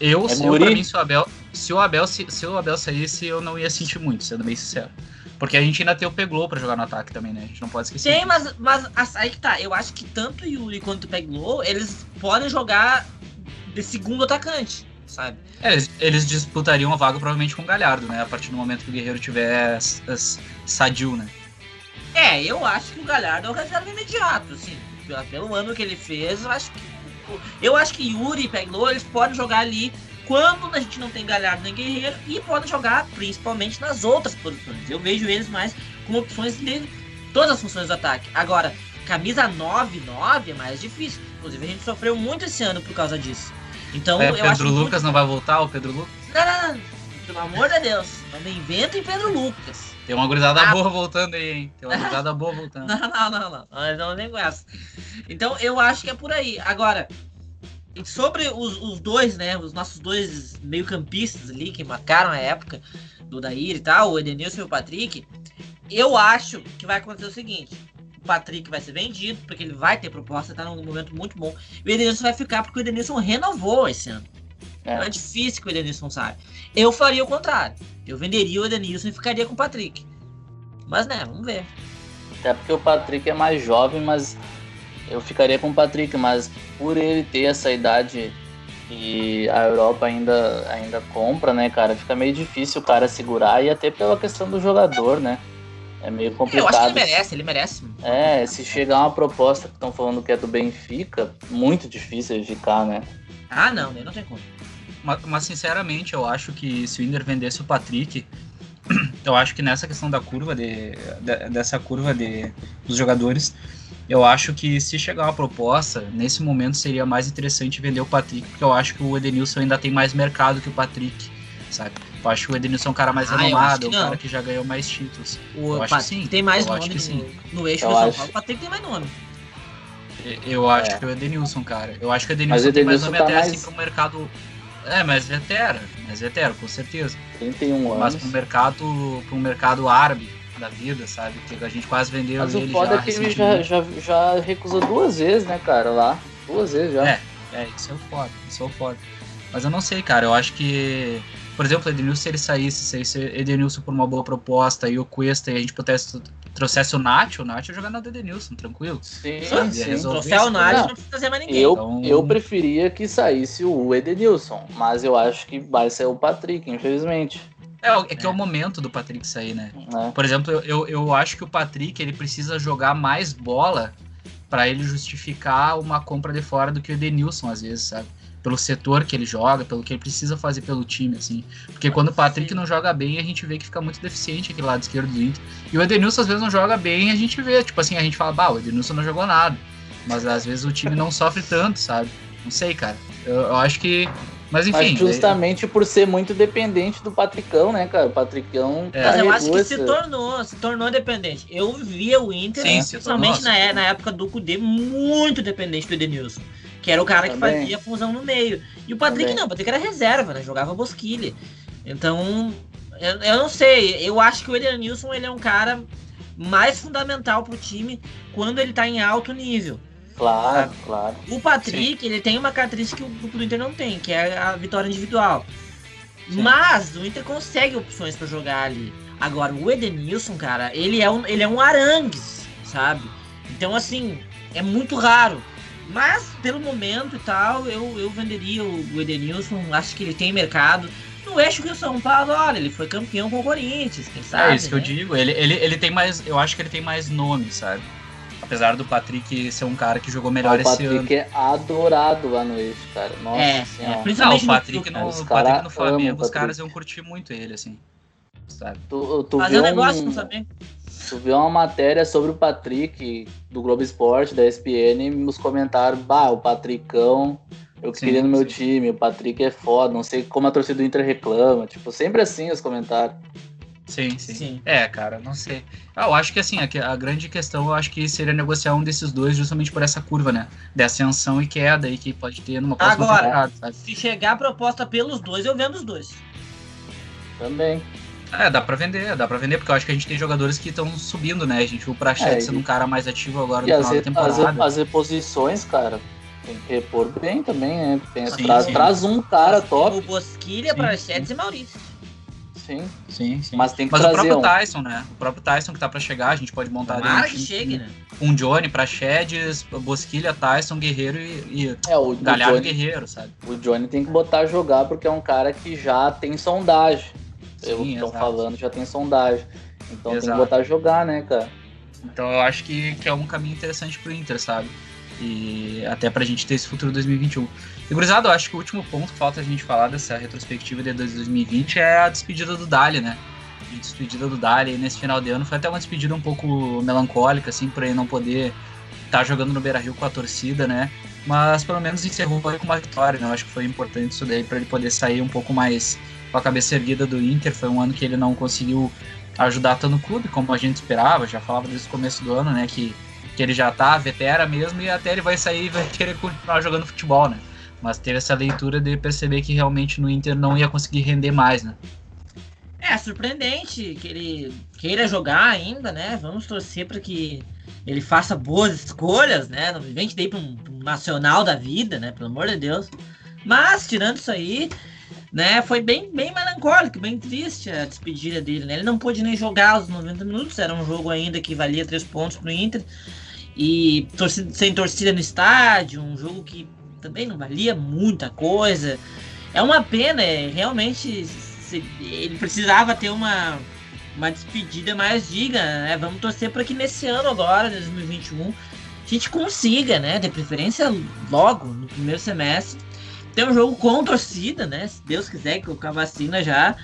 [0.00, 2.56] Eu, é se, eu, pra mim, se o Abel, se o Abel, se, se o
[2.56, 4.90] Abel saísse, eu não ia sentir muito, sendo bem sincero.
[5.38, 7.42] Porque a gente ainda tem o Peglow pra jogar no ataque também, né?
[7.44, 8.12] A gente não pode esquecer.
[8.12, 9.60] Tem, mas, mas aí que tá.
[9.60, 13.06] Eu acho que tanto o Yuri quanto o Peglow, eles podem jogar
[13.74, 15.38] de segundo atacante, sabe?
[15.62, 18.20] É, eles, eles, disputariam a vaga provavelmente com o Galhardo, né?
[18.20, 19.78] A partir do momento que o Guerreiro tiver
[20.66, 21.26] sadio, né?
[22.14, 24.76] É, eu acho que o Galhardo é o reserva imediato, assim.
[25.30, 26.80] Pelo ano que ele fez, eu acho que.
[27.60, 29.92] Eu acho que Yuri e Peglo, eles podem jogar ali
[30.26, 34.88] quando a gente não tem Galhardo nem Guerreiro e podem jogar principalmente nas outras posições.
[34.88, 35.74] Eu vejo eles mais
[36.06, 36.82] como opções de
[37.32, 38.28] todas as funções do ataque.
[38.34, 38.74] Agora,
[39.06, 41.20] camisa 9-9 é mais difícil.
[41.38, 43.52] Inclusive, a gente sofreu muito esse ano por causa disso.
[43.92, 45.04] Então, é, eu Pedro Lucas muito...
[45.04, 46.14] não vai voltar, o Pedro Lucas?
[46.32, 46.80] Não, não, não.
[47.26, 48.19] Pelo amor de Deus.
[48.32, 49.92] Não me inventem Pedro Lucas.
[50.06, 50.72] Tem uma gurizada ah.
[50.72, 51.72] boa voltando aí, hein?
[51.78, 52.86] Tem uma gurizada boa voltando.
[52.88, 53.66] Não, não, não, não.
[53.70, 54.64] Nós não nem essa.
[55.28, 56.58] Então, eu acho que é por aí.
[56.60, 57.08] Agora,
[58.04, 59.56] sobre os, os dois, né?
[59.58, 62.80] Os nossos dois meio-campistas ali que marcaram a época
[63.24, 65.26] do Daír e tal, o Edenilson e o Patrick,
[65.90, 67.76] eu acho que vai acontecer o seguinte.
[68.18, 71.54] O Patrick vai ser vendido, porque ele vai ter proposta, tá num momento muito bom.
[71.84, 74.24] E o Edenilson vai ficar porque o Edenilson renovou esse ano.
[74.84, 74.94] É.
[74.94, 76.36] Então é difícil que o Edenilson saia.
[76.74, 77.76] Eu faria o contrário.
[78.06, 80.06] Eu venderia o Edenilson e ficaria com o Patrick.
[80.86, 81.64] Mas né, vamos ver.
[82.38, 84.36] Até porque o Patrick é mais jovem, mas
[85.08, 88.32] eu ficaria com o Patrick, mas por ele ter essa idade
[88.90, 93.70] e a Europa ainda, ainda compra, né, cara, fica meio difícil o cara segurar e
[93.70, 95.38] até pela questão do jogador, né?
[96.02, 96.62] É meio complicado.
[96.62, 97.84] Eu acho que ele merece, ele merece.
[98.02, 102.46] É, se chegar uma proposta que estão falando que é do Benfica, muito difícil de
[102.46, 103.02] ficar, né?
[103.50, 104.40] Ah, não, não tem como.
[105.02, 108.26] Mas, mas, sinceramente, eu acho que se o Inter vendesse o Patrick,
[109.24, 112.52] eu acho que nessa questão da curva de, de, dessa curva de
[112.86, 113.54] dos jogadores,
[114.08, 118.46] eu acho que se chegar uma proposta, nesse momento seria mais interessante vender o Patrick,
[118.48, 121.30] porque eu acho que o Edenilson ainda tem mais mercado que o Patrick,
[121.70, 121.92] sabe?
[122.22, 124.42] Eu acho que o Edenilson é um cara mais ah, renomado, um cara que já
[124.42, 125.38] ganhou mais títulos.
[125.54, 126.26] O eu acho sim.
[126.26, 128.82] tem mais eu nome no, no eixo eu do São Paulo, o Patrick tem mais
[128.82, 129.06] nome.
[130.44, 130.98] Eu acho é.
[130.98, 131.96] que é o Edenilson, cara.
[132.00, 133.46] Eu acho que o Edenilson, Edenilson tem mais nome tá até mais...
[133.46, 134.30] assim pro mercado
[134.86, 137.16] é, mais veterano, mais veterano, com certeza.
[137.38, 137.98] 31 anos.
[137.98, 140.28] Mas pro mercado, pro mercado árabe
[140.58, 141.38] da vida, sabe?
[141.48, 143.84] Que a gente quase vendeu Mas ele o foda já, é que ele já, já,
[143.98, 146.18] já recusou duas vezes, né, cara, lá.
[146.46, 147.08] Duas vezes já.
[147.08, 147.20] É,
[147.52, 148.98] é, isso é o foda, isso é o foda.
[149.52, 151.20] Mas eu não sei, cara, eu acho que
[151.60, 155.04] por exemplo, o Edenilson, se ele saísse, se Edenilson por uma boa proposta e o
[155.04, 156.18] Cuesta e a gente pudesse
[156.54, 158.98] trouxesse o Nath, o Nath ia jogar na Edenilson, tranquilo.
[159.02, 159.40] Sim,
[159.72, 160.00] sim.
[160.00, 161.60] Trouxer o Nath não precisa fazer mais ninguém.
[161.60, 162.04] Eu, então...
[162.04, 167.40] eu preferia que saísse o Edenilson, mas eu acho que vai ser o Patrick, infelizmente.
[167.82, 168.28] É, é que é.
[168.28, 169.72] é o momento do Patrick sair, né?
[169.74, 170.10] É.
[170.10, 173.92] Por exemplo, eu, eu acho que o Patrick ele precisa jogar mais bola
[174.48, 178.08] para ele justificar uma compra de fora do que o Edenilson, às vezes, sabe?
[178.42, 181.44] Pelo setor que ele joga, pelo que ele precisa fazer pelo time, assim.
[181.66, 184.66] Porque quando o Patrick não joga bem, a gente vê que fica muito deficiente aquele
[184.66, 185.42] lado esquerdo do Inter.
[185.72, 188.16] E o Edenilson às vezes não joga bem, a gente vê, tipo assim, a gente
[188.16, 189.56] fala, bah, o Edenilson não jogou nada.
[190.06, 192.08] Mas às vezes o time não sofre tanto, sabe?
[192.44, 192.96] Não sei, cara.
[193.26, 194.08] Eu, eu acho que.
[194.50, 194.92] Mas enfim.
[194.92, 198.06] Mas justamente por ser muito dependente do Patricão, né, cara?
[198.06, 198.88] O Patricão.
[198.92, 199.04] É.
[199.04, 201.46] Mas eu acho que se tornou, se tornou dependente.
[201.50, 206.40] Eu via o Inter, Sim, principalmente na, na época do Cudê, muito dependente do Edenilson
[206.82, 208.62] que era o cara que fazia a fusão no meio.
[208.86, 209.36] E o Patrick Também.
[209.36, 210.42] não, o Patrick era reserva, né?
[210.42, 211.34] Jogava Bosquilha.
[211.84, 212.54] Então,
[213.00, 213.96] eu, eu não sei.
[213.96, 215.82] Eu acho que o Edenilson ele é um cara
[216.36, 218.00] mais fundamental pro time
[218.32, 219.78] quando ele tá em alto nível.
[220.16, 221.16] Claro, claro.
[221.30, 222.06] O Patrick, Sim.
[222.06, 224.88] ele tem uma característica que o grupo do Inter não tem, que é a vitória
[224.88, 225.46] individual.
[226.28, 226.42] Sim.
[226.42, 228.92] Mas o Inter consegue opções para jogar ali.
[229.18, 233.02] Agora, o Edenilson, cara, ele é um, ele é um arangues, sabe?
[233.50, 234.18] Então, assim,
[234.54, 235.42] é muito raro.
[235.92, 239.62] Mas, pelo momento e tal, eu, eu venderia o, Edenilson.
[239.72, 240.88] Acho que ele tem mercado.
[241.26, 244.52] No eixo que o São Paulo, olha, ele foi campeão com o Corinthians, quem sabe?
[244.52, 244.80] É isso que né?
[244.80, 245.16] eu digo.
[245.16, 246.26] Ele, ele, ele tem mais.
[246.26, 247.82] Eu acho que ele tem mais nome, sabe?
[248.42, 250.96] Apesar do Patrick ser um cara que jogou melhor esse ano.
[250.96, 253.12] O Patrick é adorado lá no eixo, cara.
[253.22, 253.98] Nossa é, senhora.
[253.98, 257.02] É, principalmente não, o Patrick no, no, o Patrick no Flamengo, os caras iam curtir
[257.02, 257.78] muito ele, assim.
[258.48, 258.78] Sabe?
[258.88, 260.46] Tu, tu Fazer um negócio com o Flamengo.
[261.10, 266.00] Tu viu uma matéria sobre o Patrick do Globo Esporte, da ESPN, e nos comentários,
[266.00, 267.36] bah, o Patricão,
[267.82, 268.46] eu sim, queria no meu sim.
[268.46, 271.66] time, o Patrick é foda, não sei como a torcida do Inter reclama.
[271.66, 273.16] Tipo, sempre assim os comentários.
[273.88, 274.62] Sim, sim, sim.
[274.64, 275.64] É, cara, não sei.
[275.96, 278.84] Ah, eu acho que assim, a, a, grande questão eu acho que seria negociar um
[278.84, 280.46] desses dois justamente por essa curva, né?
[280.72, 283.72] De ascensão e queda aí que pode ter numa próxima Agora, temporada.
[283.72, 286.14] Se chegar a proposta pelos dois, eu vendo os dois.
[287.36, 287.82] Também.
[288.32, 290.58] É, dá pra vender, dá pra vender, porque eu acho que a gente tem jogadores
[290.58, 291.58] que estão subindo, né?
[291.58, 294.02] A gente viu o Prachete é, sendo um cara mais ativo agora no final da
[294.02, 294.50] temporada.
[294.50, 296.00] As, as reposições, cara,
[296.44, 298.00] tem que repor bem também, né?
[298.14, 298.72] Tem, sim, traz, sim.
[298.72, 299.98] traz um cara top.
[299.98, 301.80] O Bosquilha, Prachete e Maurício.
[302.54, 302.88] Sim.
[303.08, 303.56] Sim, sim.
[303.56, 304.42] Mas tem que Mas trazer o próprio um.
[304.42, 305.04] Tyson, né?
[305.10, 307.90] O próprio Tyson que tá pra chegar, a gente pode montar Tomara que chegue, né?
[308.20, 313.32] Um Johnny, Prachedes, Bosquilha, Tyson, Guerreiro e, e é, o, Galhardo o Johnny, Guerreiro, sabe?
[313.44, 317.10] O Johnny tem que botar a jogar porque é um cara que já tem sondagem
[317.60, 319.44] pelo que estão falando, já tem sondagem.
[319.90, 320.26] Então exato.
[320.26, 321.48] tem que botar a jogar, né, cara?
[322.04, 324.68] Então eu acho que, que é um caminho interessante pro Inter, sabe?
[325.20, 327.46] E até pra gente ter esse futuro 2021.
[327.90, 330.82] E, gurizada, eu acho que o último ponto que falta a gente falar dessa retrospectiva
[330.82, 333.18] de 2020 é a despedida do Dali, né?
[333.60, 337.50] A despedida do Dali nesse final de ano foi até uma despedida um pouco melancólica,
[337.50, 338.54] assim, por ele não poder
[339.04, 340.90] estar tá jogando no Beira Rio com a torcida, né?
[341.26, 343.26] Mas pelo menos encerrou com uma vitória, né?
[343.26, 345.98] Eu acho que foi importante isso daí para ele poder sair um pouco mais
[346.30, 347.54] com a cabeça erguida do Inter.
[347.54, 348.90] Foi um ano que ele não conseguiu
[349.38, 351.26] ajudar tanto o clube como a gente esperava.
[351.26, 352.66] Já falava desde o começo do ano, né?
[352.66, 352.94] Que,
[353.36, 356.60] que ele já tá vetera mesmo e até ele vai sair e vai querer continuar
[356.60, 357.38] jogando futebol, né?
[357.82, 361.62] Mas teve essa leitura de perceber que realmente no Inter não ia conseguir render mais,
[361.62, 361.74] né?
[362.78, 366.18] É surpreendente que ele queira jogar ainda, né?
[366.20, 367.42] Vamos torcer para que
[367.86, 369.72] ele faça boas escolhas, né?
[369.72, 372.10] Não vem daí para um nacional da vida, né?
[372.12, 372.88] Pelo amor de Deus.
[373.44, 374.70] Mas tirando isso aí,
[375.32, 375.62] né?
[375.62, 378.74] Foi bem, bem melancólico, bem triste a despedida dele, né?
[378.74, 382.02] Ele não pôde nem jogar os 90 minutos, era um jogo ainda que valia três
[382.02, 382.84] pontos pro Inter.
[383.56, 386.66] E torcida, sem torcida no estádio, um jogo que
[387.00, 388.98] também não valia muita coisa.
[389.52, 393.58] É uma pena, é, realmente se, ele precisava ter uma,
[394.16, 395.96] uma despedida mais digna, né?
[395.96, 398.52] Vamos torcer para que nesse ano agora, 2021, a
[399.06, 400.18] gente consiga, né?
[400.18, 400.92] De preferência
[401.30, 402.80] logo, no primeiro semestre,
[403.34, 404.86] ter um jogo com torcida, né?
[404.86, 406.76] Se Deus quiser, com a vacina já.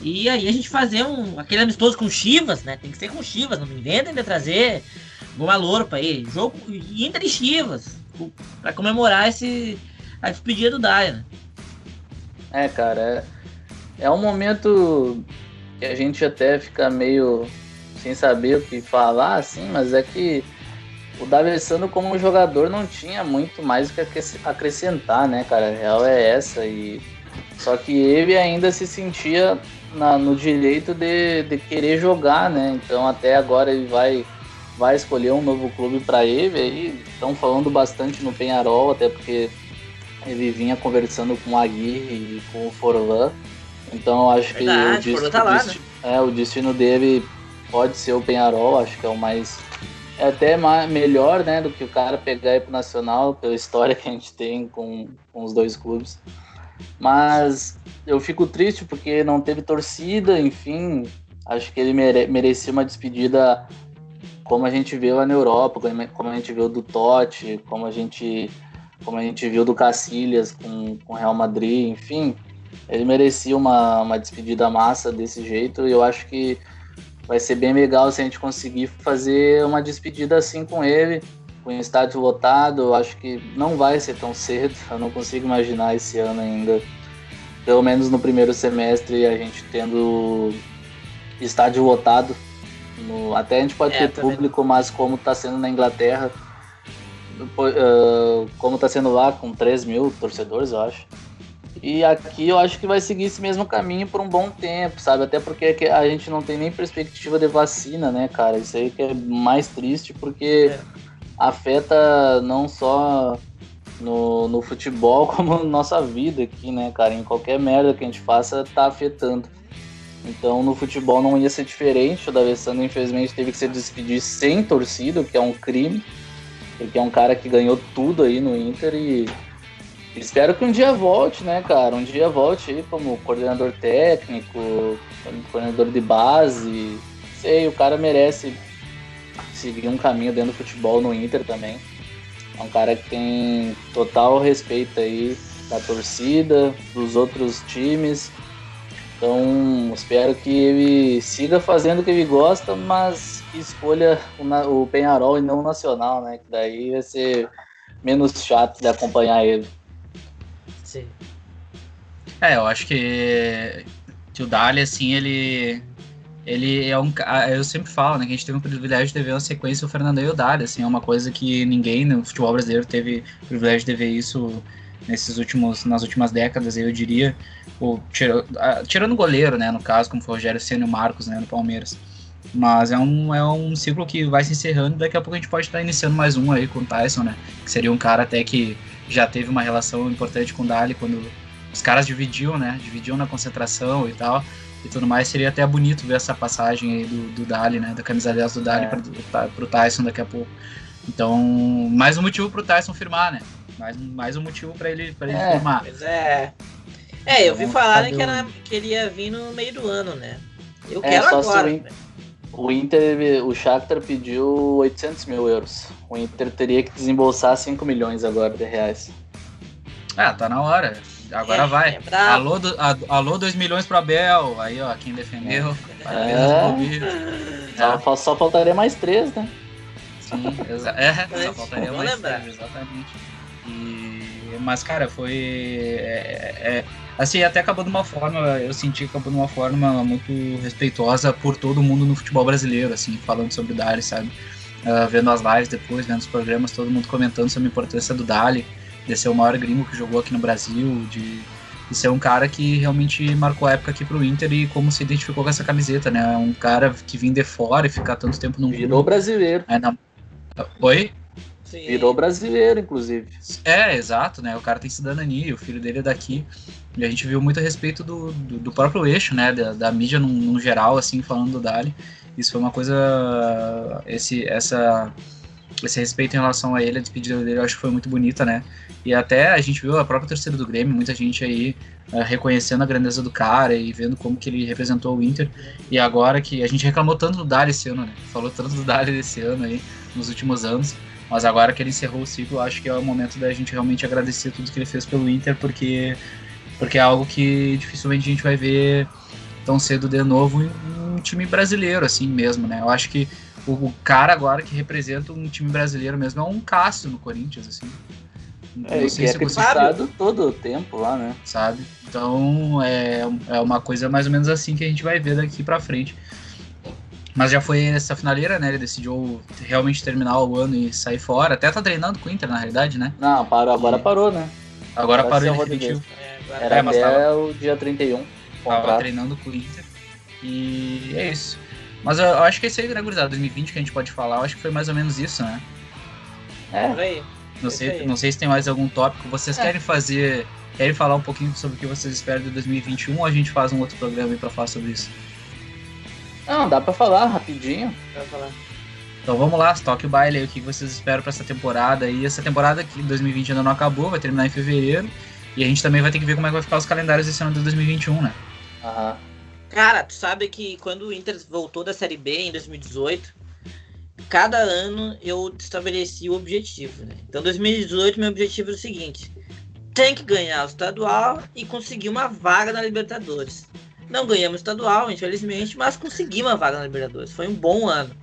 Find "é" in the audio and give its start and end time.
12.52-12.68, 13.98-14.04, 14.04-14.10, 19.92-20.02, 26.06-26.30, 46.04-46.20, 49.04-49.08, 50.18-50.28, 93.94-94.08, 109.02-109.14, 110.72-110.80, 125.36-125.40, 126.98-127.02, 142.58-142.62, 162.40-162.56, 166.88-166.98, 170.82-170.86, 182.92-182.98, 183.34-183.44, 198.86-198.88, 205.36-205.52, 206.02-206.52, 207.24-207.48, 211.04-211.10, 221.64-221.66, 222.10-222.16, 226.06-227.98, 230.90-231.12, 236.00-236.54, 236.60-236.84, 259.66-259.78, 263.64-263.96, 265.98-266.02, 292.88-292.94, 296.96-297.02, 306.40-306.44, 308.84-309.00, 309.36-309.38, 312.82-313.20, 313.48-313.60, 326.18-326.64, 326.76-326.80, 331.14-331.30, 336.72-336.88, 339.58-339.62, 356.46-356.50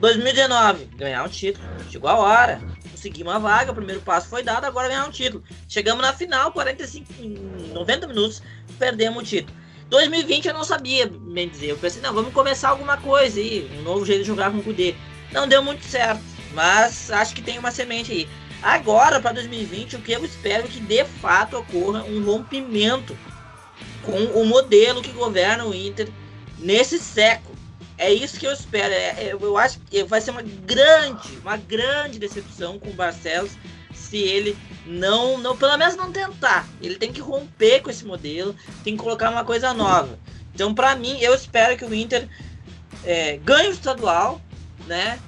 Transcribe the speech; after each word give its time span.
2019, 0.00 0.86
ganhar 0.96 1.22
um 1.22 1.28
título. 1.28 1.64
Chegou 1.88 2.10
a 2.10 2.16
hora. 2.16 2.60
Conseguimos 2.90 3.32
uma 3.32 3.38
vaga, 3.38 3.70
o 3.70 3.74
primeiro 3.74 4.00
passo 4.00 4.28
foi 4.28 4.42
dado, 4.42 4.64
agora 4.64 4.88
ganhar 4.88 5.06
um 5.06 5.10
título. 5.10 5.44
Chegamos 5.68 6.02
na 6.02 6.12
final, 6.12 6.50
45, 6.50 7.12
90 7.72 8.06
minutos, 8.08 8.42
perdemos 8.78 9.22
o 9.22 9.26
título. 9.26 9.61
2020 9.92 10.48
eu 10.48 10.54
não 10.54 10.64
sabia 10.64 11.06
bem 11.06 11.50
dizer. 11.50 11.66
Eu 11.66 11.76
pensei, 11.76 12.00
não, 12.00 12.14
vamos 12.14 12.32
começar 12.32 12.70
alguma 12.70 12.96
coisa 12.96 13.38
aí, 13.38 13.70
um 13.78 13.82
novo 13.82 14.06
jeito 14.06 14.22
de 14.22 14.26
jogar 14.26 14.50
com 14.50 14.56
o 14.56 14.62
Kudê. 14.62 14.94
Não 15.30 15.46
deu 15.46 15.62
muito 15.62 15.84
certo, 15.84 16.22
mas 16.54 17.10
acho 17.10 17.34
que 17.34 17.42
tem 17.42 17.58
uma 17.58 17.70
semente 17.70 18.10
aí. 18.10 18.28
Agora, 18.62 19.20
para 19.20 19.32
2020, 19.32 19.96
o 19.96 19.98
que 20.00 20.12
eu 20.12 20.24
espero 20.24 20.64
é 20.64 20.66
que 20.66 20.80
de 20.80 21.04
fato 21.04 21.58
ocorra 21.58 22.04
um 22.04 22.24
rompimento 22.24 23.14
com 24.02 24.18
o 24.40 24.46
modelo 24.46 25.02
que 25.02 25.12
governa 25.12 25.66
o 25.66 25.74
Inter 25.74 26.08
nesse 26.58 26.98
século. 26.98 27.54
É 27.98 28.10
isso 28.10 28.40
que 28.40 28.46
eu 28.46 28.52
espero. 28.52 28.94
É, 28.94 29.26
é, 29.26 29.36
eu 29.38 29.58
acho 29.58 29.78
que 29.80 30.02
vai 30.04 30.22
ser 30.22 30.30
uma 30.30 30.42
grande, 30.42 31.36
uma 31.42 31.58
grande 31.58 32.18
decepção 32.18 32.78
com 32.78 32.88
o 32.88 32.94
Barcelos 32.94 33.52
se 33.94 34.18
ele 34.18 34.56
não, 34.86 35.38
não, 35.38 35.56
pelo 35.56 35.76
menos 35.76 35.96
não 35.96 36.12
tentar. 36.12 36.66
Ele 36.80 36.96
tem 36.96 37.12
que 37.12 37.20
romper 37.20 37.80
com 37.80 37.90
esse 37.90 38.04
modelo, 38.04 38.54
tem 38.84 38.96
que 38.96 39.02
colocar 39.02 39.30
uma 39.30 39.44
coisa 39.44 39.72
nova. 39.72 40.18
Então, 40.54 40.74
para 40.74 40.94
mim, 40.96 41.18
eu 41.20 41.34
espero 41.34 41.76
que 41.76 41.84
o 41.84 41.94
Inter 41.94 42.28
é, 43.04 43.38
ganhe 43.38 43.68
o 43.68 43.72
estadual, 43.72 44.40
né? 44.86 45.18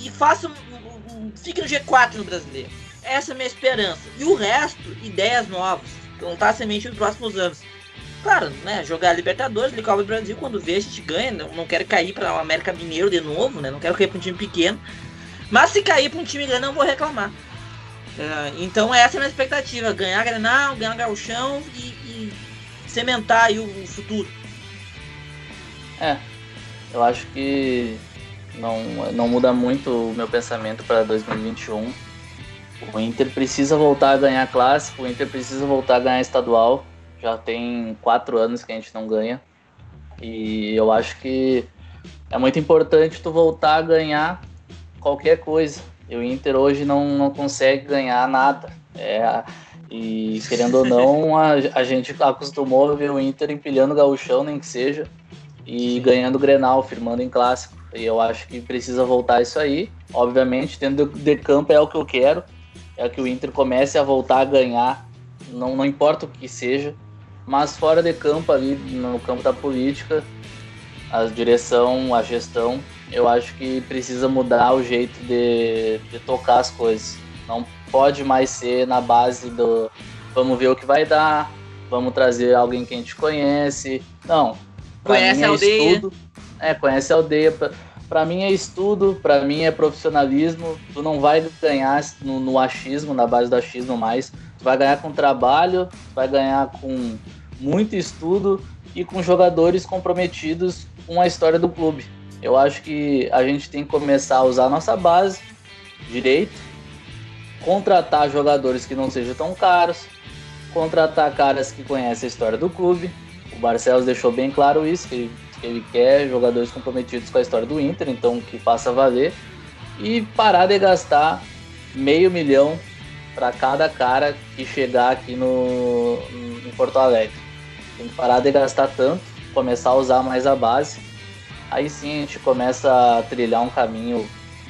E 0.00 0.10
faça 0.10 0.48
um, 0.48 1.14
um, 1.14 1.32
fique 1.36 1.60
no 1.60 1.68
G4 1.68 2.14
no 2.14 2.24
brasileiro. 2.24 2.70
Essa 3.02 3.32
é 3.32 3.34
a 3.34 3.36
minha 3.36 3.46
esperança. 3.46 4.00
E 4.18 4.24
o 4.24 4.34
resto, 4.34 4.82
ideias 5.02 5.48
novas. 5.48 5.88
Plantar 6.18 6.54
semente 6.54 6.88
nos 6.88 6.96
próximos 6.96 7.36
anos. 7.36 7.60
Claro, 8.22 8.50
né? 8.64 8.84
Jogar 8.84 9.12
Libertadores, 9.12 9.74
ligar 9.74 9.98
o 9.98 10.04
Brasil, 10.04 10.36
quando 10.36 10.60
vê, 10.60 10.76
a 10.76 10.80
gente 10.80 11.00
ganha. 11.02 11.32
Não, 11.32 11.48
não 11.52 11.66
quero 11.66 11.84
cair 11.84 12.12
para 12.12 12.32
o 12.34 12.38
América 12.38 12.72
Mineiro 12.72 13.10
de 13.10 13.20
novo, 13.20 13.60
né? 13.60 13.70
Não 13.70 13.80
quero 13.80 13.96
cair 13.96 14.08
para 14.08 14.18
um 14.18 14.20
time 14.20 14.38
pequeno. 14.38 14.80
Mas 15.50 15.70
se 15.70 15.82
cair 15.82 16.08
para 16.08 16.20
um 16.20 16.24
time 16.24 16.46
grande, 16.46 16.62
não 16.62 16.72
vou 16.72 16.84
reclamar. 16.84 17.32
É, 18.18 18.52
então 18.58 18.94
essa 18.94 19.16
é 19.16 19.18
a 19.18 19.20
minha 19.20 19.30
expectativa. 19.30 19.92
Ganhar 19.92 20.24
Grenal, 20.24 20.76
ganhar 20.76 20.96
Gauchão 20.96 21.62
e, 21.74 21.88
e 21.88 22.32
cementar 22.86 23.44
aí 23.44 23.58
o, 23.58 23.64
o 23.64 23.86
futuro. 23.86 24.28
É, 26.00 26.16
eu 26.92 27.02
acho 27.02 27.26
que 27.28 27.96
não, 28.56 28.82
não 29.12 29.28
muda 29.28 29.52
muito 29.52 30.10
o 30.10 30.14
meu 30.14 30.28
pensamento 30.28 30.84
para 30.84 31.02
2021. 31.04 31.92
O 32.92 32.98
Inter 32.98 33.30
precisa 33.30 33.76
voltar 33.76 34.10
a 34.10 34.16
ganhar 34.16 34.46
clássico, 34.50 35.02
o 35.02 35.06
Inter 35.06 35.28
precisa 35.28 35.64
voltar 35.64 35.96
a 35.96 36.00
ganhar 36.00 36.20
estadual. 36.20 36.84
Já 37.20 37.38
tem 37.38 37.96
quatro 38.02 38.36
anos 38.36 38.64
que 38.64 38.72
a 38.72 38.74
gente 38.74 38.92
não 38.92 39.06
ganha. 39.06 39.40
E 40.20 40.74
eu 40.74 40.90
acho 40.90 41.16
que 41.18 41.64
é 42.30 42.36
muito 42.36 42.58
importante 42.58 43.20
tu 43.20 43.30
voltar 43.30 43.76
a 43.76 43.82
ganhar 43.82 44.42
qualquer 45.00 45.38
coisa. 45.38 45.80
E 46.12 46.14
o 46.14 46.22
Inter 46.22 46.54
hoje 46.56 46.84
não, 46.84 47.16
não 47.16 47.30
consegue 47.30 47.86
ganhar 47.86 48.28
nada. 48.28 48.70
É, 48.94 49.42
e 49.90 50.42
querendo 50.46 50.74
ou 50.74 50.84
não, 50.84 51.34
a, 51.40 51.52
a 51.72 51.84
gente 51.84 52.14
acostumou 52.20 52.92
a 52.92 52.94
ver 52.94 53.10
o 53.10 53.18
Inter 53.18 53.50
empilhando 53.50 53.94
gauchão, 53.94 54.44
nem 54.44 54.58
que 54.58 54.66
seja, 54.66 55.06
e 55.66 55.98
ganhando 56.00 56.38
Grenal, 56.38 56.82
firmando 56.82 57.22
em 57.22 57.30
clássico. 57.30 57.74
E 57.94 58.04
eu 58.04 58.20
acho 58.20 58.46
que 58.46 58.60
precisa 58.60 59.06
voltar 59.06 59.40
isso 59.40 59.58
aí. 59.58 59.88
Obviamente, 60.12 60.78
dentro 60.78 61.06
de 61.06 61.36
campo 61.36 61.72
é 61.72 61.80
o 61.80 61.86
que 61.86 61.96
eu 61.96 62.04
quero. 62.04 62.44
É 62.94 63.08
que 63.08 63.20
o 63.20 63.26
Inter 63.26 63.50
comece 63.50 63.96
a 63.96 64.02
voltar 64.02 64.40
a 64.40 64.44
ganhar. 64.44 65.08
Não, 65.50 65.74
não 65.74 65.86
importa 65.86 66.26
o 66.26 66.28
que 66.28 66.46
seja. 66.46 66.94
Mas 67.46 67.74
fora 67.74 68.02
de 68.02 68.12
campo, 68.12 68.52
ali 68.52 68.74
no 68.74 69.18
campo 69.18 69.42
da 69.42 69.54
política, 69.54 70.22
a 71.10 71.24
direção, 71.24 72.14
a 72.14 72.22
gestão, 72.22 72.80
eu 73.12 73.28
acho 73.28 73.54
que 73.54 73.80
precisa 73.82 74.28
mudar 74.28 74.72
o 74.72 74.82
jeito 74.82 75.18
de, 75.24 75.98
de 76.10 76.18
tocar 76.20 76.60
as 76.60 76.70
coisas. 76.70 77.16
Não 77.46 77.64
pode 77.90 78.24
mais 78.24 78.50
ser 78.50 78.86
na 78.86 79.00
base 79.00 79.50
do 79.50 79.90
vamos 80.34 80.58
ver 80.58 80.68
o 80.68 80.76
que 80.76 80.86
vai 80.86 81.04
dar, 81.04 81.50
vamos 81.90 82.14
trazer 82.14 82.54
alguém 82.54 82.84
que 82.84 82.94
a 82.94 82.96
gente 82.96 83.14
conhece. 83.14 84.02
Não. 84.24 84.56
Conhece 85.04 85.42
a 85.42 85.46
é 85.46 85.48
aldeia. 85.48 85.92
Estudo, 85.92 86.12
é, 86.58 86.74
conhece 86.74 87.12
a 87.12 87.16
aldeia. 87.16 87.54
Para 88.08 88.24
mim 88.24 88.42
é 88.42 88.50
estudo, 88.50 89.18
para 89.22 89.42
mim 89.42 89.62
é 89.62 89.70
profissionalismo. 89.70 90.78
Tu 90.92 91.02
não 91.02 91.20
vai 91.20 91.44
ganhar 91.60 92.02
no, 92.22 92.40
no 92.40 92.58
achismo, 92.58 93.12
na 93.12 93.26
base 93.26 93.50
do 93.50 93.56
achismo 93.56 93.96
mais. 93.96 94.30
Tu 94.58 94.64
vai 94.64 94.76
ganhar 94.76 95.00
com 95.02 95.12
trabalho, 95.12 95.86
tu 95.86 96.14
vai 96.14 96.28
ganhar 96.28 96.70
com 96.80 97.18
muito 97.60 97.94
estudo 97.94 98.62
e 98.94 99.04
com 99.04 99.22
jogadores 99.22 99.84
comprometidos 99.84 100.86
com 101.06 101.20
a 101.20 101.26
história 101.26 101.58
do 101.58 101.68
clube. 101.68 102.04
Eu 102.42 102.56
acho 102.56 102.82
que 102.82 103.28
a 103.32 103.44
gente 103.44 103.70
tem 103.70 103.84
que 103.84 103.90
começar 103.90 104.38
a 104.38 104.42
usar 104.42 104.64
a 104.64 104.68
nossa 104.68 104.96
base 104.96 105.40
direito, 106.10 106.52
contratar 107.64 108.28
jogadores 108.28 108.84
que 108.84 108.94
não 108.94 109.08
sejam 109.08 109.34
tão 109.34 109.54
caros, 109.54 110.06
contratar 110.74 111.32
caras 111.34 111.70
que 111.70 111.84
conhecem 111.84 112.26
a 112.26 112.28
história 112.28 112.58
do 112.58 112.68
clube. 112.68 113.10
O 113.52 113.60
Barcelos 113.60 114.04
deixou 114.04 114.32
bem 114.32 114.50
claro 114.50 114.86
isso, 114.86 115.08
que 115.08 115.30
ele 115.62 115.84
quer 115.92 116.28
jogadores 116.28 116.72
comprometidos 116.72 117.30
com 117.30 117.38
a 117.38 117.42
história 117.42 117.66
do 117.66 117.80
Inter, 117.80 118.08
então 118.08 118.40
que 118.40 118.58
faça 118.58 118.90
valer. 118.90 119.32
E 120.00 120.22
parar 120.34 120.66
de 120.66 120.78
gastar 120.78 121.40
meio 121.94 122.30
milhão 122.30 122.76
para 123.34 123.52
cada 123.52 123.88
cara 123.88 124.34
que 124.56 124.64
chegar 124.64 125.12
aqui 125.12 125.36
no, 125.36 126.18
em 126.66 126.70
Porto 126.76 126.98
Alegre. 126.98 127.36
Tem 127.96 128.08
que 128.08 128.14
parar 128.14 128.40
de 128.40 128.50
gastar 128.50 128.88
tanto, 128.88 129.22
começar 129.54 129.90
a 129.90 129.94
usar 129.94 130.22
mais 130.22 130.46
a 130.46 130.56
base. 130.56 131.11
Aí 131.72 131.88
sim 131.88 132.18
a 132.18 132.20
gente 132.20 132.38
começa 132.38 133.18
a 133.18 133.22
trilhar 133.22 133.62
um 133.62 133.70
caminho 133.70 134.28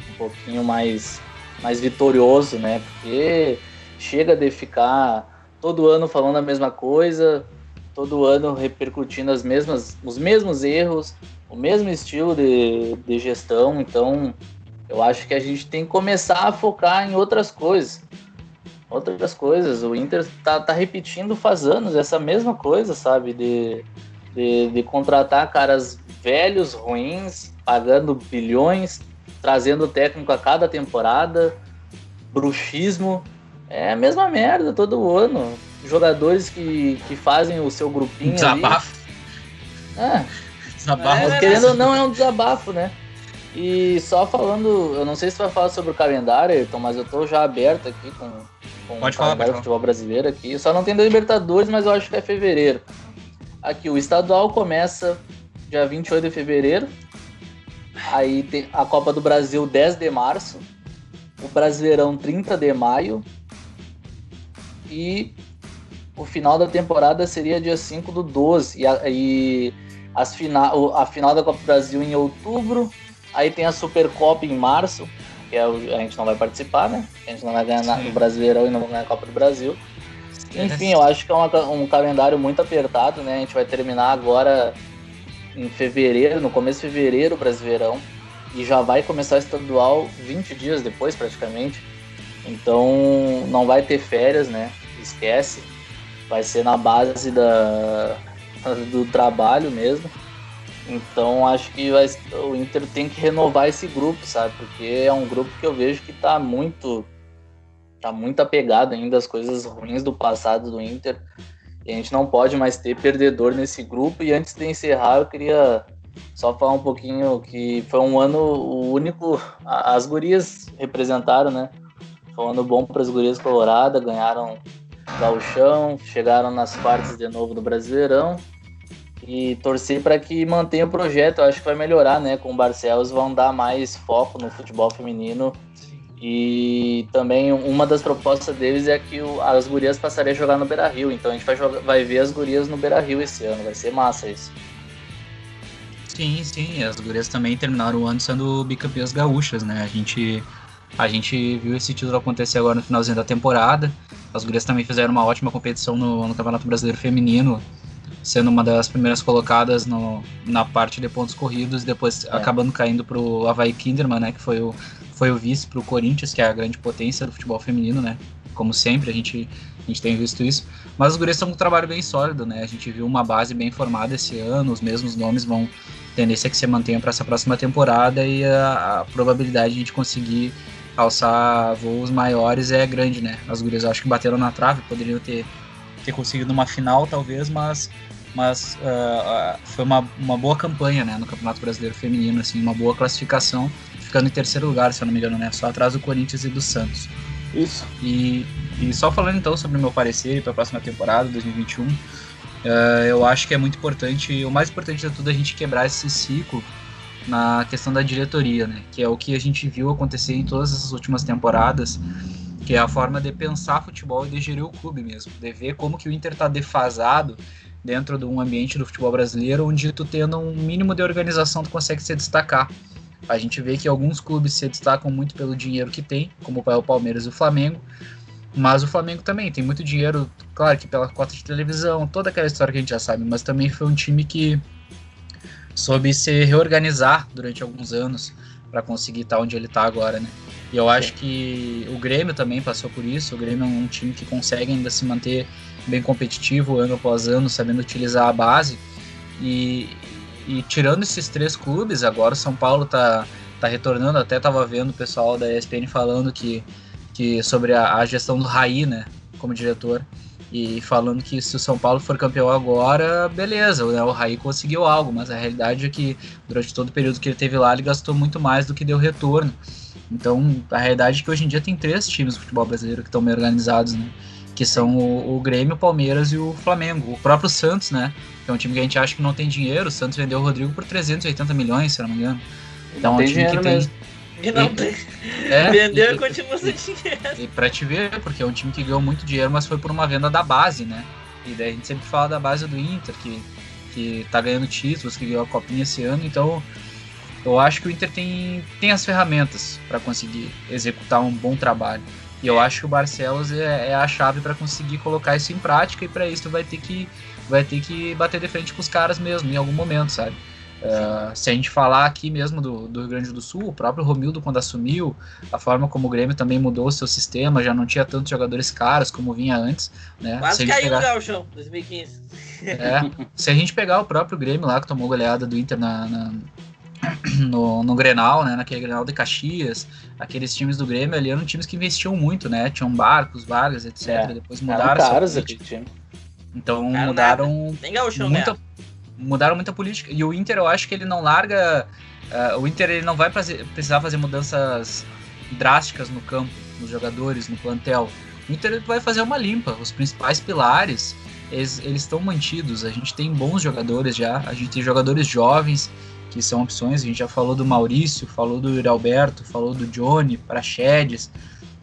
um 0.08 0.14
pouquinho 0.14 0.62
mais, 0.62 1.20
mais 1.60 1.80
vitorioso, 1.80 2.60
né? 2.60 2.78
Porque 2.78 3.58
chega 3.98 4.36
de 4.36 4.48
ficar 4.52 5.50
todo 5.60 5.88
ano 5.88 6.06
falando 6.06 6.36
a 6.36 6.42
mesma 6.42 6.70
coisa, 6.70 7.44
todo 7.92 8.24
ano 8.24 8.54
repercutindo 8.54 9.32
as 9.32 9.42
mesmas, 9.42 9.96
os 10.04 10.16
mesmos 10.16 10.62
erros, 10.62 11.16
o 11.50 11.56
mesmo 11.56 11.88
estilo 11.90 12.36
de, 12.36 12.94
de 13.04 13.18
gestão. 13.18 13.80
Então, 13.80 14.32
eu 14.88 15.02
acho 15.02 15.26
que 15.26 15.34
a 15.34 15.40
gente 15.40 15.66
tem 15.66 15.84
que 15.84 15.90
começar 15.90 16.46
a 16.46 16.52
focar 16.52 17.10
em 17.10 17.16
outras 17.16 17.50
coisas. 17.50 18.00
Outras 18.88 19.34
coisas. 19.34 19.82
O 19.82 19.96
Inter 19.96 20.24
tá, 20.44 20.60
tá 20.60 20.72
repetindo 20.72 21.34
faz 21.34 21.66
anos 21.66 21.96
essa 21.96 22.20
mesma 22.20 22.54
coisa, 22.54 22.94
sabe? 22.94 23.32
De, 23.32 23.84
de, 24.34 24.68
de 24.68 24.82
contratar 24.82 25.50
caras 25.50 25.98
velhos, 26.22 26.74
ruins, 26.74 27.52
pagando 27.64 28.14
bilhões, 28.14 29.00
trazendo 29.40 29.88
técnico 29.88 30.32
a 30.32 30.38
cada 30.38 30.68
temporada, 30.68 31.54
bruxismo. 32.32 33.22
É 33.68 33.92
a 33.92 33.96
mesma 33.96 34.28
merda 34.28 34.72
todo 34.72 35.16
ano 35.16 35.56
jogadores 35.84 36.48
que, 36.48 37.00
que 37.08 37.16
fazem 37.16 37.60
o 37.60 37.70
seu 37.70 37.90
grupinho 37.90 38.34
Desabafo. 38.34 38.94
É. 39.96 40.24
Desabafo. 40.76 41.28
É, 41.28 41.38
querendo 41.38 41.68
ou 41.68 41.74
não, 41.74 41.94
é 41.94 42.02
um 42.02 42.10
desabafo, 42.10 42.72
né? 42.72 42.90
E 43.54 44.00
só 44.00 44.26
falando, 44.26 44.94
eu 44.94 45.04
não 45.04 45.14
sei 45.14 45.30
se 45.30 45.38
vai 45.38 45.50
falar 45.50 45.68
sobre 45.68 45.90
o 45.90 45.94
calendário, 45.94 46.54
Ayrton, 46.54 46.78
mas 46.78 46.96
eu 46.96 47.04
tô 47.04 47.26
já 47.26 47.42
aberto 47.42 47.88
aqui 47.88 48.10
com, 48.12 48.30
com 48.88 48.98
pode 48.98 49.14
o 49.14 49.18
falar, 49.18 49.30
calendário 49.30 49.52
do 49.52 49.56
futebol 49.56 49.78
brasileiro 49.78 50.28
aqui. 50.28 50.58
Só 50.58 50.72
não 50.72 50.82
tem 50.82 50.96
da 50.96 51.04
Libertadores, 51.04 51.68
mas 51.68 51.84
eu 51.84 51.92
acho 51.92 52.08
que 52.08 52.16
é 52.16 52.22
fevereiro. 52.22 52.80
Aqui, 53.62 53.88
o 53.88 53.96
estadual 53.96 54.50
começa 54.50 55.16
dia 55.68 55.86
28 55.86 56.24
de 56.24 56.30
fevereiro. 56.30 56.88
Aí 58.10 58.42
tem 58.42 58.68
a 58.72 58.84
Copa 58.84 59.12
do 59.12 59.20
Brasil 59.20 59.64
10 59.68 59.96
de 59.96 60.10
março. 60.10 60.58
O 61.40 61.46
Brasileirão 61.46 62.16
30 62.16 62.56
de 62.56 62.72
maio. 62.72 63.22
E 64.90 65.32
o 66.16 66.24
final 66.24 66.58
da 66.58 66.66
temporada 66.66 67.24
seria 67.24 67.60
dia 67.60 67.76
5 67.76 68.10
do 68.10 68.24
12. 68.24 68.80
E, 68.80 68.86
a, 68.86 69.00
e 69.08 69.72
as 70.12 70.34
final, 70.34 70.96
a 70.96 71.06
final 71.06 71.32
da 71.32 71.44
Copa 71.44 71.60
do 71.60 71.64
Brasil 71.64 72.02
em 72.02 72.16
outubro. 72.16 72.90
Aí 73.32 73.48
tem 73.48 73.64
a 73.64 73.70
Supercopa 73.70 74.44
em 74.44 74.56
março, 74.56 75.08
que 75.48 75.56
é 75.56 75.66
o, 75.66 75.76
a 75.94 75.98
gente 75.98 76.18
não 76.18 76.24
vai 76.24 76.34
participar, 76.34 76.90
né? 76.90 77.06
A 77.28 77.30
gente 77.30 77.44
não 77.44 77.52
vai 77.52 77.64
ganhar 77.64 77.84
Sim. 77.84 78.02
no 78.02 78.10
Brasileirão 78.10 78.66
e 78.66 78.70
não 78.70 78.80
vai 78.80 78.88
ganhar 78.88 79.02
a 79.02 79.06
Copa 79.06 79.24
do 79.24 79.32
Brasil. 79.32 79.76
Enfim, 80.54 80.92
eu 80.92 81.02
acho 81.02 81.24
que 81.24 81.32
é 81.32 81.34
um 81.34 81.86
calendário 81.86 82.38
muito 82.38 82.60
apertado, 82.60 83.22
né? 83.22 83.36
A 83.36 83.40
gente 83.40 83.54
vai 83.54 83.64
terminar 83.64 84.12
agora 84.12 84.72
em 85.56 85.68
fevereiro, 85.68 86.40
no 86.40 86.50
começo 86.50 86.80
de 86.80 86.92
fevereiro, 86.92 87.34
o 87.34 87.38
Brasileirão. 87.38 87.98
E 88.54 88.64
já 88.64 88.82
vai 88.82 89.02
começar 89.02 89.36
o 89.36 89.38
estadual 89.38 90.06
20 90.20 90.54
dias 90.54 90.82
depois, 90.82 91.16
praticamente. 91.16 91.82
Então 92.44 93.46
não 93.48 93.66
vai 93.66 93.82
ter 93.82 93.98
férias, 93.98 94.48
né? 94.48 94.70
Esquece. 95.00 95.62
Vai 96.28 96.42
ser 96.42 96.64
na 96.64 96.76
base 96.76 97.30
da, 97.30 98.16
do 98.90 99.04
trabalho 99.06 99.70
mesmo. 99.70 100.10
Então 100.88 101.46
acho 101.46 101.70
que 101.72 101.90
vai, 101.90 102.06
o 102.32 102.56
Inter 102.56 102.82
tem 102.92 103.08
que 103.08 103.20
renovar 103.20 103.68
esse 103.68 103.86
grupo, 103.86 104.26
sabe? 104.26 104.52
Porque 104.58 105.04
é 105.06 105.12
um 105.12 105.26
grupo 105.26 105.50
que 105.60 105.66
eu 105.66 105.72
vejo 105.72 106.02
que 106.02 106.12
tá 106.12 106.38
muito 106.38 107.04
tá 108.02 108.12
muito 108.12 108.40
apegado 108.40 108.92
ainda 108.92 109.16
às 109.16 109.26
coisas 109.26 109.64
ruins 109.64 110.02
do 110.02 110.12
passado 110.12 110.70
do 110.70 110.80
Inter. 110.80 111.16
E 111.86 111.92
a 111.92 111.94
gente 111.94 112.12
não 112.12 112.26
pode 112.26 112.56
mais 112.56 112.76
ter 112.76 112.96
perdedor 112.96 113.54
nesse 113.54 113.82
grupo. 113.82 114.22
E 114.22 114.32
antes 114.32 114.54
de 114.54 114.66
encerrar, 114.66 115.18
eu 115.18 115.26
queria 115.26 115.84
só 116.34 116.52
falar 116.58 116.72
um 116.72 116.82
pouquinho 116.82 117.40
que 117.40 117.82
foi 117.88 118.00
um 118.00 118.20
ano 118.20 118.38
o 118.38 118.92
único. 118.92 119.40
As 119.64 120.04
gurias 120.04 120.66
representaram, 120.76 121.50
né? 121.50 121.70
Foi 122.34 122.44
um 122.44 122.50
ano 122.50 122.64
bom 122.64 122.84
para 122.84 123.02
as 123.02 123.08
gurias 123.08 123.38
coloradas, 123.38 124.02
ganharam 124.02 124.58
Gauchão, 125.18 125.98
chegaram 125.98 126.50
nas 126.50 126.76
quartas 126.76 127.16
de 127.16 127.28
novo 127.28 127.54
do 127.54 127.62
Brasileirão 127.62 128.36
e 129.26 129.56
torcer 129.56 130.02
para 130.02 130.18
que 130.18 130.44
mantenha 130.44 130.84
o 130.84 130.90
projeto. 130.90 131.38
Eu 131.38 131.44
acho 131.44 131.58
que 131.58 131.64
vai 131.64 131.74
melhorar, 131.74 132.20
né? 132.20 132.36
Com 132.36 132.52
o 132.52 132.56
Barcelos 132.56 133.10
vão 133.10 133.32
dar 133.32 133.52
mais 133.52 133.96
foco 133.96 134.38
no 134.42 134.50
futebol 134.50 134.90
feminino. 134.90 135.52
E 136.24 137.08
também 137.10 137.52
uma 137.52 137.84
das 137.84 138.00
propostas 138.00 138.54
deles 138.54 138.86
é 138.86 138.96
que 138.96 139.20
o, 139.20 139.40
as 139.40 139.66
gurias 139.66 139.98
passariam 139.98 140.32
a 140.32 140.36
jogar 140.36 140.56
no 140.56 140.64
Beira 140.64 140.86
Rio. 140.86 141.10
Então 141.10 141.32
a 141.32 141.34
gente 141.34 141.44
vai, 141.44 141.56
jogar, 141.56 141.80
vai 141.80 142.04
ver 142.04 142.20
as 142.20 142.30
gurias 142.30 142.68
no 142.68 142.76
Beira 142.76 143.00
Rio 143.00 143.20
esse 143.20 143.44
ano. 143.44 143.64
Vai 143.64 143.74
ser 143.74 143.90
massa 143.92 144.28
isso. 144.30 144.52
Sim, 146.06 146.44
sim. 146.44 146.84
As 146.84 146.94
gurias 147.00 147.26
também 147.26 147.56
terminaram 147.56 148.02
o 148.02 148.06
ano 148.06 148.20
sendo 148.20 148.62
bicampeãs 148.62 149.12
gaúchas, 149.12 149.64
né? 149.64 149.82
A 149.82 149.88
gente, 149.88 150.40
a 150.96 151.08
gente 151.08 151.56
viu 151.58 151.76
esse 151.76 151.92
título 151.92 152.16
acontecer 152.16 152.58
agora 152.58 152.76
no 152.76 152.82
finalzinho 152.82 153.16
da 153.16 153.24
temporada. 153.24 153.90
As 154.32 154.44
gurias 154.44 154.64
também 154.64 154.84
fizeram 154.84 155.10
uma 155.10 155.24
ótima 155.24 155.50
competição 155.50 155.96
no, 155.96 156.28
no 156.28 156.36
Campeonato 156.36 156.64
Brasileiro 156.64 156.96
Feminino 156.96 157.60
sendo 158.22 158.48
uma 158.48 158.62
das 158.62 158.86
primeiras 158.86 159.20
colocadas 159.20 159.84
no, 159.84 160.22
na 160.46 160.64
parte 160.64 161.00
de 161.00 161.08
pontos 161.08 161.34
corridos, 161.34 161.82
depois 161.82 162.24
é. 162.24 162.28
acabando 162.36 162.70
caindo 162.70 163.02
para 163.02 163.18
o 163.18 163.48
Havaí 163.48 163.72
Kinderman, 163.72 164.20
né, 164.20 164.30
que 164.30 164.40
foi 164.40 164.60
o, 164.60 164.72
foi 165.12 165.30
o 165.30 165.36
vice 165.36 165.66
para 165.66 165.78
o 165.78 165.82
Corinthians, 165.82 166.32
que 166.32 166.42
é 166.42 166.46
a 166.46 166.52
grande 166.52 166.78
potência 166.78 167.26
do 167.26 167.32
futebol 167.32 167.58
feminino, 167.58 168.00
né, 168.00 168.16
como 168.54 168.72
sempre 168.72 169.10
a 169.10 169.12
gente, 169.12 169.48
a 169.82 169.86
gente 169.86 170.02
tem 170.02 170.16
visto 170.16 170.42
isso. 170.42 170.66
Mas 170.98 171.12
os 171.12 171.18
gurias 171.18 171.36
estão 171.36 171.48
com 171.48 171.54
um 171.54 171.56
trabalho 171.56 171.88
bem 171.88 172.02
sólido, 172.02 172.44
né, 172.44 172.62
a 172.62 172.66
gente 172.66 172.90
viu 172.90 173.06
uma 173.06 173.24
base 173.24 173.54
bem 173.54 173.70
formada 173.70 174.14
esse 174.14 174.38
ano, 174.38 174.72
os 174.72 174.80
mesmos 174.80 175.16
nomes 175.16 175.44
vão 175.44 175.68
tendência 176.14 176.50
que 176.50 176.56
se 176.56 176.66
mantenha 176.66 177.00
para 177.00 177.10
essa 177.10 177.24
próxima 177.24 177.56
temporada 177.56 178.26
e 178.26 178.44
a, 178.44 179.00
a, 179.00 179.04
probabilidade 179.06 179.72
de 179.72 179.76
a 179.76 179.78
gente 179.78 179.92
conseguir 179.92 180.52
alçar 180.94 181.74
voos 181.76 182.10
maiores 182.10 182.70
é 182.70 182.86
grande, 182.86 183.22
né? 183.22 183.38
As 183.48 183.62
gurias 183.62 183.82
acho 183.82 184.02
que 184.02 184.08
bateram 184.08 184.36
na 184.36 184.52
trave, 184.52 184.82
poderiam 184.82 185.18
ter 185.18 185.42
ter 186.04 186.12
conseguido 186.12 186.52
uma 186.52 186.66
final, 186.66 187.06
talvez, 187.06 187.48
mas, 187.48 187.90
mas 188.34 188.76
uh, 188.82 189.58
foi 189.64 189.84
uma, 189.84 190.06
uma 190.18 190.36
boa 190.36 190.56
campanha 190.56 191.04
né, 191.04 191.16
no 191.18 191.26
Campeonato 191.26 191.60
Brasileiro 191.60 191.94
Feminino, 191.94 192.40
assim, 192.40 192.60
uma 192.60 192.74
boa 192.74 192.94
classificação, 192.94 193.70
ficando 194.12 194.26
em 194.26 194.30
terceiro 194.30 194.66
lugar, 194.66 194.92
se 194.92 195.02
eu 195.02 195.06
não 195.06 195.12
me 195.12 195.18
engano, 195.18 195.38
né, 195.38 195.50
só 195.50 195.70
atrás 195.70 195.94
do 195.94 196.00
Corinthians 196.00 196.44
e 196.44 196.50
do 196.50 196.60
Santos. 196.60 197.08
Isso. 197.54 197.86
E, 198.02 198.44
e 198.78 198.92
só 198.92 199.10
falando 199.10 199.38
então 199.38 199.56
sobre 199.56 199.78
o 199.78 199.80
meu 199.80 199.90
parecer 199.90 200.42
para 200.42 200.52
a 200.52 200.54
próxima 200.54 200.80
temporada, 200.80 201.30
2021, 201.30 201.86
uh, 201.86 201.92
eu 203.08 203.24
acho 203.24 203.48
que 203.48 203.54
é 203.54 203.56
muito 203.56 203.78
importante, 203.78 204.44
o 204.44 204.50
mais 204.50 204.68
importante 204.68 205.00
de 205.00 205.08
tudo 205.08 205.30
é 205.30 205.32
a 205.32 205.34
gente 205.34 205.54
quebrar 205.54 205.86
esse 205.86 206.10
ciclo 206.10 206.62
na 207.26 207.66
questão 207.70 207.90
da 207.90 208.02
diretoria, 208.02 208.66
né? 208.66 208.82
Que 208.90 209.02
é 209.02 209.08
o 209.08 209.16
que 209.16 209.34
a 209.34 209.40
gente 209.40 209.66
viu 209.66 209.88
acontecer 209.88 210.34
em 210.34 210.44
todas 210.44 210.74
essas 210.74 210.92
últimas 210.92 211.22
temporadas, 211.22 211.98
que 212.66 212.74
é 212.74 212.78
a 212.78 212.88
forma 212.88 213.18
de 213.18 213.32
pensar 213.32 213.82
futebol 213.82 214.26
e 214.26 214.30
de 214.30 214.40
gerir 214.40 214.64
o 214.64 214.70
clube 214.70 215.02
mesmo, 215.02 215.32
de 215.40 215.52
ver 215.52 215.74
como 215.74 215.96
que 215.96 216.08
o 216.08 216.12
Inter 216.12 216.32
está 216.32 216.48
defasado 216.48 217.36
dentro 217.82 218.18
de 218.18 218.26
um 218.26 218.40
ambiente 218.40 218.76
do 218.76 218.84
futebol 218.84 219.10
brasileiro 219.10 219.66
onde 219.66 219.90
tu 219.90 220.04
tendo 220.04 220.38
um 220.38 220.54
mínimo 220.54 220.94
de 220.94 221.02
organização 221.02 221.62
tu 221.62 221.70
consegue 221.70 222.02
se 222.02 222.14
destacar. 222.14 222.68
A 223.28 223.38
gente 223.38 223.60
vê 223.60 223.76
que 223.76 223.86
alguns 223.86 224.20
clubes 224.20 224.52
se 224.52 224.68
destacam 224.68 225.10
muito 225.10 225.34
pelo 225.34 225.54
dinheiro 225.54 225.90
que 225.90 226.02
tem, 226.02 226.30
como 226.42 226.62
o 226.66 226.82
Palmeiras 226.82 227.24
e 227.24 227.28
o 227.28 227.32
Flamengo, 227.32 227.80
mas 228.54 228.82
o 228.82 228.86
Flamengo 228.86 229.22
também 229.22 229.50
tem 229.50 229.64
muito 229.64 229.82
dinheiro, 229.82 230.30
claro 230.54 230.76
que 230.78 230.86
pela 230.86 231.08
cota 231.08 231.34
de 231.34 231.42
televisão, 231.42 232.06
toda 232.06 232.30
aquela 232.30 232.46
história 232.46 232.72
que 232.72 232.78
a 232.78 232.80
gente 232.80 232.90
já 232.90 232.98
sabe, 232.98 233.24
mas 233.24 233.42
também 233.42 233.70
foi 233.70 233.86
um 233.86 233.94
time 233.94 234.24
que 234.24 234.60
soube 235.74 236.12
se 236.12 236.44
reorganizar 236.44 237.26
durante 237.34 237.62
alguns 237.62 237.92
anos 237.92 238.32
para 238.70 238.82
conseguir 238.82 239.22
estar 239.22 239.38
onde 239.38 239.56
ele 239.56 239.66
está 239.66 239.82
agora, 239.82 240.18
né? 240.20 240.28
E 240.72 240.76
eu 240.76 240.88
acho 240.88 241.12
que 241.12 241.86
o 241.94 241.98
Grêmio 241.98 242.32
também 242.32 242.62
passou 242.62 242.88
por 242.88 243.04
isso. 243.04 243.34
O 243.34 243.38
Grêmio 243.38 243.64
é 243.64 243.66
um 243.66 243.86
time 243.86 244.14
que 244.14 244.24
consegue 244.24 244.72
ainda 244.72 244.88
se 244.88 245.04
manter 245.04 245.46
bem 245.86 246.00
competitivo 246.00 246.78
ano 246.78 246.94
após 246.94 247.28
ano, 247.28 247.50
sabendo 247.50 247.80
utilizar 247.80 248.26
a 248.26 248.32
base. 248.32 248.78
E, 249.42 249.90
e 250.46 250.62
tirando 250.62 251.02
esses 251.02 251.28
três 251.28 251.56
clubes, 251.56 252.02
agora 252.02 252.34
o 252.34 252.36
São 252.36 252.54
Paulo 252.54 252.84
tá, 252.84 253.26
tá 253.60 253.68
retornando. 253.68 254.18
Até 254.18 254.40
tava 254.40 254.66
vendo 254.66 254.90
o 254.90 254.94
pessoal 254.94 255.38
da 255.38 255.52
ESPN 255.52 255.86
falando 255.86 256.32
que, 256.32 256.62
que 257.14 257.42
sobre 257.42 257.72
a, 257.72 257.94
a 257.96 258.04
gestão 258.04 258.38
do 258.38 258.44
Raí, 258.44 258.86
né, 258.86 259.04
como 259.38 259.54
diretor. 259.54 260.04
E 260.52 260.82
falando 260.82 261.22
que 261.22 261.40
se 261.40 261.56
o 261.56 261.58
São 261.58 261.78
Paulo 261.78 261.98
for 261.98 262.18
campeão 262.18 262.50
agora, 262.50 263.26
beleza, 263.28 263.86
né, 263.86 264.02
o 264.02 264.10
Raí 264.10 264.36
conseguiu 264.36 264.84
algo, 264.84 265.10
mas 265.10 265.30
a 265.30 265.36
realidade 265.36 265.86
é 265.86 265.88
que 265.88 266.16
durante 266.46 266.74
todo 266.74 266.90
o 266.90 266.92
período 266.92 267.18
que 267.18 267.28
ele 267.28 267.36
teve 267.36 267.56
lá, 267.56 267.72
ele 267.72 267.82
gastou 267.82 268.14
muito 268.14 268.38
mais 268.38 268.66
do 268.66 268.74
que 268.74 268.84
deu 268.84 268.98
retorno. 268.98 269.52
Então, 270.10 270.62
a 270.70 270.76
realidade 270.76 271.20
é 271.20 271.24
que 271.24 271.30
hoje 271.30 271.44
em 271.44 271.48
dia 271.48 271.60
tem 271.60 271.74
três 271.74 272.06
times 272.06 272.34
do 272.34 272.40
futebol 272.40 272.66
brasileiro 272.66 273.02
que 273.02 273.08
estão 273.08 273.22
bem 273.22 273.32
organizados, 273.32 273.94
né? 273.94 274.10
Que 274.62 274.66
são 274.66 274.96
o, 274.96 275.36
o, 275.36 275.40
Grêmio, 275.40 275.74
o 275.74 275.76
Palmeiras 275.76 276.30
e 276.30 276.38
o 276.38 276.54
Flamengo. 276.62 277.14
O 277.14 277.18
próprio 277.18 277.50
Santos, 277.50 277.90
né? 277.90 278.14
Que 278.44 278.50
é 278.52 278.54
um 278.54 278.56
time 278.56 278.72
que 278.72 278.78
a 278.78 278.82
gente 278.84 278.96
acha 278.96 279.12
que 279.12 279.20
não 279.20 279.34
tem 279.34 279.48
dinheiro. 279.48 279.88
O 279.88 279.90
Santos 279.90 280.16
vendeu 280.16 280.38
o 280.38 280.42
Rodrigo 280.42 280.72
por 280.72 280.84
380 280.84 281.52
milhões, 281.52 281.94
se 281.94 282.00
eu 282.00 282.06
não 282.06 282.14
me 282.14 282.22
engano. 282.22 282.40
Então, 282.96 283.20
é 283.20 283.24
um 283.24 283.26
time 283.26 283.44
que 283.46 283.58
tem. 283.58 283.74
Mesmo. 283.74 283.92
E 284.40 284.52
não 284.52 284.72
tem. 284.72 284.94
É, 285.50 285.66
Vendeu 285.72 286.14
e 286.14 286.16
continua 286.16 286.56
sem 286.58 286.74
dinheiro. 286.74 287.20
E 287.40 287.48
pra 287.48 287.68
te 287.68 287.84
ver, 287.84 288.20
porque 288.20 288.40
é 288.40 288.46
um 288.46 288.52
time 288.52 288.70
que 288.70 288.84
ganhou 288.84 289.00
muito 289.00 289.26
dinheiro, 289.26 289.50
mas 289.50 289.66
foi 289.66 289.78
por 289.78 289.90
uma 289.90 290.06
venda 290.06 290.30
da 290.30 290.44
base, 290.44 290.84
né? 290.84 291.04
E 291.44 291.54
daí 291.54 291.70
a 291.70 291.72
gente 291.72 291.88
sempre 291.88 292.06
fala 292.06 292.28
da 292.28 292.38
base 292.38 292.64
do 292.68 292.78
Inter, 292.78 293.16
que, 293.20 293.42
que 293.92 294.24
tá 294.30 294.40
ganhando 294.40 294.68
títulos, 294.68 295.16
que 295.16 295.26
ganhou 295.26 295.42
a 295.42 295.46
Copinha 295.46 295.82
esse 295.82 296.04
ano, 296.04 296.24
então 296.24 296.62
eu 297.44 297.58
acho 297.58 297.82
que 297.82 297.88
o 297.88 297.90
Inter 297.90 298.08
tem, 298.12 298.62
tem 298.80 298.92
as 298.92 299.04
ferramentas 299.04 299.80
para 299.88 299.98
conseguir 299.98 300.52
executar 300.70 301.20
um 301.20 301.32
bom 301.32 301.56
trabalho. 301.56 302.02
E 302.42 302.46
eu 302.46 302.58
acho 302.58 302.80
que 302.80 302.86
o 302.86 302.88
Barcelos 302.88 303.52
é, 303.52 303.90
é 303.90 303.94
a 303.94 304.08
chave 304.08 304.40
para 304.40 304.54
conseguir 304.54 304.98
colocar 304.98 305.36
isso 305.36 305.52
em 305.52 305.58
prática 305.58 306.04
e 306.04 306.08
para 306.08 306.26
isso 306.26 306.50
vai 306.50 306.64
ter 306.64 306.78
que 306.78 307.08
vai 307.48 307.64
ter 307.64 307.80
que 307.80 308.14
bater 308.14 308.40
de 308.40 308.48
frente 308.48 308.72
com 308.72 308.80
os 308.80 308.88
caras 308.88 309.18
mesmo 309.18 309.50
em 309.50 309.56
algum 309.56 309.72
momento, 309.72 310.10
sabe? 310.10 310.34
Uh, 310.82 311.30
se 311.32 311.48
a 311.48 311.54
gente 311.54 311.70
falar 311.70 312.06
aqui 312.06 312.28
mesmo 312.28 312.60
do, 312.60 312.88
do, 312.88 313.00
Rio 313.00 313.08
Grande 313.08 313.32
do 313.32 313.40
Sul, 313.40 313.68
o 313.68 313.72
próprio 313.72 314.04
Romildo, 314.04 314.42
quando 314.42 314.56
assumiu, 314.56 315.14
a 315.52 315.58
forma 315.58 315.86
como 315.86 316.08
o 316.08 316.10
Grêmio 316.10 316.34
também 316.34 316.58
mudou 316.58 316.88
o 316.88 316.90
seu 316.90 317.06
sistema, 317.06 317.62
já 317.62 317.72
não 317.72 317.86
tinha 317.86 318.04
tantos 318.04 318.30
jogadores 318.30 318.72
caros 318.72 319.08
como 319.08 319.32
vinha 319.32 319.56
antes. 319.56 319.92
Né? 320.20 320.38
Quase 320.38 320.66
caiu 320.66 320.82
pegar... 320.82 320.96
no 320.96 321.02
Galchão, 321.02 321.46
2015. 321.54 322.20
É, 322.64 323.00
se 323.36 323.50
a 323.50 323.54
gente 323.54 323.72
pegar 323.72 324.00
o 324.00 324.04
próprio 324.04 324.36
Grêmio 324.36 324.66
lá, 324.66 324.80
que 324.80 324.86
tomou 324.88 325.06
goleada 325.06 325.46
do 325.46 325.56
Inter 325.56 325.78
na, 325.78 326.06
na 326.06 326.32
no, 327.38 327.82
no 327.82 327.94
Grenal, 327.94 328.44
né, 328.44 328.56
naquele 328.56 328.80
Grenal 328.80 329.04
de 329.04 329.12
Caxias, 329.12 329.86
aqueles 330.18 330.54
times 330.54 330.76
do 330.76 330.86
Grêmio 330.86 331.16
ali 331.16 331.30
eram 331.30 331.44
times 331.44 331.66
que 331.66 331.76
investiam 331.76 332.16
muito, 332.16 332.48
né, 332.48 332.70
tinham 332.70 332.90
barcos, 332.90 333.44
Vargas, 333.44 333.84
etc. 333.84 334.08
É, 334.08 334.26
Depois 334.34 334.60
mudaram. 334.60 335.10
Caros 335.10 335.36
aquele 335.36 335.58
time. 335.58 335.84
Então 336.54 336.84
mudaram 336.84 337.74
muita, 338.28 338.56
mudaram 339.16 339.54
muita 339.54 339.72
política. 339.72 340.10
E 340.12 340.22
o 340.22 340.32
Inter, 340.32 340.58
eu 340.58 340.66
acho 340.66 340.86
que 340.86 340.94
ele 340.94 341.04
não 341.04 341.22
larga. 341.22 341.86
Uh, 342.30 342.60
o 342.60 342.68
Inter 342.68 342.90
ele 342.90 343.04
não 343.04 343.16
vai 343.16 343.30
fazer, 343.30 343.66
precisar 343.74 344.00
fazer 344.00 344.16
mudanças 344.16 345.04
drásticas 345.52 346.08
no 346.08 346.20
campo, 346.22 346.50
nos 346.80 346.90
jogadores, 346.90 347.48
no 347.48 347.56
plantel. 347.56 348.08
O 348.48 348.52
Inter 348.52 348.82
vai 348.86 349.00
fazer 349.00 349.22
uma 349.22 349.38
limpa. 349.38 349.72
Os 349.80 349.90
principais 349.90 350.40
pilares, 350.40 351.16
eles 351.50 351.80
estão 351.94 352.20
mantidos. 352.20 352.84
A 352.84 352.90
gente 352.90 353.14
tem 353.14 353.32
bons 353.32 353.62
jogadores 353.62 354.14
já. 354.14 354.42
A 354.46 354.52
gente 354.52 354.70
tem 354.70 354.82
jogadores 354.82 355.26
jovens 355.26 355.90
que 356.32 356.40
são 356.40 356.62
opções. 356.62 357.02
A 357.02 357.06
gente 357.06 357.18
já 357.18 357.28
falou 357.28 357.54
do 357.54 357.64
Maurício, 357.64 358.26
falou 358.26 358.60
do 358.60 358.88
Alberto, 358.88 359.44
falou 359.44 359.74
do 359.74 359.86
Johnny, 359.86 360.38
Praxedes 360.38 361.30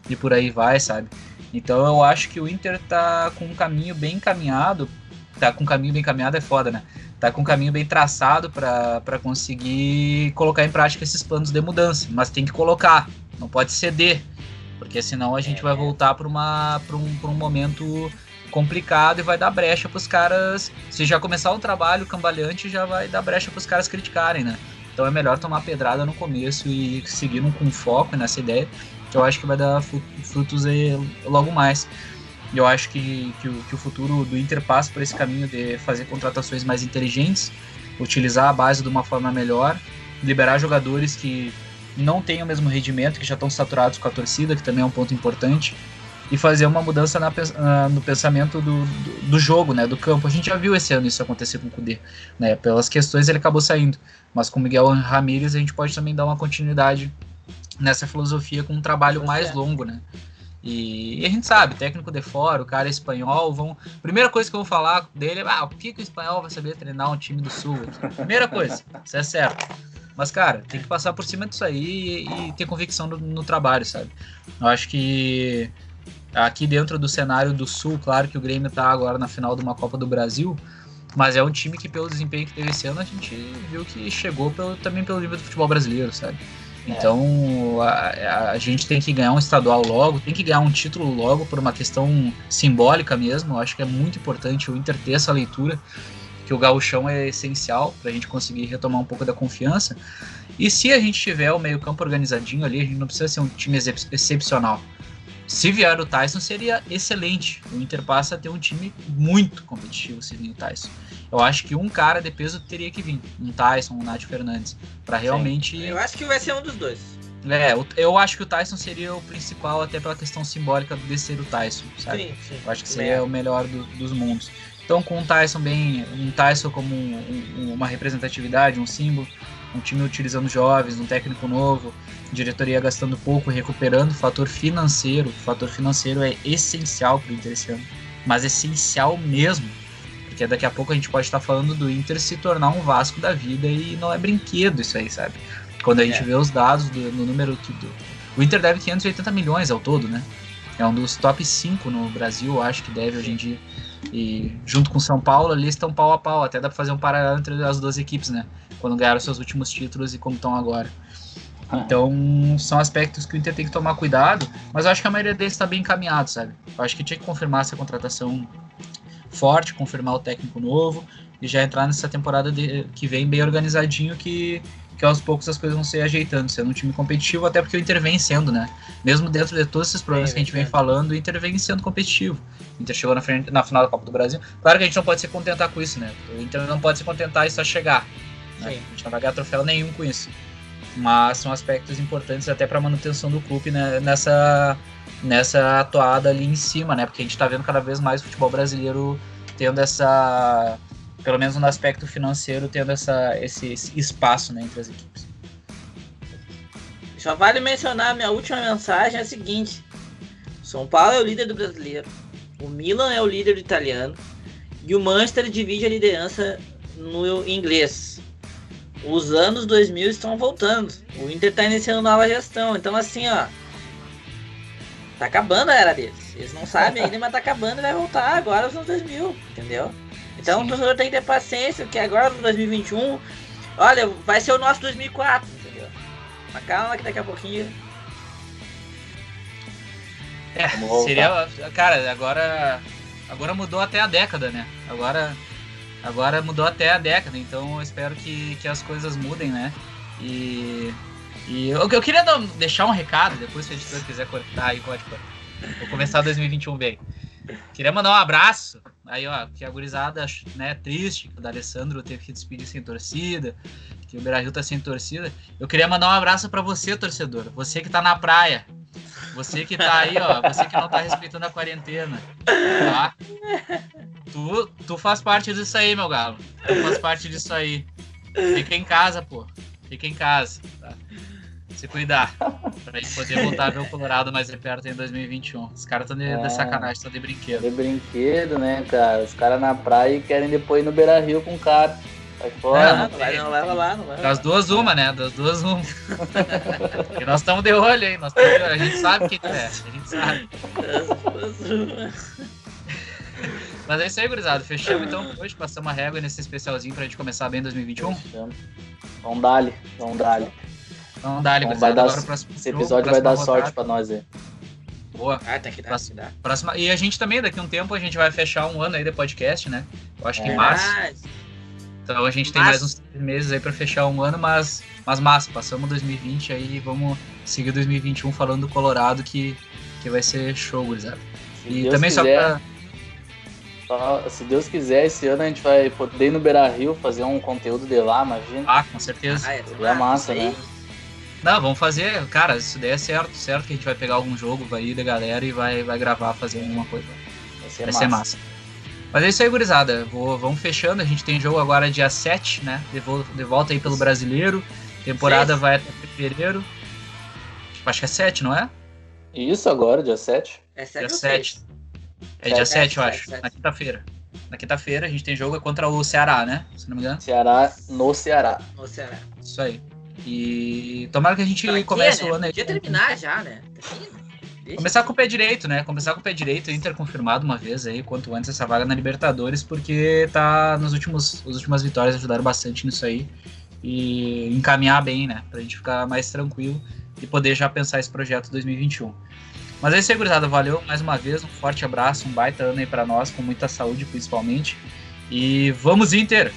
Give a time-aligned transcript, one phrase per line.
[0.08, 1.08] e por aí vai, sabe?
[1.54, 4.88] Então eu acho que o Inter tá com um caminho bem encaminhado.
[5.38, 6.82] Tá com um caminho bem encaminhado é foda, né?
[7.18, 12.08] Tá com um caminho bem traçado para conseguir colocar em prática esses planos de mudança.
[12.10, 13.08] Mas tem que colocar,
[13.38, 14.22] não pode ceder.
[14.78, 18.10] Porque senão a gente vai voltar para um, um momento
[18.50, 20.70] complicado e vai dar brecha para os caras.
[20.90, 24.58] Se já começar um trabalho cambaleante, já vai dar brecha para os caras criticarem, né?
[24.92, 28.68] Então é melhor tomar pedrada no começo e seguir com foco nessa ideia,
[29.10, 30.64] que eu acho que vai dar frutos
[31.24, 31.88] logo mais.
[32.52, 35.78] Eu acho que, que, o, que o futuro do Inter passa por esse caminho de
[35.78, 37.52] fazer contratações mais inteligentes,
[37.98, 39.78] utilizar a base de uma forma melhor,
[40.22, 41.52] liberar jogadores que
[41.96, 44.84] não têm o mesmo rendimento, que já estão saturados com a torcida, que também é
[44.84, 45.76] um ponto importante,
[46.30, 50.26] e fazer uma mudança na, no pensamento do, do, do, jogo, né, do campo.
[50.26, 51.98] A gente já viu esse ano isso acontecer com o Kudê,
[52.38, 53.98] né, pelas questões ele acabou saindo,
[54.32, 57.12] mas com o Miguel Ramírez a gente pode também dar uma continuidade
[57.78, 59.52] nessa filosofia com um trabalho mais é.
[59.52, 60.00] longo, né.
[60.62, 63.76] E, e, a gente sabe, técnico de fora, o cara é espanhol, vão.
[64.02, 66.50] Primeira coisa que eu vou falar dele é ah, por que, que o espanhol vai
[66.50, 67.78] saber treinar um time do sul?
[68.14, 69.74] Primeira coisa, isso é certo.
[70.14, 73.42] Mas, cara, tem que passar por cima disso aí e, e ter convicção no, no,
[73.42, 74.10] trabalho, sabe?
[74.60, 75.70] Eu acho que
[76.34, 79.62] aqui dentro do cenário do Sul, claro que o Grêmio tá agora na final de
[79.62, 80.56] uma Copa do Brasil,
[81.16, 83.34] mas é um time que pelo desempenho que teve esse ano a gente
[83.70, 86.38] viu que chegou pelo, também pelo nível do futebol brasileiro, sabe?
[86.86, 86.92] É.
[86.92, 91.12] Então a, a, gente tem que ganhar um estadual logo, tem que ganhar um título
[91.12, 93.54] logo por uma questão simbólica mesmo.
[93.54, 95.78] Eu acho que é muito importante o Inter ter essa leitura,
[96.46, 99.96] que o gauchão é essencial para a gente conseguir retomar um pouco da confiança.
[100.58, 103.40] E se a gente tiver o meio campo organizadinho ali, a gente não precisa ser
[103.40, 104.80] um time excep excepcional.
[105.50, 107.60] Se vier o Tyson, seria excelente.
[107.72, 110.88] O Inter passa a ter um time muito competitivo se vir o Tyson.
[111.30, 113.20] Eu acho que um cara de peso teria que vir.
[113.40, 114.76] Um Tyson, um Nath Fernandes.
[115.04, 115.76] para realmente.
[115.76, 115.82] Sim.
[115.86, 117.00] Eu acho que vai ser um dos dois.
[117.48, 121.40] É, eu acho que o Tyson seria o principal, até pela questão simbólica de ser
[121.40, 122.28] o Tyson, sabe?
[122.28, 122.60] Sim, sim.
[122.64, 124.52] Eu acho que seria o melhor do, dos mundos.
[124.84, 126.06] Então, com um Tyson bem.
[126.16, 129.26] Um Tyson como um, um, uma representatividade, um símbolo,
[129.74, 131.92] um time utilizando jovens, um técnico novo,
[132.32, 135.28] diretoria gastando pouco, recuperando o fator financeiro.
[135.28, 137.82] O fator financeiro é essencial para o Inter esse ano,
[138.26, 139.68] mas essencial mesmo,
[140.28, 143.20] porque daqui a pouco a gente pode estar falando do Inter se tornar um Vasco
[143.20, 145.34] da vida e não é brinquedo isso aí, sabe?
[145.82, 146.22] Quando a gente é.
[146.22, 147.88] vê os dados do, no número que do,
[148.36, 150.22] o Inter deve 580 milhões ao todo, né?
[150.78, 153.58] É um dos top 5 no Brasil, acho que deve hoje em dia.
[154.12, 156.42] E junto com São Paulo, ali estão pau a pau.
[156.42, 158.46] Até dá para fazer um paralelo entre as duas equipes, né?
[158.80, 160.90] Quando ganharam seus últimos títulos e como estão agora.
[161.72, 165.10] Então, são aspectos que o Inter tem que tomar cuidado, mas eu acho que a
[165.10, 166.52] maioria deles está bem encaminhado, sabe?
[166.76, 168.46] Eu acho que tinha que confirmar essa contratação
[169.30, 171.04] forte, confirmar o técnico novo
[171.40, 174.60] e já entrar nessa temporada de, que vem bem organizadinho, que,
[174.98, 177.80] que aos poucos as coisas vão se ajeitando, sendo um time competitivo, até porque o
[177.80, 178.68] Inter vem sendo, né?
[179.04, 181.82] Mesmo dentro de todos esses problemas que a gente vem falando, o Inter vem sendo
[181.82, 182.38] competitivo.
[182.78, 184.40] O Inter chegou na, frente, na final da Copa do Brasil.
[184.60, 186.12] Claro que a gente não pode se contentar com isso, né?
[186.36, 188.04] O Inter não pode se contentar e só chegar.
[188.60, 188.68] Né?
[188.68, 190.28] A gente não vai ganhar troféu nenhum com isso
[190.96, 194.76] mas são aspectos importantes até para a manutenção do clube né, nessa,
[195.22, 197.06] nessa atuada ali em cima, né?
[197.06, 199.18] Porque a gente está vendo cada vez mais o futebol brasileiro
[199.56, 200.78] tendo essa,
[201.22, 205.28] pelo menos no aspecto financeiro, tendo essa, esse, esse espaço né, entre as equipes.
[207.18, 209.84] Só vale mencionar, minha última mensagem é a seguinte:
[210.62, 212.08] São Paulo é o líder do brasileiro,
[212.60, 214.14] o Milan é o líder do italiano
[214.86, 216.58] e o Manchester divide a liderança
[216.96, 218.09] no inglês
[219.04, 220.92] os anos 2000 estão voltando.
[221.16, 222.76] O Inter está iniciando nova gestão.
[222.76, 223.46] Então, assim, ó.
[225.18, 226.34] Tá acabando a era deles.
[226.34, 229.94] Eles não sabem ainda, mas tá acabando e vai voltar agora os anos 2000, entendeu?
[230.38, 230.64] Então Sim.
[230.64, 233.20] o torcedor tem que ter paciência, porque agora no 2021,
[233.76, 235.88] olha, vai ser o nosso 2004, entendeu?
[236.54, 237.70] Mas calma que daqui a pouquinho.
[240.56, 240.68] É,
[241.04, 241.48] seria.
[241.74, 242.80] Cara, agora.
[243.28, 244.66] Agora mudou até a década, né?
[244.88, 245.36] Agora
[246.02, 249.72] Agora mudou até a década, então eu espero que, que as coisas mudem, né?
[250.20, 250.92] E,
[251.46, 252.24] e eu, eu queria
[252.56, 255.26] deixar um recado, depois se a editor quiser cortar aí, pode cortar.
[255.78, 256.98] Vou começar 2021 bem.
[257.74, 258.80] Queria mandar um abraço.
[259.06, 260.24] Aí, ó, que a gurizada,
[260.54, 263.54] né, triste, que o D'Alessandro teve que despedir sem torcida,
[264.06, 265.32] que o Beira-Rio tá sem torcida.
[265.58, 267.44] Eu queria mandar um abraço para você, torcedor.
[267.54, 268.64] Você que tá na praia.
[269.34, 273.14] Você que tá aí, ó, você que não tá respeitando a quarentena, tá?
[274.32, 276.36] Tu, tu faz parte disso aí, meu galo.
[276.66, 277.84] Tu faz parte disso aí.
[278.54, 279.46] Fica em casa, pô.
[279.88, 280.92] Fica em casa, tá?
[281.74, 282.34] Se cuidar.
[282.84, 285.66] Pra gente poder voltar a ver o Colorado mais de perto em 2021.
[285.72, 286.36] Os caras estão de, É.
[286.36, 287.62] de sacanagem, estão de brinquedo.
[287.62, 289.22] De brinquedo, né, cara?
[289.22, 291.98] Os caras na praia querem depois ir no Beira Rio com o cara.
[292.40, 292.90] Sai fora.
[292.90, 295.12] Ah, não, vai, não leva lá, não leva Das duas, uma, né?
[295.12, 295.82] Das duas, uma.
[297.20, 298.16] e nós estamos de olho, hein?
[298.18, 298.72] Nós tamo de olho.
[298.72, 299.66] A gente sabe quem tu é.
[299.66, 300.48] A gente sabe.
[303.86, 304.62] Mas é isso aí, gurizada.
[304.64, 305.54] Fechamos então hoje.
[305.54, 308.14] Passamos a régua nesse especialzinho pra gente começar bem 2021.
[308.14, 308.54] Fechamos.
[309.22, 310.48] Vamos dar-lhe, vamos dar-lhe.
[311.18, 311.94] Então, dá-lhe, Bom, gurizada.
[311.94, 313.72] vai dar- Agora próximo Esse jogo, episódio vai próxima dar sorte rodada.
[313.72, 314.22] pra nós aí.
[315.14, 315.40] Boa.
[315.46, 316.32] Ah, tem que dar, tem que dar.
[316.42, 316.76] Próxima...
[316.78, 319.04] E a gente também, daqui a um tempo, a gente vai fechar um ano aí
[319.04, 319.84] de podcast, né?
[320.20, 320.52] Eu acho que É.
[320.52, 320.86] em março.
[322.10, 322.80] Então a gente tem Março.
[322.80, 326.76] mais uns três meses aí pra fechar um ano, mas, mas massa, passamos 2020 aí
[326.76, 329.56] e vamos seguir 2021 falando do Colorado que,
[330.02, 331.18] que vai ser show, gurizada.
[331.62, 332.60] Se E Deus também quiser, só pra.
[333.86, 337.22] só- se Deus quiser, esse ano a gente vai poder ir no Beira Rio fazer
[337.22, 338.64] um conteúdo de lá, imagina.
[338.66, 339.46] Ah, com certeza.
[339.48, 340.48] Ah, é, Seria massa, isso aí.
[340.50, 340.54] né?
[341.44, 344.66] Não, vamos fazer, cara, se der certo, certo que a gente vai pegar algum jogo
[344.74, 347.06] aí da galera e vai, vai gravar, fazer alguma coisa.
[347.60, 347.98] Vai ser Vai massa.
[348.00, 348.38] ser massa.
[349.12, 350.04] Mas é isso aí, gurizada.
[350.06, 351.02] Vou, vamos fechando.
[351.02, 352.82] A gente tem jogo agora dia 7, né?
[352.92, 353.00] De,
[353.36, 354.62] de volta aí pelo brasileiro.
[355.04, 355.58] Temporada Seis.
[355.60, 356.64] vai até fevereiro.
[357.84, 358.68] Acho que é 7, não é?
[359.34, 360.60] Isso agora, dia 7.
[360.76, 361.60] É Dia sério 7.
[362.40, 363.30] É dia Sete, 7, eu sete, acho.
[363.30, 363.42] sete.
[363.42, 364.04] Na quinta-feira.
[364.50, 366.66] Na quinta-feira a gente tem jogo contra o Ceará, né?
[366.76, 367.20] Se não me engano.
[367.20, 368.60] Ceará no Ceará.
[368.76, 369.18] No Ceará.
[369.42, 369.80] Isso aí.
[370.26, 372.30] E tomara que a gente Pra quê, comece né?
[372.30, 372.50] o ano aí.
[372.50, 373.62] Podia terminar já, né?
[373.80, 374.19] Termina.
[374.76, 375.82] Começar com o pé direito, né?
[375.82, 378.94] Começar com o pé direito, Inter confirmado uma vez aí, quanto antes essa vaga na
[378.94, 383.26] Libertadores, porque tá nos últimos, as últimas vitórias ajudaram bastante nisso aí
[383.82, 385.42] e encaminhar bem, né?
[385.50, 386.80] Pra gente ficar mais tranquilo
[387.20, 389.12] e poder já pensar esse projeto 2021.
[389.80, 390.46] Mas é isso aí, gurizada.
[390.46, 393.66] Valeu mais uma vez, um forte abraço, um baita ano aí pra nós, com muita
[393.66, 394.76] saúde principalmente.
[395.30, 396.52] E vamos Inter!